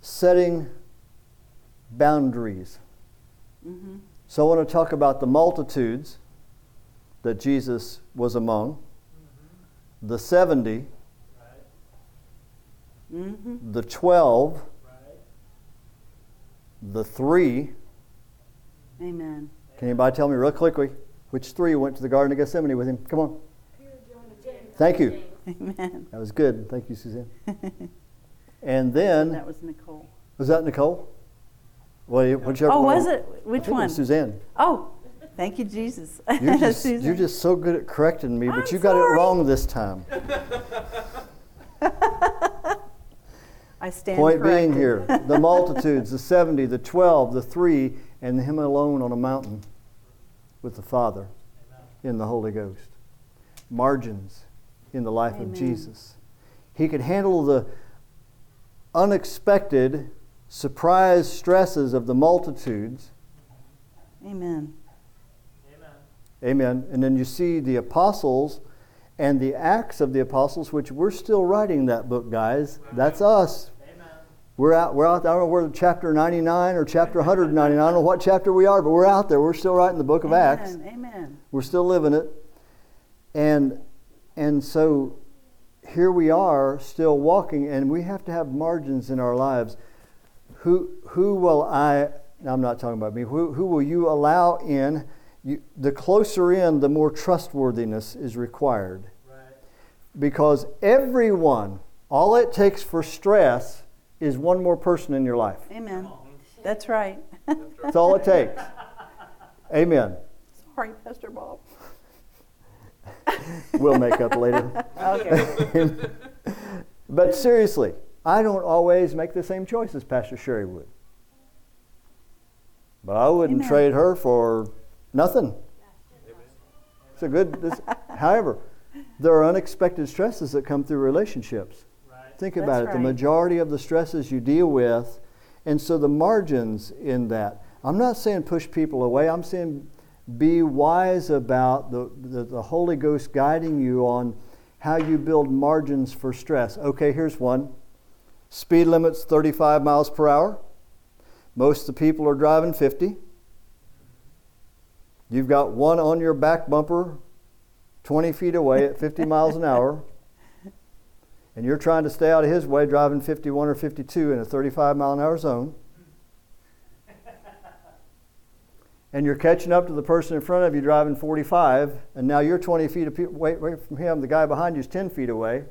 setting 0.02 0.68
boundaries. 1.90 2.80
hmm 3.64 4.00
So, 4.28 4.46
I 4.46 4.56
want 4.56 4.68
to 4.68 4.72
talk 4.72 4.92
about 4.92 5.22
the 5.22 5.28
multitudes 5.28 6.18
that 7.24 7.40
Jesus 7.40 8.00
was 8.16 8.36
among, 8.36 8.78
the 10.02 10.18
70, 10.18 10.86
hmm 13.12 13.72
the 13.72 13.82
12, 13.82 14.62
the 16.82 17.04
3. 17.04 17.72
Amen. 19.02 19.50
Can 19.78 19.88
anybody 19.88 20.16
tell 20.16 20.28
me 20.28 20.36
real 20.36 20.52
quickly 20.52 20.90
which 21.32 21.52
three 21.54 21.76
went 21.76 21.96
to 21.96 22.02
the 22.02 22.10
Garden 22.10 22.32
of 22.32 22.38
Gethsemane 22.38 22.76
with 22.78 22.88
him? 22.88 22.98
Come 23.08 23.20
on. 23.20 23.40
Thank 24.76 25.00
you. 25.00 25.22
Amen. 25.48 26.08
That 26.12 26.20
was 26.20 26.32
good. 26.32 26.70
Thank 26.70 26.90
you, 26.90 26.96
Suzanne. 26.96 27.30
And 28.62 28.94
then, 28.94 29.32
That 29.32 29.48
was 29.48 29.56
Nicole. 29.62 30.10
was 30.38 30.50
that 30.50 30.66
Nicole? 30.66 31.10
Well, 32.08 32.38
whichever 32.40 32.74
Oh, 32.74 32.82
one. 32.82 32.98
was 32.98 33.08
it? 33.08 33.26
Which 33.46 33.68
it 33.70 33.72
one? 33.72 33.84
was 33.84 33.96
Suzanne. 33.96 34.38
Oh, 34.58 34.90
thank 35.40 35.58
you, 35.58 35.64
Jesus. 35.64 36.20
You're 36.42 36.58
just, 36.60 36.86
you're 36.86 37.16
just 37.16 37.40
so 37.40 37.56
good 37.56 37.74
at 37.74 37.88
correcting 37.88 38.38
me, 38.38 38.48
but 38.48 38.68
I'm 38.68 38.68
you 38.74 38.78
got 38.78 38.98
it 38.98 39.16
wrong 39.16 39.46
this 39.46 39.66
time. 39.66 40.06
I 43.82 43.90
stand 43.90 44.18
Point 44.18 44.44
being 44.44 44.74
here 44.74 45.06
the 45.28 45.40
multitudes, 45.42 46.12
the 46.12 46.20
70, 46.20 46.66
the 46.66 46.78
12, 46.78 47.34
the 47.34 47.42
3, 47.42 47.94
and 48.22 48.42
him 48.42 48.60
alone 48.60 49.02
on 49.02 49.14
a 49.14 49.16
mountain 49.16 49.62
with 50.62 50.76
the 50.76 50.82
Father 50.82 51.30
in 52.04 52.18
the 52.18 52.26
Holy 52.28 52.52
Ghost. 52.52 52.90
Margins 53.70 54.44
in 54.92 55.04
the 55.04 55.12
life 55.12 55.40
of 55.40 55.54
Jesus. 55.54 56.16
He 56.74 56.90
could 56.90 57.00
handle 57.00 57.46
the 57.46 57.66
unexpected 58.94 60.12
surprise 60.50 61.32
stresses 61.32 61.94
of 61.94 62.08
the 62.08 62.16
multitudes. 62.16 63.12
Amen. 64.26 64.74
Amen. 66.44 66.88
And 66.92 67.04
then 67.04 67.18
you 67.18 67.26
see 67.26 67.60
the 67.60 67.76
apostles 67.76 68.62
and 69.18 69.40
the 69.40 69.54
acts 69.54 70.00
of 70.00 70.14
the 70.14 70.22
apostles, 70.22 70.72
which 70.72 70.92
we're 70.92 71.12
still 71.12 71.46
writing 71.46 71.86
that 71.88 72.08
book, 72.08 72.32
guys. 72.32 72.80
That's 72.94 73.22
us. 73.22 73.72
We're 74.60 74.74
out. 74.74 74.94
We're 74.94 75.08
out. 75.08 75.26
I 75.26 75.32
don't 75.32 75.40
know 75.40 75.46
where 75.46 75.70
chapter 75.70 76.14
99 76.14 76.76
or 76.76 76.84
chapter 76.84 77.20
199. 77.20 77.80
I 77.80 77.86
don't 77.86 77.94
know 77.94 78.02
what 78.02 78.20
chapter 78.20 78.52
we 78.52 78.66
are, 78.66 78.82
but 78.82 78.90
we're 78.90 79.06
out 79.06 79.30
there. 79.30 79.40
We're 79.40 79.54
still 79.54 79.74
writing 79.74 79.98
the 79.98 80.04
book 80.04 80.26
of 80.26 80.34
Acts. 80.34 80.72
Amen. 80.72 80.90
Amen. 80.94 81.38
We're 81.52 81.62
still 81.62 81.86
living 81.86 82.14
it. 82.14 82.28
And 83.34 83.80
and 84.36 84.62
so 84.62 85.18
here 85.88 86.12
we 86.12 86.30
are 86.30 86.78
still 86.80 87.18
walking 87.20 87.70
and 87.70 87.90
we 87.90 88.02
have 88.02 88.26
to 88.26 88.34
have 88.34 88.50
margins 88.50 89.10
in 89.10 89.20
our 89.20 89.34
lives. 89.34 89.78
Who 90.56 90.90
who 91.08 91.36
will 91.36 91.64
I 91.64 92.10
I'm 92.46 92.60
not 92.60 92.80
talking 92.80 92.98
about 92.98 93.14
me. 93.14 93.22
Who 93.22 93.54
who 93.54 93.66
will 93.66 93.82
you 93.82 94.10
allow 94.10 94.58
in? 94.58 95.08
You, 95.50 95.64
the 95.76 95.92
closer 95.92 96.54
in, 96.54 96.80
the 96.80 96.90
more 96.90 97.10
trustworthiness 97.10 98.16
is 98.16 98.38
required. 98.38 99.06
Because 100.20 100.68
everyone, 100.84 101.80
all 102.08 102.36
it 102.36 102.54
takes 102.54 102.84
for 102.84 103.02
stress 103.02 103.82
is 104.20 104.38
one 104.38 104.62
more 104.62 104.78
person 104.78 105.16
in 105.16 105.26
your 105.26 105.38
life. 105.38 105.58
Amen. 105.72 106.08
That's 106.64 106.88
right. 106.88 107.18
That's 107.82 107.96
all 107.96 108.14
it 108.14 108.24
takes. 108.24 108.62
Amen. 109.74 110.18
Sorry, 110.76 110.92
Pastor 111.04 111.32
Bob. 111.32 111.58
We'll 113.74 113.98
make 113.98 114.22
up 114.22 114.36
later. 114.36 114.86
Okay. 115.02 116.10
but 117.10 117.34
seriously, 117.34 117.94
I 118.24 118.44
don't 118.44 118.64
always 118.64 119.16
make 119.16 119.34
the 119.34 119.42
same 119.42 119.66
choices 119.66 120.04
Pastor 120.04 120.38
Sherry 120.38 120.66
would. 120.66 120.88
But 123.04 123.16
I 123.16 123.30
wouldn't 123.30 123.60
Amen. 123.60 123.68
trade 123.68 123.94
her 123.94 124.16
for 124.16 124.72
nothing. 125.14 125.54
It's 127.14 127.24
a 127.24 127.28
good. 127.28 127.62
This, 127.62 127.82
however, 128.18 128.60
there 129.20 129.34
are 129.34 129.46
unexpected 129.46 130.08
stresses 130.08 130.52
that 130.54 130.66
come 130.66 130.84
through 130.84 131.00
relationships. 131.00 131.86
Think 132.38 132.56
about 132.56 132.86
That's 132.86 132.96
it. 132.96 132.98
The 132.98 133.04
majority 133.04 133.58
of 133.58 133.70
the 133.70 133.78
stresses 133.78 134.32
you 134.32 134.40
deal 134.40 134.68
with, 134.68 135.20
and 135.66 135.80
so 135.80 135.98
the 135.98 136.08
margins 136.08 136.92
in 136.92 137.28
that. 137.28 137.62
I'm 137.84 137.98
not 137.98 138.16
saying 138.16 138.44
push 138.44 138.70
people 138.72 139.04
away. 139.04 139.28
I'm 139.28 139.44
saying 139.44 139.86
be 140.38 140.62
wise 140.62 141.30
about 141.30 141.92
the, 141.92 142.10
the, 142.22 142.44
the 142.44 142.62
Holy 142.62 142.96
Ghost 142.96 143.34
guiding 143.34 143.82
you 143.82 144.06
on 144.06 144.36
how 144.80 144.96
you 144.98 145.18
build 145.18 145.52
margins 145.52 146.14
for 146.14 146.32
stress. 146.32 146.78
Okay, 146.78 147.12
here's 147.12 147.40
one 147.40 147.74
speed 148.50 148.86
limit's 148.86 149.24
35 149.26 149.84
miles 149.84 150.10
per 150.10 150.28
hour. 150.28 150.60
Most 151.56 151.82
of 151.82 151.96
the 151.96 152.00
people 152.00 152.28
are 152.28 152.36
driving 152.36 152.74
50. 152.74 153.18
You've 155.30 155.48
got 155.48 155.72
one 155.72 156.00
on 156.00 156.20
your 156.20 156.34
back 156.34 156.70
bumper 156.70 157.18
20 158.04 158.32
feet 158.32 158.56
away 158.56 158.86
at 158.86 159.00
50 159.00 159.26
miles 159.28 159.56
an 159.56 159.64
hour. 159.64 160.04
And 161.56 161.66
you're 161.66 161.78
trying 161.78 162.04
to 162.04 162.10
stay 162.10 162.32
out 162.32 162.44
of 162.44 162.50
his 162.50 162.66
way 162.66 162.86
driving 162.86 163.22
51 163.22 163.68
or 163.68 163.76
52 163.76 164.32
in 164.32 164.40
a 164.40 164.46
35 164.46 164.98
mile 164.98 165.14
an 165.14 165.20
hour 165.20 165.38
zone. 165.38 165.76
and 169.12 169.26
you're 169.26 169.36
catching 169.36 169.72
up 169.72 169.88
to 169.88 169.94
the 169.94 170.04
person 170.04 170.36
in 170.36 170.42
front 170.42 170.66
of 170.66 170.76
you 170.76 170.82
driving 170.82 171.16
45, 171.16 172.00
and 172.16 172.28
now 172.28 172.40
you're 172.40 172.60
20 172.60 172.88
feet 172.88 173.08
away, 173.18 173.56
from 173.76 173.98
him. 173.98 174.22
The 174.22 174.28
guy 174.28 174.46
behind 174.46 174.76
you 174.76 174.82
is 174.82 174.88
10 174.88 175.10
feet 175.10 175.30
away. 175.30 175.66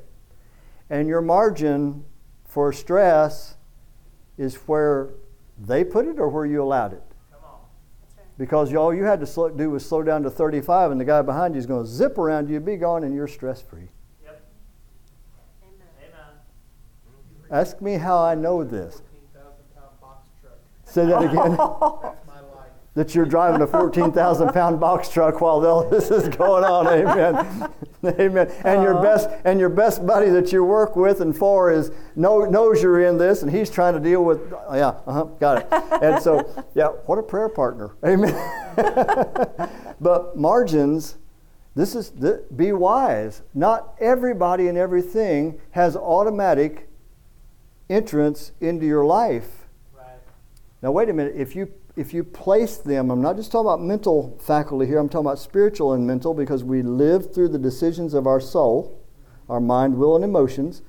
And 0.89 1.07
your 1.07 1.21
margin 1.21 2.03
for 2.45 2.73
stress 2.73 3.55
is 4.37 4.55
where 4.67 5.09
they 5.57 5.83
put 5.83 6.05
it 6.05 6.19
or 6.19 6.27
where 6.29 6.45
you 6.45 6.61
allowed 6.61 6.93
it. 6.93 7.03
Because 8.39 8.73
all 8.73 8.93
you 8.93 9.03
had 9.03 9.19
to 9.19 9.27
slow, 9.27 9.49
do 9.49 9.69
was 9.69 9.85
slow 9.85 10.01
down 10.01 10.23
to 10.23 10.29
35, 10.29 10.91
and 10.91 10.99
the 10.99 11.03
guy 11.03 11.21
behind 11.21 11.55
you 11.55 11.59
is 11.59 11.65
going 11.65 11.83
to 11.83 11.91
zip 11.91 12.17
around 12.17 12.49
you, 12.49 12.61
be 12.61 12.77
gone, 12.77 13.03
and 13.03 13.13
you're 13.13 13.27
stress 13.27 13.61
free. 13.61 13.89
Yep. 14.23 14.41
Ask 17.51 17.81
me 17.81 17.95
how 17.95 18.23
I 18.23 18.35
know 18.35 18.63
this. 18.63 19.01
Say 20.85 21.05
that 21.05 21.21
again. 21.21 21.57
that 22.99 23.15
you're 23.15 23.25
driving 23.25 23.61
a 23.61 23.67
14,000 23.67 24.49
pound 24.49 24.77
box 24.77 25.07
truck 25.07 25.39
while 25.39 25.65
all 25.65 25.89
this 25.89 26.11
is 26.11 26.27
going 26.27 26.65
on. 26.65 26.85
Amen. 26.85 27.71
Amen. 28.03 28.51
And 28.65 28.83
your 28.83 29.01
best 29.01 29.29
and 29.45 29.57
your 29.57 29.69
best 29.69 30.05
buddy 30.05 30.29
that 30.31 30.51
you 30.51 30.65
work 30.65 30.97
with 30.97 31.21
and 31.21 31.35
for 31.35 31.71
is 31.71 31.91
know, 32.17 32.39
knows 32.39 32.83
you're 32.83 33.07
in 33.07 33.17
this, 33.17 33.41
and 33.41 33.49
he's 33.49 33.69
trying 33.69 33.93
to 33.93 34.01
deal 34.01 34.25
with. 34.25 34.41
Yeah, 34.73 34.99
uh-huh, 35.07 35.23
got 35.39 35.59
it. 35.59 35.67
And 36.03 36.21
so, 36.21 36.65
yeah, 36.75 36.87
what 37.05 37.17
a 37.17 37.23
prayer 37.23 37.47
partner. 37.47 37.95
Amen. 38.05 38.35
but 40.01 40.37
margins. 40.37 41.15
This 41.75 41.95
is 41.95 42.09
th- 42.09 42.41
be 42.53 42.73
wise. 42.73 43.43
Not 43.53 43.95
everybody 44.01 44.67
and 44.67 44.77
everything 44.77 45.61
has 45.71 45.95
automatic 45.95 46.89
entrance 47.89 48.51
into 48.59 48.85
your 48.85 49.05
life. 49.05 49.67
Right. 49.95 50.19
Now, 50.81 50.91
wait 50.91 51.07
a 51.07 51.13
minute. 51.13 51.35
If 51.37 51.55
you 51.55 51.71
if 51.99 52.13
you 52.13 52.23
place 52.23 52.77
them, 52.77 53.11
I'm 53.11 53.21
not 53.21 53.35
just 53.35 53.51
talking 53.51 53.67
about 53.67 53.81
mental 53.81 54.39
faculty 54.41 54.85
here, 54.85 54.99
I'm 54.99 55.09
talking 55.09 55.25
about 55.25 55.37
spiritual 55.37 55.91
and 55.91 56.07
mental 56.07 56.33
because 56.33 56.63
we 56.63 56.81
live 56.81 57.33
through 57.33 57.49
the 57.49 57.59
decisions 57.59 58.13
of 58.13 58.25
our 58.25 58.39
soul, 58.39 58.97
our 59.49 59.59
mind, 59.59 59.97
will, 59.97 60.15
and 60.15 60.23
emotions. 60.23 60.81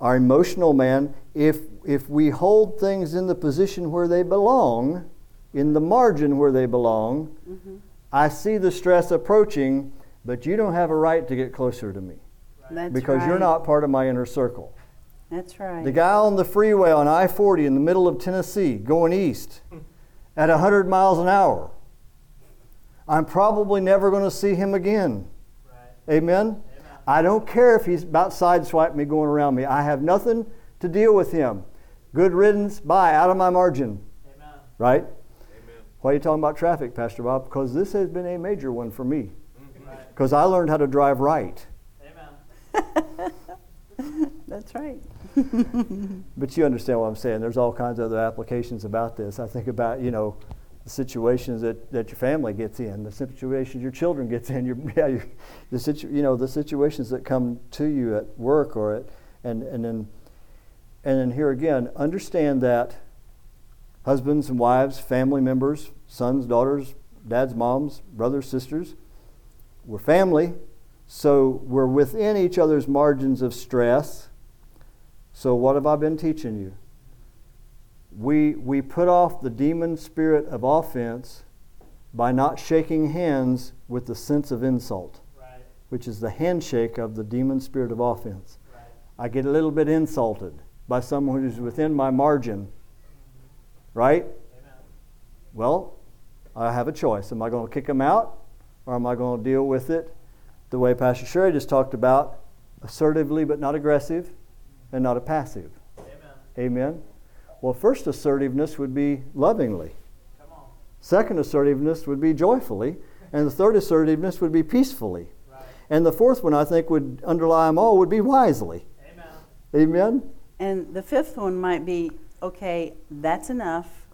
Our 0.00 0.16
emotional 0.16 0.72
man, 0.72 1.14
if, 1.34 1.58
if 1.84 2.08
we 2.08 2.30
hold 2.30 2.80
things 2.80 3.14
in 3.14 3.26
the 3.26 3.34
position 3.34 3.90
where 3.90 4.08
they 4.08 4.22
belong, 4.22 5.10
in 5.52 5.74
the 5.74 5.82
margin 5.82 6.38
where 6.38 6.50
they 6.50 6.64
belong, 6.64 7.36
mm-hmm. 7.46 7.76
I 8.10 8.30
see 8.30 8.56
the 8.56 8.72
stress 8.72 9.10
approaching, 9.10 9.92
but 10.24 10.46
you 10.46 10.56
don't 10.56 10.72
have 10.72 10.88
a 10.88 10.96
right 10.96 11.28
to 11.28 11.36
get 11.36 11.52
closer 11.52 11.92
to 11.92 12.00
me. 12.00 12.14
That's 12.70 12.94
because 12.94 13.18
right. 13.18 13.28
you're 13.28 13.38
not 13.38 13.64
part 13.64 13.84
of 13.84 13.90
my 13.90 14.08
inner 14.08 14.24
circle. 14.24 14.74
That's 15.30 15.60
right. 15.60 15.84
The 15.84 15.92
guy 15.92 16.14
on 16.14 16.36
the 16.36 16.44
freeway 16.44 16.90
on 16.90 17.06
I 17.06 17.26
40 17.26 17.66
in 17.66 17.74
the 17.74 17.80
middle 17.80 18.08
of 18.08 18.18
Tennessee 18.18 18.76
going 18.76 19.12
east 19.12 19.60
at 20.36 20.48
100 20.48 20.88
miles 20.88 21.18
an 21.18 21.28
hour. 21.28 21.70
I'm 23.08 23.24
probably 23.24 23.80
never 23.80 24.10
going 24.10 24.22
to 24.22 24.30
see 24.30 24.54
him 24.54 24.74
again. 24.74 25.26
Right. 25.66 26.16
Amen? 26.16 26.46
Amen? 26.46 26.62
I 27.06 27.22
don't 27.22 27.46
care 27.46 27.76
if 27.76 27.84
he's 27.84 28.04
about 28.04 28.30
sideswiping 28.30 28.94
me 28.94 29.04
going 29.04 29.28
around 29.28 29.54
me. 29.54 29.64
I 29.64 29.82
have 29.82 30.02
nothing 30.02 30.46
to 30.80 30.88
deal 30.88 31.14
with 31.14 31.32
him. 31.32 31.64
Good 32.14 32.32
riddance, 32.32 32.80
bye, 32.80 33.14
out 33.14 33.30
of 33.30 33.36
my 33.36 33.50
margin. 33.50 34.00
Amen. 34.26 34.48
Right? 34.78 35.04
Amen. 35.04 35.76
Why 36.00 36.10
are 36.10 36.14
you 36.14 36.20
talking 36.20 36.40
about 36.40 36.56
traffic, 36.56 36.94
Pastor 36.94 37.22
Bob? 37.22 37.44
Because 37.44 37.74
this 37.74 37.92
has 37.92 38.08
been 38.08 38.26
a 38.26 38.38
major 38.38 38.72
one 38.72 38.90
for 38.90 39.04
me. 39.04 39.30
Mm-hmm. 39.60 39.90
Because 40.10 40.32
I 40.32 40.42
learned 40.44 40.70
how 40.70 40.76
to 40.76 40.86
drive 40.86 41.20
right. 41.20 41.66
Amen. 42.02 43.32
That's 44.48 44.74
right. 44.74 45.00
but 46.36 46.56
you 46.56 46.64
understand 46.64 47.00
what 47.00 47.06
I'm 47.06 47.16
saying. 47.16 47.40
There's 47.40 47.56
all 47.56 47.72
kinds 47.72 47.98
of 47.98 48.06
other 48.06 48.18
applications 48.18 48.84
about 48.84 49.16
this. 49.16 49.38
I 49.38 49.46
think 49.46 49.66
about, 49.66 50.00
you 50.00 50.10
know, 50.10 50.36
the 50.84 50.90
situations 50.90 51.62
that, 51.62 51.92
that 51.92 52.08
your 52.08 52.16
family 52.16 52.52
gets 52.52 52.80
in, 52.80 53.04
the 53.04 53.12
situations 53.12 53.82
your 53.82 53.92
children 53.92 54.28
gets 54.28 54.50
in, 54.50 54.66
your, 54.66 54.76
yeah, 54.96 55.06
your, 55.06 55.24
the 55.70 55.78
situ, 55.78 56.08
you 56.08 56.22
know, 56.22 56.36
the 56.36 56.48
situations 56.48 57.10
that 57.10 57.24
come 57.24 57.60
to 57.72 57.84
you 57.84 58.16
at 58.16 58.38
work 58.38 58.76
or 58.76 58.94
at, 58.96 59.04
and, 59.44 59.62
and 59.62 59.84
then, 59.84 60.08
and 61.04 61.18
then 61.18 61.30
here 61.32 61.50
again, 61.50 61.90
understand 61.96 62.60
that 62.60 62.96
husbands 64.04 64.48
and 64.48 64.58
wives, 64.58 64.98
family 64.98 65.40
members, 65.40 65.90
sons, 66.06 66.46
daughters, 66.46 66.94
dads, 67.26 67.54
moms, 67.54 68.02
brothers, 68.12 68.48
sisters, 68.48 68.94
we're 69.84 69.98
family, 69.98 70.54
so 71.06 71.60
we're 71.64 71.86
within 71.86 72.36
each 72.36 72.58
other's 72.58 72.86
margins 72.86 73.42
of 73.42 73.54
stress 73.54 74.28
so, 75.32 75.54
what 75.54 75.74
have 75.74 75.86
I 75.86 75.96
been 75.96 76.16
teaching 76.16 76.58
you? 76.58 76.74
We, 78.16 78.54
we 78.54 78.82
put 78.82 79.08
off 79.08 79.40
the 79.40 79.50
demon 79.50 79.96
spirit 79.96 80.46
of 80.48 80.62
offense 80.62 81.44
by 82.12 82.30
not 82.30 82.58
shaking 82.58 83.12
hands 83.12 83.72
with 83.88 84.06
the 84.06 84.14
sense 84.14 84.50
of 84.50 84.62
insult, 84.62 85.20
right. 85.40 85.62
which 85.88 86.06
is 86.06 86.20
the 86.20 86.28
handshake 86.28 86.98
of 86.98 87.14
the 87.14 87.24
demon 87.24 87.60
spirit 87.60 87.90
of 87.90 88.00
offense. 88.00 88.58
Right. 88.74 88.84
I 89.18 89.28
get 89.28 89.46
a 89.46 89.50
little 89.50 89.70
bit 89.70 89.88
insulted 89.88 90.60
by 90.88 91.00
someone 91.00 91.42
who's 91.42 91.58
within 91.58 91.94
my 91.94 92.10
margin, 92.10 92.68
right? 93.94 94.24
Amen. 94.24 94.74
Well, 95.54 95.94
I 96.54 96.70
have 96.72 96.86
a 96.86 96.92
choice. 96.92 97.32
Am 97.32 97.40
I 97.40 97.48
going 97.48 97.66
to 97.66 97.72
kick 97.72 97.86
them 97.86 98.02
out 98.02 98.38
or 98.84 98.94
am 98.94 99.06
I 99.06 99.14
going 99.14 99.42
to 99.42 99.50
deal 99.50 99.66
with 99.66 99.88
it 99.88 100.14
the 100.68 100.78
way 100.78 100.92
Pastor 100.92 101.24
Sherry 101.24 101.52
just 101.52 101.70
talked 101.70 101.94
about, 101.94 102.40
assertively 102.82 103.46
but 103.46 103.58
not 103.58 103.74
aggressive? 103.74 104.32
And 104.92 105.02
not 105.02 105.16
a 105.16 105.20
passive. 105.20 105.70
Amen. 105.98 106.12
Amen. 106.58 107.02
Well, 107.60 107.72
first 107.72 108.06
assertiveness 108.06 108.78
would 108.78 108.94
be 108.94 109.22
lovingly. 109.34 109.92
Second 111.02 111.40
assertiveness 111.40 112.06
would 112.06 112.20
be 112.20 112.32
joyfully. 112.32 112.96
And 113.32 113.46
the 113.46 113.50
third 113.50 113.76
assertiveness 113.76 114.40
would 114.40 114.52
be 114.52 114.62
peacefully. 114.62 115.28
Right. 115.50 115.62
And 115.90 116.06
the 116.06 116.12
fourth 116.12 116.44
one, 116.44 116.54
I 116.54 116.64
think, 116.64 116.88
would 116.90 117.20
underlie 117.26 117.66
them 117.66 117.76
all, 117.76 117.98
would 117.98 118.08
be 118.08 118.20
wisely. 118.20 118.86
Amen. 119.74 119.98
Amen. 119.98 120.30
And 120.60 120.94
the 120.94 121.02
fifth 121.02 121.36
one 121.36 121.60
might 121.60 121.84
be 121.84 122.12
okay, 122.40 122.94
that's 123.10 123.50
enough 123.50 124.06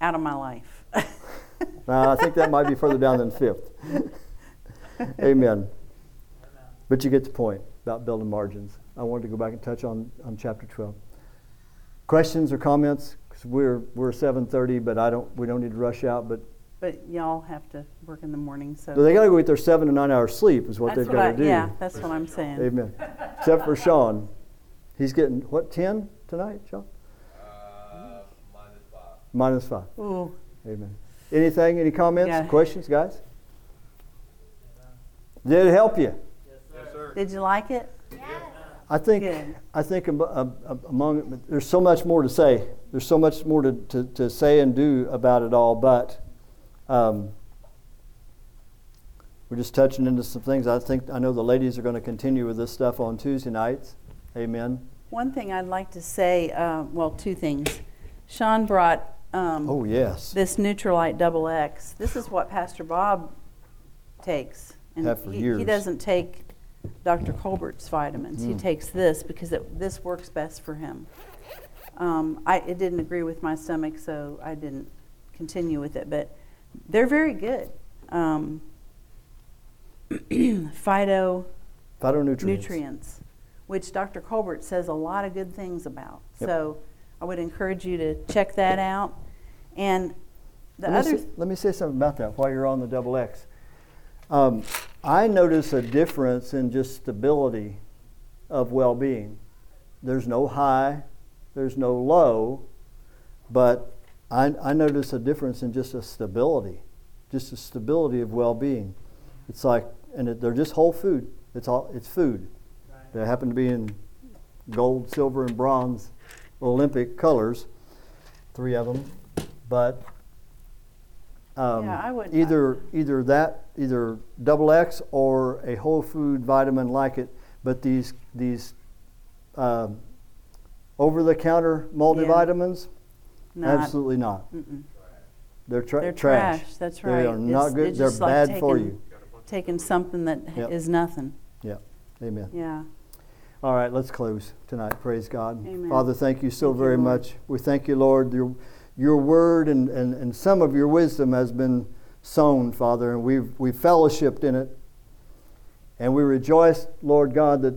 out 0.00 0.14
of 0.14 0.20
my 0.20 0.34
life. 0.34 0.84
now, 1.86 2.10
I 2.10 2.16
think 2.16 2.34
that 2.34 2.50
might 2.50 2.66
be 2.66 2.74
further 2.74 2.98
down 2.98 3.18
than 3.18 3.30
fifth. 3.30 3.70
Amen. 5.00 5.14
Amen. 5.20 5.68
But 6.88 7.04
you 7.04 7.10
get 7.10 7.22
the 7.22 7.30
point 7.30 7.60
about 7.84 8.04
building 8.04 8.28
margins. 8.28 8.79
I 8.96 9.02
wanted 9.02 9.22
to 9.22 9.28
go 9.28 9.36
back 9.36 9.52
and 9.52 9.62
touch 9.62 9.84
on, 9.84 10.10
on 10.24 10.36
chapter 10.36 10.66
12. 10.66 10.94
Questions 12.06 12.52
or 12.52 12.58
comments? 12.58 13.16
Because 13.28 13.44
we're, 13.44 13.78
we're 13.94 14.10
7.30, 14.12 14.84
but 14.84 14.98
I 14.98 15.10
don't, 15.10 15.34
we 15.36 15.46
don't 15.46 15.60
need 15.60 15.70
to 15.70 15.76
rush 15.76 16.04
out. 16.04 16.28
But 16.28 16.40
but 16.80 16.98
y'all 17.10 17.42
have 17.42 17.68
to 17.70 17.84
work 18.06 18.22
in 18.22 18.32
the 18.32 18.38
morning, 18.38 18.74
so. 18.74 18.94
so 18.94 19.02
they 19.02 19.12
got 19.12 19.24
to 19.24 19.28
go 19.28 19.36
get 19.36 19.44
their 19.46 19.56
seven 19.56 19.86
to 19.86 19.92
nine 19.92 20.10
hours 20.10 20.34
sleep 20.34 20.66
is 20.66 20.80
what 20.80 20.94
That's 20.94 21.06
they've 21.06 21.14
got 21.14 21.32
to 21.32 21.36
do. 21.36 21.44
Yeah, 21.44 21.68
that's 21.78 21.98
what 21.98 22.10
I'm 22.10 22.26
saying. 22.26 22.58
Amen. 22.58 22.94
Except 23.38 23.66
for 23.66 23.76
Sean. 23.76 24.28
He's 24.96 25.12
getting, 25.12 25.42
what, 25.42 25.70
10 25.70 26.08
tonight, 26.26 26.62
Sean? 26.70 26.84
Uh, 27.38 28.22
minus 28.54 28.82
five. 28.90 29.02
Minus 29.34 29.68
five. 29.68 29.84
Ooh. 29.98 30.34
Amen. 30.66 30.96
Anything, 31.30 31.78
any 31.78 31.90
comments, 31.90 32.28
Yeah. 32.30 32.46
questions, 32.46 32.88
guys? 32.88 33.20
Did 35.46 35.66
it 35.66 35.72
help 35.72 35.98
you? 35.98 36.14
Yes, 36.46 36.92
sir. 36.92 37.12
Did 37.14 37.30
you 37.30 37.40
like 37.40 37.70
it? 37.70 37.90
I 38.92 38.98
think 38.98 39.22
Good. 39.22 39.54
I 39.72 39.82
think 39.84 40.08
am- 40.08 40.20
am- 40.20 40.56
am- 40.68 40.80
among 40.88 41.42
there's 41.48 41.66
so 41.66 41.80
much 41.80 42.04
more 42.04 42.22
to 42.22 42.28
say. 42.28 42.66
There's 42.90 43.06
so 43.06 43.18
much 43.18 43.44
more 43.44 43.62
to, 43.62 43.72
to, 43.72 44.04
to 44.14 44.28
say 44.28 44.58
and 44.58 44.74
do 44.74 45.08
about 45.12 45.42
it 45.42 45.54
all, 45.54 45.76
but 45.76 46.20
um, 46.88 47.28
we're 49.48 49.56
just 49.58 49.74
touching 49.74 50.06
into 50.06 50.24
some 50.24 50.42
things. 50.42 50.66
I 50.66 50.80
think 50.80 51.08
I 51.08 51.20
know 51.20 51.32
the 51.32 51.44
ladies 51.44 51.78
are 51.78 51.82
going 51.82 51.94
to 51.94 52.00
continue 52.00 52.46
with 52.46 52.56
this 52.56 52.72
stuff 52.72 52.98
on 52.98 53.16
Tuesday 53.16 53.50
nights. 53.50 53.94
Amen. 54.36 54.80
One 55.10 55.32
thing 55.32 55.52
I'd 55.52 55.66
like 55.68 55.92
to 55.92 56.00
say, 56.00 56.50
uh, 56.50 56.82
well, 56.82 57.10
two 57.12 57.34
things. 57.36 57.80
Sean 58.26 58.66
brought 58.66 59.12
um, 59.32 59.70
Oh 59.70 59.84
yes. 59.84 60.32
this 60.32 60.56
Nutrilite 60.56 61.16
Double 61.16 61.48
X. 61.48 61.92
This 61.92 62.16
is 62.16 62.28
what 62.28 62.50
Pastor 62.50 62.82
Bob 62.84 63.32
takes. 64.22 64.74
And 64.96 65.06
he, 65.32 65.38
years. 65.38 65.58
he 65.58 65.64
doesn't 65.64 65.98
take 65.98 66.42
Dr. 67.04 67.32
Colbert's 67.32 67.88
vitamins. 67.88 68.42
He 68.42 68.54
Mm. 68.54 68.60
takes 68.60 68.88
this 68.88 69.22
because 69.22 69.52
it, 69.52 69.78
this 69.78 70.02
works 70.04 70.28
best 70.28 70.62
for 70.62 70.74
him. 70.74 71.06
Um, 71.96 72.40
I, 72.46 72.58
it 72.60 72.78
didn't 72.78 73.00
agree 73.00 73.22
with 73.22 73.42
my 73.42 73.54
stomach, 73.54 73.98
so 73.98 74.38
I 74.42 74.54
didn't 74.54 74.88
continue 75.34 75.80
with 75.80 75.96
it. 75.96 76.08
But 76.08 76.34
they're 76.88 77.06
very 77.06 77.34
good. 77.34 77.70
Um, 78.08 78.62
Phyto 80.10 81.44
Phytonutrients. 82.00 82.42
nutrients, 82.44 83.20
which 83.66 83.92
Dr. 83.92 84.20
Colbert 84.20 84.64
says 84.64 84.88
a 84.88 84.92
lot 84.94 85.24
of 85.24 85.34
good 85.34 85.54
things 85.54 85.86
about. 85.86 86.20
Yep. 86.40 86.48
So 86.48 86.78
I 87.20 87.24
would 87.26 87.38
encourage 87.38 87.84
you 87.84 87.96
to 87.98 88.14
check 88.26 88.54
that 88.56 88.78
out. 88.78 89.14
And 89.76 90.14
the 90.78 90.88
let, 90.88 91.00
other, 91.00 91.12
me 91.12 91.18
say, 91.18 91.26
let 91.36 91.48
me 91.48 91.54
say 91.54 91.72
something 91.72 91.96
about 91.98 92.16
that 92.16 92.38
while 92.38 92.48
you're 92.50 92.66
on 92.66 92.80
the 92.80 92.86
double 92.86 93.16
X. 93.16 93.46
Um, 94.30 94.62
I 95.02 95.26
notice 95.26 95.72
a 95.72 95.80
difference 95.80 96.52
in 96.52 96.70
just 96.70 96.96
stability 96.96 97.78
of 98.48 98.72
well 98.72 98.94
being. 98.94 99.38
There's 100.02 100.26
no 100.28 100.46
high, 100.46 101.02
there's 101.54 101.76
no 101.76 101.94
low, 101.94 102.66
but 103.50 103.94
I, 104.30 104.54
I 104.62 104.72
notice 104.72 105.12
a 105.12 105.18
difference 105.18 105.62
in 105.62 105.72
just 105.72 105.94
a 105.94 106.02
stability, 106.02 106.80
just 107.30 107.52
a 107.52 107.56
stability 107.56 108.20
of 108.20 108.32
well 108.32 108.54
being. 108.54 108.94
It's 109.48 109.64
like, 109.64 109.86
and 110.14 110.28
it, 110.28 110.40
they're 110.40 110.54
just 110.54 110.72
whole 110.72 110.92
food. 110.92 111.30
It's 111.54 111.66
all, 111.66 111.90
it's 111.94 112.08
food. 112.08 112.48
They 113.12 113.24
happen 113.24 113.48
to 113.48 113.54
be 113.54 113.68
in 113.68 113.94
gold, 114.70 115.10
silver, 115.10 115.44
and 115.46 115.56
bronze 115.56 116.10
Olympic 116.62 117.16
colors, 117.16 117.66
three 118.54 118.74
of 118.76 118.86
them, 118.86 119.10
but 119.68 120.02
um, 121.56 121.84
Yeah, 121.84 122.00
either 122.32 122.78
either 122.92 123.22
that 123.24 123.66
either 123.80 124.18
double 124.44 124.70
X 124.70 125.00
or 125.10 125.60
a 125.64 125.74
whole 125.76 126.02
food 126.02 126.44
vitamin 126.44 126.88
like 126.88 127.16
it, 127.18 127.28
but 127.64 127.80
these 127.82 128.12
these 128.34 128.74
um, 129.56 129.98
over 130.98 131.22
the 131.22 131.34
counter 131.34 131.88
multivitamins, 131.96 132.88
not, 133.54 133.80
absolutely 133.80 134.18
not. 134.18 134.52
mm-mm. 134.54 134.82
They're, 135.66 135.82
tra- 135.82 136.00
they're 136.00 136.12
trash. 136.12 136.74
That's 136.74 137.02
right. 137.04 137.22
They 137.22 137.26
are 137.26 137.38
not 137.38 137.68
It's- 137.68 137.74
good. 137.74 137.96
They're 137.96 138.10
like 138.10 138.48
bad 138.48 138.60
for 138.60 138.76
you. 138.76 139.00
Taking 139.46 139.78
something 139.78 140.24
that 140.26 140.40
is 140.70 140.86
Yep. 140.86 140.92
nothing. 140.92 141.32
Yeah. 141.62 141.76
Amen. 142.22 142.50
Yeah. 142.52 142.82
All 143.62 143.74
right, 143.74 143.92
let's 143.92 144.10
close 144.10 144.52
tonight. 144.68 144.94
Praise 145.00 145.28
God. 145.28 145.66
Amen. 145.66 145.88
Father, 145.88 146.12
thank 146.14 146.42
you 146.42 146.50
so 146.50 146.68
Thank 146.70 146.78
very 146.78 146.96
Lord. 146.96 147.20
much. 147.20 147.34
We 147.48 147.58
thank 147.58 147.88
you, 147.88 147.96
Lord. 147.96 148.32
Your, 148.32 148.54
your 148.96 149.16
word 149.16 149.68
and, 149.68 149.88
and, 149.88 150.14
and 150.14 150.34
some 150.34 150.62
of 150.62 150.74
your 150.74 150.88
wisdom 150.88 151.32
has 151.32 151.50
been 151.52 151.86
sown, 152.22 152.72
Father, 152.72 153.12
and 153.12 153.22
we've, 153.22 153.52
we've 153.58 153.74
fellowshipped 153.74 154.44
in 154.44 154.54
it. 154.54 154.76
And 155.98 156.14
we 156.14 156.22
rejoice, 156.22 156.86
Lord 157.02 157.34
God, 157.34 157.62
that 157.62 157.74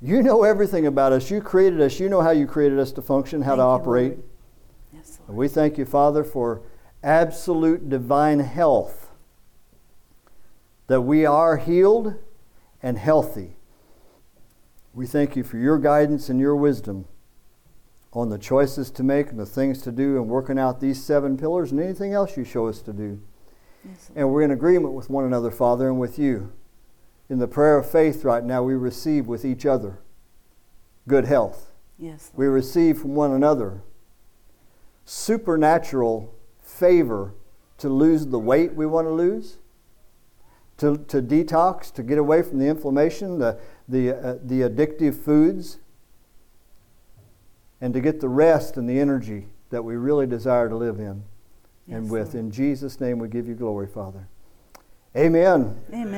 you 0.00 0.22
know 0.22 0.44
everything 0.44 0.86
about 0.86 1.12
us. 1.12 1.30
You 1.30 1.40
created 1.40 1.80
us. 1.80 1.98
You 1.98 2.08
know 2.08 2.20
how 2.20 2.30
you 2.30 2.46
created 2.46 2.78
us 2.78 2.92
to 2.92 3.02
function, 3.02 3.42
how 3.42 3.50
Thank 3.52 3.58
to 3.58 3.62
you, 3.62 3.68
operate. 3.68 4.12
Lord. 4.12 4.22
Yes, 4.94 5.18
And 5.26 5.28
Lord. 5.30 5.38
we 5.38 5.48
thank 5.48 5.78
you, 5.78 5.84
Father, 5.84 6.22
for 6.22 6.62
absolute 7.02 7.88
divine 7.88 8.40
health. 8.40 9.10
That 10.86 11.00
we 11.00 11.26
are 11.26 11.56
healed 11.56 12.14
and 12.82 12.98
healthy. 12.98 13.56
We 14.94 15.06
thank 15.06 15.34
you 15.34 15.42
for 15.42 15.58
your 15.58 15.78
guidance 15.78 16.28
and 16.28 16.38
your 16.38 16.54
wisdom 16.54 17.06
on 18.12 18.28
the 18.28 18.38
choices 18.38 18.90
to 18.92 19.02
make 19.02 19.30
and 19.30 19.38
the 19.38 19.44
things 19.46 19.82
to 19.82 19.92
do 19.92 20.16
and 20.16 20.28
working 20.28 20.58
out 20.58 20.80
these 20.80 21.02
seven 21.02 21.36
pillars 21.36 21.72
and 21.72 21.80
anything 21.80 22.12
else 22.14 22.36
you 22.36 22.44
show 22.44 22.66
us 22.68 22.80
to 22.82 22.92
do. 22.92 23.20
Yes, 23.88 24.10
And 24.16 24.32
we're 24.32 24.42
in 24.42 24.50
agreement 24.50 24.94
with 24.94 25.10
one 25.10 25.24
another, 25.24 25.50
Father, 25.50 25.88
and 25.88 25.98
with 25.98 26.18
you. 26.18 26.52
In 27.28 27.38
the 27.38 27.48
prayer 27.48 27.76
of 27.76 27.90
faith 27.90 28.24
right 28.24 28.44
now, 28.44 28.62
we 28.62 28.74
receive 28.74 29.26
with 29.26 29.44
each 29.44 29.66
other 29.66 29.98
good 31.08 31.24
health. 31.24 31.72
Yes, 31.98 32.30
We 32.34 32.46
receive 32.46 32.98
from 32.98 33.14
one 33.14 33.32
another 33.32 33.82
supernatural 35.04 36.34
favor 36.60 37.32
to 37.78 37.88
lose 37.88 38.26
the 38.26 38.38
weight 38.38 38.74
we 38.74 38.86
want 38.86 39.06
to 39.06 39.12
lose, 39.12 39.58
to, 40.78 40.98
to 41.08 41.22
detox, 41.22 41.92
to 41.94 42.02
get 42.02 42.18
away 42.18 42.42
from 42.42 42.58
the 42.58 42.66
inflammation, 42.66 43.38
the, 43.38 43.58
the, 43.88 44.10
uh, 44.10 44.38
the 44.42 44.60
addictive 44.60 45.14
foods, 45.14 45.78
and 47.80 47.94
to 47.94 48.00
get 48.00 48.20
the 48.20 48.28
rest 48.28 48.76
and 48.76 48.88
the 48.88 48.98
energy 48.98 49.46
that 49.70 49.84
we 49.84 49.96
really 49.96 50.26
desire 50.26 50.68
to 50.68 50.76
live 50.76 50.98
in 50.98 51.22
and 51.88 52.10
with. 52.10 52.34
Lord. 52.34 52.46
In 52.46 52.50
Jesus' 52.50 53.00
name, 53.00 53.18
we 53.18 53.28
give 53.28 53.46
you 53.46 53.54
glory, 53.54 53.86
Father. 53.86 54.26
Amen. 55.16 55.80
Amen. 55.92 56.12